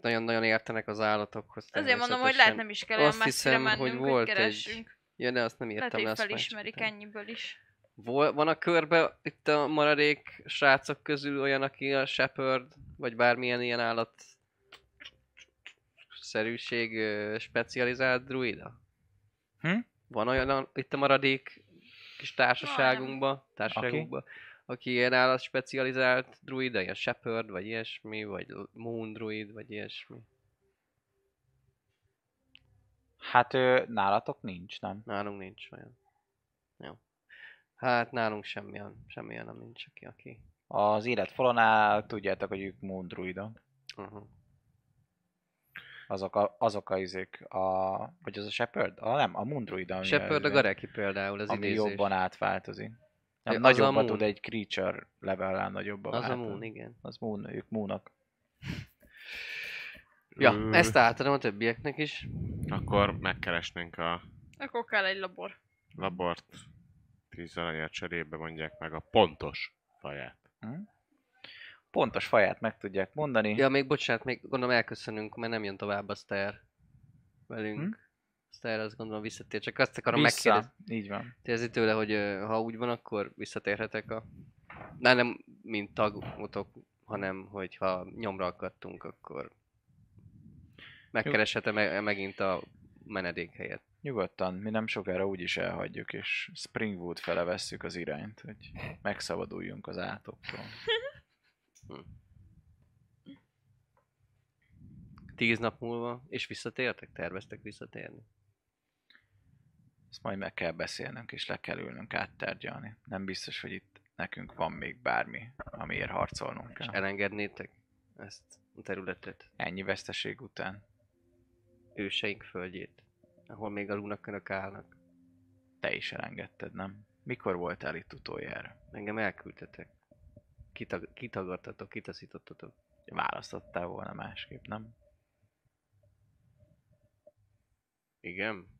Nagyon-nagyon 0.00 0.44
értenek 0.44 0.88
az 0.88 1.00
állatokhoz. 1.00 1.66
Azért 1.70 1.98
mondom, 1.98 2.20
hogy 2.20 2.34
lehet 2.34 2.56
nem 2.56 2.70
is 2.70 2.84
kell 2.84 2.98
olyan 2.98 3.16
messzire 3.16 3.56
hiszem, 3.56 3.78
hogy 3.78 3.78
mennünk, 3.78 4.00
hogy, 4.00 4.08
volt 4.10 4.28
egy- 4.28 4.34
keressünk. 4.34 4.98
Ja, 5.16 5.30
de 5.30 5.42
azt 5.42 5.58
nem 5.58 5.68
Lehet, 5.68 5.82
értem 5.82 5.98
hogy 5.98 6.06
le, 6.06 6.10
azt 6.12 6.20
felismerik 6.20 6.80
ennyiből 6.80 7.28
is. 7.28 7.60
Vol, 7.94 8.32
van 8.32 8.48
a 8.48 8.58
körbe 8.58 9.18
itt 9.22 9.48
a 9.48 9.66
maradék 9.66 10.42
srácok 10.46 11.02
közül 11.02 11.40
olyan, 11.40 11.62
aki 11.62 11.92
a 11.92 12.06
shepherd, 12.06 12.72
vagy 12.96 13.16
bármilyen 13.16 13.62
ilyen 13.62 13.80
állat 13.80 14.22
szerűség 16.20 16.90
specializált 17.38 18.24
druida? 18.24 18.80
Hm? 19.60 19.78
Van 20.08 20.28
olyan 20.28 20.50
a, 20.50 20.70
itt 20.74 20.92
a 20.92 20.96
maradék 20.96 21.64
kis 22.18 22.34
társaságunkban, 22.34 23.44
társaságunkban, 23.54 24.24
aki 24.66 24.90
ilyen 24.90 25.12
állat 25.12 25.40
specializált 25.40 26.38
druida, 26.42 26.80
ilyen 26.80 26.94
shepherd, 26.94 27.50
vagy 27.50 27.66
ilyesmi, 27.66 28.24
vagy 28.24 28.46
moon 28.72 29.12
druid, 29.12 29.52
vagy 29.52 29.70
ilyesmi. 29.70 30.18
Hát 33.18 33.54
ö, 33.54 33.84
nálatok 33.88 34.42
nincs, 34.42 34.80
nem? 34.80 35.02
Nálunk 35.04 35.38
nincs 35.38 35.70
olyan. 35.70 35.98
Jó. 36.78 36.98
Hát 37.74 38.12
nálunk 38.12 38.44
semmilyen, 38.44 39.04
semmilyen 39.06 39.44
nem 39.44 39.58
nincs, 39.58 39.86
aki, 39.86 40.04
aki. 40.04 40.40
Az 40.66 41.06
életfalonál 41.06 42.06
tudjátok, 42.06 42.48
hogy 42.48 42.62
ők 42.62 42.80
Moondruidok. 42.80 43.62
Uh-huh. 43.96 44.26
Azok 46.08 46.36
a, 46.36 46.56
azok 46.58 46.90
a 46.90 46.98
izék, 46.98 47.40
a, 47.48 47.96
vagy 48.22 48.38
az 48.38 48.46
a 48.46 48.50
Shepard? 48.50 48.98
A, 48.98 49.16
nem, 49.16 49.36
a 49.36 49.44
Moondruid, 49.44 49.90
ami, 49.90 50.04
Shepard 50.04 50.44
a 50.44 50.50
Gareki 50.50 50.86
például, 50.86 51.40
az 51.40 51.48
ami 51.48 51.66
idézés. 51.66 51.76
jobban 51.76 52.12
átváltozik. 52.12 52.92
Nem, 53.52 53.64
a 53.64 53.90
Moon. 53.90 54.06
tud 54.06 54.22
egy 54.22 54.40
creature 54.40 55.08
level 55.20 55.70
nagyobba 55.70 56.10
Az 56.10 56.28
a. 56.28 56.36
Moon, 56.36 56.62
igen. 56.62 56.96
Az 57.00 57.16
Moon, 57.16 57.54
ők 57.54 57.68
Moonok. 57.68 58.12
Ja, 60.38 60.52
Ö, 60.52 60.72
ezt 60.72 60.96
átadom 60.96 61.32
a 61.32 61.38
többieknek 61.38 61.98
is. 61.98 62.26
Akkor 62.68 63.18
megkeresnénk 63.18 63.98
a 63.98 64.22
Akkor 64.58 64.84
kell 64.84 65.04
egy 65.04 65.18
labor. 65.18 65.58
labort. 65.94 66.44
10 67.28 67.56
aranyat 67.56 67.90
cserébe 67.92 68.36
mondják 68.36 68.78
meg 68.78 68.92
a 68.92 69.00
pontos 69.10 69.74
faját. 70.00 70.36
Pontos 71.90 72.26
faját 72.26 72.60
meg 72.60 72.78
tudják 72.78 73.14
mondani. 73.14 73.54
Ja, 73.56 73.68
még 73.68 73.86
bocsánat, 73.86 74.24
még 74.24 74.40
gondolom 74.42 74.74
elköszönünk, 74.74 75.34
mert 75.36 75.52
nem 75.52 75.64
jön 75.64 75.76
tovább 75.76 76.08
a 76.08 76.14
Stair 76.14 76.60
velünk. 77.46 77.80
Hm? 77.94 78.05
Hm? 78.60 78.66
Stair 78.68 78.80
azt 78.80 78.96
gondolom 78.96 79.22
visszatér, 79.22 79.60
csak 79.60 79.78
azt 79.78 79.98
akarom 79.98 80.22
Vissza. 80.22 80.52
megkérdezni 80.52 80.96
Így 80.96 81.08
van. 81.08 81.36
kérdezni 81.42 81.70
tőle, 81.70 81.92
hogy 81.92 82.10
ha 82.46 82.60
úgy 82.60 82.76
van, 82.76 82.88
akkor 82.88 83.32
visszatérhetek 83.36 84.10
a... 84.10 84.24
Na, 84.98 85.12
nem 85.12 85.44
mint 85.62 85.94
tagotok, 85.94 86.68
hanem 87.04 87.46
hogy 87.46 87.76
ha 87.76 88.06
nyomra 88.16 88.46
akadtunk, 88.46 89.04
akkor 89.04 89.50
megkereshetem 91.10 91.74
me- 91.74 92.02
megint 92.02 92.40
a 92.40 92.62
menedékhelyet. 93.04 93.82
Nyugodtan, 94.00 94.54
mi 94.54 94.70
nem 94.70 94.86
sokára 94.86 95.26
úgyis 95.26 95.56
elhagyjuk, 95.56 96.12
és 96.12 96.50
Springwood 96.54 97.18
fele 97.18 97.42
vesszük 97.44 97.82
az 97.82 97.96
irányt, 97.96 98.40
hogy 98.40 98.70
megszabaduljunk 99.02 99.86
az 99.86 99.98
átoktól. 99.98 100.64
Tíz 105.36 105.58
nap 105.58 105.80
múlva, 105.80 106.22
és 106.28 106.46
visszatértek? 106.46 107.12
Terveztek 107.12 107.62
visszatérni? 107.62 108.22
Ezt 110.16 110.24
majd 110.24 110.38
meg 110.38 110.54
kell 110.54 110.72
beszélnünk, 110.72 111.32
és 111.32 111.46
le 111.46 111.56
kell 111.60 111.78
ülnünk 111.78 112.14
áttárgyalni. 112.14 112.96
Nem 113.04 113.24
biztos, 113.24 113.60
hogy 113.60 113.72
itt 113.72 114.00
nekünk 114.14 114.54
van 114.54 114.72
még 114.72 114.98
bármi, 115.02 115.52
amiért 115.56 116.10
harcolnunk 116.10 116.70
És 116.78 116.86
kell. 116.86 116.94
elengednétek 116.94 117.70
ezt 118.16 118.42
a 118.76 118.82
területet, 118.82 119.50
Ennyi 119.56 119.82
veszteség 119.82 120.40
után. 120.40 120.84
őseink 121.94 122.42
földjét, 122.42 123.02
ahol 123.46 123.70
még 123.70 123.90
a 123.90 123.94
lunakönök 123.94 124.50
állnak. 124.50 124.96
Te 125.80 125.94
is 125.94 126.12
elengedted, 126.12 126.72
nem? 126.72 127.06
Mikor 127.22 127.56
voltál 127.56 127.94
itt 127.96 128.12
utoljára? 128.12 128.76
Engem 128.92 129.18
elküldtetek. 129.18 129.88
Kitag- 130.72 131.12
kitagadtatok, 131.14 131.88
kitaszítottatok. 131.88 132.74
Választottál 133.06 133.86
volna 133.86 134.12
másképp, 134.12 134.66
nem? 134.66 134.94
Igen? 138.20 138.74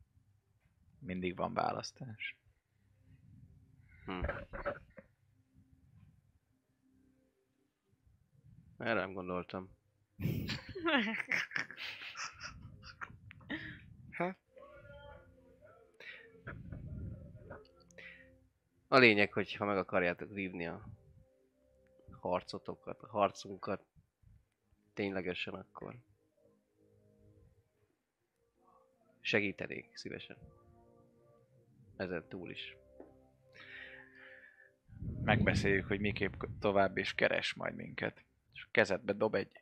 Mindig 0.99 1.35
van 1.35 1.53
választás. 1.53 2.35
Hm. 4.05 4.23
Erre 8.77 8.99
nem 8.99 9.13
gondoltam. 9.13 9.69
A 18.87 18.97
lényeg, 18.97 19.33
hogy 19.33 19.53
ha 19.53 19.65
meg 19.65 19.77
akarjátok 19.77 20.29
vívni 20.33 20.67
a 20.67 20.83
harcotokat, 22.19 23.01
a 23.01 23.07
harcunkat, 23.07 23.85
ténylegesen 24.93 25.53
akkor 25.53 25.95
segítenék 29.21 29.95
szívesen. 29.95 30.56
Ezen 31.97 32.23
túl 32.27 32.49
is. 32.49 32.75
Megbeszéljük, 35.23 35.87
hogy 35.87 35.99
miképp 35.99 36.33
tovább, 36.59 36.97
és 36.97 37.13
keres 37.13 37.53
majd 37.53 37.75
minket. 37.75 38.23
És 38.53 38.67
kezedbe 38.71 39.13
dob 39.13 39.35
egy 39.35 39.61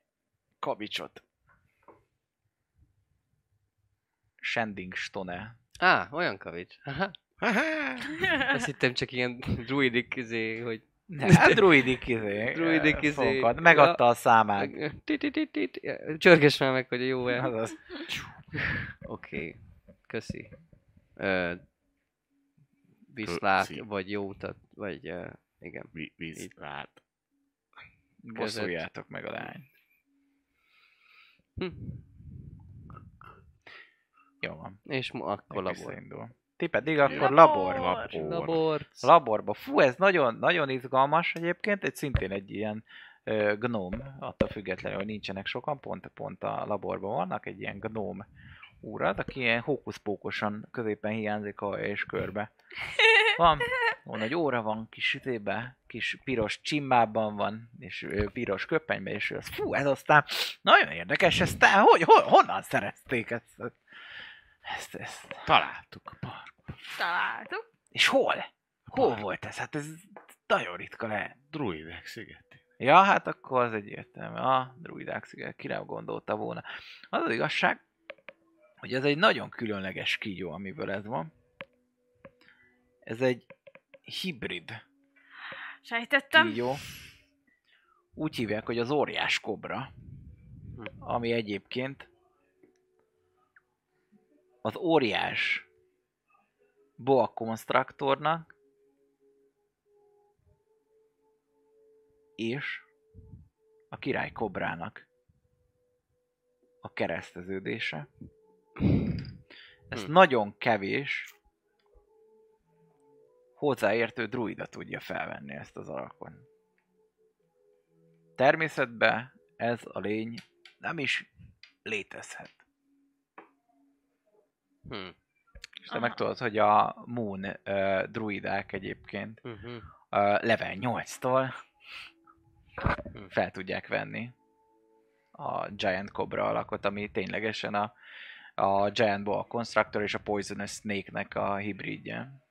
kavicsot. 0.60 1.24
Sending 4.40 4.94
Stone. 4.94 5.58
Á, 5.80 6.08
olyan 6.12 6.38
kavics. 6.38 6.76
Aha. 6.84 7.12
Azt 8.54 8.66
hittem 8.66 8.94
csak 8.94 9.12
ilyen 9.12 9.40
druidik 9.66 10.16
izé, 10.16 10.60
hogy 10.60 10.84
Hát 11.20 11.54
druidik 11.54 12.08
izé. 12.08 12.52
Druidik 12.54 13.02
izé. 13.02 13.36
Fogad. 13.36 13.62
Megadta 13.62 14.08
a 14.08 14.14
számát. 14.14 14.70
Csörges 16.18 16.58
már 16.58 16.72
meg, 16.72 16.88
hogy 16.88 17.08
jó-e. 17.08 17.70
Oké, 19.00 19.56
köszi. 20.08 20.50
Ö, 21.16 21.54
viszlát, 23.16 23.68
Köszi. 23.68 23.80
vagy 23.80 24.12
jó 24.12 24.28
utat, 24.28 24.58
vagy 24.74 25.12
uh, 25.12 25.32
igen. 25.60 25.90
Vi- 25.92 26.52
hát. 26.60 26.90
Bosszuljátok 28.16 29.08
meg 29.08 29.26
a 29.26 29.32
lányt. 29.32 29.66
Hm. 31.56 31.68
Jó 34.40 34.56
van. 34.56 34.82
És 34.84 35.12
ma 35.12 35.26
akkor 35.26 35.64
Labor. 35.64 36.36
Ti 36.58 36.68
pedig 36.68 37.00
akkor 37.00 37.30
Labor. 37.32 37.76
labor. 37.76 37.76
Labor. 37.76 38.30
Labor. 38.30 38.88
Laborba. 39.02 39.54
Fú, 39.54 39.80
ez 39.80 39.96
nagyon, 39.96 40.36
nagyon 40.36 40.70
izgalmas 40.70 41.34
egyébként, 41.34 41.84
egy 41.84 41.96
szintén 41.96 42.32
egy 42.32 42.52
ilyen 42.52 42.84
ö, 43.24 43.56
gnóm, 43.60 43.94
attól 44.20 44.50
függetlenül, 44.50 44.98
hogy 44.98 45.08
nincsenek 45.08 45.46
sokan, 45.46 45.80
pont, 45.80 46.08
pont 46.08 46.44
a 46.44 46.66
laborban 46.66 47.16
vannak, 47.16 47.46
egy 47.46 47.60
ilyen 47.60 47.80
gnóm 47.80 48.26
úrad, 48.80 49.20
aki 49.20 49.40
ilyen 49.40 49.62
hókuszpókosan 49.62 50.68
középen 50.72 51.12
hiányzik 51.12 51.62
a 51.62 51.80
és 51.80 52.04
körbe. 52.04 52.52
Van, 53.38 53.60
van 54.04 54.22
egy 54.22 54.34
óra 54.34 54.62
van, 54.62 54.90
kis 54.90 55.08
sütébe, 55.08 55.78
kis 55.88 56.20
piros 56.24 56.62
csimbában 56.62 57.36
van, 57.36 57.70
és 57.80 58.08
piros 58.34 58.66
köpenybe, 58.66 59.12
és 59.12 59.32
ő 59.32 59.38
az, 59.38 59.48
fú, 59.48 59.74
ez 59.74 59.86
aztán 59.86 60.26
nagyon 60.62 60.92
érdekes, 60.92 61.40
ezt 61.40 61.60
te, 61.60 61.72
hogy, 61.72 62.02
hol, 62.02 62.22
honnan 62.22 62.62
szerezték 62.62 63.32
ezt? 63.32 63.62
Ezt, 64.62 64.96
ezt. 64.96 65.36
Találtuk 65.46 66.18
a. 66.22 66.44
Találtuk. 66.98 67.72
És 67.90 68.08
hol? 68.08 68.46
Hol 68.86 69.16
volt 69.16 69.46
ez? 69.46 69.58
Hát 69.58 69.76
ez 69.76 69.86
nagyon 70.48 70.76
ritka 70.76 71.08
lehet. 71.08 71.38
Druidek 71.50 72.06
szigetén. 72.06 72.62
Ja, 72.78 73.02
hát 73.04 73.28
akkor 73.28 73.64
az 73.64 73.74
egyértelmű. 73.74 74.38
A 74.38 74.76
druidák 74.78 75.26
sziget, 75.26 75.56
ki 75.56 75.68
nem 75.68 75.86
gondolta 75.86 76.36
volna. 76.36 76.64
Az 77.10 77.22
az 77.22 77.34
igazság, 77.34 77.86
hogy 78.86 78.94
ez 78.94 79.04
egy 79.04 79.18
nagyon 79.18 79.50
különleges 79.50 80.18
kígyó, 80.18 80.52
amiből 80.52 80.92
ez 80.92 81.06
van. 81.06 81.34
Ez 83.00 83.22
egy 83.22 83.46
hibrid 84.02 84.72
Sejtettem. 85.82 86.48
kígyó. 86.48 86.74
Úgy 88.14 88.36
hívják, 88.36 88.66
hogy 88.66 88.80
az 88.80 88.90
óriás 88.90 89.40
kobra. 89.40 89.92
Ami 91.00 91.32
egyébként 91.32 92.10
az 94.62 94.76
óriás 94.76 95.68
boa 96.96 97.28
konstruktornak 97.28 98.56
és 102.36 102.82
a 103.90 103.98
király 103.98 104.32
kobrának 104.32 105.08
a 106.82 106.94
kereszteződése. 106.94 108.08
Ezt 109.96 110.06
Hm. 110.06 110.12
nagyon 110.12 110.58
kevés 110.58 111.34
hozzáértő 113.56 114.26
druida 114.26 114.66
tudja 114.66 115.00
felvenni 115.00 115.54
ezt 115.56 115.78
az 115.78 115.90
alakot. 115.90 116.32
Természetben 118.36 119.32
ez 119.58 119.80
a 119.84 120.00
lény 120.00 120.36
nem 120.78 121.00
is 121.00 121.34
létezhet. 121.84 122.54
Hm. 124.90 125.08
És 125.82 125.88
te 125.88 126.00
meg 126.00 126.14
tudod, 126.14 126.38
hogy 126.38 126.58
a 126.58 127.04
Moon 127.06 127.46
uh, 127.46 128.04
druidák 128.04 128.72
egyébként 128.74 129.42
Uh-huh. 129.44 129.72
uh, 129.76 129.82
level 130.44 130.76
8-tól 130.80 131.54
fel 133.28 133.52
tudják 133.52 133.88
venni 133.88 134.34
a 135.32 135.68
Giant 135.70 136.12
Cobra 136.12 136.46
alakot, 136.46 136.86
ami 136.86 137.12
ténylegesen 137.12 137.74
a, 137.74 137.94
a 138.56 138.90
Giant 138.90 139.24
Boa 139.24 139.44
Constructor 139.44 140.02
és 140.02 140.14
a 140.14 140.20
Poisonous 140.20 140.72
Snake-nek 140.72 141.36
a 141.36 141.56
hibridje. 141.56 142.44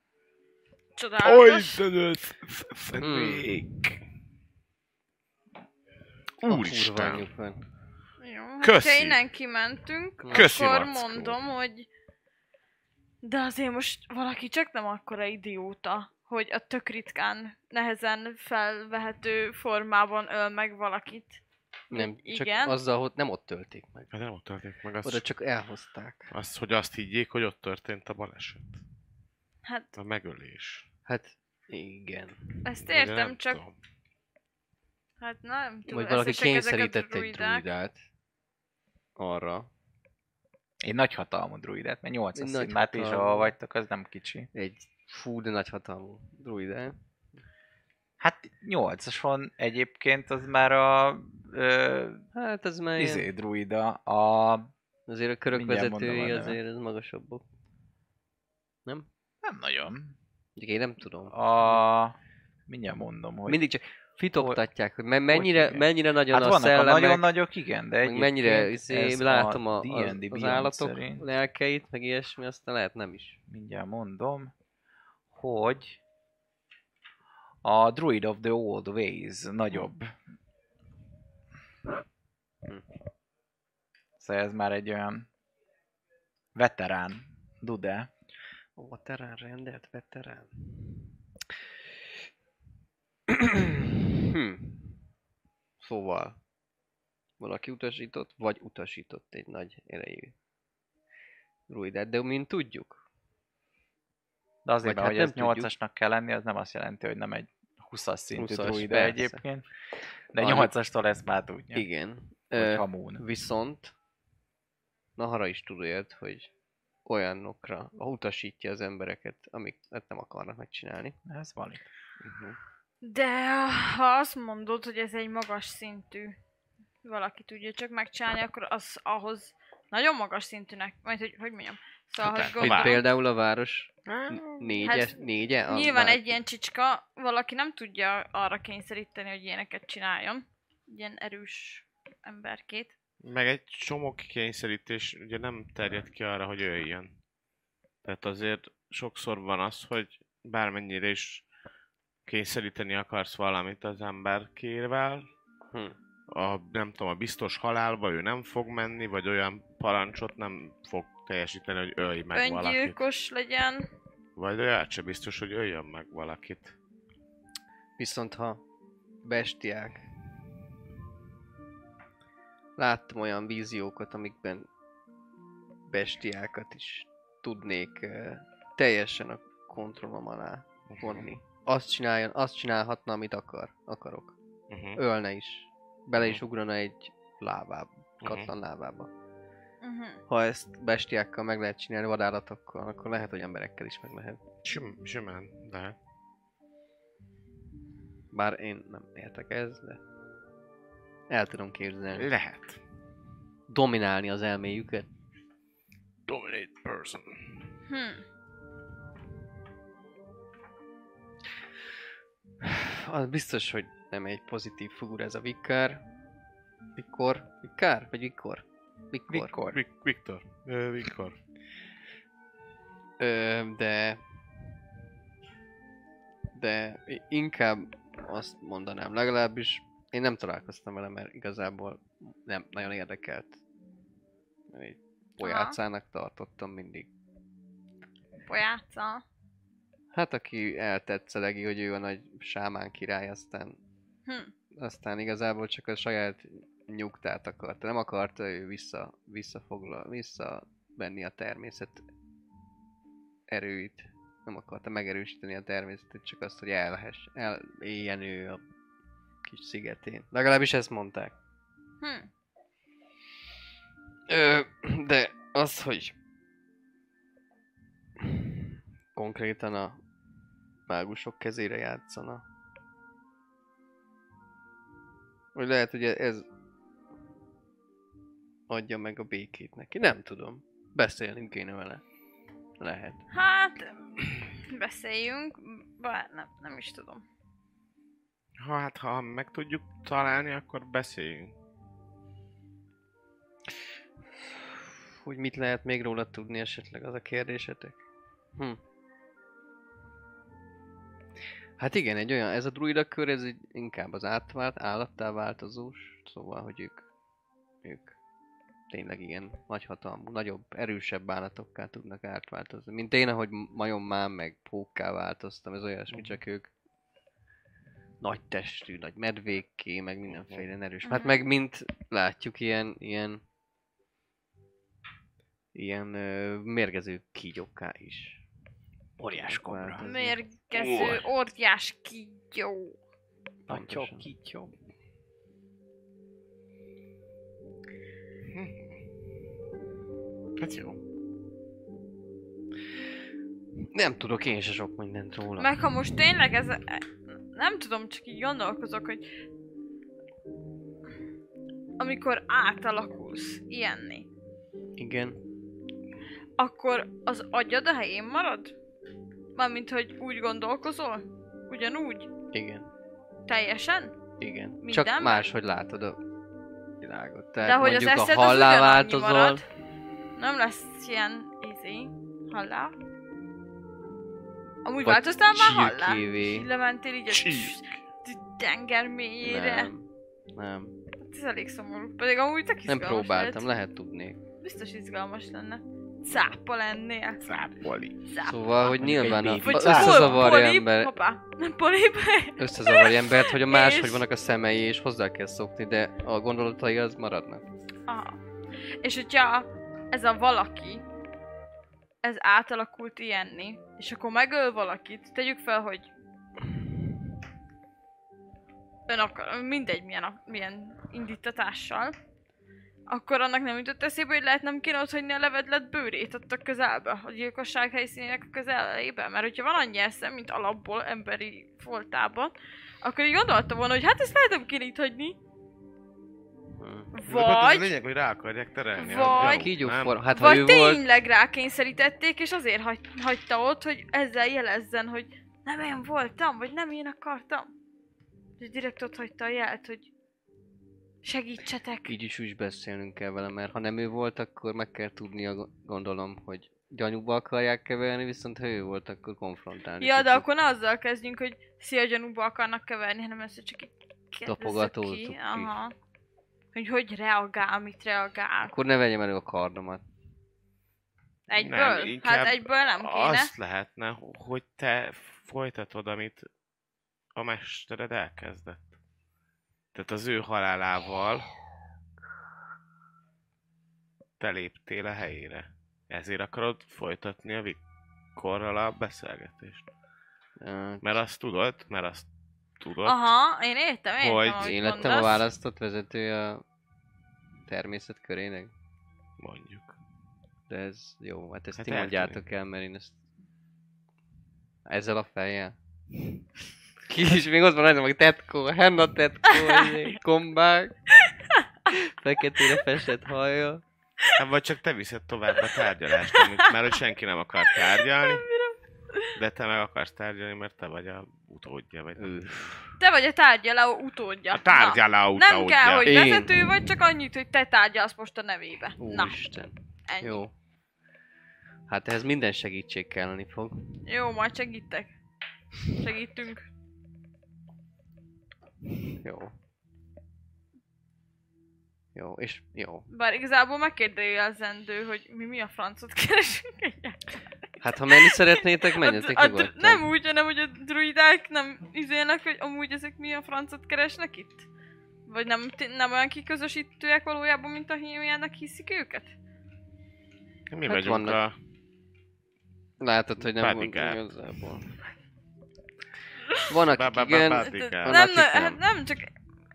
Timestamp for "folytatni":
476.82-477.54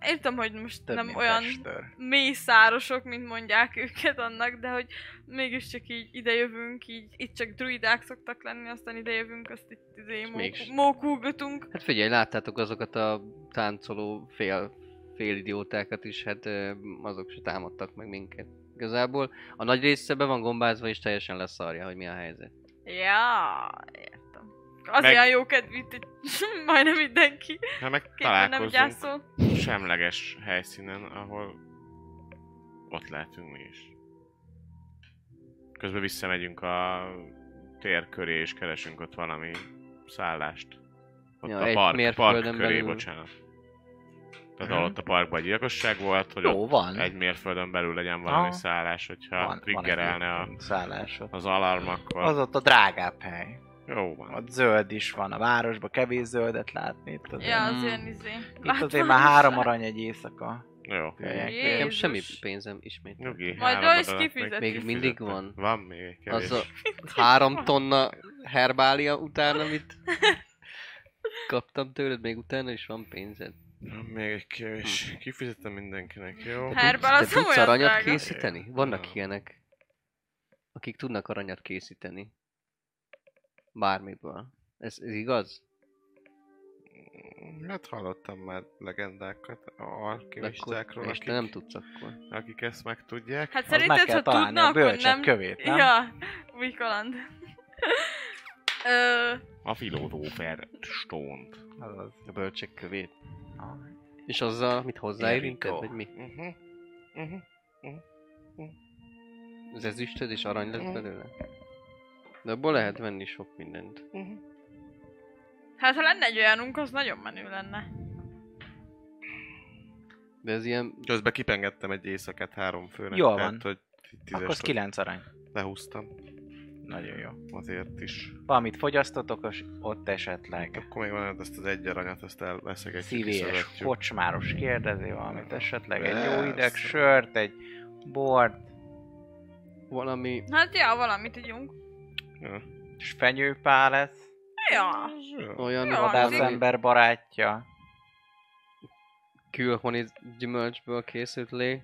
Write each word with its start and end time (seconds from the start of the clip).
értem, 0.06 0.36
hogy 0.36 0.52
most 0.54 0.84
Több, 0.84 0.96
nem 0.96 1.16
olyan 1.16 1.42
testőr. 1.44 1.84
mészárosok, 1.98 3.04
mint 3.04 3.28
mondják 3.28 3.76
őket 3.78 4.20
annak, 4.20 4.54
de 4.60 4.70
hogy 4.70 4.86
mégiscsak 5.26 5.82
így 5.88 6.08
idejövünk, 6.12 6.88
így 6.88 7.06
itt 7.18 7.34
csak 7.36 7.50
druidák 7.50 8.02
szoktak 8.04 8.44
lenni, 8.44 8.70
aztán 8.70 8.96
idejövünk, 8.98 9.50
azt 9.50 9.72
itt 9.72 9.98
izé 9.98 10.26
Mégis. 10.36 10.68
mók- 10.68 10.76
mókulgatunk. 10.76 11.68
Hát 11.72 11.84
figyelj, 11.84 12.10
láttátok 12.10 12.58
azokat 12.58 12.96
a 12.96 13.22
táncoló 13.52 14.28
fél, 14.36 14.72
fél 15.16 15.36
idiótákat 15.36 16.04
is, 16.06 16.24
hát 16.24 16.46
azok 17.02 17.30
se 17.32 17.42
támadtak 17.44 17.96
meg 17.96 18.08
minket. 18.08 18.46
Igazából 18.76 19.32
a 19.56 19.64
nagy 19.64 19.82
része 19.82 20.14
be 20.14 20.26
van 20.26 20.42
gombázva 20.42 20.88
és 20.88 21.00
teljesen 21.00 21.38
leszarja, 21.38 21.86
hogy 21.86 21.96
mi 21.96 22.08
a 22.08 22.14
helyzet. 22.14 22.52
Ja, 22.84 23.70
értem. 24.00 24.19
Az 24.86 25.02
Meg- 25.02 25.12
olyan 25.12 25.28
jó 25.28 25.46
kedv, 25.46 25.74
itt 25.74 25.94
egy- 25.94 26.08
majdnem 26.66 26.96
mindenki. 26.96 27.60
Ha 27.82 27.90
meg 27.90 28.10
nem 28.50 28.68
gyászol. 28.68 29.34
semleges 29.56 30.38
helyszínen, 30.46 31.04
ahol 31.04 31.56
ott 32.90 33.10
lehetünk 33.10 33.52
mi 33.52 33.60
is. 33.70 33.88
Közben 35.80 36.02
visszamegyünk 36.02 36.62
a 36.62 37.04
tér 37.80 38.10
köré 38.10 38.40
és 38.40 38.54
keresünk 38.54 39.00
ott 39.02 39.16
valami 39.16 39.52
szállást. 40.08 40.68
Ott 41.42 41.50
Ja, 41.50 41.58
a 41.58 41.66
egy 41.66 41.74
park, 41.74 42.16
park 42.16 42.42
köré, 42.44 42.58
belül. 42.58 42.86
bocsánat. 42.86 43.30
Tehát 44.58 44.74
ahol 44.74 44.84
ott 44.86 44.98
a 44.98 45.02
parkban 45.02 45.42
gyilkosság 45.42 45.98
volt, 46.00 46.34
hogy 46.34 46.44
Jó, 46.44 46.64
ott 46.64 46.70
van. 46.70 46.98
egy 47.00 47.14
mérföldön 47.14 47.72
belül 47.72 47.94
legyen 47.94 48.22
valami 48.22 48.42
Aha. 48.42 48.52
szállás, 48.52 49.08
hogyha 49.08 49.36
Van, 49.38 49.48
van 49.48 49.60
triggerelne 49.60 50.34
a, 50.34 50.44
egy 50.52 50.60
szállás 50.60 51.20
ott. 51.20 51.34
az 51.34 51.46
alarm, 51.46 51.88
akkor 51.88 52.22
Az 52.24 52.38
ott 52.38 52.56
a 52.56 52.60
drágább 52.62 53.22
hely. 53.22 53.60
Jó 53.96 54.16
van. 54.16 54.34
Ott 54.34 54.50
zöld 54.50 54.92
is 54.92 55.12
van, 55.12 55.32
a 55.32 55.38
városban 55.38 55.90
kevés 55.90 56.26
zöldet 56.26 56.72
látni. 56.72 57.12
Itt 57.12 57.32
azért, 57.34 57.50
Ja, 57.50 57.64
az 57.64 57.84
ilyen 57.84 58.08
izé. 58.08 58.30
itt 58.64 58.82
azért 58.82 59.06
már 59.06 59.20
három 59.20 59.58
arany 59.58 59.84
egy 59.84 59.98
éjszaka. 59.98 60.66
Jó. 60.82 61.14
Nekem 61.18 61.90
semmi 61.90 62.20
pénzem 62.40 62.78
ismét. 62.82 63.18
Nyugi, 63.18 63.56
Majd 63.58 63.78
Royce 63.82 64.12
adat 64.16 64.22
kifizet. 64.22 64.60
Még 64.60 64.86
mindig 64.86 65.20
van. 65.20 65.52
Van 65.56 65.80
még 65.80 66.00
egy 66.00 66.18
kevés. 66.24 66.50
Az 66.50 66.52
a 66.52 66.64
három 67.22 67.64
tonna 67.64 68.10
herbália 68.44 69.18
után, 69.18 69.60
amit 69.60 69.98
kaptam 71.48 71.94
tőled, 71.94 72.22
még 72.22 72.38
utána 72.38 72.72
is 72.72 72.86
van 72.86 73.06
pénzed. 73.10 73.54
Van 73.80 74.06
még 74.06 74.32
egy 74.32 74.48
kevés. 74.48 75.16
Kifizetem 75.20 75.72
mindenkinek, 75.72 76.44
jó? 76.44 76.72
Herbál 76.72 77.12
Te 77.12 77.18
az 77.18 77.30
tudsz 77.30 77.58
aranyat 77.58 77.90
drága. 77.90 78.04
készíteni? 78.04 78.66
Vannak 78.68 79.16
ilyenek, 79.16 79.62
akik 80.72 80.96
tudnak 80.98 81.28
aranyat 81.28 81.62
készíteni. 81.62 82.32
Bármiből. 83.80 84.46
Ez, 84.80 84.98
ez 85.00 85.14
igaz? 85.14 85.64
Hát 87.68 87.88
hallottam 87.88 88.40
már 88.40 88.64
legendákat 88.78 89.74
a 89.78 89.84
alkimistákról, 89.84 91.04
és 91.04 91.10
akik, 91.10 91.24
te 91.24 91.32
nem 91.32 91.50
tudsz 91.50 91.74
akkor. 91.76 92.14
akik 92.30 92.62
ezt. 92.62 92.88
Hát 92.88 93.52
meg 93.54 93.64
szerinted, 93.64 94.06
kell 94.06 94.16
ha 94.16 94.22
találni 94.22 94.46
tudna, 94.48 94.62
a 94.66 94.70
akkor 94.70 94.98
nem... 95.02 95.22
kövét, 95.22 95.64
nem? 95.64 95.78
Ja, 95.78 96.14
új 96.58 96.72
kaland. 96.72 97.14
Ö, 98.86 99.34
A 99.64 99.76
filozófer 99.76 100.68
stone-t. 100.82 101.58
Azaz. 101.80 102.12
A 102.28 102.32
bölcsek 102.32 102.74
kövét. 102.74 103.12
Ah. 103.58 103.66
És 104.26 104.42
azzal, 104.42 104.84
mit 104.84 104.98
hozzáérinted, 104.98 105.72
vagy 105.72 105.90
mi? 105.92 106.08
Uh-huh. 106.16 106.56
Uh-huh. 107.16 108.70
Az 109.74 109.86
ezüstöd 109.86 110.32
és 110.32 110.46
arany 110.46 110.68
Mhm. 110.68 110.78
lesz 110.78 110.94
belőle? 110.94 111.26
De 112.44 112.52
abból 112.52 112.72
lehet 112.72 112.98
venni 112.98 113.26
sok 113.26 113.58
mindent. 113.58 114.04
Uh-huh. 114.12 114.38
hát 115.76 115.96
ha 115.96 116.02
lenne 116.02 116.26
egy 116.26 116.38
olyanunk, 116.38 116.78
az 116.78 116.92
nagyon 116.92 117.18
menő 117.18 117.44
lenne. 117.50 117.92
De 120.42 120.52
ez 120.52 120.66
ilyen... 120.66 120.94
Közben 121.06 121.34
kipengettem 121.34 121.92
egy 121.92 122.06
éjszakát 122.06 122.54
három 122.54 122.88
főnek. 122.88 123.18
Jól 123.18 123.36
tehát, 123.36 123.52
van. 123.52 123.60
hogy 123.62 123.80
Akkor 124.32 124.50
az 124.50 124.60
9 124.60 124.98
arany. 124.98 125.20
lehúztam. 125.54 126.08
Nagyon 126.86 127.18
jó. 127.18 127.30
Azért 127.52 128.00
is. 128.00 128.32
Valamit 128.46 128.78
fogyasztotok, 128.78 129.48
és 129.50 129.64
ott 129.82 130.10
esetleg 130.10 130.84
Akkor 130.86 131.02
még 131.02 131.12
van 131.12 131.40
ezt 131.40 131.58
az 131.58 131.66
egy 131.66 131.88
aranyat, 131.88 132.24
azt 132.24 132.42
elveszek 132.42 132.94
egy 132.94 133.04
szívélyes 133.04 133.66
kocsmáros 133.84 134.54
kérdezi 134.54 135.12
valamit, 135.12 135.54
esetleg 135.54 136.06
egy 136.06 136.24
jó 136.24 136.32
Persze. 136.32 136.48
ideg 136.48 136.76
sört, 136.76 137.36
egy 137.36 137.54
bort, 138.06 138.70
Valami... 139.90 140.44
Hát 140.52 140.76
ja, 140.76 140.96
valamit 140.96 141.32
tudjunk. 141.32 141.72
Ja. 142.42 142.62
és 142.98 143.12
fenyőpál 143.12 143.90
lesz, 143.90 144.30
Ja. 144.70 145.12
Olyan 145.58 145.90
valami 145.90 146.06
vadászember 146.06 146.80
barátja. 146.80 147.66
külhoni 149.52 150.06
gyümölcsből 150.38 151.04
készült 151.04 151.52
lé. 151.52 151.82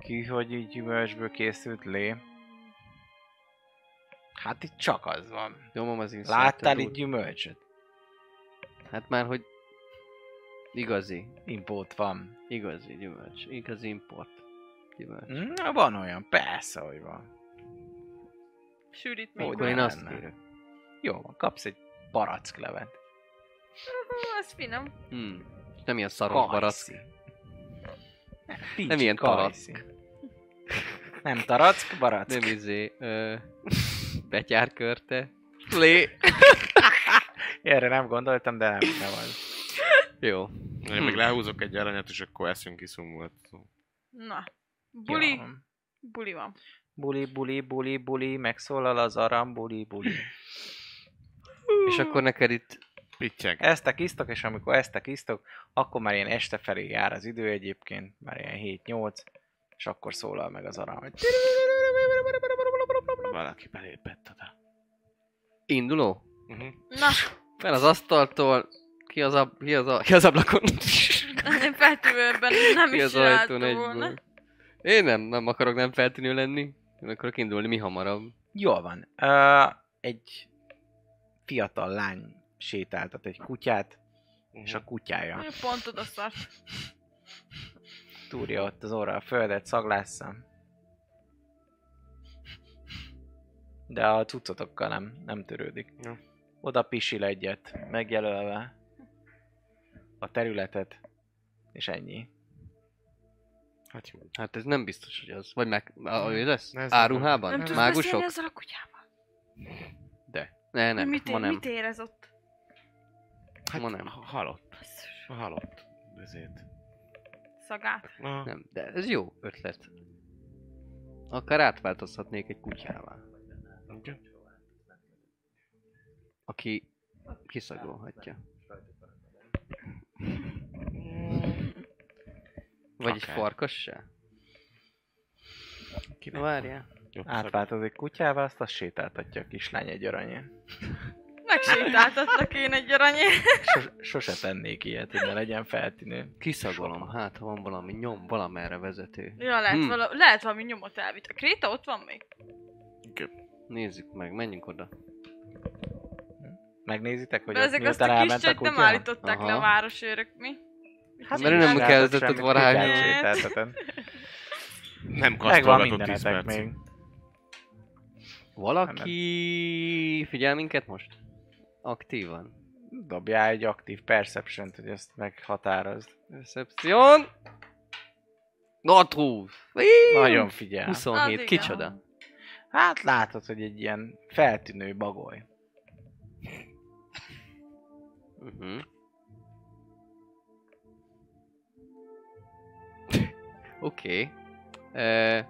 Kihogyi 0.00 0.66
gyümölcsből 0.66 1.30
készült 1.30 1.84
lé. 1.84 2.16
Hát 4.32 4.62
itt 4.62 4.76
csak 4.76 5.06
az 5.06 5.30
van. 5.30 5.70
Nyomom 5.72 5.98
az 5.98 6.28
Láttál 6.28 6.78
itt 6.78 6.92
gyümölcsöt? 6.92 7.58
Hát 8.90 9.08
már, 9.08 9.26
hogy 9.26 9.44
Igazi. 10.72 11.26
Impót 11.44 11.94
van. 11.94 12.38
Igazi 12.48 12.96
gyümölcs. 12.96 13.46
Igazi 13.48 13.88
import. 13.88 14.30
Gyümölcs. 14.96 15.58
Na, 15.62 15.72
van 15.72 15.94
olyan, 15.94 16.26
persze, 16.28 16.80
hogy 16.80 17.00
van. 17.00 17.41
Sűrít 18.92 19.34
még. 19.34 19.46
Hogy 19.46 19.54
Akkor 19.54 19.68
én 19.68 19.78
azt 19.78 20.02
lenne? 20.02 20.14
kérek. 20.14 20.34
Jó 21.00 21.20
van, 21.20 21.34
kapsz 21.36 21.64
egy 21.64 21.76
baracklevet. 22.12 22.98
Hú, 24.08 24.14
az 24.40 24.52
finom. 24.52 24.84
Hmm. 25.08 25.44
Nem 25.84 25.96
ilyen 25.96 26.08
szaros 26.08 26.46
barack. 26.46 26.60
Kajszi. 26.60 26.96
Nem 28.76 28.98
ilyen 28.98 29.16
kajszi. 29.16 29.76
Nem 31.22 31.38
tarack, 31.46 31.98
barack. 31.98 32.28
Nem 32.28 32.42
izé, 32.42 32.92
ö, 32.98 33.34
betyárkörte. 34.28 35.30
Lé. 35.70 36.16
Erre 37.62 37.88
nem 37.88 38.06
gondoltam, 38.06 38.58
de 38.58 38.68
nem, 38.68 38.78
nem 38.78 39.12
az. 39.12 39.36
Jó. 40.20 40.48
Én 40.90 41.02
még 41.02 41.14
lehúzok 41.14 41.62
egy 41.62 41.76
aranyat, 41.76 42.08
és 42.08 42.20
akkor 42.20 42.48
eszünk 42.48 42.76
kiszumult. 42.76 43.50
Na. 44.10 44.44
Buli. 44.90 45.36
Van. 45.36 45.66
Buli 46.00 46.32
van. 46.32 46.54
Buli, 46.94 47.24
buli, 47.24 47.60
buli, 47.60 47.96
buli, 47.96 48.36
megszólal 48.36 48.98
az 48.98 49.16
aram, 49.16 49.52
buli, 49.52 49.84
buli. 49.84 50.10
És 51.86 51.98
akkor 51.98 52.22
neked 52.22 52.50
itt 52.50 52.78
Pittyeg. 53.18 53.56
Eztek, 53.62 54.00
isztok, 54.00 54.28
és 54.28 54.44
amikor 54.44 54.74
eztek, 54.74 55.06
isztok, 55.06 55.42
akkor 55.72 56.00
már 56.00 56.14
ilyen 56.14 56.26
este 56.26 56.58
felé 56.58 56.88
jár 56.88 57.12
az 57.12 57.24
idő 57.24 57.48
egyébként, 57.48 58.14
már 58.18 58.40
ilyen 58.40 58.80
7-8, 58.84 59.14
és 59.76 59.86
akkor 59.86 60.14
szólal 60.14 60.50
meg 60.50 60.64
az 60.64 60.78
aram, 60.78 60.96
hogy 60.96 61.12
Valaki 63.32 63.68
belépett 63.70 64.30
oda. 64.32 64.54
induló? 65.66 66.22
Uh-huh. 66.46 66.66
Na, 66.88 67.08
Fel 67.58 67.72
az 67.72 67.82
asztaltól, 67.82 68.68
ki 69.06 69.22
az, 69.22 69.34
ab, 69.34 69.64
ki 69.64 69.74
az, 69.74 69.86
a, 69.86 69.98
ki 69.98 70.14
az 70.14 70.24
ablakon? 70.24 70.60
feltűvőben 71.74 72.52
nem 72.74 72.90
ki 72.90 72.96
is 72.96 73.02
az 73.02 73.14
ajtón 73.14 73.58
volna. 73.58 74.06
egyből? 74.06 74.14
Én 74.80 75.04
nem, 75.04 75.20
nem 75.20 75.46
akarok 75.46 75.74
nem 75.74 75.92
feltűnő 75.92 76.34
lenni. 76.34 76.74
Én 77.02 77.08
akarok 77.08 77.36
indulni 77.36 77.66
mi 77.66 77.76
hamarabb. 77.76 78.32
Jól 78.52 78.82
van. 78.82 79.08
Uh, 79.22 79.72
egy 80.00 80.48
fiatal 81.44 81.88
lány 81.88 82.36
sétáltat 82.56 83.26
egy 83.26 83.38
kutyát, 83.38 83.98
és 84.52 84.74
a 84.74 84.84
kutyája 84.84 85.36
Pont 85.60 85.86
oda 85.86 86.02
szart. 86.02 86.48
túrja 88.28 88.62
ott 88.62 88.82
az 88.82 88.92
orra 88.92 89.16
a 89.16 89.20
földet, 89.20 89.66
szaglásza. 89.66 90.34
De 93.86 94.06
a 94.06 94.24
cuccotokkal 94.24 94.88
nem, 94.88 95.22
nem 95.24 95.44
törődik. 95.44 95.92
Jó. 96.02 96.12
Oda 96.60 96.82
pisil 96.82 97.24
egyet, 97.24 97.90
megjelölve 97.90 98.76
a 100.18 100.30
területet, 100.30 101.00
és 101.72 101.88
ennyi. 101.88 102.28
Hát 103.92 104.08
jó. 104.08 104.20
Hát 104.32 104.56
ez 104.56 104.64
nem 104.64 104.84
biztos, 104.84 105.20
hogy 105.20 105.30
az. 105.30 105.50
Vagy 105.54 105.68
meg... 105.68 105.92
Ahogy 106.04 106.44
lesz? 106.44 106.74
Ez- 106.74 106.92
Áruhában? 106.92 107.50
Nem 107.50 107.58
tudsz 107.58 107.68
beszélni 107.76 107.90
Mágusok? 107.94 108.22
ezzel 108.22 108.44
a 108.44 108.50
kutyával? 108.50 109.00
De. 110.26 110.52
Ne, 110.70 110.92
nem, 110.92 111.08
mit, 111.08 111.30
ma 111.30 111.38
nem. 111.38 111.50
mit 111.54 111.64
érez 111.64 112.00
ott? 112.00 112.30
Hát 113.72 113.80
Ma 113.80 113.88
nem. 113.88 114.06
ha- 114.06 114.24
Halott. 114.24 114.74
Halott. 115.28 115.84
Ezért. 116.22 116.60
Szagát. 117.68 118.08
Na, 118.18 118.44
Nem, 118.44 118.64
de 118.72 118.86
ez 118.86 119.08
jó 119.08 119.32
ötlet. 119.40 119.90
Akár 121.28 121.60
átváltozhatnék 121.60 122.48
egy 122.48 122.60
kutyává, 122.60 123.16
ugye? 123.88 124.16
aki 126.44 126.88
kiszagolhatja. 127.46 128.36
Vagy 133.02 133.16
egy 133.16 133.22
Akár. 133.22 133.36
farkas 133.36 133.72
se? 133.72 134.04
Kinek 136.18 136.40
várjál. 136.40 136.86
jobb 137.12 137.24
Átváltozik 137.28 137.92
kutyával, 137.92 138.44
azt 138.44 138.60
azt 138.60 138.72
sétáltatja 138.72 139.40
a 139.40 139.46
kislány 139.46 139.88
egy 139.88 140.04
aranyért. 140.04 140.44
Megsétáltattak 141.44 142.54
én 142.54 142.72
egy 142.72 142.90
aranyért. 142.92 143.42
Sos, 143.62 143.88
sose 144.00 144.48
tennék 144.48 144.84
ilyet, 144.84 145.10
hogy 145.10 145.20
ne 145.20 145.32
legyen 145.32 145.64
feltűnő. 145.64 146.36
Kiszagolom, 146.38 147.08
hát 147.08 147.36
ha 147.36 147.44
van 147.44 147.62
valami 147.62 147.92
nyom, 147.92 148.26
valamerre 148.26 148.78
vezető. 148.78 149.34
Ja, 149.38 149.60
lehet, 149.60 149.78
Hmm. 149.78 149.88
vala, 149.88 150.08
lehet 150.12 150.42
valami 150.42 150.62
nyomot 150.62 150.98
elvitt. 150.98 151.26
A 151.26 151.34
Kréta 151.34 151.70
ott 151.70 151.84
van 151.84 152.00
még? 152.00 152.26
Nézzük 153.66 154.12
meg, 154.12 154.32
menjünk 154.32 154.66
oda. 154.66 154.88
Megnézitek, 156.84 157.44
hogy 157.44 157.54
De 157.54 157.60
ezek 157.60 157.82
azt 157.82 158.00
a 158.00 158.04
elment 158.04 158.32
kis 158.32 158.44
a 158.44 158.52
csőt 158.52 158.60
nem 158.60 158.78
állították 158.78 159.38
le 159.38 159.44
a 159.44 159.48
Aha. 159.48 159.60
városőrök, 159.60 160.28
mi? 160.36 160.56
Hát, 161.28 161.42
mert 161.42 161.58
nem 161.58 161.76
kezdett 161.76 162.40
kutyát 162.40 162.96
sétáltatott. 162.96 163.84
Nem 165.08 165.36
kasztolgatott 165.36 165.88
10 165.88 165.90
mindenetek 165.90 166.32
percig. 166.44 166.64
még. 166.64 166.74
Valaki 168.54 170.26
figyel 170.28 170.54
minket 170.54 170.86
most? 170.86 171.08
Aktívan. 171.82 172.52
Dobjál 172.90 173.48
egy 173.48 173.64
aktív 173.64 174.00
perception 174.02 174.70
hogy 174.76 174.88
ezt 174.88 175.10
meghatározd. 175.16 176.08
Reception! 176.28 177.26
Not 178.80 179.14
Nagyon 180.12 180.48
figyel. 180.48 180.86
27, 180.86 181.24
Az 181.24 181.30
igen. 181.30 181.46
kicsoda? 181.46 182.02
Hát 182.70 183.02
látod, 183.02 183.44
hogy 183.44 183.62
egy 183.62 183.80
ilyen 183.80 184.18
feltűnő 184.28 184.96
bagoly. 184.96 185.44
Uh-huh. 188.38 188.80
Oké. 193.82 194.30
Okay. 194.92 195.44
Uh, 195.44 195.46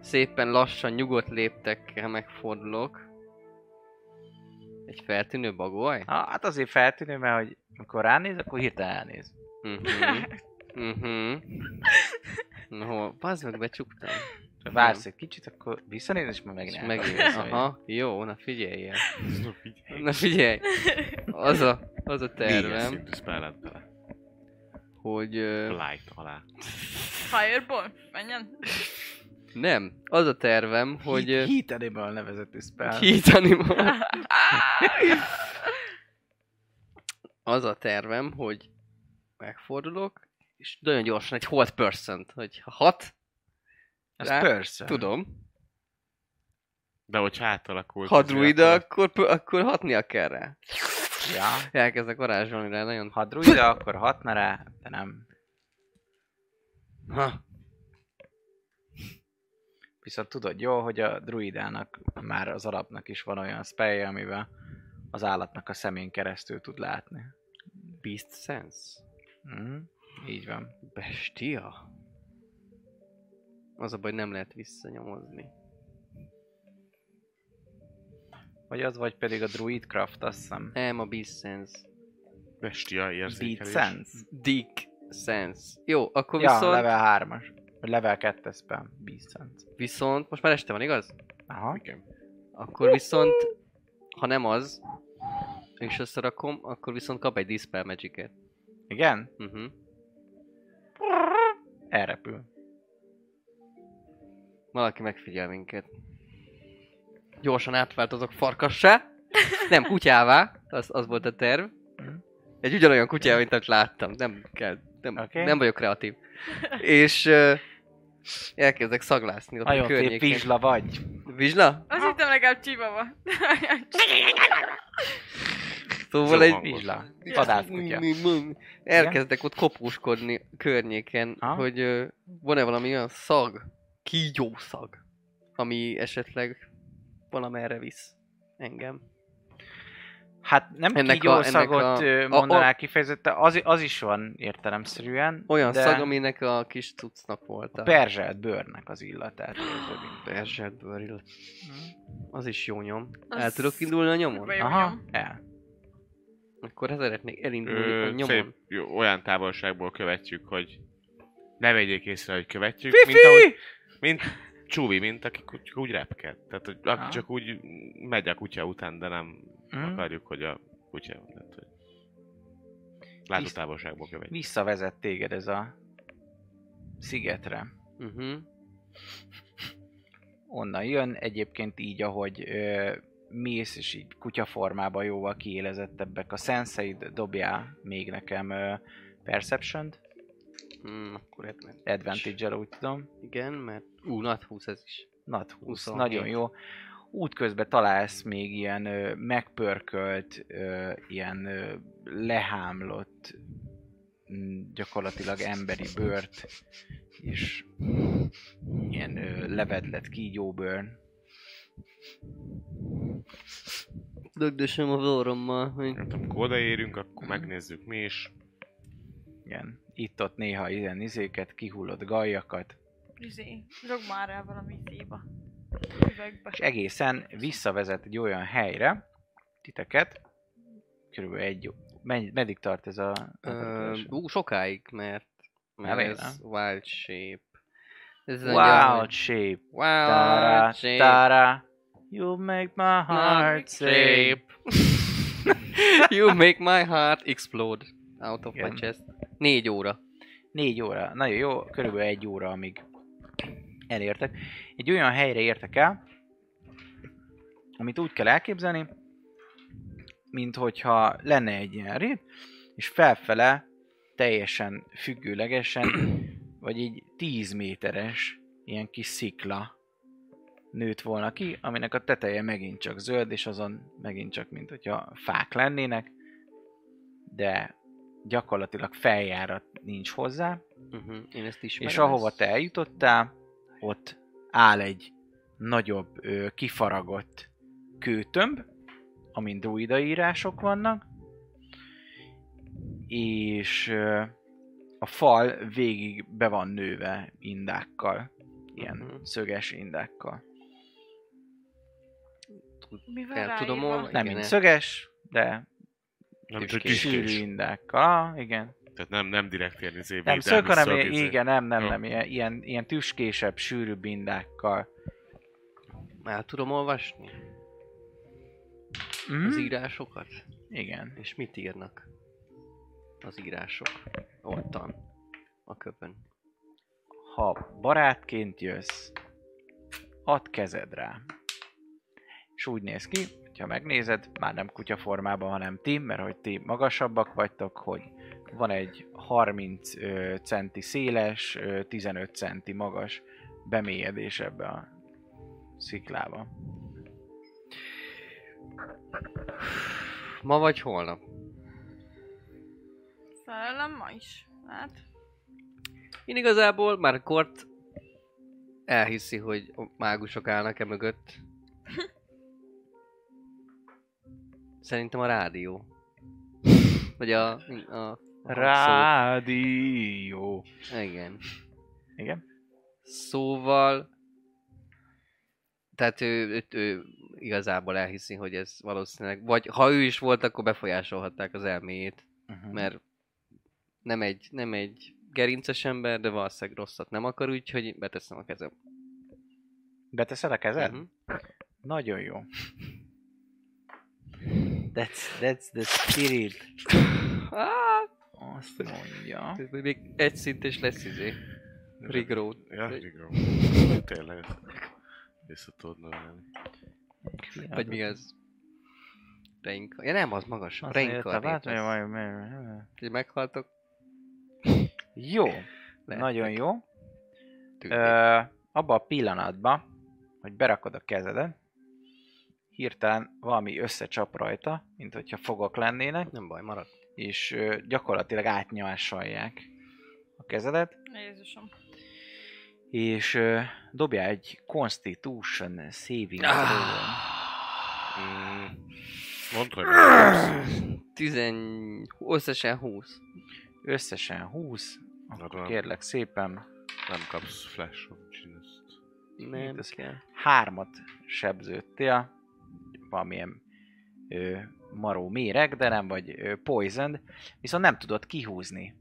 Szépen 0.00 0.50
lassan, 0.50 0.92
nyugodt 0.92 1.28
léptekkel 1.28 2.08
megfordulok. 2.08 3.04
Egy 4.86 5.02
feltűnő 5.04 5.54
bagoly? 5.54 6.02
Ha, 6.06 6.14
hát 6.14 6.44
azért 6.44 6.70
feltűnő, 6.70 7.16
mert 7.16 7.36
hogy 7.46 7.56
amikor 7.76 8.02
ránéz, 8.02 8.38
akkor 8.38 8.58
hirtelen 8.58 8.96
elnéz. 8.96 9.32
Mhm. 9.62 9.82
Mhm. 10.74 11.32
No, 12.68 13.12
bazd 13.12 13.44
meg, 13.44 13.58
becsuktam. 13.58 14.10
Vársz 14.72 15.06
egy 15.06 15.14
kicsit, 15.14 15.46
akkor 15.46 15.82
visszanéz, 15.88 16.28
és 16.28 16.42
majd 16.42 16.58
elnéz, 16.58 17.34
hogy- 17.34 17.50
Aha, 17.50 17.82
jó, 17.86 18.24
na 18.24 18.36
figyelj 18.36 18.88
el. 18.88 18.96
Figyelj. 19.62 20.02
Na 20.04 20.12
figyelj! 20.12 20.60
Az 21.26 21.60
a, 21.60 21.80
az 22.08 22.20
a 22.20 22.30
Négyes 22.36 22.50
tervem, 22.62 22.90
szintű 22.90 23.10
spellet 23.14 23.60
bele. 23.60 23.88
hogy... 25.02 25.36
ö, 25.36 25.68
Light 25.68 26.10
alá. 26.14 26.42
Fireball? 27.30 27.92
Menjen. 28.12 28.58
Nem, 29.52 29.92
az 30.04 30.26
a 30.26 30.36
tervem, 30.36 30.98
hogy... 31.04 31.28
Heat, 31.28 31.48
Heat 31.48 31.70
Animal 31.70 32.12
nevezetű 32.12 32.58
spell. 32.60 32.98
Heat 33.00 33.26
Animal. 33.28 33.94
Az 37.42 37.64
a 37.64 37.74
tervem, 37.74 38.32
hogy 38.32 38.70
megfordulok, 39.36 40.20
és 40.56 40.78
nagyon 40.80 41.02
gyorsan 41.02 41.38
egy 41.38 41.44
hold 41.44 41.70
percent, 41.70 42.32
hogy 42.32 42.60
ha 42.60 42.70
hat, 42.70 43.14
Ez 44.16 44.28
rá- 44.28 44.42
person. 44.42 44.86
tudom, 44.86 45.26
De 47.04 47.18
hogyha 47.18 47.44
átalakult... 47.44 48.08
ha 48.08 48.22
druida, 48.22 48.72
akkor- 48.72 49.08
akkor, 49.08 49.30
akkor 49.30 49.62
hatnia 49.62 50.02
kell 50.02 50.28
rá. 50.28 50.56
Ja. 51.34 51.80
Elkezdek 51.80 52.16
varázsolni 52.16 52.68
rá, 52.68 52.84
nagyon... 52.84 53.10
Ha 53.10 53.24
druida, 53.24 53.68
akkor 53.68 53.94
hatna 53.94 54.32
rá, 54.32 54.64
de 54.82 54.88
nem. 54.88 55.26
Ha. 57.08 57.44
Viszont 60.00 60.28
tudod 60.28 60.60
jó, 60.60 60.80
hogy 60.80 61.00
a 61.00 61.20
druidának 61.20 62.00
már 62.20 62.48
az 62.48 62.66
alapnak 62.66 63.08
is 63.08 63.22
van 63.22 63.38
olyan 63.38 63.62
spellje, 63.62 64.08
amivel 64.08 64.48
az 65.10 65.24
állatnak 65.24 65.68
a 65.68 65.74
szemén 65.74 66.10
keresztül 66.10 66.60
tud 66.60 66.78
látni. 66.78 67.22
Beast 68.00 68.42
Sense. 68.42 69.00
Mhm. 69.42 69.76
Így 70.26 70.46
van. 70.46 70.68
Bestia. 70.92 71.90
Az 73.76 73.92
a 73.92 73.96
baj, 73.96 74.12
nem 74.12 74.32
lehet 74.32 74.52
visszanyomozni. 74.52 75.48
Vagy 78.68 78.82
az, 78.82 78.96
vagy 78.96 79.16
pedig 79.16 79.42
a 79.42 79.46
Druidcraft, 79.46 80.22
azt 80.22 80.38
hiszem. 80.38 80.70
Nem, 80.74 80.98
a 80.98 81.04
Beast 81.04 81.38
Sense. 81.38 81.78
Bestia 82.60 83.02
Beat 83.06 83.12
érzékelés. 83.12 83.72
Sense. 83.72 84.18
Dick 84.30 84.88
Sense. 85.10 85.80
Jó, 85.84 86.08
akkor 86.12 86.40
Ja, 86.40 86.50
viszont... 86.50 86.72
level 86.72 87.26
3-as. 87.26 87.52
Vagy 87.80 87.90
level 87.90 88.16
2 88.16 88.50
spell. 88.50 88.86
Beast 88.98 89.30
Sense. 89.30 89.66
Viszont, 89.76 90.30
most 90.30 90.42
már 90.42 90.52
este 90.52 90.72
van, 90.72 90.82
igaz? 90.82 91.14
Aha. 91.46 91.76
Igen. 91.76 92.04
Akkor 92.52 92.90
viszont, 92.90 93.34
ha 94.18 94.26
nem 94.26 94.44
az, 94.44 94.82
és 95.78 95.98
összerakom, 95.98 96.58
akkor 96.62 96.92
viszont 96.92 97.20
kap 97.20 97.38
egy 97.38 97.46
Dispel 97.46 97.84
Magic-et. 97.84 98.32
Igen? 98.88 99.30
Uh-huh. 99.38 99.64
Elrepül. 101.88 102.42
Valaki 104.72 105.02
megfigyel 105.02 105.48
minket. 105.48 105.90
Gyorsan 107.40 107.74
átváltozok 107.74 108.32
farkassá. 108.32 109.10
Nem, 109.68 109.82
kutyává. 109.84 110.52
Az, 110.68 110.86
az 110.88 111.06
volt 111.06 111.26
a 111.26 111.34
terv. 111.34 111.64
Egy 112.60 112.74
ugyanolyan 112.74 113.06
kutya, 113.06 113.36
mint 113.36 113.52
amit 113.52 113.66
láttam. 113.66 114.12
Nem 114.16 114.44
kell, 114.52 114.78
nem, 115.00 115.16
Oké. 115.16 115.44
nem 115.44 115.58
vagyok 115.58 115.74
kreatív. 115.74 116.14
És 116.80 117.26
uh, 117.26 117.58
elkezdek 118.54 119.00
szaglászni 119.00 119.60
ott 119.60 119.66
a 119.66 119.68
Nagyon 119.68 119.86
környéken. 119.86 120.28
vizsla 120.28 120.58
vagy. 120.58 121.00
Vizsla? 121.36 121.84
Azt 121.88 122.04
hittem 122.06 122.28
legalább 122.28 122.60
csiba 122.60 122.90
van. 122.90 123.22
Szóval 126.10 126.42
egy... 126.42 126.60
Vizsla. 126.60 127.04
Vadászkutya. 127.34 128.00
Elkezdek 128.84 129.42
ott 129.42 129.54
kopóskodni 129.54 130.40
környéken, 130.56 131.36
Aha. 131.38 131.54
hogy 131.54 131.80
ö, 131.80 132.04
van-e 132.42 132.62
valami 132.62 132.88
olyan 132.88 133.08
szag, 133.08 133.62
kígyó 134.02 134.54
szag, 134.58 134.88
ami 135.54 135.98
esetleg 135.98 136.70
valamerre 137.40 137.78
visz 137.78 138.10
engem. 138.56 139.00
Hát 140.42 140.70
nem 140.76 140.92
Ennek 140.96 141.18
kígyó 141.18 141.30
a- 141.30 141.34
ennek 141.34 141.46
szagot 141.46 141.82
a- 141.82 141.96
a- 142.24 142.28
mondanál 142.28 142.70
a- 142.72 142.74
kifejezetten, 142.74 143.34
az, 143.36 143.60
az 143.64 143.80
is 143.82 144.00
van 144.00 144.34
értelemszerűen. 144.36 145.44
Olyan 145.46 145.72
de 145.72 145.80
szag, 145.80 146.00
aminek 146.00 146.40
a 146.40 146.64
kis 146.68 146.94
cuccnak 146.94 147.46
volt 147.46 147.78
a 147.78 147.82
perzselt 147.82 148.40
bőrnek 148.40 148.88
az 148.88 149.02
illatát 149.02 149.56
érzed. 149.56 149.70
mint- 150.02 150.22
perzselt 150.34 150.76
bőr 150.76 151.22
Az 152.30 152.46
is 152.46 152.66
jó 152.66 152.80
nyom. 152.80 153.10
Az 153.28 153.42
El 153.42 153.50
tudok 153.52 153.80
indulni 153.80 154.10
a 154.10 154.14
nyomon? 154.16 154.54
jó 154.54 154.64
Aha, 154.64 154.88
nyom. 154.88 155.04
el. 155.10 155.40
Akkor 156.60 156.88
szeretnék 156.98 157.44
elindulni 157.44 157.80
a 157.92 157.96
Ö, 157.96 158.04
nyomon. 158.10 158.24
szép, 158.26 158.46
jó, 158.68 158.96
olyan 158.96 159.22
távolságból 159.22 159.90
követjük, 159.90 160.46
hogy 160.48 160.78
ne 161.58 161.72
vegyék 161.72 162.04
észre, 162.06 162.34
hogy 162.34 162.46
követjük. 162.46 162.92
Fifi! 162.94 163.12
Mint, 163.12 163.24
ahogy, 163.24 163.54
mint 164.00 164.22
Csúvi, 164.66 164.98
mint 164.98 165.24
aki 165.24 165.42
ku- 165.44 165.74
úgy 165.76 165.90
repked. 165.90 166.36
Tehát, 166.36 166.66
hogy 166.66 166.78
aki 166.82 166.88
Aha. 167.00 167.10
csak 167.10 167.30
úgy 167.30 167.60
megy 167.94 168.28
a 168.28 168.34
kutya 168.34 168.64
után, 168.64 168.98
de 168.98 169.08
nem 169.08 169.38
Mm. 169.76 169.82
akarjuk, 169.82 170.26
hogy 170.26 170.42
a 170.42 170.60
kutya... 170.90 171.12
Tehát, 171.12 171.54
hogy 171.54 171.66
látótávolságból 173.26 174.06
követjük. 174.10 174.32
Visszavezet 174.36 174.94
téged 174.94 175.32
ez 175.32 175.46
a 175.46 175.74
szigetre. 176.98 177.66
Uh-huh. 177.98 178.34
Onnan 180.48 180.84
jön, 180.84 181.12
egyébként 181.14 181.80
így, 181.80 182.02
ahogy 182.02 182.42
ö, 182.48 182.92
mész, 183.28 183.76
és 183.76 183.94
így 183.94 184.14
kutyaformában 184.18 185.04
jóval 185.04 185.36
kiélezettebbek 185.36 186.32
a 186.32 186.36
szenseid, 186.36 187.04
dobjál 187.04 187.78
még 187.82 188.10
nekem 188.10 188.50
ö, 188.50 188.74
Perception-t, 189.24 190.00
Mm, 190.90 191.14
akkor 191.14 191.44
advantage. 191.46 191.92
advantage 191.92 192.56
úgy 192.56 192.68
tudom. 192.68 193.08
Igen, 193.22 193.52
mert... 193.52 193.84
Ú, 194.06 194.20
nat 194.20 194.42
20 194.42 194.66
ez 194.66 194.82
is. 194.84 195.08
Nat 195.24 195.50
20, 195.50 195.66
27. 195.66 195.98
nagyon 195.98 196.26
jó. 196.26 196.50
Útközben 197.10 197.68
találsz 197.68 198.22
még 198.22 198.52
ilyen 198.52 198.86
ö, 198.86 199.14
megpörkölt, 199.14 200.44
ö, 200.48 200.92
ilyen 201.08 201.46
ö, 201.46 201.74
lehámlott, 202.04 203.34
gyakorlatilag 204.74 205.40
emberi 205.40 205.86
bőrt, 205.94 206.46
és 207.20 207.64
ilyen 208.90 209.16
ö, 209.16 209.54
levedlet 209.54 210.08
kígyóbőr. 210.08 210.84
Dögdösöm 214.34 214.90
a 214.90 214.96
vorommal, 214.96 215.70
hogy... 215.70 215.96
Hát, 215.96 216.12
amikor 216.12 216.44
odaérünk, 216.44 216.96
akkor 216.96 217.28
megnézzük 217.28 217.84
mi 217.84 218.02
is. 218.02 218.32
Igen, 219.44 219.80
itt-ott 219.94 220.36
néha 220.36 220.70
ilyen 220.70 221.00
izéket, 221.00 221.54
kihullott 221.54 222.04
gajakat, 222.04 222.76
Izé, 223.18 223.64
rog 223.88 224.00
már 224.08 224.30
el 224.30 224.44
valami 224.44 224.78
izéba. 224.84 225.22
Üvegbe. 226.12 226.50
és 226.52 226.58
egészen 226.58 227.26
visszavezet 227.38 228.04
egy 228.04 228.18
olyan 228.18 228.44
helyre, 228.44 229.08
titeket, 229.62 230.20
körülbelül 231.10 231.44
egy, 231.44 231.72
menny, 232.02 232.30
meddig 232.32 232.58
tart 232.58 232.86
ez 232.86 232.98
a... 232.98 233.12
Ö, 233.40 233.96
ú, 234.08 234.28
sokáig, 234.28 234.82
mert... 234.92 235.26
Mert 235.76 235.98
Elég, 235.98 236.10
ez 236.10 236.38
wild 236.42 236.84
shape. 236.84 237.40
Ez 238.24 238.42
Wild 238.42 239.10
shape, 239.10 239.60
Wild 239.70 240.06
tara, 240.06 240.72
shape. 240.72 240.96
tara, 240.96 241.64
you 242.10 242.36
make 242.36 242.70
my 242.74 243.02
heart 243.06 243.68
shape. 243.68 244.42
you 246.16 246.34
make 246.34 246.56
my 246.58 246.84
heart 246.84 247.22
explode 247.26 247.86
out 248.18 248.44
of 248.44 248.54
Igen. 248.54 248.70
my 248.70 248.78
chest. 248.78 249.02
Négy 249.38 249.68
óra. 249.68 250.00
Négy 250.52 250.82
óra, 250.82 251.14
nagyon 251.14 251.36
jó, 251.36 251.62
körülbelül 251.64 252.06
egy 252.06 252.26
óra, 252.26 252.50
amíg 252.50 252.84
elértek. 253.86 254.38
Egy 254.76 254.90
olyan 254.90 255.10
helyre 255.10 255.40
értek 255.40 255.76
el, 255.76 256.04
amit 257.76 257.98
úgy 257.98 258.12
kell 258.12 258.28
elképzelni, 258.28 258.86
mint 260.30 260.56
hogyha 260.56 261.16
lenne 261.22 261.56
egy 261.56 261.74
ilyen 261.74 261.98
rét, 261.98 262.22
és 262.74 262.88
felfele 262.88 263.66
teljesen 264.14 264.84
függőlegesen, 264.94 265.90
vagy 266.60 266.78
így 266.78 267.02
10 267.16 267.52
méteres 267.52 268.40
ilyen 268.64 268.90
kis 268.90 269.06
szikla 269.06 269.74
nőtt 270.70 271.00
volna 271.00 271.32
ki, 271.32 271.58
aminek 271.60 271.94
a 271.94 272.04
teteje 272.04 272.42
megint 272.42 272.80
csak 272.80 272.98
zöld, 272.98 273.30
és 273.30 273.46
azon 273.46 273.92
megint 274.02 274.32
csak, 274.32 274.50
mint 274.50 274.68
hogyha 274.68 275.12
fák 275.14 275.54
lennének, 275.54 276.12
de 277.34 277.74
gyakorlatilag 278.24 278.94
feljárat 278.94 279.64
nincs 279.82 280.10
hozzá, 280.10 280.60
Uh-huh. 280.92 281.16
Én 281.32 281.44
ezt 281.44 281.62
ismerem. 281.62 281.92
és 281.92 281.98
ahova 281.98 282.30
te 282.30 282.48
eljutottál, 282.48 283.34
ott 283.80 284.16
áll 284.50 284.80
egy 284.80 285.12
nagyobb, 285.56 286.24
ö, 286.24 286.46
kifaragott 286.54 287.48
kőtömb, 287.98 288.60
amin 289.32 289.60
druida 289.60 289.98
írások 289.98 290.60
vannak, 290.60 291.06
és 293.06 293.88
ö, 293.88 294.22
a 294.98 295.06
fal 295.06 295.54
végig 295.74 296.24
be 296.28 296.48
van 296.48 296.68
nőve 296.68 297.32
indákkal, 297.38 298.30
ilyen 298.74 298.96
Mhm. 298.96 299.14
szöges 299.22 299.72
indákkal. 299.72 300.42
Mi 303.14 303.24
van 303.26 303.36
El 303.36 303.58
tudom? 303.58 303.80
Nem 304.10 304.26
mind 304.26 304.42
szöges, 304.42 305.10
de 305.30 305.68
Nem 306.46 306.66
csak 306.66 306.80
sűrű 306.80 306.94
tüskés. 307.20 307.38
indákkal. 307.38 308.30
Ah, 308.32 308.40
igen. 308.40 308.74
Tehát 308.96 309.10
nem, 309.10 309.26
nem 309.26 309.48
direkt 309.48 309.80
ilyen 309.80 309.96
izé, 309.98 310.20
Nem 310.24 310.40
szög, 310.40 310.66
hanem 310.66 310.98
izé. 310.98 311.24
igen, 311.24 311.44
nem, 311.44 311.64
nem, 311.64 311.82
Jó. 311.82 311.88
nem, 311.88 312.04
ilyen, 312.04 312.24
ilyen, 312.26 312.62
ilyen 312.62 312.86
tüskésebb, 312.86 313.56
sűrűbb 313.56 314.04
indákkal. 314.04 314.88
El 316.24 316.44
tudom 316.44 316.70
olvasni 316.70 317.30
Mm? 319.32 319.46
az 319.46 319.56
írásokat? 319.58 320.26
Igen. 320.68 321.12
És 321.20 321.34
mit 321.34 321.56
írnak 321.56 322.08
az 323.26 323.44
írások 323.44 323.88
ottan 324.42 324.94
a 325.64 325.76
köpön? 325.76 326.16
ha 327.34 327.76
barátként 327.80 328.60
jössz, 328.60 329.10
add 330.24 330.50
kezed 330.50 330.94
rá. 330.94 331.20
És 332.54 332.66
úgy 332.66 332.82
néz 332.82 333.06
ki, 333.08 333.24
ha 333.58 333.66
megnézed, 333.66 334.38
már 334.40 334.54
nem 334.54 334.68
kutya 334.68 334.96
formában, 334.96 335.50
hanem 335.50 335.78
ti, 335.82 335.98
mert 335.98 336.20
hogy 336.20 336.36
ti 336.36 336.58
magasabbak 336.64 337.34
vagytok, 337.34 337.76
hogy 337.76 338.02
van 338.56 338.70
egy 338.70 339.06
30 339.12 339.96
ö, 339.96 340.34
centi 340.42 340.80
széles, 340.80 341.56
ö, 341.56 341.84
15 341.84 342.34
centi 342.34 342.72
magas 342.72 343.22
bemélyedés 343.68 344.40
ebbe 344.40 344.66
a 344.66 344.88
sziklába. 345.76 346.46
Ma 350.42 350.58
vagy 350.58 350.80
holnap? 350.80 351.20
Felelem 353.44 353.96
ma 353.96 354.10
is. 354.10 354.48
Hát, 354.66 354.98
Én 356.24 356.36
igazából 356.36 356.98
már 356.98 357.22
Kort 357.22 357.66
elhiszi, 358.84 359.36
hogy 359.36 359.72
a 359.76 359.82
mágusok 359.96 360.48
állnak-e 360.48 360.84
mögött. 360.84 361.34
Szerintem 364.80 365.20
a 365.20 365.26
rádió. 365.26 365.84
Vagy 367.18 367.32
a, 367.32 367.52
a 367.96 368.18
Rádió. 368.46 369.94
Igen. 371.00 371.38
Igen? 372.16 372.44
Szóval... 373.02 374.14
Tehát 375.94 376.20
ő, 376.20 376.48
ő, 376.48 376.64
ő 376.70 377.04
igazából 377.34 377.96
elhiszi, 377.96 378.34
hogy 378.34 378.54
ez 378.54 378.76
valószínűleg... 378.80 379.44
Vagy 379.44 379.66
ha 379.66 379.90
ő 379.90 380.02
is 380.02 380.18
volt, 380.18 380.42
akkor 380.42 380.64
befolyásolhatták 380.64 381.54
az 381.54 381.64
elméjét. 381.64 382.26
Uh-huh. 382.48 382.72
Mert 382.72 383.00
nem 384.02 384.22
egy, 384.22 384.48
nem 384.50 384.74
egy 384.74 385.14
gerinces 385.32 385.84
ember, 385.84 386.20
de 386.20 386.28
valószínűleg 386.28 386.78
rosszat 386.78 387.10
nem 387.10 387.24
akar, 387.24 387.48
úgyhogy 387.48 387.98
beteszem 387.98 388.38
a 388.38 388.44
kezem. 388.44 388.70
Beteszed 390.10 390.52
a 390.52 390.56
kezed? 390.56 390.92
Mhm. 390.92 391.02
Nagyon 391.80 392.20
jó. 392.20 392.44
That's, 394.94 395.38
that's 395.40 395.70
the 395.72 395.82
spirit. 395.82 396.54
Ah, 397.50 397.95
Azt 398.38 398.82
mondja. 398.82 399.54
ez 399.58 399.70
még 399.82 399.98
egy 400.16 400.36
szint 400.36 400.64
és 400.64 400.80
lesz 400.80 401.04
izé. 401.04 401.32
Rigró. 402.00 402.54
Ja, 402.70 402.86
Rigró. 402.88 403.28
Tényleg. 404.04 404.44
Vissza 405.46 405.72
tudod 405.76 406.00
növelni. 406.00 406.40
Vagy 407.68 407.86
mi 407.86 408.02
az? 408.02 408.34
Reinka... 409.60 410.04
Ja 410.04 410.12
nem, 410.12 410.32
az 410.32 410.44
magas. 410.44 410.82
Azt 410.82 410.94
mondja, 410.94 411.10
Reinka. 411.10 411.30
te 411.30 411.40
bátor, 411.40 411.72
majd- 411.72 412.08
majd- 412.08 412.50
majd- 412.50 412.82
Hogy 412.98 413.10
meghaltok. 413.10 413.66
Jó, 415.14 415.44
Lehet, 416.04 416.22
nagyon 416.22 416.50
jó. 416.50 416.70
tűnik. 417.78 417.96
Ö, 417.98 418.38
abba 418.72 418.94
a 418.94 418.98
pillanatban, 418.98 419.82
hogy 420.40 420.52
berakod 420.52 420.94
a 420.94 420.98
kezedet, 421.00 421.56
hirtelen 422.70 423.36
valami 423.40 423.78
összecsap 423.78 424.36
rajta, 424.36 424.84
mint 424.96 425.14
hogyha 425.14 425.36
fogak 425.36 425.76
lennének, 425.76 426.30
Nem 426.30 426.48
baj, 426.48 426.62
marad. 426.62 426.86
És 427.16 427.56
gyakorlatilag 427.88 428.44
átnyasolják 428.46 429.62
a 430.36 430.44
kezedet, 430.44 430.96
Jézusom. 431.12 431.70
és 432.90 433.34
ö, 433.34 433.60
dobjál 433.92 434.28
egy 434.28 434.60
Constitution 434.66 435.90
saving 435.90 436.42
Ah. 436.42 436.70
mondd, 439.56 439.74
hogy 439.74 439.84
megkapsz. 439.84 440.80
Tizen... 441.14 441.56
Összesen 442.18 442.76
20. 442.78 443.20
Összesen 443.84 444.40
20, 444.46 444.98
Hát 445.28 445.40
akkor 445.40 445.66
kérlek 445.66 446.00
szépen 446.00 446.50
Nem 447.08 447.20
kapsz 447.30 447.64
flash 447.66 448.10
of 448.12 448.18
genius 448.30 448.66
Nem 449.36 449.78
ez- 449.78 449.88
kell. 449.90 450.14
hármat 450.32 450.88
sebződtél, 451.26 452.30
valamilyen 453.10 453.62
ö, 454.28 454.58
maró 454.92 455.28
méreg, 455.28 455.76
de 455.76 455.88
nem 455.88 456.08
vagy 456.08 456.56
poisoned, 456.62 457.20
viszont 457.60 457.82
nem 457.82 457.98
tudod 457.98 458.26
kihúzni 458.26 458.94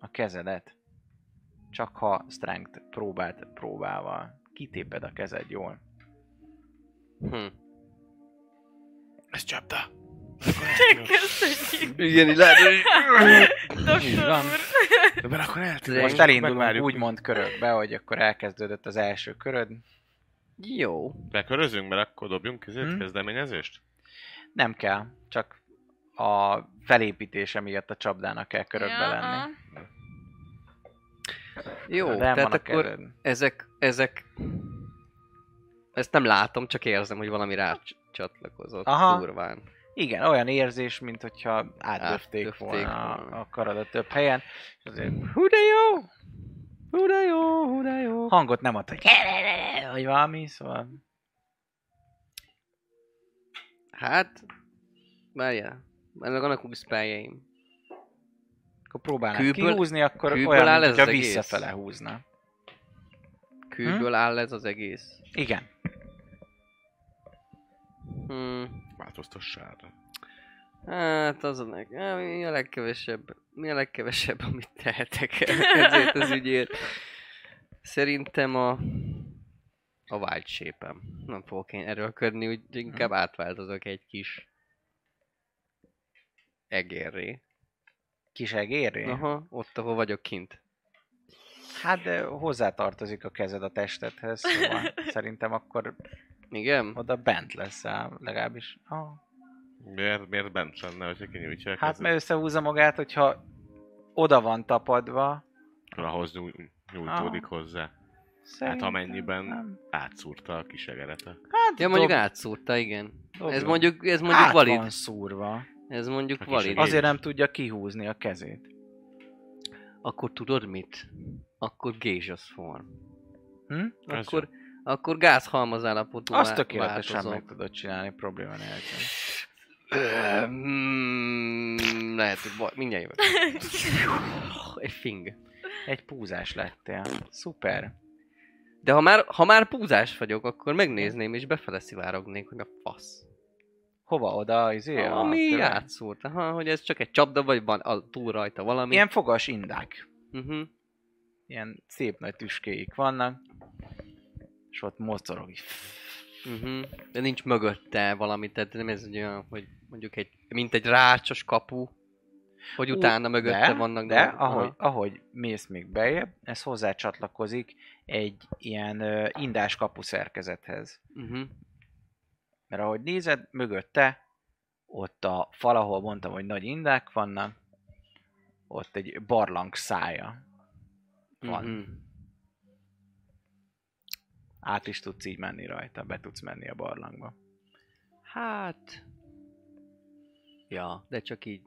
a 0.00 0.10
kezedet. 0.10 0.76
Csak 1.70 1.96
ha 1.96 2.24
strength 2.28 2.78
próbált 2.90 3.46
próbával. 3.54 4.40
Kitéped 4.52 5.02
a 5.04 5.12
kezed 5.12 5.44
jól. 5.48 5.80
Hm. 7.20 7.46
Ez 9.30 9.44
csapda! 9.44 9.76
Köszönjük. 11.06 11.98
Igen, 12.10 12.28
így 12.28 12.36
lehet, 12.36 12.56
hogy... 12.56 12.72
Így 14.04 14.14
Doktor 14.14 14.26
van. 14.28 14.44
úr. 14.44 14.58
De 15.22 15.28
mert 15.28 15.48
akkor 15.48 15.62
eltűnik. 15.62 16.00
Most 16.02 16.18
elindulunk 16.18 16.82
úgymond 16.82 17.20
körökbe, 17.20 17.70
hogy 17.70 17.92
akkor 17.94 18.18
elkezdődött 18.18 18.86
az 18.86 18.96
első 18.96 19.34
köröd. 19.34 19.68
Jó. 20.56 21.12
Bekörözünk, 21.30 21.88
mert 21.88 22.08
akkor 22.08 22.28
dobjunk 22.28 22.66
ezért 22.66 22.92
Hm? 22.92 22.98
kezdeményezést? 22.98 23.80
Nem 24.54 24.72
kell, 24.74 25.06
csak 25.28 25.62
a 26.14 26.58
felépítése 26.84 27.60
miatt 27.60 27.90
a 27.90 27.96
csapdának 27.96 28.48
kell 28.48 28.64
körökbe 28.64 28.94
Ja, 29.04 29.08
lenni. 29.08 29.52
Jó, 31.88 32.08
De 32.08 32.34
tehát 32.34 32.54
akkor 32.54 32.98
ezek, 33.22 33.66
ezek... 33.78 34.24
Ezt 35.92 36.12
nem 36.12 36.24
látom, 36.24 36.66
csak 36.66 36.84
érzem, 36.84 37.16
hogy 37.16 37.28
valami 37.28 37.54
rá 37.54 37.74
cs- 37.74 37.96
csatlakozott 38.10 38.86
Aha. 38.86 39.18
durván. 39.18 39.62
Igen, 39.94 40.22
olyan 40.26 40.48
érzés, 40.48 40.98
mint 40.98 41.22
hogyha 41.22 41.52
átdöfték 41.78 42.46
Átdöfték 42.46 42.56
volna 42.58 43.16
volna. 43.16 43.40
a 43.40 43.46
karadat 43.50 43.90
több 43.90 44.10
helyen. 44.10 44.42
És 44.78 44.84
azért, 44.84 45.12
hú 45.32 45.46
de 45.46 45.56
jó! 45.56 46.00
Hú 46.90 47.06
de 47.06 47.20
jó, 47.22 47.64
hú 47.66 47.82
de 47.82 47.90
jó! 48.00 48.28
Hangot 48.28 48.60
nem 48.60 48.74
ad, 48.74 48.88
hogy 48.88 49.02
vagy 49.92 50.04
valami, 50.04 50.46
szóval... 50.46 50.88
Hát... 53.96 54.44
Várjál. 55.32 55.84
Mert 56.12 56.32
meg 56.32 56.40
vannak 56.40 56.64
új 56.64 56.74
spelljeim. 56.74 57.42
Akkor 58.84 59.00
próbálnak 59.00 59.40
Kőből- 59.40 59.70
kihúzni, 59.70 60.02
akkor 60.02 60.32
kőből 60.32 60.46
olyan, 60.46 60.68
áll 60.68 60.80
mint 60.80 60.84
ez 60.84 60.88
hogyha 60.88 61.02
az 61.02 61.08
egész? 61.08 61.34
visszafele 61.34 61.70
húzna. 61.70 62.20
Kőből 63.68 64.08
Hm? 64.08 64.14
áll 64.14 64.38
ez 64.38 64.52
az 64.52 64.64
egész. 64.64 65.18
Igen. 65.32 65.68
Hmm. 68.26 68.82
Változtassál 68.96 69.76
rá. 69.80 69.92
Hát 71.26 71.44
az 71.44 71.58
a, 71.58 71.64
leg... 71.68 71.94
Á, 71.94 72.16
mi 72.16 72.44
a 72.44 72.50
legkevesebb, 72.50 73.36
mi 73.50 73.70
a 73.70 73.74
legkevesebb, 73.74 74.40
amit 74.42 74.70
tehetek 74.82 75.40
ezért 75.74 76.14
az 76.14 76.30
ügyért. 76.30 76.70
Szerintem 77.82 78.54
a 78.56 78.78
a 80.06 80.16
wild 80.16 80.46
shape 80.46 80.94
Nem 81.26 81.42
fogok 81.42 81.72
én 81.72 81.86
erőlködni, 81.86 82.48
úgy 82.48 82.76
inkább 82.76 83.12
átváltozok 83.12 83.84
egy 83.84 84.06
kis 84.06 84.48
egérré. 86.68 87.40
Kis 88.32 88.52
egéré? 88.52 89.04
Aha, 89.04 89.46
ott, 89.48 89.78
ahol 89.78 89.94
vagyok 89.94 90.22
kint. 90.22 90.62
Hát 91.82 92.02
de 92.02 92.22
hozzátartozik 92.24 93.24
a 93.24 93.30
kezed 93.30 93.62
a 93.62 93.68
testedhez, 93.70 94.40
szóval 94.40 94.94
szerintem 95.16 95.52
akkor 95.52 95.96
Igen? 96.48 96.92
oda 96.96 97.16
bent 97.16 97.54
leszel, 97.54 98.16
legalábbis. 98.20 98.78
Ah. 98.84 99.08
Miért, 99.84 100.28
miért 100.28 100.52
bent 100.52 100.80
lenne, 100.80 101.06
hogyha 101.06 101.26
kinyújtja 101.26 101.72
a 101.72 101.76
Hát 101.78 101.88
kezed? 101.88 102.02
mert 102.02 102.14
összehúzza 102.14 102.60
magát, 102.60 102.96
hogyha 102.96 103.44
oda 104.14 104.40
van 104.40 104.66
tapadva, 104.66 105.44
Akkor 105.90 106.04
ahhoz 106.04 106.32
nyúj, 106.32 106.52
nyújtódik 106.92 107.44
hozzá. 107.44 107.92
Hát 108.44 108.52
szerintem 108.52 108.88
amennyiben 108.88 109.44
nem. 109.44 109.78
átszúrta 109.90 110.58
a 110.58 110.62
kis 110.62 110.86
egerete. 110.86 111.36
Hát 111.50 111.78
Ja, 111.80 111.88
mondjuk 111.88 112.10
dob- 112.10 112.20
átszúrta, 112.22 112.76
igen. 112.76 113.12
dobjon. 113.38 113.52
Ez 113.56 113.62
mondjuk, 113.62 114.06
ez 114.06 114.20
mondjuk 114.20 114.42
Át 114.42 114.52
valid. 114.52 114.76
van 114.76 114.90
szúrva. 114.90 115.62
Ez 115.88 116.08
mondjuk 116.08 116.40
A 116.40 116.44
valid. 116.44 116.78
Azért 116.78 117.02
nem 117.02 117.16
tudja 117.16 117.50
kihúzni 117.50 118.06
a 118.06 118.12
kezét. 118.14 118.66
Akkor 120.02 120.32
tudod 120.32 120.66
mit? 120.66 121.06
Akkor 121.58 121.98
gézsasz 121.98 122.50
form. 122.54 122.84
Hm? 123.68 123.86
Akkor, 124.06 124.48
akkor 124.84 125.16
gázhalmaz 125.18 125.84
állapotú 125.84 126.34
Azt 126.34 126.54
tökéletesen 126.54 127.12
változom. 127.14 127.32
meg 127.32 127.44
tudod 127.48 127.70
csinálni 127.70 128.10
probléma 128.10 128.52
nélkül. 128.56 128.98
Mm, 130.46 132.16
lehet, 132.16 132.38
hogy 132.38 132.52
baj, 132.58 132.70
mindjárt 132.74 133.02
jövök. 133.02 133.18
Egy 134.84 134.92
fing. 134.92 135.32
Egy 135.86 136.04
púzás 136.04 136.54
lettél. 136.54 137.02
Szuper. 137.30 137.92
De 138.84 138.92
ha 138.92 139.00
már, 139.00 139.24
ha 139.26 139.44
már 139.44 139.68
púzás 139.68 140.18
vagyok, 140.18 140.44
akkor 140.44 140.74
megnézném 140.74 141.34
és 141.34 141.46
befele 141.46 141.80
szivárognék, 141.80 142.48
hogy 142.48 142.58
a 142.58 142.66
fasz. 142.82 143.26
Hova 144.04 144.34
oda? 144.34 144.72
Izé, 144.72 145.04
a 145.04 145.18
Ami 145.18 145.48
köve- 145.50 145.66
átszúrt. 145.66 146.24
Aha, 146.24 146.52
hogy 146.52 146.68
ez 146.68 146.82
csak 146.82 147.00
egy 147.00 147.10
csapda, 147.10 147.42
vagy 147.42 147.64
van 147.64 147.80
a, 147.80 148.08
túl 148.10 148.32
rajta 148.32 148.64
valami. 148.64 148.94
Ilyen 148.94 149.08
fogas 149.08 149.46
indák. 149.46 150.08
Uh-huh. 150.32 150.60
Ilyen 151.46 151.82
szép 151.86 152.18
nagy 152.18 152.36
tüskéik 152.36 152.94
vannak. 152.94 153.40
És 154.70 154.82
ott 154.82 154.98
mocorog. 154.98 155.50
Uh-huh. 156.44 156.80
De 157.12 157.20
nincs 157.20 157.44
mögötte 157.44 158.14
valami, 158.14 158.52
tehát 158.52 158.72
nem 158.72 158.88
ez 158.88 159.08
olyan, 159.12 159.46
hogy 159.50 159.66
mondjuk 159.88 160.16
egy, 160.16 160.28
mint 160.48 160.74
egy 160.74 160.86
rácsos 160.86 161.44
kapu, 161.44 161.86
hogy 162.76 162.90
Ú, 162.90 162.94
utána 162.96 163.28
mögötte 163.28 163.66
de, 163.66 163.74
vannak 163.74 164.06
De. 164.06 164.20
Aha. 164.20 164.44
ahogy, 164.44 164.72
ahogy 164.76 165.20
mész 165.32 165.66
még 165.66 165.86
bejebb, 165.86 166.34
ez 166.42 166.62
hozzá 166.62 166.92
csatlakozik 166.92 167.74
egy 168.04 168.48
ilyen 168.58 169.30
indás 169.38 169.76
kapu 169.76 170.02
szerkezethez. 170.02 171.00
Uh-huh. 171.14 171.48
Mert 172.68 172.82
ahogy 172.82 173.02
nézed, 173.02 173.48
mögötte, 173.50 174.18
ott 174.86 175.24
a 175.24 175.48
fal, 175.52 175.76
ahol 175.76 176.00
mondtam, 176.00 176.32
hogy 176.32 176.44
nagy 176.44 176.64
indák 176.64 177.12
vannak, 177.12 177.60
ott 178.66 178.96
egy 178.96 179.22
barlang 179.22 179.74
szája 179.74 180.46
van. 181.38 181.64
Uh-huh. 181.64 181.94
Át 184.60 184.86
is 184.86 185.00
tudsz 185.00 185.24
így 185.24 185.38
menni 185.38 185.66
rajta, 185.66 186.02
be 186.02 186.20
tudsz 186.20 186.40
menni 186.40 186.68
a 186.68 186.74
barlangba. 186.74 187.34
Hát... 188.22 189.04
Ja, 190.68 191.06
de 191.08 191.20
csak 191.20 191.44
így 191.44 191.62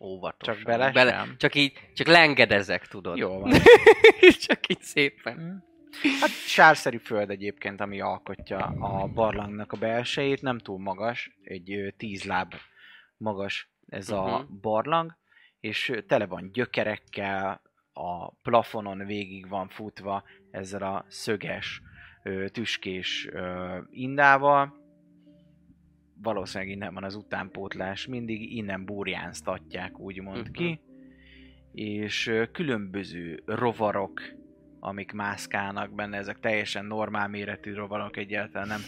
óvatosan. 0.00 0.54
Csak 0.54 0.64
bele 0.64 0.90
bele 0.90 1.10
sem? 1.10 1.34
Csak 1.38 1.54
így, 1.54 1.72
csak 1.94 2.06
lengedezek, 2.06 2.86
tudod. 2.86 3.16
Jó 3.16 3.38
van. 3.38 3.52
csak 4.46 4.68
így 4.68 4.80
szépen. 4.82 5.36
Mm. 5.40 5.56
Hát 6.20 6.28
sárszerű 6.30 6.96
föld 6.96 7.30
egyébként, 7.30 7.80
ami 7.80 8.00
alkotja 8.00 8.58
a 8.58 9.06
barlangnak 9.06 9.72
a 9.72 9.76
belsejét, 9.76 10.42
nem 10.42 10.58
túl 10.58 10.78
magas, 10.78 11.38
egy 11.42 11.94
tíz 11.96 12.24
láb 12.24 12.54
magas 13.16 13.70
ez 13.88 14.10
a 14.10 14.22
Mhm. 14.38 14.60
barlang, 14.60 15.16
és 15.60 15.92
tele 16.06 16.26
van 16.26 16.50
gyökerekkel, 16.52 17.60
a 17.92 18.30
plafonon 18.34 18.98
végig 19.06 19.48
van 19.48 19.68
futva 19.68 20.24
ezzel 20.50 20.82
a 20.82 21.04
szöges, 21.08 21.82
tüskés 22.52 23.28
indával. 23.90 24.79
Valószínűleg 26.22 26.72
innen 26.72 26.94
van 26.94 27.04
az 27.04 27.14
utánpótlás, 27.14 28.06
mindig 28.06 28.56
innen 28.56 28.84
burjánztatják, 28.84 29.98
úgymond 29.98 30.42
Mhm. 30.42 30.52
ki. 30.52 30.80
És 31.72 32.32
különböző 32.52 33.42
rovarok, 33.46 34.20
amik 34.80 35.12
mászkálnak 35.12 35.94
benne, 35.94 36.16
ezek 36.16 36.40
teljesen 36.40 36.84
normál 36.84 37.28
méretű 37.28 37.74
rovarok, 37.74 38.16
egyáltalán 38.16 38.68
nem, 38.68 38.80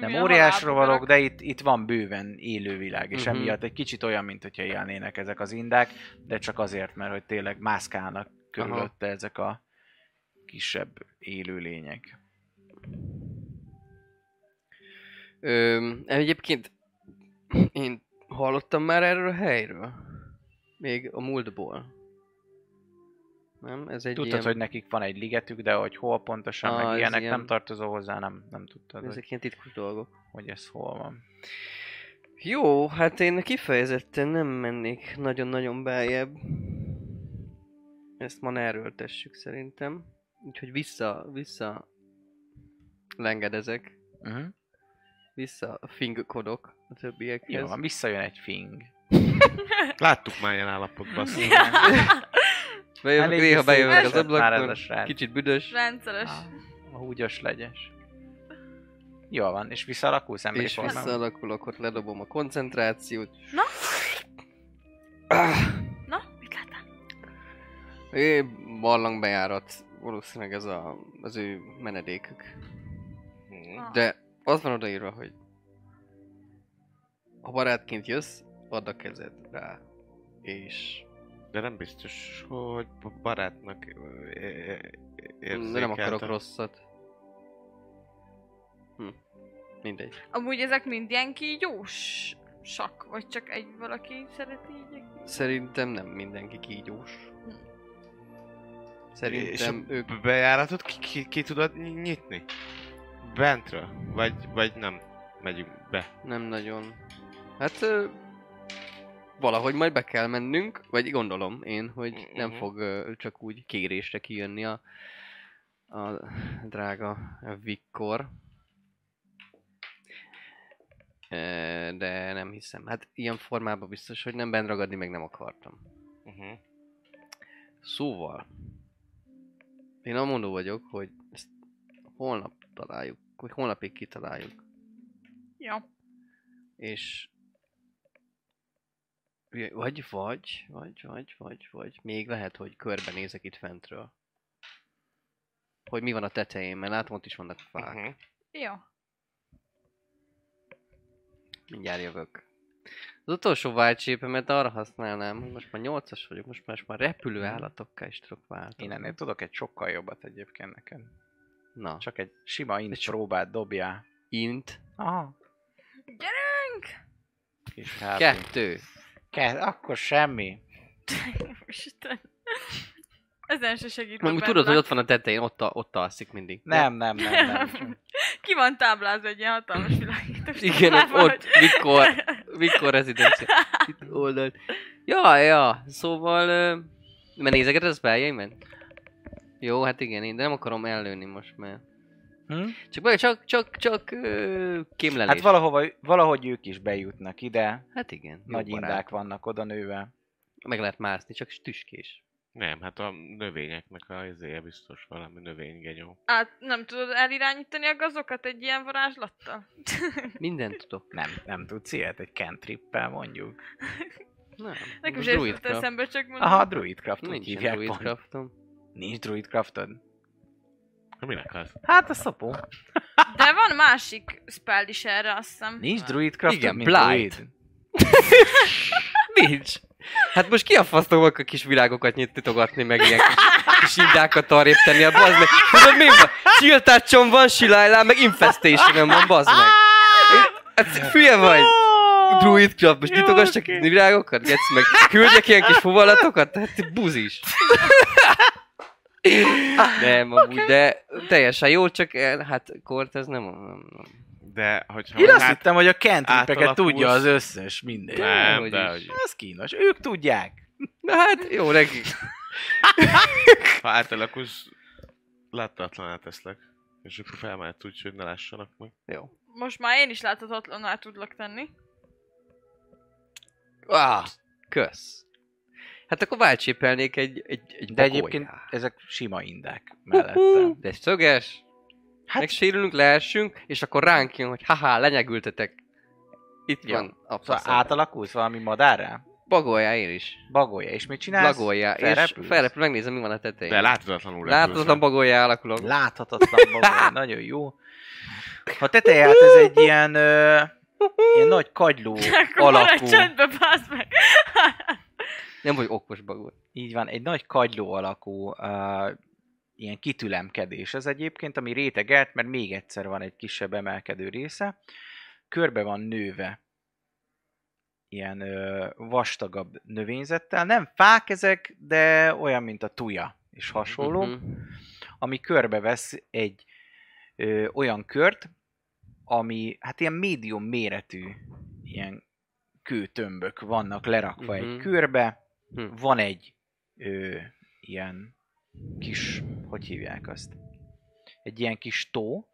nem 0.00 0.08
ilyen 0.10 0.22
óriás 0.22 0.62
rovarok, 0.62 1.06
de 1.06 1.18
itt, 1.18 1.40
itt 1.40 1.60
van 1.60 1.86
bőven 1.86 2.34
élővilág, 2.38 3.10
és 3.12 3.24
Mhm. 3.26 3.34
emiatt 3.36 3.62
egy 3.62 3.72
kicsit 3.72 4.02
olyan, 4.02 4.24
mint 4.24 4.42
hogyha 4.42 4.62
élnének 4.62 5.16
ezek 5.16 5.40
az 5.40 5.52
indák, 5.52 5.88
de 6.26 6.38
csak 6.38 6.58
azért, 6.58 6.94
mert 6.96 7.12
hogy 7.12 7.24
tényleg 7.24 7.58
mászkálnak 7.58 8.28
körülötte 8.50 9.06
ezek 9.06 9.38
a 9.38 9.62
kisebb 10.46 10.90
élőlények. 11.18 12.18
Ö, 15.40 15.90
egyébként 16.06 16.72
Én 17.72 18.02
hallottam 18.28 18.82
már 18.82 19.02
erről 19.02 19.28
a 19.28 19.32
helyről. 19.32 19.92
Még 20.78 21.14
a 21.14 21.20
múltból. 21.20 21.94
Nem? 23.60 23.88
Ez 23.88 24.04
egy 24.04 24.14
Tudtad, 24.14 24.32
ilyen... 24.32 24.44
hogy 24.44 24.56
nekik 24.56 24.86
van 24.90 25.02
egy 25.02 25.16
ligetük, 25.18 25.60
de 25.60 25.72
hogy 25.74 25.96
hol 25.96 26.22
pontosan, 26.22 26.70
Ah, 26.74 26.88
meg 26.88 26.98
ilyenek 26.98 27.20
ilyen- 27.20 27.36
nem 27.36 27.46
tartozó 27.46 27.90
hozzá, 27.90 28.18
nem, 28.18 28.44
nem 28.50 28.66
tudtad, 28.66 29.00
hogy, 29.00 29.10
Ezek 29.10 29.28
ilyen 29.28 29.40
titkos 29.40 29.72
dolgok. 29.72 30.08
hogy 30.32 30.48
ez 30.48 30.66
hol 30.68 30.98
van. 30.98 31.18
Jó, 32.42 32.86
hát 32.88 33.20
én 33.20 33.40
kifejezetten 33.40 34.28
nem 34.28 34.46
mennék 34.46 35.16
nagyon-nagyon 35.16 35.82
beljebb. 35.82 36.36
Ezt 38.18 38.40
ma 38.40 38.50
ne 38.50 38.60
erőltessük 38.60 39.34
szerintem. 39.34 40.04
Úgyhogy 40.46 40.72
vissza, 40.72 41.26
vissza 41.32 41.88
lengedezek, 43.16 43.98
Uh-huh. 44.22 44.44
Vissza 45.40 45.78
fingkodok 45.88 46.74
a 46.88 46.94
többiekhez. 46.94 47.60
Jó, 47.60 47.66
van, 47.66 47.80
visszajön 47.80 48.20
egy 48.20 48.38
fing. 48.42 48.82
Láttuk 49.96 50.34
már 50.42 50.54
ilyen 50.54 50.68
állapotban. 50.68 51.26
Bejövök, 53.02 53.26
Elég 53.26 53.40
néha 53.40 53.62
bejövök 53.62 54.04
az 54.04 54.12
lett 54.12 54.28
már 54.28 54.52
ez 54.52 54.58
a 54.58 54.62
ablakon, 54.62 54.74
srác. 54.74 55.06
kicsit 55.06 55.32
büdös, 55.32 55.72
Rendszeres. 55.72 56.30
A 56.92 56.96
húgyos 56.96 57.40
legyes. 57.40 57.92
Jó 59.28 59.50
van, 59.50 59.70
és 59.70 59.84
visszalakulsz 59.84 60.44
emberi 60.44 60.64
és 60.64 60.74
formában? 60.74 61.02
visszaalakulok, 61.02 61.66
ott 61.66 61.76
ledobom 61.76 62.20
a 62.20 62.26
koncentrációt. 62.26 63.30
Na? 63.52 63.62
Ah, 65.36 65.56
Na, 66.06 66.22
mit 66.40 66.54
láttál? 66.54 66.84
é, 68.12 68.42
barlangbejárat, 68.80 69.72
valószínűleg 70.00 70.52
ez 70.52 70.64
a, 70.64 70.96
az 71.22 71.36
ő 71.36 71.60
menedékük. 71.82 72.42
Ah. 73.76 73.92
De 73.92 74.16
az 74.50 74.62
van 74.62 74.72
odaírva, 74.72 75.10
hogy 75.10 75.32
ha 77.40 77.50
barátként 77.50 78.06
jössz, 78.06 78.40
add 78.68 78.88
a 78.88 78.96
kezed 78.96 79.32
rá. 79.50 79.78
És 80.42 81.04
De 81.50 81.60
nem 81.60 81.76
biztos, 81.76 82.44
hogy 82.48 82.86
barátnak 83.22 83.84
ö, 83.96 84.28
é- 84.28 84.98
é- 85.16 85.38
de 85.40 85.56
nem 85.56 85.90
akarok 85.90 85.98
érzékeltem. 85.98 86.28
rosszat. 86.28 86.82
Hm. 88.96 89.08
Mindegy. 89.82 90.14
Amúgy 90.30 90.60
ezek 90.60 90.84
mind 90.84 91.10
ilyen 91.10 91.34
kígyós 91.34 92.36
sak, 92.62 93.06
vagy 93.10 93.28
csak 93.28 93.50
egy 93.50 93.66
valaki 93.78 94.26
szereti 94.36 94.72
így? 94.72 95.02
Szerintem 95.24 95.88
nem 95.88 96.06
mindenki 96.06 96.58
kígyós. 96.58 97.30
Hm. 97.44 97.50
Szerintem 99.12 99.86
ők... 99.88 100.20
bejáratot 100.22 100.82
ki, 100.82 100.98
ki, 100.98 101.28
ki 101.28 101.42
tudod 101.42 101.76
ny- 101.76 102.02
nyitni? 102.02 102.44
Bentről? 103.34 103.88
Vagy, 104.12 104.34
vagy 104.52 104.72
nem 104.76 105.00
megyünk 105.42 105.88
be? 105.90 106.20
Nem 106.24 106.42
nagyon. 106.42 106.94
Hát... 107.58 107.82
Ö, 107.82 108.06
valahogy 109.40 109.74
majd 109.74 109.92
be 109.92 110.02
kell 110.04 110.26
mennünk, 110.26 110.80
vagy 110.90 111.10
gondolom 111.10 111.62
én, 111.62 111.88
hogy 111.88 112.28
nem 112.34 112.48
Mhm. 112.48 112.58
fog 112.58 112.76
ö, 112.78 113.12
csak 113.16 113.42
úgy 113.42 113.66
kérésre 113.66 114.18
kijönni 114.18 114.64
a, 114.64 114.80
a 115.88 116.28
drága 116.64 117.18
Vikkor. 117.62 118.28
Ö, 121.30 121.36
De 121.98 122.32
nem 122.32 122.50
hiszem. 122.50 122.86
Hát 122.86 123.08
ilyen 123.14 123.36
formában 123.36 123.88
biztos, 123.88 124.22
hogy 124.22 124.34
nem 124.34 124.50
bent 124.50 124.66
ragadni 124.68 124.96
meg 124.96 125.10
nem 125.10 125.22
akartam. 125.22 125.78
Uh-huh. 126.24 126.58
Szóval, 127.80 128.46
én 130.02 130.16
amondó 130.16 130.50
vagyok, 130.50 130.82
hogy 130.90 131.10
ezt 131.32 131.48
holnap 132.16 132.52
találjuk, 132.86 133.18
hogy 133.36 133.50
holnapig 133.50 133.92
kitaláljuk, 133.92 134.64
Jó. 135.58 135.76
és 136.76 137.28
vagy, 139.50 139.72
vagy, 139.72 140.04
vagy, 140.10 140.66
vagy, 141.02 141.34
vagy, 141.38 141.68
vagy, 141.70 141.98
még 142.02 142.28
lehet, 142.28 142.56
hogy 142.56 142.76
körbenézek 142.76 143.44
itt 143.44 143.56
fentről. 143.56 144.12
Hogy 145.90 146.02
mi 146.02 146.12
van 146.12 146.22
a 146.22 146.28
tetején, 146.28 146.76
mert 146.76 146.92
látom, 146.92 147.16
ott 147.16 147.26
is 147.26 147.34
vannak 147.34 147.58
fák. 147.58 147.94
Uh-huh. 147.94 148.14
Jó. 148.50 148.72
Mindjárt 151.66 152.02
jövök. 152.02 152.48
Az 153.24 153.34
utolsó 153.34 153.72
váltsépemet 153.72 154.48
arra 154.50 154.68
használnám, 154.68 155.40
hogy 155.40 155.52
most 155.52 155.72
már 155.72 155.82
8-as 155.84 156.24
vagyok, 156.28 156.46
most 156.46 156.66
már, 156.66 156.76
most 156.76 156.88
már 156.88 156.98
repülő 156.98 157.44
állatokká 157.44 158.06
is 158.06 158.18
tudok 158.18 158.46
változni. 158.46 158.84
Én 158.84 158.90
ennél 158.90 159.14
tudok 159.14 159.40
egy 159.40 159.52
sokkal 159.52 159.90
jobbat 159.90 160.24
egyébként 160.24 160.74
neked. 160.74 161.00
Na, 161.74 161.96
csak 161.98 162.18
egy 162.18 162.30
sima 162.44 162.80
int 162.80 163.04
próbát 163.04 163.50
dobjál. 163.50 164.04
int, 164.28 164.80
Aha. 164.96 165.36
Gyerünk! 166.04 167.08
Kis 167.74 167.98
HP. 167.98 168.16
kettő. 168.18 168.78
Ke- 169.30 169.60
akkor 169.60 169.96
semmi. 169.96 170.58
Isten. 171.66 172.20
Ezen 173.46 173.76
se 173.76 173.88
segít. 173.88 174.20
Meg 174.22 174.40
tudod, 174.40 174.66
hogy 174.66 174.76
ott 174.76 174.88
van 174.88 174.98
a 174.98 175.04
tetején, 175.04 175.38
ott, 175.40 175.60
a, 175.60 175.70
ott 175.74 175.96
alszik 175.96 176.32
mindig. 176.32 176.60
Nem, 176.64 176.94
nem, 176.94 177.16
nem, 177.16 177.46
nem. 177.46 177.96
Ki 178.42 178.54
van 178.54 178.76
táblázva 178.76 179.28
egy 179.28 179.38
ilyen 179.38 179.52
hatalmas 179.52 179.98
világítós 179.98 180.60
Igen, 180.60 180.92
ott, 180.92 181.00
táblával, 181.00 181.24
ott 181.24 181.46
mikor, 181.60 182.24
mikor 182.64 182.90
rezidencia. 182.92 183.46
Itt 183.86 184.10
oldalt. 184.10 184.56
Ja, 185.04 185.36
ja, 185.36 185.82
szóval... 185.86 186.46
Mert 187.36 187.54
nézegeted 187.54 187.88
az 187.88 187.98
beljeimen? 187.98 188.56
Jó, 189.60 189.82
hát 189.82 190.00
igen, 190.00 190.22
én 190.22 190.36
de 190.36 190.42
nem 190.42 190.52
akarom 190.52 190.84
ellőni 190.84 191.24
most, 191.24 191.56
mert... 191.56 191.80
Hm? 192.46 192.64
Csak, 192.90 193.14
csak, 193.14 193.44
csak, 193.44 193.76
csak, 193.76 194.10
ö, 194.10 194.80
kémlelés. 194.96 195.32
Hát 195.32 195.42
valahova, 195.42 195.86
valahogy 196.00 196.46
ők 196.46 196.66
is 196.66 196.78
bejutnak 196.78 197.40
ide. 197.42 197.86
Hát 197.94 198.10
igen, 198.10 198.42
Nagy 198.46 198.70
barát. 198.70 198.88
indák 198.90 199.08
vannak 199.08 199.46
oda 199.46 199.64
nőve. 199.64 200.08
Meg 200.68 200.80
lehet 200.80 200.98
mászni, 200.98 201.34
csak 201.34 201.48
tüskés. 201.62 202.24
Nem, 202.52 202.80
hát 202.80 202.98
a 202.98 203.10
növényeknek 203.36 204.08
a 204.08 204.26
izéje 204.26 204.60
biztos 204.60 205.06
valami 205.08 205.40
növénygenyó. 205.40 206.18
Át 206.24 206.50
nem 206.58 206.84
tudod 206.84 207.10
elirányítani 207.14 207.86
a 207.86 207.96
gazokat 207.96 208.46
egy 208.46 208.62
ilyen 208.62 208.84
varázslattal? 208.84 209.66
Mindent 210.38 210.76
tudok. 210.76 211.12
Nem, 211.12 211.30
nem 211.44 211.66
tudsz 211.66 211.92
ilyet, 211.92 212.20
egy 212.20 212.32
cantrippel 212.34 213.08
mondjuk. 213.08 213.60
Nem. 214.56 214.74
Nekem 215.00 215.20
druidcraft. 215.20 215.76
eszembe, 215.76 216.04
csak 216.04 216.26
mondom. 216.26 216.48
Aha, 216.48 216.64
druidcraft, 216.64 217.26
úgy 217.28 217.44
hívják 217.44 217.74
pont. 217.74 217.86
druidcraftom. 217.86 218.59
Nincs 218.92 219.18
druidcraftod? 219.18 219.88
Ha 221.20 221.26
minek 221.26 221.54
az? 221.54 221.68
Hát 221.82 222.10
a 222.10 222.14
szopó. 222.14 222.50
De 223.36 223.52
van 223.52 223.76
másik 223.76 224.42
spell 224.46 224.86
is 224.86 225.04
erre, 225.04 225.34
azt 225.34 225.48
hiszem. 225.48 225.78
Nincs 225.80 226.00
druidcraftod, 226.00 226.60
Igen, 226.62 226.74
mint 226.74 226.88
blight. 226.88 227.34
druid? 227.34 227.48
Nincs. 229.48 229.72
Hát 230.32 230.48
most 230.50 230.64
ki 230.64 230.74
a 230.74 230.84
fasztóak 230.84 231.38
a 231.38 231.42
kis 231.42 231.64
világokat 231.64 232.14
nyitogatni, 232.14 232.82
meg 232.82 233.00
ilyen 233.06 233.18
kis, 233.18 233.34
kis 233.80 233.96
indákat 233.96 234.50
arrébb 234.50 234.76
tenni 234.84 235.02
a 235.02 235.10
bazd 235.10 235.38
meg. 235.38 235.48
Tudod 235.70 235.96
mi 235.96 236.06
van? 236.06 236.30
Chiltácson 236.58 237.30
van, 237.30 237.48
Silájlán, 237.48 238.06
meg 238.06 238.18
Infestation 238.20 239.08
van, 239.08 239.26
bazd 239.26 239.48
meg. 239.48 239.66
Hát 240.74 241.08
fülye 241.10 241.36
vagy. 241.36 241.62
Druid 242.38 242.74
Club, 242.74 243.00
most 243.00 243.12
nyitogass 243.14 243.50
csak 243.50 243.64
virágokat, 243.64 244.42
getsz 244.42 244.70
meg. 244.74 244.82
Küldjek 245.08 245.48
ilyen 245.48 245.62
kis 245.62 245.76
fuvalatokat, 245.76 246.56
hát 246.56 246.92
buzis. 246.92 247.40
Nem, 250.00 250.32
amúgy, 250.32 250.64
de 250.66 251.04
teljesen 251.28 251.70
jó, 251.70 251.88
csak 251.88 252.14
eh, 252.14 252.46
hát 252.46 252.72
Kort 252.82 253.16
ez 253.16 253.26
nem, 253.26 253.42
nem, 253.42 253.86
nem. 253.96 254.04
De, 254.54 254.84
hogyha 254.88 255.18
Én 255.18 255.30
azt 255.30 255.40
hát, 255.40 255.56
hittem, 255.56 255.74
hogy 255.74 255.86
a 255.86 255.94
átalakulsz- 256.24 256.74
tudja 256.74 257.08
az 257.08 257.24
összes 257.24 257.82
mindegy. 257.82 258.18
Nem, 258.18 258.60
hogy 258.60 258.70
de 258.70 258.88
hogy 258.88 259.10
Ez 259.24 259.32
kínos. 259.34 259.72
Ők 259.72 260.00
tudják. 260.00 260.52
Na 261.00 261.14
hát, 261.14 261.46
jó 261.50 261.70
neki. 261.70 262.00
ha 263.82 263.88
átalakulsz, 263.88 264.68
láthatatlaná 265.50 266.16
teszlek. 266.16 266.58
És 267.02 267.18
akkor 267.18 267.38
felmehet 267.38 267.84
úgy, 267.84 268.00
hogy 268.02 268.14
ne 268.14 268.24
lássanak 268.24 268.70
meg. 268.78 268.92
Jó. 269.06 269.30
Most 269.46 269.78
már 269.78 269.98
én 269.98 270.10
is 270.10 270.20
láthatatlaná 270.20 270.94
tudlak 270.94 271.34
tenni. 271.34 271.68
Ah, 273.86 274.26
kösz. 274.68 275.24
Hát 276.10 276.22
akkor 276.22 276.38
váltsépelnék 276.38 277.16
egy, 277.16 277.42
egy, 277.46 277.60
egy 277.78 277.92
De 277.94 278.02
egyébként 278.02 278.48
ezek 278.70 278.94
sima 279.06 279.42
indák 279.42 279.96
mellettem. 280.04 280.76
De 280.80 280.92
szöges, 280.92 281.64
hát... 282.26 282.40
megsérülünk, 282.40 282.92
leessünk, 282.92 283.62
és 283.66 283.82
akkor 283.82 284.04
ránk 284.04 284.38
jön, 284.38 284.48
hogy 284.48 284.62
haha, 284.64 284.98
lenyegültetek. 284.98 285.74
Itt 286.66 286.84
Jó. 286.84 286.94
van 286.94 287.16
a 287.26 287.38
Szóval 287.42 287.60
átalakulsz 287.64 288.32
valami 288.32 288.58
madárrá? 288.58 289.20
Bagolyá 289.48 289.96
én 289.96 290.10
is. 290.10 290.36
Bagolja. 290.52 290.90
És 290.90 291.06
mit 291.06 291.20
csinálsz? 291.20 291.56
Bagolyá. 291.56 291.92
És 291.92 292.34
felrepül, 292.42 292.82
megnézem, 292.82 293.12
mi 293.12 293.20
van 293.20 293.30
a 293.30 293.38
tetején. 293.38 293.72
De 293.72 293.80
láthatatlanul 293.80 294.46
Láthatatlan 294.46 294.98
bagolyá 294.98 295.44
alakulok. 295.44 295.80
Láthatatlan 295.80 296.60
bagolya. 296.72 297.10
Nagyon 297.10 297.40
jó. 297.40 297.74
A 298.80 298.88
teteje 298.88 299.26
hát 299.26 299.36
ez 299.42 299.62
egy 299.62 299.78
ilyen, 299.78 300.14
ö, 300.14 300.60
ilyen 301.34 301.48
nagy 301.48 301.72
kagyló 301.72 302.18
Akkor 302.42 302.74
alakú. 302.74 303.06
csendbe, 303.06 303.46
bázd 303.58 303.90
meg! 303.90 304.06
Nem 305.62 305.74
vagy 305.74 305.86
okos 305.88 306.20
bagoly. 306.20 306.52
Így 306.72 306.92
van, 306.92 307.08
egy 307.08 307.22
nagy 307.22 307.46
kagyló 307.46 307.92
alakú 307.92 308.50
uh, 308.50 309.16
ilyen 309.74 309.98
kitülemkedés 309.98 310.94
ez 310.94 311.06
egyébként, 311.06 311.56
ami 311.56 311.72
rétegelt, 311.72 312.34
mert 312.34 312.48
még 312.48 312.72
egyszer 312.72 313.08
van 313.08 313.22
egy 313.22 313.36
kisebb 313.36 313.74
emelkedő 313.74 314.28
része. 314.28 314.78
Körbe 315.48 315.82
van 315.82 316.00
nőve 316.00 316.60
ilyen 318.08 318.40
ö, 318.40 318.88
vastagabb 318.96 319.80
növényzettel. 319.84 320.64
Nem 320.64 320.90
fák 320.94 321.30
ezek, 321.30 321.76
de 321.78 322.34
olyan, 322.34 322.62
mint 322.62 322.82
a 322.82 322.88
tuja 322.88 323.38
és 323.50 323.70
hasonló, 323.70 324.24
Mhm. 324.24 324.44
ami 325.18 325.40
körbevesz 325.40 326.14
egy 326.30 326.64
ö, 327.36 327.68
olyan 327.72 328.04
kört, 328.04 328.48
ami 329.24 329.76
hát 329.80 330.00
ilyen 330.00 330.12
médium 330.12 330.64
méretű 330.64 331.24
ilyen 331.82 332.24
kőtömbök 332.82 333.60
vannak 333.60 334.06
lerakva 334.06 334.56
Mhm. 334.56 334.68
egy 334.68 334.76
körbe, 334.76 335.38
Hm. 335.74 335.94
van 335.96 336.18
egy 336.18 336.54
ö, 336.96 337.38
ilyen 337.80 338.34
kis, 338.98 339.42
hogy 339.68 339.84
hívják 339.84 340.28
azt? 340.28 340.56
Egy 341.42 341.60
ilyen 341.60 341.76
kis 341.78 342.10
tó, 342.10 342.44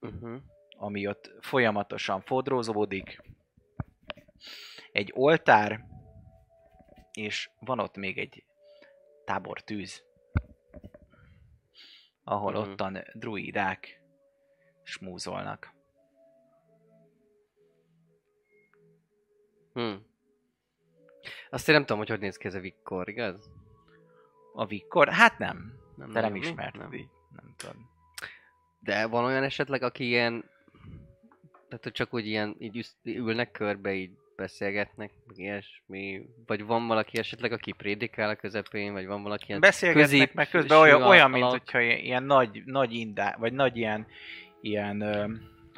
Mhm. 0.00 0.36
ami 0.78 1.06
ott 1.06 1.30
folyamatosan 1.40 2.20
fodrózódik, 2.20 3.20
egy 4.92 5.12
oltár, 5.14 5.84
és 7.12 7.50
van 7.60 7.78
ott 7.78 7.96
még 7.96 8.18
egy 8.18 8.44
tábortűz, 9.24 10.04
ahol 12.24 12.52
Mhm. 12.52 12.60
ottan 12.70 12.98
druidák 13.14 14.00
smúzolnak. 14.82 15.74
Hm. 19.72 19.94
Azt 21.50 21.68
én 21.68 21.74
nem 21.74 21.84
tudom, 21.84 21.98
hogy 21.98 22.08
hogy 22.08 22.20
néz 22.20 22.36
ki 22.36 22.46
ez 22.46 22.54
a 22.54 22.60
Vikkor, 22.60 23.08
igaz? 23.08 23.50
A 24.54 24.66
Vikkor? 24.66 25.08
Hát 25.08 25.38
nem. 25.38 25.72
Nem 25.96 26.10
Te 26.10 26.20
nem 26.20 26.36
ismerted 26.36 26.80
Nem. 26.80 27.10
Nem 27.36 27.54
tudom. 27.56 27.90
De 28.80 29.06
van 29.06 29.24
olyan 29.24 29.42
esetleg, 29.42 29.82
aki 29.82 30.04
ilyen... 30.04 30.44
Tehát, 31.68 31.84
hogy 31.84 31.92
csak 31.92 32.14
úgy 32.14 32.26
ilyen, 32.26 32.56
így 32.58 32.86
ülnek 33.02 33.50
körbe, 33.50 33.92
így 33.92 34.10
beszélgetnek, 34.36 35.10
meg 35.26 35.38
ilyesmi. 35.38 36.22
Vagy 36.46 36.64
van 36.64 36.86
valaki 36.86 37.18
esetleg, 37.18 37.52
aki 37.52 37.72
prédikál 37.72 38.28
a 38.28 38.36
közepén, 38.36 38.92
vagy 38.92 39.06
van 39.06 39.22
valaki 39.22 39.44
ilyen 39.48 39.60
Beszélgetnek, 39.60 40.08
közép- 40.08 40.34
meg 40.34 40.48
közben 40.48 40.78
olyan, 40.78 41.02
olyan 41.02 41.30
mint 41.30 41.44
hogyha 41.44 41.80
ilyen, 41.80 42.22
nagy, 42.22 42.62
nagy 42.64 42.92
indá, 42.92 43.36
vagy 43.38 43.52
nagy 43.52 43.76
ilyen, 43.76 44.06
ilyen 44.60 45.04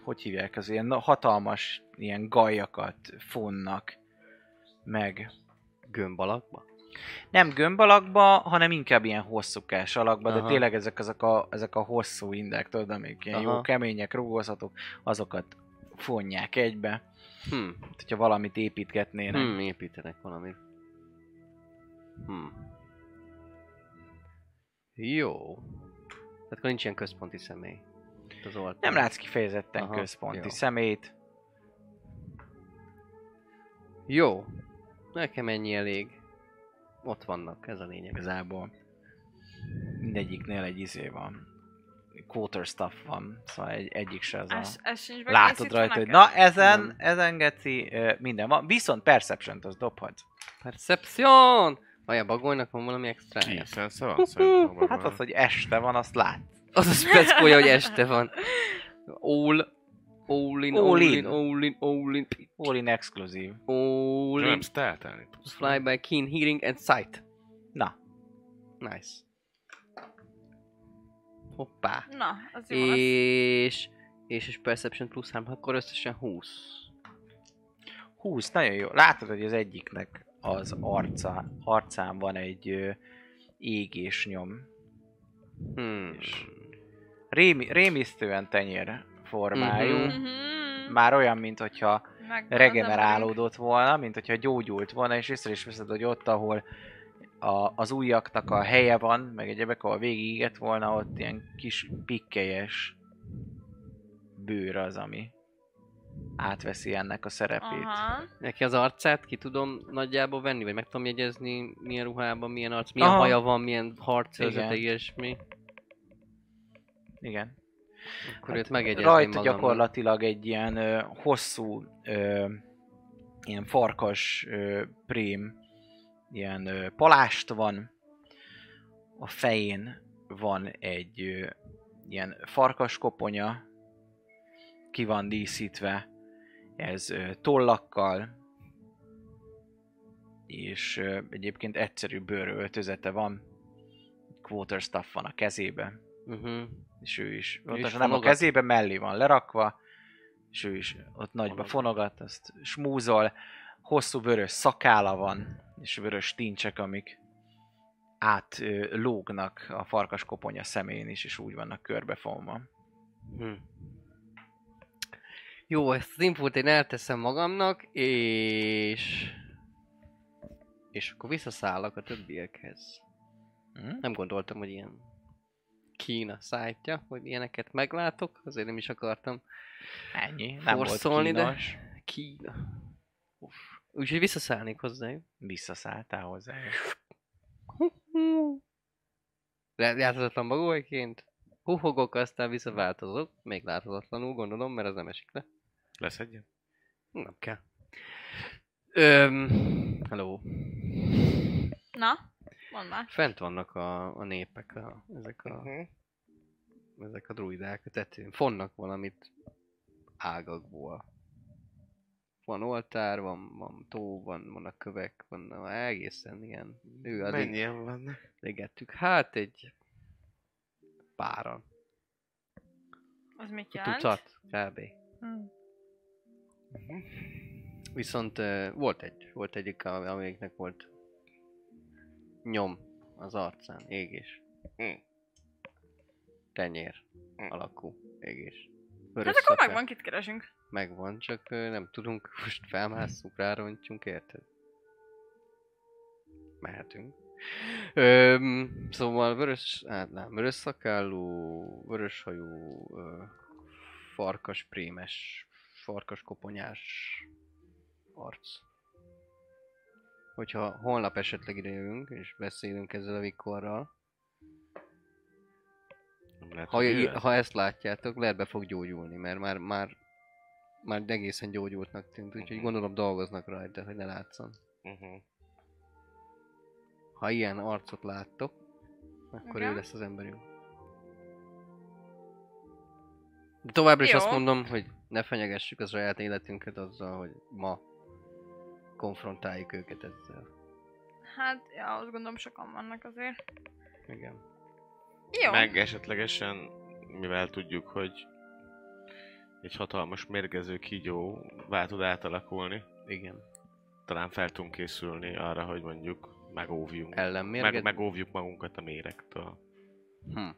hogy 0.09 0.21
hívják 0.21 0.57
az 0.57 0.69
ilyen 0.69 0.93
hatalmas 0.93 1.83
ilyen 1.97 2.29
gajakat 2.29 2.97
fonnak 3.19 3.98
meg. 4.89 5.31
gömb 5.91 6.21
alakba? 6.21 6.65
Nem 7.31 7.49
gömb 7.49 7.81
alakba, 7.81 8.39
hanem 8.39 8.71
inkább 8.71 9.05
ilyen 9.05 9.23
hosszúkás 9.23 9.97
alakba, 9.97 10.33
de 10.33 10.39
Aha. 10.39 10.49
tényleg 10.49 10.75
ezek, 10.75 10.99
ezek, 10.99 11.23
a, 11.23 11.47
ezek 11.51 11.75
a 11.75 11.81
hosszú 11.83 12.33
indek, 12.33 12.69
tudod, 12.69 12.91
amik 12.91 13.25
ilyen 13.25 13.41
jó 13.41 13.51
Aha. 13.51 13.61
kemények, 13.61 14.15
rugózhatók, 14.15 14.73
azokat 15.03 15.57
fonják 15.97 16.57
egybe. 16.57 17.03
Hm. 17.51 17.71
Tehát, 17.81 17.95
hogyha 17.97 18.17
valamit 18.17 18.57
építgetnének. 18.57 19.43
Hm, 19.43 19.59
építenek 19.59 20.17
valamit. 20.23 20.57
Hm. 22.27 22.47
Jó. 24.95 25.55
Tehát 26.49 26.51
akkor 26.51 26.69
nincs 26.69 26.85
ilyen 26.85 26.97
központi 26.97 27.39
személy. 27.39 27.79
Itt 28.29 28.45
Az. 28.45 28.77
Nem 28.81 28.95
látsz 28.95 29.17
kifejezetten 29.17 29.83
Aha, 29.83 29.95
központi 29.95 30.39
jó. 30.43 30.49
szemét. 30.49 31.15
Jó. 34.07 34.45
Nekem 35.19 35.49
ennyi 35.49 35.75
elég. 35.75 36.21
Ott 37.03 37.25
vannak, 37.25 37.69
ez 37.69 37.81
a 37.81 37.87
lényeg. 37.87 38.11
igazából. 38.11 38.71
Mindegyiknél 40.01 40.63
egy 40.63 40.79
izé 40.79 41.09
van. 41.09 41.47
Quarter 42.27 42.67
stuff 42.67 42.95
van, 43.07 43.43
szóval 43.47 43.71
egy, 43.73 43.89
egyik 43.89 44.23
se 44.23 44.41
az 44.41 44.51
a... 44.51 44.57
Ez, 44.57 44.79
ez 44.83 45.01
sincs 45.01 45.25
Látod 45.25 45.73
rajta, 45.73 45.95
hogy 45.95 46.07
na 46.07 46.33
ezen, 46.33 46.81
Nem. 46.81 46.95
ezen 46.99 47.39
geci, 47.39 47.93
minden 48.19 48.49
van. 48.49 48.67
Viszont 48.67 49.03
Perception-t 49.03 49.65
az 49.65 49.77
dobhatsz. 49.77 50.25
Perception! 50.63 51.79
Vajon 52.07 52.27
bagolnak 52.27 52.71
van 52.71 52.85
valami 52.85 53.09
extra? 53.09 53.41
Készen 53.41 53.89
szerintem. 53.89 54.47
abban 54.47 54.89
Hát 54.89 55.05
az, 55.05 55.17
hogy 55.17 55.31
este 55.31 55.79
van, 55.79 55.95
azt 55.95 56.15
lát. 56.15 56.41
Az 56.73 56.87
a 56.87 56.93
speckója, 56.93 57.55
hogy 57.55 57.69
este 57.69 58.07
van. 58.07 58.31
All, 59.21 59.69
all 60.29 60.63
in, 60.65 60.75
All 60.77 61.01
in. 61.01 61.27
all 61.27 61.63
in, 61.63 61.77
all 61.81 62.15
in, 62.15 62.27
All 62.57 62.75
in 62.77 62.87
exkluzív. 62.89 63.53
all 63.67 64.41
Nem 64.41 64.53
in. 64.53 64.61
stealthelni 64.61 65.27
tudsz. 65.31 65.53
Fly 65.53 65.79
by 65.79 65.99
keen 65.99 66.27
hearing 66.27 66.65
and 66.65 66.77
sight. 66.79 67.25
Na, 67.73 67.97
Nice. 68.79 69.27
Hoppá. 71.57 72.05
Na, 72.11 72.35
az 72.53 72.71
jó. 72.71 72.77
És, 72.77 73.89
és, 74.27 74.49
és 74.49 74.59
Perception 74.59 75.09
plusz 75.09 75.31
3, 75.31 75.53
akkor 75.53 75.75
összesen 75.75 76.15
20. 76.15 76.49
20, 78.17 78.51
nagyon 78.51 78.75
jó. 78.75 78.89
Látod, 78.93 79.29
hogy 79.29 79.45
az 79.45 79.53
egyiknek 79.53 80.27
az 80.41 80.77
arca, 80.81 81.45
arcán 81.65 82.19
van 82.19 82.37
egy 82.37 82.69
ö, 82.69 82.91
égés 83.59 84.27
nyom. 84.27 84.61
Hmm. 85.75 86.15
És 86.19 86.45
Rémi, 87.29 87.73
rémisztően 87.73 88.49
tenyér 88.51 89.05
formájú. 89.29 89.97
Mhm. 89.97 90.05
Mhm. 90.05 90.93
Már 90.93 91.15
olyan, 91.15 91.39
mint 91.39 91.61
hogyha 91.61 92.03
regenerálódott 92.49 93.55
volna, 93.55 93.97
mint 93.97 94.15
hogyha 94.15 94.35
gyógyult 94.35 94.93
volna, 94.93 95.17
és 95.17 95.29
észre 95.29 95.51
is 95.51 95.65
veszed, 95.65 95.89
hogy 95.89 96.05
ott, 96.05 96.29
ahol 96.29 96.63
a, 97.39 97.73
az 97.75 97.91
ujjaknak 97.91 98.51
a 98.51 98.63
helye 98.63 98.99
van, 98.99 99.21
meg 99.21 99.49
egyebek, 99.49 99.83
ahol 99.83 99.99
végigégett 99.99 100.57
volna, 100.57 100.95
ott 100.95 101.19
ilyen 101.19 101.43
kis 101.57 101.91
pikkelyes 102.05 102.97
bőr 104.37 104.77
az, 104.77 104.97
ami 104.97 105.31
átveszi 106.37 106.95
ennek 106.95 107.25
a 107.25 107.29
szerepét. 107.29 107.85
Aha. 107.85 108.23
Neki 108.39 108.65
az 108.65 108.75
arcát 108.75 109.25
ki 109.25 109.37
tudom 109.37 109.81
nagyjából 109.91 110.41
venni, 110.41 110.65
vagy 110.65 110.75
meg 110.75 110.85
tudom 110.85 111.07
jegyezni, 111.07 111.75
milyen 111.81 112.05
ruhában, 112.05 112.51
milyen 112.51 112.73
arc, 112.73 112.93
milyen 112.93 113.09
Aha. 113.09 113.19
haja 113.19 113.41
van, 113.41 113.61
milyen 113.61 113.95
harcőrzete, 113.99 114.67
Igen. 114.67 114.79
ilyesmi. 114.79 115.37
Igen. 117.21 117.58
Akkor 118.37 118.49
Hát 118.49 118.57
őt 118.57 118.71
megjegyezném 118.71 119.07
Rajta 119.13 119.29
magamnak. 119.29 119.55
gyakorlatilag 119.55 120.23
egy 120.23 120.47
ilyen 120.47 120.77
ö, 120.77 121.03
hosszú, 121.23 121.83
ö, 122.03 122.47
ilyen 123.47 123.65
farkas 123.65 124.47
ö, 124.49 124.83
prém, 125.07 125.59
ilyen 126.31 126.67
ö, 126.67 126.89
palást 126.97 127.49
van. 127.49 127.91
A 129.19 129.27
fején 129.27 130.03
van 130.29 130.67
egy 130.79 131.21
ö, 131.21 131.47
ilyen 132.09 132.37
farkas 132.45 132.99
koponya, 132.99 133.63
ki 134.91 135.05
van 135.05 135.29
díszítve, 135.29 136.09
ez 136.77 137.11
ö, 137.11 137.35
tollakkal, 137.41 138.37
és 140.47 140.97
ö, 140.97 141.21
egyébként 141.31 141.77
egyszerű 141.77 142.21
bőröltözete 142.21 143.11
van, 143.11 143.43
quarterstaff 144.43 145.13
van 145.13 145.25
a 145.25 145.33
kezében 145.35 146.07
Uh-huh. 146.27 146.63
És 147.01 147.19
ő 147.19 147.35
is, 147.35 147.63
Ő 147.67 147.73
ott 147.73 147.79
is 147.79 147.93
nem 147.93 148.13
a 148.13 148.19
kezébe, 148.19 148.61
mellé 148.61 148.97
van 148.97 149.17
lerakva, 149.17 149.81
és 150.51 150.65
ő 150.65 150.77
is 150.77 150.97
ott 151.17 151.33
nagyba 151.33 151.65
Fonogat. 151.65 152.21
azt 152.21 152.53
smúzol, 152.63 153.33
hosszú 153.81 154.21
vörös 154.21 154.51
szakála 154.51 155.17
van, 155.17 155.63
és 155.81 155.97
vörös 155.97 156.35
tincsek, 156.35 156.79
amik 156.79 157.19
át 158.19 158.63
lógnak 158.91 159.67
a 159.69 159.85
farkas 159.85 160.25
koponya 160.25 160.65
szemén 160.65 161.09
is, 161.09 161.25
és 161.25 161.39
úgy 161.39 161.55
vannak 161.55 161.83
körbefonva. 161.83 162.61
Hm. 163.37 163.53
Jó, 165.67 165.93
ezt 165.93 166.13
az 166.17 166.23
infót 166.23 166.57
én 166.57 166.67
elteszem 166.67 167.19
magamnak, 167.19 167.83
és... 167.93 169.33
És 170.91 171.11
akkor 171.11 171.29
visszaszállok 171.29 171.97
a 171.97 172.03
többiekhez. 172.03 173.03
Hm? 173.73 173.99
Nem 174.01 174.13
gondoltam, 174.13 174.59
hogy 174.59 174.69
ilyen 174.69 175.08
Kína 176.05 176.37
szájtja, 176.41 177.05
hogy 177.09 177.27
ilyeneket 177.27 177.73
meglátok, 177.73 178.41
azért 178.45 178.67
nem 178.67 178.77
is 178.77 178.89
akartam 178.89 179.43
Ennyi, 180.15 180.53
nem 180.55 180.77
volt 180.77 180.89
forszolni, 180.89 181.31
de 181.33 181.45
kínos. 181.45 181.77
Kína. 182.05 182.55
Uff. 183.39 183.55
Úgyhogy 183.91 184.19
visszaszállnék 184.19 184.81
hozzájuk. 184.81 185.25
Visszaszálltál 185.39 186.23
hozzá. 186.23 186.55
Le- 189.77 189.93
Láthatatlan 189.93 190.49
bagolyként. 190.49 191.25
Huhogok, 191.63 192.15
aztán 192.15 192.51
visszaváltozok. 192.51 193.33
Még 193.43 193.65
láthatatlanul 193.65 194.35
gondolom, 194.35 194.73
mert 194.73 194.89
az 194.89 194.95
nem 194.95 195.09
esik 195.09 195.33
le. 195.33 195.45
Lesz 195.99 196.19
egy? 196.19 196.41
Nem 197.11 197.37
kell. 197.39 197.59
Öm, 198.91 200.01
hello. 200.09 200.41
Na, 201.91 202.33
mondd 202.71 202.89
már. 202.89 203.05
Fent 203.09 203.39
vannak 203.39 203.75
a, 203.75 204.17
a 204.17 204.25
népek, 204.25 204.77
a, 204.77 205.05
ezek 205.15 205.45
a, 205.45 205.51
Uh-huh. 205.55 205.89
ezek 206.99 207.29
a 207.29 207.33
druidák 207.33 207.83
a 207.87 207.91
tetőn. 207.91 208.31
Fonnak 208.33 208.75
valamit 208.75 209.33
ágakból. 210.17 211.05
Van 212.45 212.63
oltár, 212.63 213.21
van, 213.21 213.57
van 213.59 213.87
tó, 213.89 214.23
van, 214.23 214.53
vannak 214.53 214.79
kövek, 214.79 215.25
van 215.29 215.67
egészen 215.69 216.43
ilyen. 216.43 216.81
Ő 217.03 217.25
addig 217.25 217.45
Mennyien 217.47 217.85
vannak? 217.85 218.17
légettük. 218.41 218.91
Hát 218.91 219.37
egy 219.37 219.73
páran. 221.17 221.65
Az 223.37 223.51
mit 223.51 223.75
jelent? 223.75 223.95
Tucat, 223.97 224.41
kb. 224.51 224.81
Hm. 225.21 225.45
Viszont 227.95 228.39
uh, 228.39 228.73
volt 228.75 229.03
egy, 229.03 229.31
volt 229.33 229.57
egyik, 229.57 229.85
am- 229.85 230.07
amelyiknek 230.07 230.57
volt 230.57 230.89
nyom 232.51 232.79
az 233.17 233.35
arcán, 233.35 233.85
égés. 233.89 234.43
Mm. 234.83 234.93
Tenyér 236.53 237.07
Mm. 237.43 237.51
alakú 237.51 237.97
égés. 238.21 238.55
Hát 238.65 239.13
Vörös 239.15 239.33
akkor 239.33 239.43
szakál. 239.43 239.67
megvan, 239.67 239.87
kit 239.87 240.01
keresünk. 240.03 240.45
Megvan, 240.71 241.19
csak 241.19 241.49
nem 241.49 241.89
tudunk, 241.93 242.29
most 242.45 242.67
felmásszunk, 242.69 243.37
rárontjunk, 243.37 244.05
érted? 244.05 244.43
Mehetünk. 246.61 247.15
Öm, 247.95 248.89
szóval 248.91 249.35
vörös, 249.37 249.85
hát 249.89 250.11
nem, 250.11 250.35
vörös 250.35 250.55
szakállú, 250.55 251.63
vörös 251.87 252.23
hajú, 252.23 252.87
ö, 252.97 253.23
farkas 254.15 254.67
prémes, 254.71 255.47
farkas 255.85 256.21
koponyás 256.21 256.81
arc. 258.15 258.49
Hogyha 260.39 260.79
holnap 260.83 261.17
esetleg 261.17 261.57
idejövünk, 261.57 262.11
és 262.11 262.35
beszélünk 262.39 262.93
ezzel 262.93 263.15
a 263.15 263.21
Vikorral, 263.21 263.91
lehet, 266.51 266.69
ha, 266.69 267.19
ha 267.21 267.35
ezt 267.35 267.53
látjátok, 267.53 268.17
lehet 268.17 268.37
be 268.37 268.45
fog 268.45 268.65
gyógyulni, 268.65 269.17
mert 269.17 269.39
már, 269.39 269.57
már, 269.57 269.97
már 270.83 271.03
egészen 271.07 271.51
gyógyultnak 271.51 272.11
tűnt, 272.13 272.35
úgyhogy 272.35 272.57
Mhm. 272.57 272.65
gondolom 272.65 272.95
dolgoznak 272.95 273.49
rajta, 273.49 273.85
hogy 273.85 273.97
ne 273.97 274.05
látszon. 274.05 274.51
Uh-huh. 274.83 275.23
Ha 277.15 277.31
ilyen 277.31 277.59
arcot 277.59 278.03
láttok, 278.03 278.53
akkor 279.31 279.61
Igen. 279.61 279.73
ő 279.73 279.75
lesz 279.75 279.93
az 279.93 280.01
emberünk. 280.01 280.43
De 283.63 283.73
továbbra 283.73 284.05
is 284.05 284.13
Jó. 284.13 284.19
azt 284.19 284.31
mondom, 284.31 284.67
hogy 284.67 284.87
ne 285.09 285.23
fenyegessük 285.23 285.81
az 285.81 285.91
saját 285.91 286.19
életünket 286.19 286.77
azzal, 286.77 287.19
hogy 287.19 287.31
ma 287.51 287.81
konfrontáljuk 288.99 289.73
őket 289.73 290.05
ezzel. 290.05 290.47
Hát, 291.37 291.63
ja, 291.77 291.97
azt 291.97 292.11
gondolom 292.11 292.37
sokan 292.37 292.73
vannak 292.73 293.05
azért. 293.05 293.53
Igen. 294.09 294.35
Jó. 295.45 295.51
Meg 295.51 295.77
esetlegesen, 295.77 296.57
mivel 297.07 297.51
tudjuk, 297.51 297.87
hogy 297.87 298.27
egy 299.63 299.75
hatalmas 299.75 300.27
mérgező 300.27 300.77
kígyó 300.77 301.39
vál 301.69 301.87
tud 301.87 302.03
átalakulni, 302.03 302.83
Igen. 303.07 303.41
talán 304.05 304.31
fel 304.31 304.51
tudunk 304.51 304.75
készülni 304.75 305.37
arra, 305.37 305.65
hogy 305.65 305.83
mondjuk 305.83 306.37
megóvjunk. 306.55 307.17
Ellenmérget? 307.17 307.73
Meg, 307.73 307.83
megóvjuk 307.83 308.33
magunkat 308.33 308.77
a 308.77 308.81
méregtől. 308.81 309.59
Hm. 310.35 310.49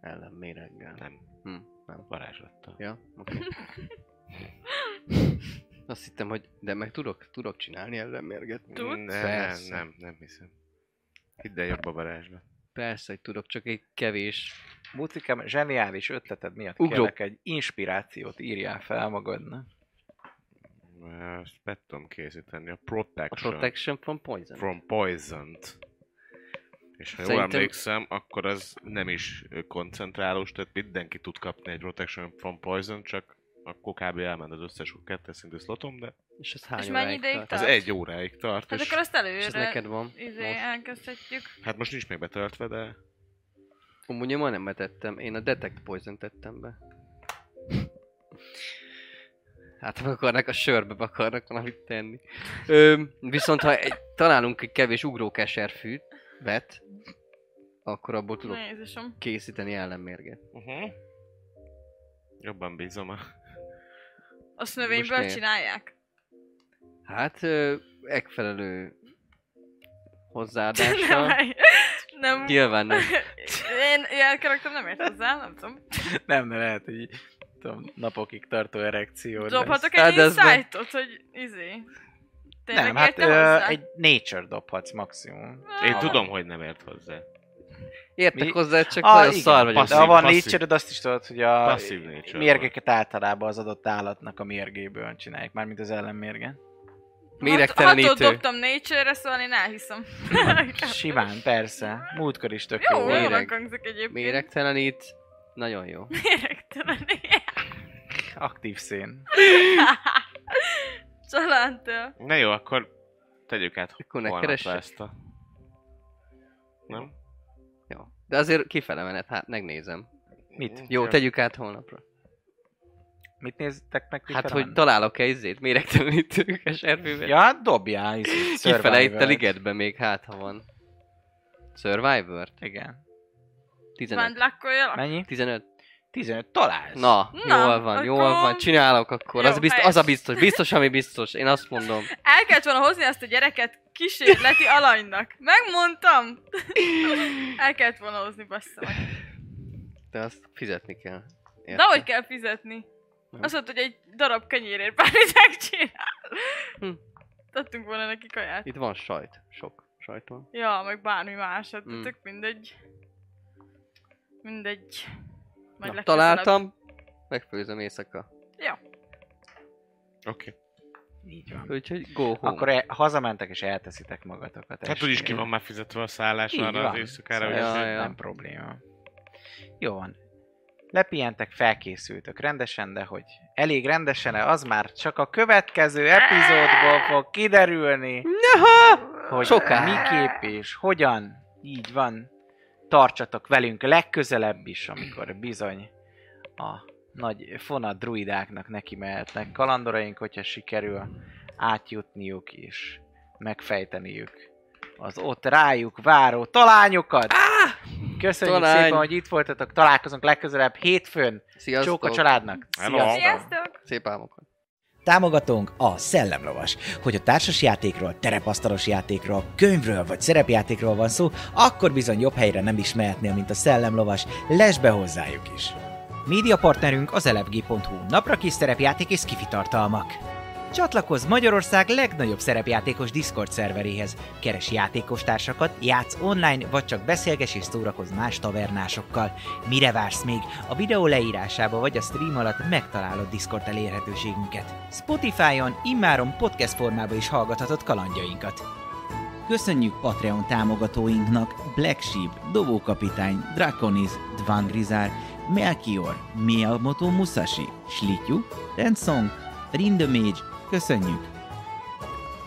Ellenméreggel. 0.00 0.94
Nem, 0.98 1.18
Hm. 1.42 1.56
Nem. 1.86 2.04
varázslattal. 2.08 2.74
Ja, 2.78 2.98
oké. 3.16 3.38
Azt 5.88 6.04
hittem, 6.04 6.28
hogy 6.28 6.48
de 6.60 6.74
meg 6.74 6.90
tudok, 6.90 7.30
tudok 7.30 7.56
csinálni 7.56 7.96
ellenmérget. 7.98 8.62
Tudsz? 8.62 8.88
Nem, 8.88 8.98
nem, 9.04 9.20
Persze. 9.22 9.74
nem, 9.74 9.94
nem 9.98 10.16
hiszem. 10.18 10.50
Hidd 11.36 11.58
el 11.60 11.66
jobb 11.66 11.84
a 11.86 11.92
varázslat. 11.92 12.42
Persze, 12.72 13.12
hogy 13.12 13.20
tudok, 13.20 13.46
csak 13.46 13.66
egy 13.66 13.82
kevés. 13.94 14.52
Bucikám, 14.96 15.46
zseniális 15.46 16.08
ötleted 16.08 16.54
miatt 16.56 16.78
Ugrok. 16.80 16.90
kérlek 16.94 17.18
egy 17.20 17.38
inspirációt 17.42 18.40
írjál 18.40 18.80
fel 18.80 19.08
magadnak. 19.08 19.66
Ezt 21.42 21.54
be 21.64 21.78
tudom 21.86 22.06
készíteni. 22.08 22.70
A 22.70 22.72
A 22.72 22.78
protection, 22.84 23.52
protection 23.52 23.98
from 23.98 24.20
poison. 24.20 24.56
from 24.56 24.86
poison-t. 24.86 25.78
És 26.96 27.14
ha 27.14 27.22
jól 27.22 27.30
Szerintem- 27.30 27.54
emlékszem, 27.60 28.06
akkor 28.08 28.46
az 28.46 28.74
nem 28.82 29.08
is 29.08 29.44
ö, 29.48 29.62
koncentrálós, 29.62 30.52
tehát 30.52 30.70
mindenki 30.74 31.18
tud 31.18 31.38
kapni 31.38 31.72
egy 31.72 31.78
protection 31.78 32.32
from 32.36 32.60
poison, 32.60 33.02
csak 33.02 33.36
akkor 33.68 33.92
kb. 33.94 34.18
elment 34.18 34.52
az 34.52 34.60
összes 34.60 34.94
kettes 35.04 35.36
szintű 35.36 35.58
slotom, 35.58 35.98
de 35.98 36.14
És 36.38 36.54
ez 36.54 36.64
hány 36.64 36.78
És 36.80 36.86
mennyi 36.88 37.04
óráig 37.04 37.18
ideig 37.18 37.34
tart? 37.36 37.52
az 37.52 37.58
tart? 37.60 37.70
egy 37.72 37.90
óráig 37.92 38.36
tart, 38.36 38.70
Hát 38.70 38.80
és 38.80 38.86
akkor 38.86 38.98
azt 38.98 39.14
És 39.14 39.18
előre 39.20 39.44
ez 39.44 39.52
neked 39.52 39.86
van? 39.86 40.12
izé, 40.16 40.46
Most? 40.46 40.58
elkezdhetjük. 40.58 41.42
hát 41.62 41.76
most 41.76 41.90
nincs 41.90 42.08
még 42.08 42.18
betöltve, 42.18 42.66
de 42.66 42.96
Amúgy 44.06 44.30
én 44.30 44.38
majdnem 44.38 44.64
betettem. 44.64 45.18
Én 45.18 45.34
a 45.34 45.40
detect 45.40 45.80
poison 45.82 46.18
tettem 46.18 46.60
be. 46.60 46.78
Hát 49.80 49.98
ha 49.98 50.10
akarnak 50.10 50.48
a 50.48 50.52
sörbe, 50.52 50.94
be 50.94 51.04
akarnak 51.04 51.48
valamit 51.48 51.76
tenni. 51.76 52.20
Ö, 52.66 53.02
viszont 53.20 53.60
ha 53.60 53.76
egy, 53.76 53.94
találunk 54.14 54.60
egy 54.62 54.72
kevés 54.72 55.04
ugrókeserfűt, 55.04 56.02
vet, 56.40 56.82
akkor 57.82 58.14
abból 58.14 58.36
tudok 58.36 58.56
Jézusom. 58.56 59.14
készíteni 59.18 59.74
ellenmérget. 59.74 60.38
uh-huh. 60.52 60.90
jobban 62.40 62.76
bízom 62.76 63.08
a... 63.08 63.18
Azt 64.58 64.76
növényből 64.76 65.18
miért? 65.18 65.34
csinálják? 65.34 65.96
Hát, 67.04 67.42
ö, 67.42 67.76
megfelelő 68.00 68.92
hozzáadással. 70.32 71.26
nem, 71.26 71.52
nem. 72.20 72.44
Nyilván 72.44 72.86
nem. 72.86 72.98
Én 73.92 74.04
ilyen 74.10 74.38
karakter 74.40 74.72
nem 74.72 74.86
ért 74.86 75.02
hozzá, 75.08 75.36
nem 75.36 75.54
tudom. 75.54 75.78
Nem, 76.26 76.48
de 76.48 76.56
lehet, 76.56 76.84
hogy 76.84 77.08
tudom, 77.60 77.84
napokig 77.94 78.46
tartó 78.48 78.78
erekció 78.78 79.42
lesz. 79.42 79.50
Dobhatok 79.50 79.94
Hát 79.94 80.10
egy 80.12 80.18
ez 80.18 80.34
be- 80.36 80.42
insight-ot, 80.44 80.90
hogy 80.90 81.24
izé. 81.32 81.82
Tényleg 82.64 82.84
Nem, 82.84 82.96
hát 82.96 83.18
ö, 83.18 83.22
hozzá? 83.22 83.66
egy 83.68 83.80
nature 83.96 84.46
dobhatsz 84.46 84.92
maximum. 84.92 85.64
Én 85.84 85.92
Ah, 85.92 86.00
tudom, 86.00 86.26
hogy 86.28 86.46
nem 86.46 86.62
ért 86.62 86.82
hozzá. 86.82 87.18
Értek 88.18 88.44
Mi? 88.44 88.50
hozzá, 88.50 88.82
csak 88.82 89.04
Ah, 89.04 89.14
nagyon 89.14 89.30
igen, 89.30 89.42
szar 89.42 89.64
vagyok. 89.64 89.74
De 89.74 89.80
passzív, 89.80 89.96
ha 89.96 90.06
van 90.06 90.22
nature 90.22 90.74
azt 90.74 90.90
is 90.90 91.00
tudod, 91.00 91.26
hogy 91.26 91.42
a 91.42 91.78
mérgeket 92.32 92.88
általában 92.88 93.48
az 93.48 93.58
adott 93.58 93.86
állatnak 93.86 94.40
a 94.40 94.44
mérgéből 94.44 95.16
csinálják, 95.16 95.52
mármint 95.52 95.80
az 95.80 95.90
ellenmérgen. 95.90 96.58
Méregtelenítő. 97.38 98.06
Hatot 98.08 98.30
dobtam 98.30 98.54
nature-re, 98.54 99.14
szóval 99.14 99.40
én 99.40 99.52
elhiszem. 99.52 100.04
Simán, 101.00 101.40
persze. 101.42 101.98
Múltkor 102.16 102.52
is 102.52 102.66
tök 102.66 102.82
Jó, 102.90 102.98
jó. 102.98 103.06
Méreg. 103.06 103.48
hangzik 103.50 103.80
egyébként. 103.82 104.12
Méregtelenít. 104.12 105.04
Nagyon 105.54 105.86
jó. 105.86 106.06
Méregtelen. 106.08 107.06
Aktív 108.48 108.76
szén. 108.76 109.22
Családtől. 111.30 112.14
Na 112.18 112.34
jó, 112.34 112.50
akkor 112.50 112.88
tegyük 113.46 113.76
át 113.76 113.94
Akkor 113.96 114.22
ne 114.22 114.74
ezt 114.74 115.00
a... 115.00 115.12
Nem? 116.86 117.17
Jó. 118.28 118.36
De 118.36 118.36
azért 118.36 118.66
kifele 118.66 119.02
menet, 119.02 119.26
hát 119.26 119.46
megnézem. 119.46 120.06
Mit? 120.48 120.82
Jó, 120.88 121.06
tegyük 121.06 121.38
át 121.38 121.54
holnapra. 121.56 121.98
Mit 123.38 123.56
néztek 123.56 124.10
meg? 124.10 124.22
Hát, 124.32 124.50
hogy 124.50 124.72
találok-e 124.72 125.24
izzét 125.24 125.60
méregtelenítő 125.60 126.42
keserfűvet? 126.64 127.28
Ja, 127.28 127.36
hát 127.36 127.62
dobjál, 127.62 128.18
izé, 128.18 128.52
Kifele 128.72 129.02
itt 129.02 129.20
a 129.20 129.24
ligetben 129.24 129.76
még 129.76 129.96
hát, 129.96 130.24
ha 130.24 130.36
van. 130.36 130.62
Survivor? 131.74 132.48
Igen. 132.60 132.96
15. 133.94 134.24
Vándlakkoljalak? 134.24 134.96
Mennyi? 134.96 135.24
15. 135.24 135.64
15 136.10 136.46
találsz. 136.46 136.94
Na, 136.94 137.30
Na, 137.46 137.64
jól 137.64 137.80
van, 137.80 138.04
jól 138.04 138.20
akkor- 138.20 138.40
van, 138.40 138.56
csinálok 138.56 139.10
akkor. 139.10 139.44
Jó, 139.44 139.50
az, 139.50 139.58
biztos, 139.58 139.84
az 139.84 139.96
a 139.96 140.02
biztos, 140.02 140.38
biztos, 140.38 140.72
ami 140.72 140.88
biztos. 140.88 141.34
Én 141.34 141.46
azt 141.46 141.70
mondom. 141.70 142.02
El 142.22 142.44
kellett 142.46 142.64
volna 142.64 142.80
hozni 142.80 143.04
azt 143.04 143.22
a 143.22 143.26
gyereket 143.26 143.78
kísérleti 143.98 144.64
alanynak. 144.64 145.34
Megmondtam! 145.38 146.26
El 147.66 147.74
kellett 147.74 147.98
volna 147.98 148.24
hozni, 148.24 148.44
bassza 148.44 148.80
meg. 148.84 148.94
De 150.10 150.18
azt 150.20 150.50
fizetni 150.54 150.96
kell. 150.96 151.18
De 151.64 151.70
Érted? 151.72 151.86
hogy 151.86 152.02
kell 152.02 152.24
fizetni? 152.24 152.86
Hm. 153.30 153.42
Azt 153.42 153.52
mondta, 153.52 153.72
hogy 153.72 153.82
egy 153.82 153.96
darab 154.16 154.46
kenyérért 154.46 154.94
bármit 154.94 155.32
megcsinál. 155.34 156.20
Hm. 156.78 156.90
Tettünk 157.52 157.86
volna 157.86 158.06
neki 158.06 158.26
kaját. 158.26 158.66
Itt 158.66 158.76
van 158.76 158.94
sajt. 158.94 159.40
Sok 159.50 159.84
sajt 159.98 160.28
van. 160.28 160.48
Ja, 160.52 160.82
meg 160.84 161.00
bármi 161.00 161.34
más, 161.34 161.70
hát 161.70 161.84
Mm. 161.84 162.02
tök 162.02 162.18
mindegy. 162.22 162.76
Mindegy. 164.42 165.06
Majd 165.78 165.94
Na, 165.94 166.02
találtam. 166.02 166.74
Megfőzöm 167.28 167.78
éjszaka. 167.78 168.28
Oké. 170.26 170.54
Így 171.28 171.52
van. 171.52 171.64
Úgyhogy 171.68 172.12
go 172.12 172.24
home. 172.24 172.38
Akkor 172.54 172.68
e- 172.68 172.84
hazamentek 172.88 173.48
és 173.48 173.62
elteszitek 173.62 174.24
magatokat. 174.24 174.86
Hát 174.86 175.02
úgyis 175.02 175.22
ki 175.22 175.32
van 175.32 175.48
már 175.48 175.60
fizetve 175.60 176.02
a 176.02 176.06
szállás 176.06 176.52
Így 176.52 176.60
arra 176.60 176.82
van. 176.82 176.90
az 176.90 176.96
éjszakára, 176.98 177.44
hogy 177.46 177.54
Szóval 177.54 177.78
Ja, 177.80 177.86
ez 177.86 177.94
ja. 177.94 178.00
nem 178.00 178.14
probléma. 178.14 178.76
Jó 179.78 179.94
van. 179.94 180.16
Lepihentek, 180.90 181.50
felkészültök 181.52 182.40
rendesen, 182.40 182.92
de 182.94 183.04
hogy 183.04 183.24
elég 183.54 183.86
rendesen 183.86 184.34
az 184.34 184.62
már 184.62 184.92
csak 184.92 185.18
a 185.18 185.26
következő 185.26 186.08
epizódból 186.08 187.00
fog 187.08 187.30
kiderülni, 187.30 188.22
hogy 189.28 189.46
Soká. 189.46 189.84
miképp 189.84 190.42
és 190.52 190.74
hogyan. 190.74 191.32
Így 191.62 191.92
van. 191.92 192.30
Tartsatok 192.88 193.46
velünk 193.46 193.82
legközelebb 193.82 194.66
is, 194.66 194.88
amikor 194.88 195.36
bizony 195.36 195.90
a 196.56 196.92
nagy 197.18 197.54
fonat 197.58 197.98
druidáknak 197.98 198.68
neki 198.68 198.96
mehetnek 198.96 199.52
kalandoraink, 199.52 200.18
hogyha 200.18 200.42
sikerül 200.42 201.02
átjutniuk 201.56 202.52
és 202.52 203.00
megfejteniük 203.38 204.30
az 204.96 205.18
ott 205.18 205.44
rájuk 205.44 206.02
váró 206.02 206.44
talányokat. 206.44 207.34
Köszönjük 208.18 208.58
Talány. 208.58 208.82
szépen, 208.82 208.98
hogy 208.98 209.12
itt 209.12 209.28
voltatok. 209.28 209.72
Találkozunk 209.72 210.24
legközelebb 210.24 210.74
hétfőn. 210.74 211.42
Sziasztok. 211.56 212.00
Csók 212.00 212.04
a 212.04 212.14
családnak. 212.14 212.66
Sziasztok! 212.70 213.10
Sziasztok! 213.10 213.80
Szép 213.84 214.06
álmokat. 214.06 214.44
Támogatónk 215.04 215.72
a 215.76 215.96
Szellemlovas. 215.98 216.76
Hogy 217.02 217.14
a 217.14 217.20
társasjátékról, 217.20 218.18
terepasztalos 218.18 218.86
játékról, 218.86 219.44
könyvről 219.56 220.04
vagy 220.04 220.20
szerepjátékról 220.20 220.94
van 220.94 221.08
szó, 221.08 221.30
akkor 221.54 221.92
bizony 221.92 222.20
jobb 222.20 222.34
helyre 222.34 222.60
nem 222.60 222.78
is 222.78 222.94
mehetnél, 222.94 223.34
mint 223.34 223.50
a 223.50 223.54
Szellemlovas. 223.54 224.26
Lesz 224.48 224.78
be 224.78 224.90
hozzájuk 224.90 225.42
is! 225.54 225.87
Média 226.28 226.56
partnerünk 226.56 227.12
az 227.12 227.26
elefg.hu, 227.26 227.96
napra 228.08 228.36
kis 228.36 228.52
szerepjáték 228.52 229.10
és 229.10 229.20
skifi 229.20 229.44
tartalmak. 229.50 230.12
Csatlakozz 230.72 231.24
Magyarország 231.24 231.88
legnagyobb 231.88 232.40
szerepjátékos 232.40 233.10
Discord 233.10 233.52
szerveréhez. 233.52 234.16
Keres 234.40 234.70
játékostársakat, 234.70 235.70
játsz 235.80 236.16
online, 236.20 236.66
vagy 236.70 236.84
csak 236.84 237.04
beszélges 237.04 237.54
és 237.54 237.64
szórakozz 237.64 238.10
más 238.10 238.38
tavernásokkal. 238.38 239.32
Mire 239.68 239.92
vársz 239.92 240.24
még? 240.24 240.40
A 240.68 240.74
videó 240.74 241.06
leírásába 241.06 241.78
vagy 241.78 241.96
a 241.96 242.00
stream 242.00 242.36
alatt 242.36 242.68
megtalálod 242.70 243.28
Discord 243.30 243.62
elérhetőségünket. 243.66 244.74
Spotify-on 244.90 245.74
immáron 245.82 246.36
podcast 246.36 246.74
formában 246.74 247.16
is 247.16 247.28
hallgathatod 247.28 247.82
kalandjainkat. 247.82 248.62
Köszönjük 249.48 250.00
Patreon 250.00 250.46
támogatóinknak 250.46 251.54
Black 251.74 252.00
Sheep, 252.00 252.52
Dobókapitány, 252.52 253.44
Draconis, 253.54 254.10
Dvangrizár, 254.36 255.10
Melchior, 255.54 256.16
Miyamoto 256.44 257.10
Musashi, 257.10 257.68
Slityu, 257.88 258.40
Rensong, 258.76 259.30
Rindemage, 259.70 260.38
köszönjük! 260.70 261.20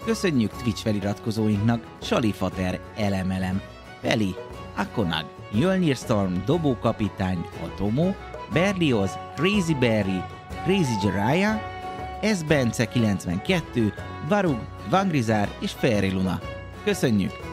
Köszönjük 0.05 0.51
Twitch 0.51 0.81
feliratkozóinknak 0.83 1.83
Salifater, 2.01 2.79
Elemelem, 2.95 3.61
Peli, 4.01 4.35
Akonag, 4.75 5.25
Jölnir 5.51 5.95
Storm, 5.95 6.33
Dobókapitány, 6.45 7.45
Atomo, 7.63 8.13
Berlioz, 8.53 9.11
Crazy 9.35 9.73
Berry, 9.73 10.23
Crazy 10.63 10.93
Jiraiya, 11.03 11.61
S. 12.21 12.43
Bence 12.43 12.85
92, 12.85 13.93
Varug, 14.27 14.59
Vangrizár 14.89 15.49
és 15.59 15.71
Fairy 15.71 16.11
Luna. 16.11 16.39
Köszönjük! 16.83 17.50